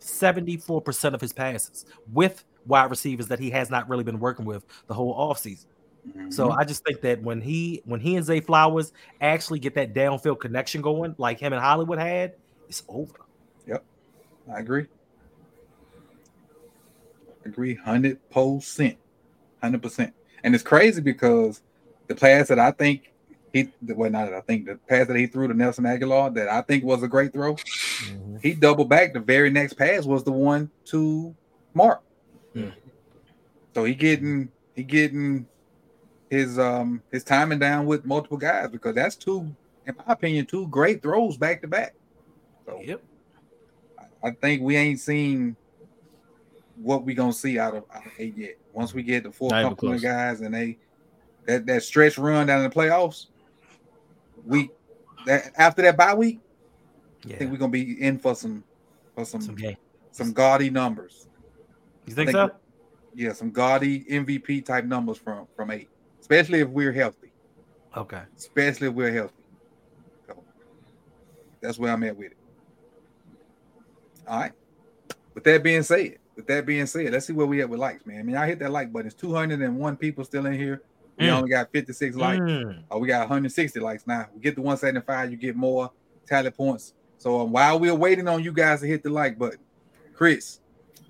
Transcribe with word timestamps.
74% 0.00 1.14
of 1.14 1.20
his 1.20 1.32
passes 1.32 1.86
with 2.12 2.44
wide 2.66 2.90
receivers 2.90 3.28
that 3.28 3.38
he 3.38 3.50
has 3.50 3.70
not 3.70 3.88
really 3.88 4.04
been 4.04 4.18
working 4.18 4.44
with 4.44 4.64
the 4.86 4.94
whole 4.94 5.14
offseason. 5.16 5.66
So 6.30 6.48
Mhm. 6.48 6.58
I 6.58 6.64
just 6.64 6.84
think 6.84 7.00
that 7.02 7.22
when 7.22 7.40
he 7.40 7.82
when 7.84 8.00
he 8.00 8.16
and 8.16 8.24
Zay 8.24 8.40
Flowers 8.40 8.92
actually 9.20 9.58
get 9.58 9.74
that 9.74 9.94
downfield 9.94 10.40
connection 10.40 10.82
going, 10.82 11.14
like 11.18 11.38
him 11.38 11.52
and 11.52 11.62
Hollywood 11.62 11.98
had, 11.98 12.34
it's 12.68 12.82
over. 12.88 13.14
Yep, 13.66 13.84
I 14.52 14.60
agree. 14.60 14.86
Agree, 17.44 17.74
hundred 17.74 18.18
percent, 18.30 18.98
hundred 19.62 19.82
percent. 19.82 20.12
And 20.42 20.54
it's 20.54 20.64
crazy 20.64 21.00
because 21.00 21.62
the 22.08 22.14
pass 22.14 22.48
that 22.48 22.58
I 22.58 22.72
think 22.72 23.12
he, 23.52 23.72
well, 23.82 24.10
not 24.10 24.26
that 24.26 24.34
I 24.34 24.40
think 24.40 24.66
the 24.66 24.76
pass 24.88 25.06
that 25.06 25.16
he 25.16 25.26
threw 25.26 25.48
to 25.48 25.54
Nelson 25.54 25.84
Agholor 25.84 26.34
that 26.34 26.48
I 26.48 26.60
think 26.62 26.84
was 26.84 27.02
a 27.02 27.08
great 27.08 27.32
throw. 27.32 27.56
He 28.42 28.52
doubled 28.54 28.88
back. 28.88 29.14
The 29.14 29.20
very 29.20 29.50
next 29.50 29.74
pass 29.74 30.04
was 30.04 30.24
the 30.24 30.32
one 30.32 30.70
to 30.86 31.34
Mark. 31.72 32.02
Hmm. 32.52 32.70
So 33.74 33.84
he 33.84 33.94
getting 33.94 34.50
he 34.74 34.82
getting 34.82 35.46
his 36.30 36.58
um 36.58 37.02
his 37.12 37.22
timing 37.24 37.58
down 37.58 37.86
with 37.86 38.04
multiple 38.04 38.36
guys 38.36 38.68
because 38.70 38.94
that's 38.94 39.16
two, 39.16 39.54
in 39.86 39.94
my 39.96 40.12
opinion, 40.12 40.46
two 40.46 40.66
great 40.68 41.02
throws 41.02 41.36
back 41.36 41.60
to 41.62 41.68
back. 41.68 41.94
So 42.64 42.80
Yep. 42.82 43.02
I 44.24 44.30
think 44.30 44.62
we 44.62 44.76
ain't 44.76 44.98
seen 44.98 45.56
what 46.76 47.04
we 47.04 47.14
gonna 47.14 47.32
see 47.32 47.58
out 47.58 47.74
of, 47.76 47.84
out 47.94 48.04
of 48.06 48.12
eight 48.18 48.36
yet. 48.36 48.58
Once 48.72 48.92
we 48.92 49.02
get 49.02 49.22
the 49.22 49.30
full 49.32 49.50
Not 49.50 49.62
complement 49.62 49.96
of 49.98 50.02
guys 50.02 50.40
and 50.40 50.54
they 50.54 50.78
that 51.46 51.64
that 51.66 51.82
stretch 51.82 52.18
run 52.18 52.48
down 52.48 52.62
in 52.64 52.68
the 52.68 52.74
playoffs, 52.74 53.26
we 54.44 54.70
that 55.26 55.52
after 55.56 55.82
that 55.82 55.96
bye 55.96 56.14
week, 56.14 56.40
I 57.24 57.32
think 57.34 57.50
we're 57.50 57.56
gonna 57.58 57.70
be 57.70 58.00
in 58.02 58.18
for 58.18 58.34
some 58.34 58.64
for 59.14 59.24
some 59.24 59.40
Some 59.42 59.56
some 60.10 60.32
gaudy 60.32 60.70
numbers. 60.70 61.28
You 62.06 62.14
think 62.14 62.28
think- 62.30 62.36
so? 62.36 62.50
Yeah, 63.14 63.32
some 63.32 63.50
gaudy 63.50 64.04
MVP 64.04 64.64
type 64.66 64.84
numbers 64.84 65.16
from 65.18 65.46
from 65.56 65.70
eight, 65.70 65.88
especially 66.26 66.58
if 66.58 66.68
we're 66.68 66.90
healthy. 66.92 67.30
Okay. 67.96 68.20
Especially 68.36 68.88
if 68.88 68.94
we're 68.94 69.12
healthy. 69.12 69.32
So 70.26 70.42
that's 71.60 71.78
where 71.78 71.92
I'm 71.92 72.02
at 72.02 72.16
with 72.16 72.32
it. 72.32 72.36
All 74.26 74.40
right. 74.40 74.52
With 75.34 75.44
that 75.44 75.62
being 75.62 75.84
said, 75.84 76.18
with 76.34 76.48
that 76.48 76.66
being 76.66 76.86
said, 76.86 77.12
let's 77.12 77.26
see 77.26 77.32
where 77.32 77.46
we 77.46 77.60
at 77.62 77.70
with 77.70 77.78
likes, 77.78 78.04
man. 78.04 78.18
I 78.18 78.22
mean, 78.24 78.36
I 78.36 78.48
hit 78.48 78.58
that 78.58 78.72
like 78.72 78.92
button. 78.92 79.06
It's 79.06 79.14
201 79.14 79.96
people 79.98 80.24
still 80.24 80.46
in 80.46 80.54
here. 80.54 80.82
We 81.16 81.26
Mm. 81.26 81.32
only 81.36 81.50
got 81.50 81.70
56 81.70 82.16
likes. 82.16 82.40
Mm. 82.40 82.82
Oh, 82.90 82.98
we 82.98 83.06
got 83.06 83.20
160 83.20 83.78
likes 83.78 84.04
now. 84.04 84.26
We 84.34 84.40
get 84.40 84.56
the 84.56 84.62
175, 84.62 85.30
you 85.30 85.36
get 85.36 85.54
more 85.54 85.92
tally 86.26 86.50
points. 86.50 86.92
So 87.18 87.40
um, 87.40 87.52
while 87.52 87.78
we're 87.78 87.94
waiting 87.94 88.26
on 88.26 88.42
you 88.42 88.52
guys 88.52 88.80
to 88.80 88.86
hit 88.88 89.04
the 89.04 89.10
like 89.10 89.38
button, 89.38 89.60
Chris, 90.12 90.58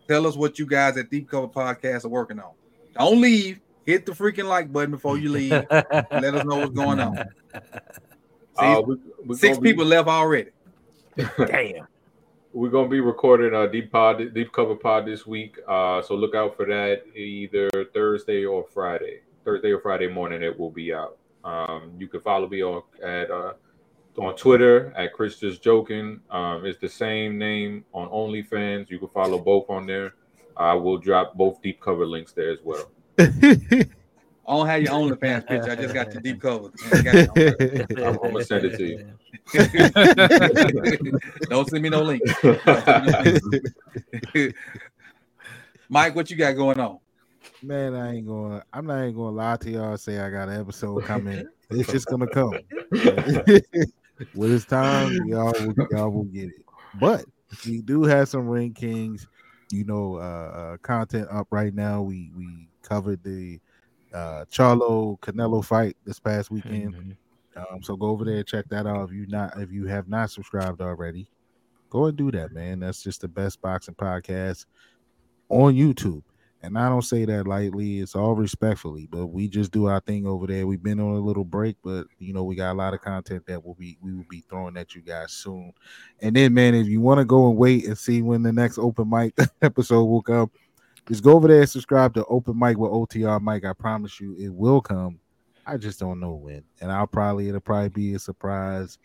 tell 0.07 0.27
us 0.27 0.37
what 0.37 0.59
you 0.59 0.67
guys 0.67 0.99
at 0.99 1.11
Deep 1.11 1.29
Cover 1.31 1.49
Podcast 1.49 2.05
are 2.05 2.09
working 2.09 2.39
on. 2.39 2.53
Don't 2.99 3.19
leave. 3.21 3.61
Hit 3.87 4.05
the 4.05 4.13
freaking 4.13 4.47
like 4.49 4.73
button 4.73 4.91
before 4.91 5.17
you 5.17 5.31
leave. 5.31 5.53
Let 5.71 6.35
us 6.35 6.45
know 6.45 6.57
what's 6.59 6.75
going 6.75 6.99
on. 7.01 7.17
See, 7.17 7.61
Uh, 8.59 8.81
we, 8.81 9.35
six 9.37 9.57
gonna 9.57 9.61
be- 9.61 9.71
people 9.73 9.85
left 9.85 10.09
already. 10.09 10.51
Damn. 11.17 11.87
We're 12.53 12.71
gonna 12.71 12.89
be 12.89 13.01
recording 13.01 13.55
a 13.55 13.71
deep 13.71 13.93
pod, 13.93 14.33
deep 14.35 14.51
cover 14.53 14.75
pod 14.75 15.07
this 15.07 15.27
week. 15.27 15.59
Uh, 15.69 16.01
so 16.03 16.15
look 16.17 16.35
out 16.35 16.57
for 16.57 16.65
that 16.67 17.03
either 17.15 17.69
Thursday 17.95 18.45
or 18.45 18.65
Friday. 18.73 19.21
Thursday 19.45 19.71
or 19.71 19.81
Friday 19.81 20.09
morning, 20.09 20.43
it 20.43 20.59
will 20.59 20.71
be 20.71 20.93
out. 20.93 21.19
Um, 21.45 21.93
you 21.99 22.09
can 22.09 22.21
follow 22.23 22.49
me 22.49 22.63
on 22.65 22.83
at 23.05 23.31
uh, 23.31 23.53
on 24.19 24.35
Twitter 24.37 24.93
at 24.97 25.13
Chris 25.13 25.39
Just 25.39 25.63
Joking. 25.63 26.19
Um, 26.31 26.65
it's 26.65 26.79
the 26.81 26.89
same 26.89 27.37
name 27.39 27.85
on 27.93 28.09
OnlyFans. 28.09 28.91
You 28.91 28.99
can 28.99 29.09
follow 29.09 29.39
both 29.39 29.69
on 29.69 29.87
there. 29.87 30.15
I 30.57 30.73
will 30.73 30.97
drop 30.97 31.35
both 31.37 31.61
deep 31.63 31.81
cover 31.83 32.07
links 32.07 32.33
there 32.33 32.51
as 32.51 32.59
well. 32.65 32.91
I 33.19 33.87
don't 34.49 34.67
have 34.67 34.83
your 34.83 34.93
OnlyFans 34.93 35.47
picture. 35.47 35.71
I 35.71 35.77
just 35.77 35.95
got 35.95 36.13
your 36.13 36.23
deep 36.23 36.41
cover. 36.41 36.71
I 36.93 37.03
got 37.03 37.15
it. 37.15 37.99
I'm- 37.99 38.19
I'm 38.23 38.33
gonna 38.33 38.45
send 38.45 38.65
it 38.65 38.77
to 38.77 38.85
you. 38.87 39.13
Don't 41.51 41.69
send 41.69 41.83
me 41.83 41.89
no 41.89 42.03
link. 42.03 42.23
Mike, 45.89 46.15
what 46.17 46.31
you 46.31 46.37
got 46.37 46.53
going 46.57 46.81
on? 46.81 46.99
Man, 47.63 47.95
I 47.95 48.15
ain't 48.17 48.27
going. 48.27 48.61
I'm 48.73 48.87
not 48.87 49.03
even 49.03 49.15
going 49.15 49.35
to 49.35 49.37
lie 49.37 49.57
to 49.57 49.71
y'all. 49.71 49.97
Say 49.97 50.19
I 50.19 50.31
got 50.31 50.49
an 50.49 50.61
episode 50.61 51.05
coming. 51.05 51.47
It's 51.71 51.91
just 51.91 52.07
gonna 52.07 52.27
come. 52.27 52.53
when 54.35 54.53
it's 54.53 54.65
time, 54.65 55.13
y'all 55.27 55.53
will, 55.53 55.75
y'all 55.91 56.11
will 56.11 56.25
get 56.25 56.49
it. 56.49 56.65
But 56.99 57.25
we 57.65 57.81
do 57.83 58.03
have 58.05 58.29
some 58.29 58.49
Ring 58.49 58.73
Kings, 58.73 59.27
you 59.71 59.85
know, 59.85 60.17
uh, 60.17 60.21
uh 60.21 60.77
content 60.79 61.29
up 61.31 61.47
right 61.51 61.75
now. 61.75 62.03
We 62.03 62.31
we 62.37 62.69
covered 62.87 63.23
the 63.23 63.61
uh 64.15 64.45
Charlo 64.51 65.19
Canelo 65.21 65.65
fight 65.65 65.97
this 66.05 66.21
past 66.21 66.51
weekend. 66.51 66.95
Mhm. 66.95 67.17
Um, 67.57 67.83
so 67.83 67.97
go 67.97 68.09
over 68.09 68.25
there 68.25 68.43
check 68.43 68.67
that 68.69 68.87
out. 68.87 69.09
If 69.09 69.15
you 69.15 69.27
not 69.27 69.59
if 69.61 69.73
you 69.73 69.87
have 69.87 70.09
not 70.09 70.31
subscribed 70.31 70.81
already, 70.81 71.29
go 71.91 72.07
and 72.07 72.17
do 72.17 72.31
that, 72.33 72.53
man. 72.53 72.81
That's 72.81 73.03
just 73.03 73.23
the 73.23 73.29
best 73.29 73.61
boxing 73.63 73.95
podcast 73.95 74.67
on 75.49 75.75
YouTube. 75.75 76.23
And 76.63 76.77
I 76.79 76.89
don't 76.89 77.03
say 77.03 77.25
that 77.27 77.47
lightly, 77.47 78.01
it's 78.01 78.17
all 78.17 78.35
respectfully, 78.35 79.07
but 79.11 79.27
we 79.27 79.47
just 79.47 79.71
do 79.71 79.87
our 79.87 80.01
thing 80.01 80.27
over 80.27 80.47
there. 80.47 80.67
We've 80.67 80.83
been 80.83 80.99
on 80.99 81.15
a 81.15 81.21
little 81.21 81.45
break, 81.45 81.77
but 81.85 82.07
you 82.19 82.33
know, 82.33 82.43
we 82.45 82.57
got 82.57 82.73
a 82.73 82.75
lot 82.75 82.95
of 82.95 83.01
content 83.03 83.47
that 83.47 83.65
will 83.65 83.75
be 83.75 83.97
we 84.01 84.13
will 84.15 84.27
be 84.29 84.43
throwing 84.49 84.77
at 84.77 84.95
you 84.95 85.03
guys 85.03 85.33
soon. 85.33 85.73
And 86.21 86.35
then 86.35 86.55
man, 86.55 86.75
if 86.75 86.87
you 86.89 87.01
want 87.01 87.19
to 87.19 87.25
go 87.25 87.49
and 87.49 87.57
wait 87.57 87.87
and 87.87 87.97
see 87.97 88.21
when 88.23 88.43
the 88.43 88.53
next 88.53 88.79
open 88.79 89.09
mic 89.09 89.35
episode 89.63 90.05
will 90.05 90.23
come, 90.23 90.51
just 91.09 91.23
go 91.23 91.33
over 91.33 91.49
there 91.49 91.61
and 91.61 91.69
subscribe 91.71 92.15
to 92.15 92.25
Open 92.27 92.59
Mic 92.59 92.77
with 92.79 92.91
OTR 92.91 93.41
Mike. 93.41 93.65
I 93.65 93.73
promise 93.73 94.21
you 94.21 94.35
it 94.39 94.53
will 94.53 94.81
come. 94.81 95.21
I 95.67 95.77
just 95.77 95.99
don't 95.99 96.21
know 96.21 96.35
when. 96.35 96.63
And 96.81 96.91
I'll 96.93 97.07
probably 97.07 97.49
it'll 97.49 97.61
probably 97.61 97.89
be 97.89 98.15
a 98.15 98.19
surprise, 98.19 98.99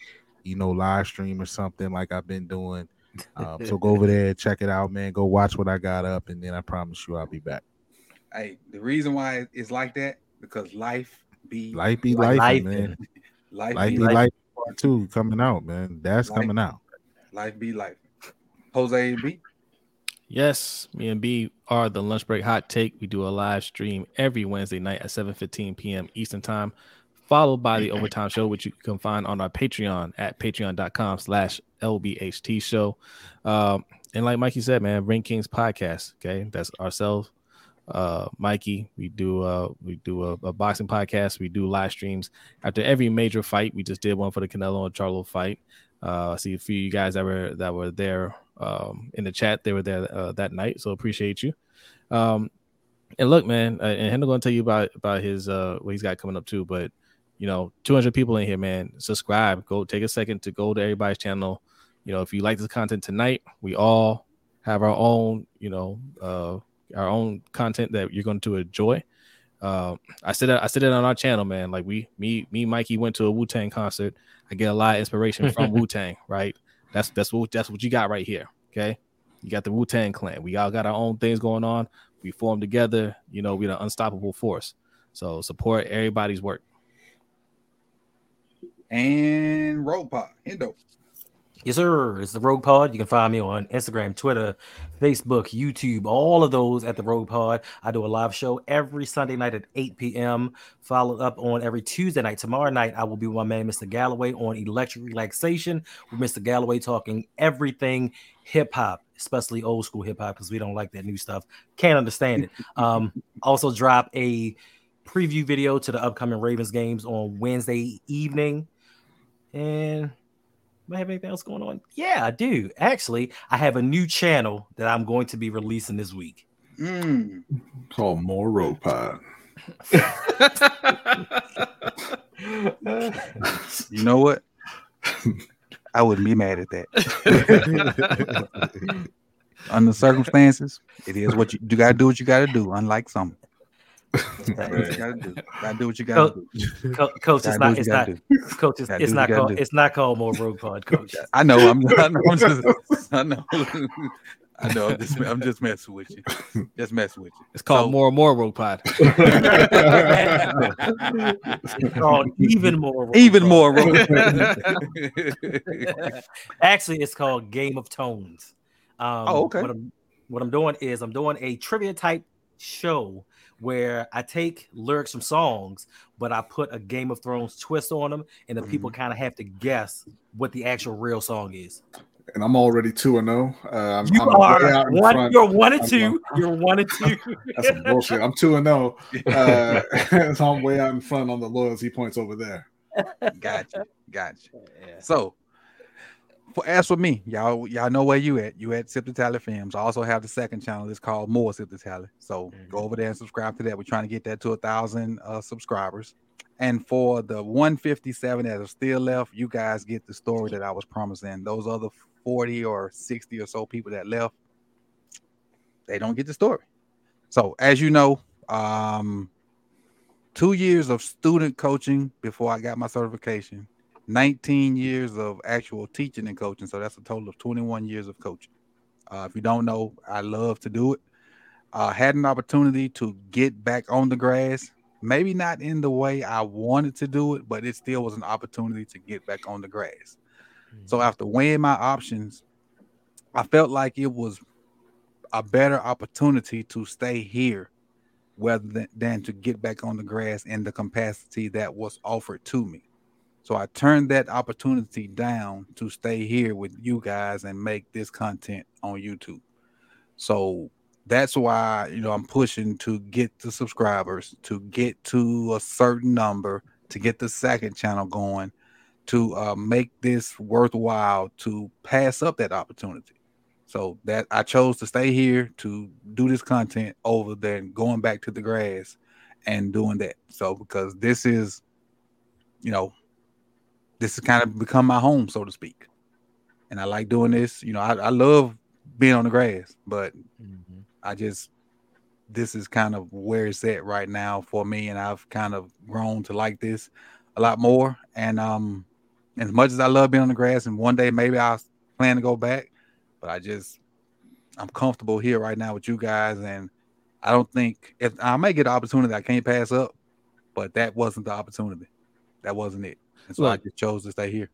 you 0.43 0.55
know, 0.55 0.69
live 0.71 1.07
stream 1.07 1.41
or 1.41 1.45
something 1.45 1.91
like 1.91 2.11
I've 2.11 2.27
been 2.27 2.47
doing. 2.47 2.87
Um, 3.35 3.65
so 3.65 3.77
go 3.77 3.89
over 3.89 4.07
there, 4.07 4.33
check 4.33 4.61
it 4.61 4.69
out, 4.69 4.91
man. 4.91 5.11
Go 5.11 5.25
watch 5.25 5.57
what 5.57 5.67
I 5.67 5.77
got 5.77 6.05
up, 6.05 6.29
and 6.29 6.41
then 6.41 6.53
I 6.53 6.61
promise 6.61 7.05
you 7.07 7.17
I'll 7.17 7.25
be 7.25 7.39
back. 7.39 7.63
Hey, 8.33 8.57
the 8.71 8.79
reason 8.79 9.13
why 9.13 9.47
it's 9.53 9.69
like 9.71 9.93
that 9.95 10.19
because 10.39 10.73
life 10.73 11.23
be 11.49 11.73
Life 11.73 12.01
be 12.01 12.15
life, 12.15 12.37
Life. 12.37 12.63
man. 12.63 12.95
life, 13.51 13.75
Life 13.75 13.89
be 13.89 13.97
be 13.97 14.03
life, 14.03 14.13
life 14.13 14.29
part 14.55 14.77
two 14.77 15.07
coming 15.11 15.41
out, 15.41 15.65
man. 15.65 15.99
That's 16.01 16.29
Life. 16.29 16.39
coming 16.39 16.57
out. 16.57 16.79
life 17.33 17.59
be 17.59 17.73
life. 17.73 17.97
Jose 18.73 19.15
B. 19.21 19.39
Yes, 20.29 20.87
me 20.93 21.09
and 21.09 21.19
B 21.19 21.51
are 21.71 21.89
the 21.89 22.03
lunch 22.03 22.27
break 22.27 22.43
hot 22.43 22.69
take. 22.69 22.93
We 22.99 23.07
do 23.07 23.25
a 23.25 23.29
live 23.29 23.63
stream 23.63 24.05
every 24.17 24.43
Wednesday 24.43 24.79
night 24.79 24.99
at 25.01 25.07
7:15 25.07 25.77
p.m. 25.77 26.09
Eastern 26.13 26.41
time, 26.41 26.73
followed 27.27 27.63
by 27.63 27.79
the 27.79 27.91
overtime 27.91 28.29
show, 28.29 28.45
which 28.45 28.65
you 28.65 28.73
can 28.83 28.99
find 28.99 29.25
on 29.25 29.39
our 29.39 29.49
Patreon 29.49 30.11
at 30.17 30.37
patreon.com 30.37 31.17
slash 31.17 31.61
LBHT 31.81 32.61
show. 32.61 32.97
Um, 33.45 33.85
and 34.13 34.25
like 34.25 34.37
Mikey 34.37 34.59
said, 34.59 34.81
man, 34.81 35.05
Ring 35.05 35.23
Kings 35.23 35.47
podcast. 35.47 36.13
Okay, 36.15 36.47
that's 36.51 36.71
ourselves. 36.77 37.31
Uh, 37.87 38.27
Mikey, 38.37 38.89
we 38.97 39.07
do 39.07 39.41
uh 39.41 39.69
we 39.83 39.95
do 40.03 40.25
a, 40.25 40.33
a 40.43 40.53
boxing 40.53 40.87
podcast. 40.87 41.39
We 41.39 41.47
do 41.47 41.67
live 41.67 41.91
streams 41.91 42.29
after 42.65 42.83
every 42.83 43.07
major 43.07 43.41
fight. 43.41 43.73
We 43.73 43.83
just 43.83 44.01
did 44.01 44.15
one 44.15 44.31
for 44.31 44.41
the 44.41 44.47
Canelo 44.47 44.85
and 44.85 44.93
Charlo 44.93 45.25
fight. 45.25 45.59
Uh, 46.03 46.31
I 46.31 46.35
see 46.37 46.53
a 46.53 46.59
few 46.59 46.77
you 46.77 46.91
guys 46.91 47.13
that 47.13 47.23
were 47.23 47.53
that 47.55 47.73
were 47.73 47.91
there 47.91 48.35
um, 48.57 49.11
in 49.13 49.23
the 49.23 49.31
chat. 49.31 49.63
They 49.63 49.73
were 49.73 49.83
there 49.83 50.13
uh, 50.13 50.31
that 50.33 50.51
night, 50.51 50.81
so 50.81 50.91
appreciate 50.91 51.43
you. 51.43 51.53
Um, 52.09 52.49
and 53.19 53.29
look, 53.29 53.45
man, 53.45 53.79
uh, 53.81 53.85
and 53.85 54.11
Hendel 54.11 54.27
gonna 54.27 54.39
tell 54.39 54.51
you 54.51 54.61
about 54.61 54.89
about 54.95 55.21
his 55.23 55.49
uh 55.49 55.77
what 55.81 55.91
he's 55.91 56.01
got 56.01 56.17
coming 56.17 56.37
up 56.37 56.45
too. 56.45 56.65
But 56.65 56.91
you 57.41 57.47
know, 57.47 57.73
200 57.85 58.13
people 58.13 58.37
in 58.37 58.45
here, 58.45 58.57
man. 58.57 58.93
Subscribe. 58.99 59.65
Go 59.65 59.83
take 59.83 60.03
a 60.03 60.07
second 60.07 60.43
to 60.43 60.51
go 60.51 60.75
to 60.75 60.81
everybody's 60.81 61.17
channel. 61.17 61.63
You 62.05 62.13
know, 62.13 62.21
if 62.21 62.31
you 62.33 62.41
like 62.41 62.59
this 62.59 62.67
content 62.67 63.03
tonight, 63.03 63.41
we 63.61 63.75
all 63.75 64.27
have 64.61 64.83
our 64.83 64.95
own, 64.95 65.47
you 65.57 65.71
know, 65.71 65.99
uh, 66.21 66.59
our 66.95 67.07
own 67.07 67.41
content 67.51 67.93
that 67.93 68.13
you're 68.13 68.23
going 68.23 68.41
to 68.41 68.57
enjoy. 68.57 69.03
Uh, 69.59 69.95
I 70.23 70.33
said 70.33 70.49
that 70.49 70.63
I 70.63 70.67
said 70.67 70.83
it 70.83 70.91
on 70.91 71.03
our 71.03 71.15
channel, 71.15 71.43
man. 71.43 71.71
Like 71.71 71.83
we, 71.83 72.07
me, 72.19 72.45
me, 72.51 72.65
Mikey 72.65 72.97
went 72.97 73.15
to 73.15 73.25
a 73.25 73.31
Wu 73.31 73.47
Tang 73.47 73.71
concert. 73.71 74.15
I 74.51 74.55
get 74.55 74.65
a 74.65 74.73
lot 74.73 74.95
of 74.95 74.99
inspiration 74.99 75.51
from 75.51 75.71
Wu 75.73 75.87
Tang, 75.87 76.17
right? 76.27 76.55
That's 76.93 77.09
that's 77.09 77.31
what 77.31 77.51
that's 77.51 77.69
what 77.69 77.81
you 77.81 77.89
got 77.89 78.09
right 78.09 78.25
here. 78.25 78.49
Okay, 78.71 78.97
you 79.41 79.49
got 79.49 79.63
the 79.63 79.71
Wu 79.71 79.85
Tang 79.85 80.11
Clan. 80.11 80.43
We 80.43 80.55
all 80.57 80.69
got 80.71 80.85
our 80.85 80.93
own 80.93 81.17
things 81.17 81.39
going 81.39 81.63
on. 81.63 81.87
We 82.21 82.31
form 82.31 82.59
together. 82.59 83.15
You 83.31 83.41
know, 83.41 83.55
we're 83.55 83.71
an 83.71 83.77
unstoppable 83.79 84.33
force. 84.33 84.75
So 85.13 85.41
support 85.41 85.87
everybody's 85.87 86.41
work. 86.41 86.61
and 88.89 89.85
Road 89.85 90.11
Pod. 90.11 90.29
Yes, 91.63 91.75
sir. 91.75 92.19
It's 92.19 92.31
the 92.31 92.39
Rogue 92.39 92.63
Pod. 92.63 92.91
You 92.91 92.97
can 92.97 93.05
find 93.05 93.31
me 93.31 93.39
on 93.39 93.67
Instagram, 93.67 94.15
Twitter, 94.15 94.55
Facebook, 94.99 95.49
YouTube, 95.49 96.05
all 96.05 96.43
of 96.43 96.49
those 96.49 96.83
at 96.83 96.95
the 96.95 97.03
Rogue 97.03 97.27
Pod. 97.27 97.61
I 97.83 97.91
do 97.91 98.03
a 98.03 98.07
live 98.07 98.33
show 98.33 98.61
every 98.67 99.05
Sunday 99.05 99.35
night 99.35 99.53
at 99.53 99.65
8 99.75 99.95
p.m. 99.95 100.53
Followed 100.79 101.21
up 101.21 101.37
on 101.37 101.61
every 101.61 101.83
Tuesday 101.83 102.23
night. 102.23 102.39
Tomorrow 102.39 102.71
night, 102.71 102.95
I 102.97 103.03
will 103.03 103.15
be 103.15 103.27
with 103.27 103.35
my 103.35 103.43
man, 103.43 103.67
Mr. 103.67 103.87
Galloway, 103.87 104.33
on 104.33 104.57
Electric 104.57 105.05
Relaxation 105.05 105.83
with 106.09 106.19
Mr. 106.19 106.41
Galloway 106.41 106.79
talking 106.79 107.27
everything 107.37 108.11
hip 108.43 108.73
hop, 108.73 109.03
especially 109.15 109.61
old 109.61 109.85
school 109.85 110.01
hip 110.01 110.19
hop, 110.19 110.35
because 110.35 110.49
we 110.49 110.57
don't 110.57 110.73
like 110.73 110.91
that 110.93 111.05
new 111.05 111.17
stuff. 111.17 111.45
Can't 111.77 111.99
understand 111.99 112.45
it. 112.45 112.49
Um, 112.75 113.13
also 113.43 113.71
drop 113.71 114.09
a 114.15 114.55
preview 115.05 115.45
video 115.45 115.77
to 115.77 115.91
the 115.91 116.01
upcoming 116.01 116.39
Ravens 116.39 116.71
games 116.71 117.05
on 117.05 117.37
Wednesday 117.37 118.01
evening. 118.07 118.67
And 119.53 120.11
do 120.91 120.95
I 120.95 120.99
have 120.99 121.09
anything 121.09 121.29
else 121.29 121.41
going 121.41 121.63
on? 121.63 121.81
Yeah, 121.95 122.25
I 122.25 122.31
do. 122.31 122.69
Actually, 122.77 123.31
I 123.49 123.57
have 123.57 123.77
a 123.77 123.81
new 123.81 124.05
channel 124.05 124.67
that 124.75 124.87
I'm 124.87 125.05
going 125.05 125.25
to 125.27 125.37
be 125.37 125.49
releasing 125.49 125.95
this 125.97 126.13
week. 126.13 126.45
Mm. 126.77 127.43
Called 127.89 128.21
More 128.21 128.51
Road 128.51 128.79
Pod. 128.81 129.19
You 133.91 134.03
know 134.03 134.17
what? 134.17 134.43
I 135.93 136.01
wouldn't 136.01 136.25
be 136.25 136.33
mad 136.33 136.57
at 136.59 136.67
that. 136.71 136.87
Under 139.69 139.93
circumstances, 139.93 140.79
it 141.05 141.15
is 141.15 141.35
what 141.35 141.53
you, 141.53 141.59
you 141.69 141.77
gotta 141.77 141.93
do. 141.93 142.07
What 142.07 142.19
you 142.19 142.25
gotta 142.25 142.47
do. 142.47 142.71
Unlike 142.71 143.09
some, 143.09 143.37
you 143.40 143.40
gotta 144.55 145.13
do. 145.21 145.35
Gotta 145.61 145.77
do 145.77 145.87
what 145.87 145.99
you 145.99 146.05
gotta 146.05 146.41
do. 146.53 146.93
Co- 146.93 147.09
coach, 147.21 147.45
it's 147.45 147.57
Gotta 147.57 147.75
do 147.75 147.83
not. 147.89 148.07
what 148.07 148.17
you 148.17 148.17
It's 148.31 148.49
not. 148.51 148.57
Coach, 148.59 148.79
it's, 148.81 148.89
it's 148.89 149.13
not 149.13 149.29
called. 149.29 149.51
It's 149.51 149.73
not 149.73 149.93
called 149.93 150.17
more 150.17 150.33
Rogue 150.33 150.59
Pod, 150.59 150.85
Coach. 150.85 151.15
I 151.33 151.43
know. 151.43 151.57
I'm. 151.69 151.81
I 151.97 152.07
know. 152.09 152.21
I'm 152.29 152.37
just. 152.37 152.61
I 153.13 153.23
know. 153.23 153.43
I 154.59 154.71
know. 154.73 154.89
I'm 154.89 154.97
just. 154.99 155.19
I'm 155.21 155.41
just 155.41 155.61
messing 155.61 155.93
with 155.93 156.09
you. 156.11 156.67
Just 156.77 156.91
messing 156.93 157.23
with 157.23 157.31
you. 157.39 157.45
It's 157.53 157.61
called 157.63 157.87
So- 157.87 157.91
more 157.91 158.07
and 158.07 158.15
more 158.15 158.35
Rogue 158.35 158.55
Pod. 158.55 158.81
It's 161.73 161.93
called 161.95 162.27
even 162.39 162.79
more. 162.79 163.05
Rogue 163.05 163.15
Even 163.15 163.43
Pod. 163.43 163.49
more. 163.49 163.73
Road. 163.73 164.07
Actually, 166.61 166.97
it's 167.01 167.15
called 167.15 167.49
Game 167.51 167.77
of 167.77 167.89
Tones. 167.89 168.53
Um, 168.99 169.25
Oh, 169.27 169.45
okay. 169.45 169.61
What 169.61 169.71
I'm, 169.71 169.91
what 170.27 170.41
I'm 170.41 170.49
doing 170.49 170.75
is 170.81 171.01
I'm 171.01 171.11
doing 171.11 171.37
a 171.41 171.55
trivia 171.57 171.93
type 171.93 172.23
show 172.57 173.25
where 173.61 174.07
I 174.11 174.23
take 174.23 174.67
lyrics 174.73 175.11
from 175.11 175.21
songs, 175.21 175.87
but 176.19 176.31
I 176.33 176.41
put 176.41 176.73
a 176.73 176.79
Game 176.79 177.11
of 177.11 177.21
Thrones 177.21 177.55
twist 177.57 177.91
on 177.93 178.11
them, 178.11 178.25
and 178.49 178.57
the 178.57 178.63
people 178.63 178.89
Mm-hmm. 178.89 179.01
kind 179.01 179.13
of 179.13 179.19
have 179.19 179.35
to 179.35 179.43
guess 179.45 180.03
what 180.35 180.51
the 180.51 180.65
actual 180.65 180.97
real 180.97 181.21
song 181.21 181.53
is. 181.53 181.81
And 182.33 182.43
I'm 182.43 182.55
already 182.55 182.91
2 182.91 183.17
and 183.19 183.27
0. 183.27 183.55
Uh, 183.65 183.75
I'm, 183.75 184.07
You 184.07 184.21
I'm 184.21 184.29
are 184.29 184.91
one. 184.91 185.13
front. 185.13 185.33
You're 185.33 185.45
one 185.49 185.73
and 185.73 185.81
I'm 185.81 185.87
two. 185.87 186.21
You're 186.35 186.55
one 186.55 186.79
and 186.79 186.89
two. 186.89 187.17
That's 187.55 187.67
some 187.67 187.83
bullshit. 187.83 188.21
I'm 188.21 188.33
2 188.33 188.55
and 188.55 188.65
0. 188.65 188.97
Uh, 189.27 190.33
so 190.33 190.53
I'm 190.53 190.61
way 190.63 190.79
out 190.79 190.91
in 190.91 191.01
front 191.01 191.29
on 191.29 191.39
the 191.39 191.49
loyalty 191.49 191.89
points 191.89 192.17
over 192.17 192.35
there. 192.35 192.67
Gotcha. 193.39 193.85
Gotcha. 194.09 194.49
So, 194.99 195.35
for 196.53 196.65
as 196.67 196.87
for 196.87 196.97
me, 196.97 197.21
y'all, 197.25 197.67
y'all 197.67 197.89
know 197.89 198.03
where 198.03 198.17
you 198.17 198.39
at. 198.39 198.59
You 198.59 198.73
at 198.73 198.89
Sip 198.89 199.05
the 199.05 199.13
Tally 199.13 199.39
Films. 199.39 199.75
I 199.75 199.79
also 199.79 200.03
have 200.03 200.21
the 200.21 200.27
second 200.27 200.61
channel. 200.61 200.89
It's 200.89 200.99
called 200.99 201.29
More 201.29 201.53
Sip 201.53 201.69
the 201.69 201.77
Tally. 201.77 202.07
So 202.19 202.51
go 202.69 202.79
over 202.79 202.95
there 202.95 203.07
and 203.07 203.17
subscribe 203.17 203.57
to 203.57 203.63
that. 203.63 203.77
We're 203.77 203.83
trying 203.83 204.03
to 204.03 204.09
get 204.09 204.23
that 204.25 204.39
to 204.41 204.53
a 204.53 204.57
thousand 204.57 205.19
uh, 205.23 205.41
subscribers. 205.41 206.15
And 206.59 206.87
for 206.87 207.21
the 207.23 207.41
157 207.41 208.45
that 208.45 208.61
are 208.61 208.67
still 208.67 208.99
left, 208.99 209.33
you 209.33 209.47
guys 209.47 209.83
get 209.83 210.05
the 210.05 210.13
story 210.13 210.51
that 210.51 210.61
I 210.61 210.71
was 210.71 210.85
promising. 210.85 211.43
Those 211.43 211.65
other 211.67 211.87
40 212.23 212.65
or 212.65 212.91
60 212.93 213.39
or 213.39 213.47
so 213.47 213.65
people 213.65 213.91
that 213.91 214.05
left, 214.05 214.35
they 215.87 215.97
don't 215.97 216.15
get 216.15 216.27
the 216.27 216.33
story. 216.33 216.59
So 217.29 217.55
as 217.57 217.81
you 217.81 217.89
know, 217.89 218.21
um, 218.47 219.29
two 220.33 220.53
years 220.53 220.89
of 220.89 221.01
student 221.01 221.57
coaching 221.57 222.11
before 222.21 222.51
I 222.51 222.59
got 222.59 222.77
my 222.77 222.87
certification. 222.87 223.67
19 224.07 224.75
years 224.75 225.17
of 225.17 225.39
actual 225.45 225.87
teaching 225.87 226.27
and 226.27 226.37
coaching. 226.37 226.67
So 226.67 226.79
that's 226.79 226.97
a 226.97 227.01
total 227.01 227.29
of 227.29 227.37
21 227.37 227.85
years 227.85 228.07
of 228.07 228.19
coaching. 228.19 228.51
Uh, 229.09 229.27
if 229.29 229.35
you 229.35 229.41
don't 229.41 229.65
know, 229.65 229.93
I 230.07 230.21
love 230.21 230.59
to 230.61 230.69
do 230.69 230.93
it. 230.93 230.99
Uh, 231.73 231.91
had 231.91 232.15
an 232.15 232.25
opportunity 232.25 232.89
to 232.89 233.15
get 233.31 233.63
back 233.63 233.91
on 233.91 234.09
the 234.09 234.15
grass, 234.15 234.71
maybe 235.01 235.33
not 235.33 235.61
in 235.61 235.81
the 235.81 235.89
way 235.89 236.23
I 236.23 236.41
wanted 236.41 236.95
to 236.97 237.07
do 237.07 237.35
it, 237.35 237.47
but 237.47 237.65
it 237.65 237.75
still 237.75 238.03
was 238.03 238.13
an 238.13 238.23
opportunity 238.23 238.85
to 238.85 238.99
get 238.99 239.25
back 239.25 239.47
on 239.47 239.61
the 239.61 239.67
grass. 239.67 240.17
So 240.85 241.01
after 241.01 241.25
weighing 241.25 241.61
my 241.61 241.73
options, 241.73 242.43
I 243.33 243.43
felt 243.43 243.69
like 243.69 243.97
it 243.97 244.11
was 244.11 244.39
a 245.33 245.43
better 245.43 245.79
opportunity 245.79 246.63
to 246.65 246.85
stay 246.85 247.21
here 247.21 247.69
rather 248.37 248.67
than, 248.67 248.87
than 248.95 249.23
to 249.23 249.33
get 249.33 249.61
back 249.61 249.83
on 249.83 249.97
the 249.97 250.03
grass 250.03 250.45
in 250.45 250.63
the 250.63 250.71
capacity 250.71 251.47
that 251.49 251.73
was 251.73 251.99
offered 252.03 252.43
to 252.45 252.65
me. 252.65 252.83
So 253.43 253.55
I 253.55 253.65
turned 253.73 254.09
that 254.09 254.29
opportunity 254.29 255.07
down 255.07 255.65
to 255.75 255.89
stay 255.89 256.25
here 256.25 256.55
with 256.55 256.75
you 256.79 257.01
guys 257.03 257.43
and 257.43 257.61
make 257.61 257.91
this 257.91 258.09
content 258.09 258.65
on 258.83 259.01
YouTube. 259.01 259.41
So 260.15 260.69
that's 261.07 261.35
why 261.35 261.89
you 261.91 262.01
know 262.01 262.11
I'm 262.11 262.25
pushing 262.25 262.77
to 262.79 262.99
get 262.99 263.37
the 263.39 263.51
subscribers, 263.51 264.35
to 264.43 264.59
get 264.61 265.03
to 265.05 265.55
a 265.55 265.59
certain 265.59 266.13
number, 266.13 266.63
to 266.89 266.99
get 266.99 267.19
the 267.19 267.29
second 267.29 267.75
channel 267.75 268.05
going, 268.05 268.51
to 269.07 269.35
uh, 269.35 269.55
make 269.55 269.89
this 270.01 270.39
worthwhile, 270.39 271.29
to 271.37 271.71
pass 271.83 272.21
up 272.21 272.37
that 272.37 272.51
opportunity. 272.51 273.15
So 273.65 273.97
that 274.03 274.27
I 274.31 274.43
chose 274.43 274.77
to 274.77 274.85
stay 274.85 275.13
here 275.13 275.49
to 275.57 275.89
do 276.13 276.27
this 276.27 276.41
content 276.41 276.95
over 277.05 277.35
than 277.35 277.71
going 277.71 278.01
back 278.01 278.21
to 278.23 278.31
the 278.31 278.41
grass 278.41 278.97
and 279.45 279.71
doing 279.71 279.97
that. 279.99 280.15
So 280.27 280.53
because 280.55 280.93
this 280.95 281.25
is, 281.25 281.61
you 282.61 282.71
know, 282.71 282.93
this 284.01 284.15
has 284.15 284.21
kind 284.21 284.41
of 284.41 284.57
become 284.57 284.87
my 284.87 284.99
home, 284.99 285.29
so 285.29 285.45
to 285.45 285.51
speak. 285.51 285.87
And 286.71 286.81
I 286.81 286.85
like 286.85 287.07
doing 287.07 287.31
this. 287.31 287.61
You 287.61 287.73
know, 287.73 287.79
I, 287.79 287.93
I 287.93 288.09
love 288.09 288.57
being 288.97 289.13
on 289.13 289.23
the 289.23 289.29
grass, 289.29 289.75
but 289.85 290.13
Mhm. 290.41 290.83
I 291.03 291.15
just 291.15 291.49
this 292.29 292.55
is 292.55 292.67
kind 292.67 292.95
of 292.95 293.11
where 293.11 293.45
it's 293.47 293.63
at 293.63 293.83
right 293.83 294.07
now 294.07 294.41
for 294.41 294.65
me, 294.65 294.87
and 294.89 294.97
I've 294.97 295.27
kind 295.29 295.53
of 295.53 295.71
grown 295.85 296.23
to 296.23 296.33
like 296.33 296.59
this 296.59 296.89
a 297.35 297.41
lot 297.41 297.59
more. 297.59 297.97
And 298.15 298.39
um, 298.39 298.85
as 299.37 299.51
much 299.51 299.71
as 299.71 299.79
I 299.79 299.87
love 299.87 300.11
being 300.11 300.21
on 300.21 300.29
the 300.29 300.33
grass, 300.33 300.65
and 300.65 300.77
one 300.77 300.95
day 300.95 301.11
maybe 301.11 301.37
I'll 301.37 301.59
plan 301.97 302.15
to 302.15 302.21
go 302.21 302.35
back, 302.35 302.71
but 303.19 303.29
I 303.29 303.39
just 303.39 303.79
I'm 304.57 304.69
comfortable 304.69 305.19
here 305.19 305.39
right 305.39 305.57
now 305.57 305.73
with 305.73 305.87
you 305.87 305.97
guys, 305.97 306.39
and 306.39 306.69
I 307.21 307.31
don't 307.31 307.51
think 307.51 307.95
if 307.99 308.13
I 308.19 308.35
may 308.37 308.53
get 308.53 308.65
an 308.65 308.73
opportunity 308.73 309.13
I 309.13 309.21
can't 309.21 309.45
pass 309.45 309.71
up, 309.71 309.93
but 310.55 310.73
that 310.73 310.95
wasn't 310.95 311.25
the 311.25 311.33
opportunity. 311.33 311.87
That 312.43 312.55
wasn't 312.55 312.85
it. 312.85 312.97
And 313.31 313.35
so 313.37 313.45
I 313.45 313.57
just 313.57 313.77
chose 313.77 314.03
to 314.03 314.11
stay 314.11 314.31
here. 314.31 314.49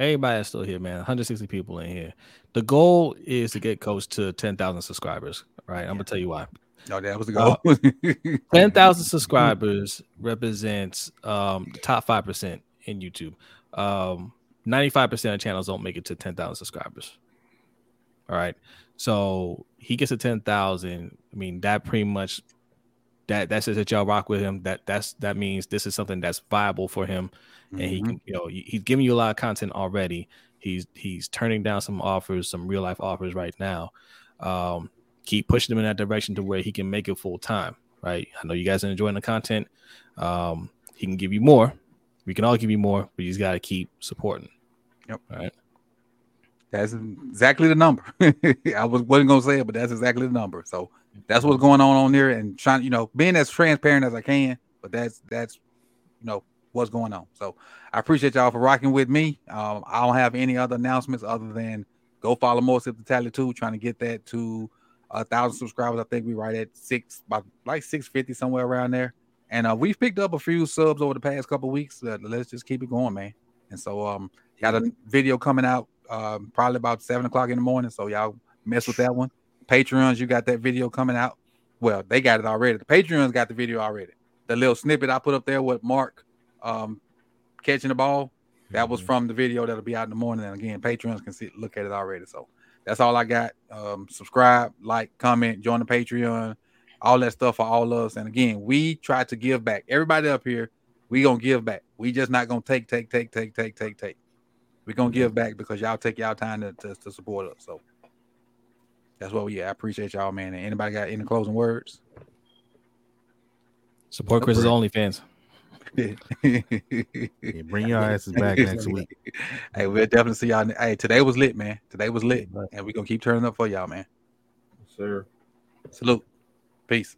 Everybody 0.00 0.40
is 0.40 0.48
still 0.48 0.62
here, 0.62 0.78
man. 0.78 0.96
160 0.96 1.46
people 1.46 1.78
in 1.78 1.90
here. 1.90 2.12
The 2.54 2.62
goal 2.62 3.14
is 3.24 3.52
to 3.52 3.60
get 3.60 3.80
Coach 3.80 4.08
to 4.08 4.32
10,000 4.32 4.80
subscribers, 4.82 5.44
right? 5.66 5.82
I'm 5.82 5.92
gonna 5.94 6.04
tell 6.04 6.18
you 6.18 6.30
why. 6.30 6.46
No, 6.88 7.00
that 7.00 7.18
was 7.18 7.28
the 7.28 7.38
Uh, 7.38 7.56
goal. 7.62 8.36
10,000 8.54 9.04
subscribers 9.04 10.02
represents 10.18 11.12
um, 11.22 11.68
the 11.72 11.78
top 11.78 12.06
5% 12.06 12.60
in 12.86 13.00
YouTube. 13.00 13.34
Um, 13.74 14.32
95% 14.66 15.34
of 15.34 15.40
channels 15.40 15.66
don't 15.66 15.82
make 15.82 15.96
it 15.96 16.04
to 16.06 16.14
10,000 16.14 16.54
subscribers. 16.56 17.18
All 18.28 18.36
right. 18.36 18.56
So 18.96 19.66
he 19.76 19.94
gets 19.96 20.08
to 20.08 20.16
10,000. 20.16 21.16
I 21.32 21.36
mean, 21.36 21.60
that 21.60 21.84
pretty 21.84 22.04
much 22.04 22.40
that 23.28 23.48
that 23.50 23.62
says 23.62 23.76
that 23.76 23.90
y'all 23.90 24.04
rock 24.04 24.28
with 24.28 24.40
him. 24.40 24.62
That 24.62 24.80
that's 24.86 25.12
that 25.14 25.36
means 25.36 25.66
this 25.66 25.86
is 25.86 25.94
something 25.94 26.20
that's 26.20 26.40
viable 26.50 26.88
for 26.88 27.06
him. 27.06 27.30
And 27.72 27.80
he 27.80 28.02
Mhm. 28.02 28.06
can, 28.06 28.20
you 28.26 28.32
know, 28.34 28.46
he's 28.48 28.82
giving 28.82 29.04
you 29.04 29.14
a 29.14 29.16
lot 29.16 29.30
of 29.30 29.36
content 29.36 29.72
already. 29.72 30.28
He's 30.58 30.86
he's 30.94 31.28
turning 31.28 31.62
down 31.62 31.80
some 31.80 32.00
offers, 32.00 32.48
some 32.48 32.68
real 32.68 32.82
life 32.82 33.00
offers 33.00 33.34
right 33.34 33.54
now. 33.58 33.90
Um, 34.40 34.90
keep 35.24 35.48
pushing 35.48 35.72
him 35.72 35.78
in 35.78 35.84
that 35.84 35.96
direction 35.96 36.34
to 36.36 36.42
where 36.42 36.60
he 36.60 36.70
can 36.72 36.88
make 36.90 37.08
it 37.08 37.18
full 37.18 37.38
time. 37.38 37.76
Right. 38.02 38.28
I 38.42 38.46
know 38.46 38.54
you 38.54 38.64
guys 38.64 38.84
are 38.84 38.90
enjoying 38.90 39.14
the 39.14 39.22
content. 39.22 39.68
Um, 40.16 40.70
he 40.94 41.06
can 41.06 41.16
give 41.16 41.32
you 41.32 41.40
more. 41.40 41.72
We 42.26 42.34
can 42.34 42.44
all 42.44 42.56
give 42.56 42.70
you 42.70 42.78
more, 42.78 43.08
but 43.16 43.24
he's 43.24 43.38
got 43.38 43.52
to 43.52 43.60
keep 43.60 43.90
supporting. 44.00 44.48
Yep. 45.08 45.20
All 45.30 45.38
right. 45.38 45.52
That's 46.70 46.92
exactly 46.94 47.68
the 47.68 47.74
number. 47.74 48.04
I 48.76 48.84
was 48.84 49.02
wasn't 49.02 49.28
gonna 49.28 49.42
say 49.42 49.60
it, 49.60 49.66
but 49.66 49.74
that's 49.74 49.92
exactly 49.92 50.26
the 50.26 50.32
number. 50.32 50.62
So 50.66 50.90
that's 51.26 51.44
what's 51.44 51.60
going 51.60 51.80
on 51.80 51.96
on 51.96 52.12
there, 52.12 52.30
and 52.30 52.58
trying, 52.58 52.82
you 52.82 52.90
know, 52.90 53.10
being 53.14 53.36
as 53.36 53.50
transparent 53.50 54.04
as 54.06 54.14
I 54.14 54.22
can. 54.22 54.56
But 54.80 54.90
that's 54.90 55.20
that's 55.28 55.56
you 56.20 56.26
know 56.26 56.42
what's 56.72 56.90
going 56.90 57.12
on. 57.12 57.26
So 57.34 57.56
I 57.92 58.00
appreciate 58.00 58.34
y'all 58.34 58.50
for 58.50 58.58
rocking 58.58 58.92
with 58.92 59.08
me. 59.08 59.38
Um, 59.48 59.84
I 59.86 60.04
don't 60.04 60.16
have 60.16 60.34
any 60.34 60.56
other 60.56 60.76
announcements 60.76 61.24
other 61.24 61.52
than 61.52 61.86
go 62.20 62.34
follow 62.34 62.60
more 62.60 62.80
Sip 62.80 62.96
the 62.96 63.04
Tally 63.04 63.30
too, 63.30 63.52
trying 63.52 63.72
to 63.72 63.78
get 63.78 63.98
that 64.00 64.26
to 64.26 64.70
a 65.10 65.24
thousand 65.24 65.58
subscribers. 65.58 66.00
I 66.00 66.04
think 66.04 66.26
we 66.26 66.34
right 66.34 66.54
at 66.54 66.68
six, 66.76 67.22
about 67.26 67.46
like 67.66 67.82
six 67.82 68.08
fifty 68.08 68.34
somewhere 68.34 68.64
around 68.64 68.92
there. 68.92 69.14
And 69.50 69.66
uh, 69.66 69.76
we've 69.78 70.00
picked 70.00 70.18
up 70.18 70.32
a 70.32 70.38
few 70.38 70.64
subs 70.64 71.02
over 71.02 71.12
the 71.12 71.20
past 71.20 71.46
couple 71.46 71.70
weeks. 71.70 72.02
Uh, 72.02 72.16
let's 72.22 72.50
just 72.50 72.64
keep 72.64 72.82
it 72.82 72.88
going, 72.88 73.12
man. 73.12 73.34
And 73.70 73.78
so 73.78 74.06
um, 74.06 74.30
got 74.60 74.74
a 74.74 74.90
video 75.06 75.36
coming 75.36 75.64
out 75.64 75.88
um, 76.08 76.50
probably 76.54 76.78
about 76.78 77.02
seven 77.02 77.26
o'clock 77.26 77.50
in 77.50 77.56
the 77.56 77.62
morning. 77.62 77.90
So 77.90 78.06
y'all 78.06 78.36
mess 78.64 78.86
with 78.86 78.96
that 78.96 79.14
one. 79.14 79.30
Patreons, 79.66 80.18
you 80.18 80.26
got 80.26 80.46
that 80.46 80.60
video 80.60 80.88
coming 80.88 81.16
out. 81.16 81.36
Well, 81.80 82.02
they 82.06 82.20
got 82.20 82.40
it 82.40 82.46
already. 82.46 82.78
The 82.78 82.84
Patreons 82.84 83.32
got 83.32 83.48
the 83.48 83.54
video 83.54 83.80
already. 83.80 84.12
The 84.46 84.56
little 84.56 84.74
snippet 84.74 85.10
I 85.10 85.18
put 85.18 85.34
up 85.34 85.44
there 85.44 85.62
with 85.62 85.82
Mark 85.82 86.24
um, 86.62 87.00
catching 87.62 87.88
the 87.88 87.94
ball, 87.94 88.32
that 88.70 88.88
was 88.88 89.00
from 89.00 89.26
the 89.26 89.34
video 89.34 89.66
that'll 89.66 89.82
be 89.82 89.94
out 89.94 90.04
in 90.04 90.10
the 90.10 90.16
morning. 90.16 90.46
And 90.46 90.54
again, 90.54 90.80
Patreons 90.80 91.22
can 91.22 91.32
see 91.32 91.50
look 91.56 91.76
at 91.76 91.84
it 91.84 91.92
already. 91.92 92.24
So 92.26 92.48
that's 92.84 93.00
all 93.00 93.16
I 93.16 93.24
got. 93.24 93.52
Um, 93.70 94.06
subscribe, 94.10 94.72
like, 94.82 95.16
comment, 95.18 95.60
join 95.60 95.80
the 95.80 95.86
Patreon, 95.86 96.56
all 97.00 97.18
that 97.18 97.32
stuff 97.32 97.56
for 97.56 97.66
all 97.66 97.92
of 97.92 98.06
us. 98.06 98.16
And 98.16 98.26
again, 98.26 98.62
we 98.62 98.96
try 98.96 99.24
to 99.24 99.36
give 99.36 99.64
back. 99.64 99.84
Everybody 99.88 100.28
up 100.28 100.42
here, 100.44 100.70
we 101.08 101.22
gonna 101.22 101.38
give 101.38 101.64
back. 101.64 101.82
We 101.98 102.12
just 102.12 102.30
not 102.30 102.48
gonna 102.48 102.62
take, 102.62 102.88
take, 102.88 103.10
take, 103.10 103.30
take, 103.30 103.54
take, 103.54 103.76
take, 103.76 103.98
take. 103.98 104.16
We're 104.86 104.94
gonna 104.94 105.10
give 105.10 105.34
back 105.34 105.56
because 105.56 105.80
y'all 105.80 105.98
take 105.98 106.18
y'all 106.18 106.34
time 106.34 106.62
to, 106.62 106.72
to, 106.72 106.94
to 106.94 107.12
support 107.12 107.46
us. 107.48 107.56
So 107.58 107.80
that's 109.18 109.32
what 109.32 109.44
we 109.44 109.58
yeah, 109.58 109.68
I 109.68 109.70
appreciate 109.70 110.14
y'all, 110.14 110.32
man. 110.32 110.54
And 110.54 110.64
anybody 110.64 110.94
got 110.94 111.08
any 111.08 111.24
closing 111.24 111.54
words? 111.54 112.00
Support 114.10 114.42
Chris's 114.42 114.64
OnlyFans. 114.64 115.20
Yeah, 115.94 117.62
bring 117.64 117.88
your 117.88 118.00
asses 118.00 118.32
back 118.32 118.58
next 118.58 118.86
week. 118.86 119.08
Hey, 119.74 119.86
we'll 119.86 120.04
definitely 120.06 120.34
see 120.34 120.48
y'all. 120.48 120.70
Hey, 120.78 120.96
today 120.96 121.22
was 121.22 121.38
lit, 121.38 121.56
man. 121.56 121.80
Today 121.88 122.10
was 122.10 122.22
lit. 122.22 122.48
And 122.72 122.84
we're 122.84 122.92
gonna 122.92 123.06
keep 123.06 123.22
turning 123.22 123.44
up 123.44 123.56
for 123.56 123.66
y'all, 123.66 123.86
man. 123.86 124.04
Sir. 124.96 125.26
Salute. 125.90 126.24
Peace. 126.86 127.16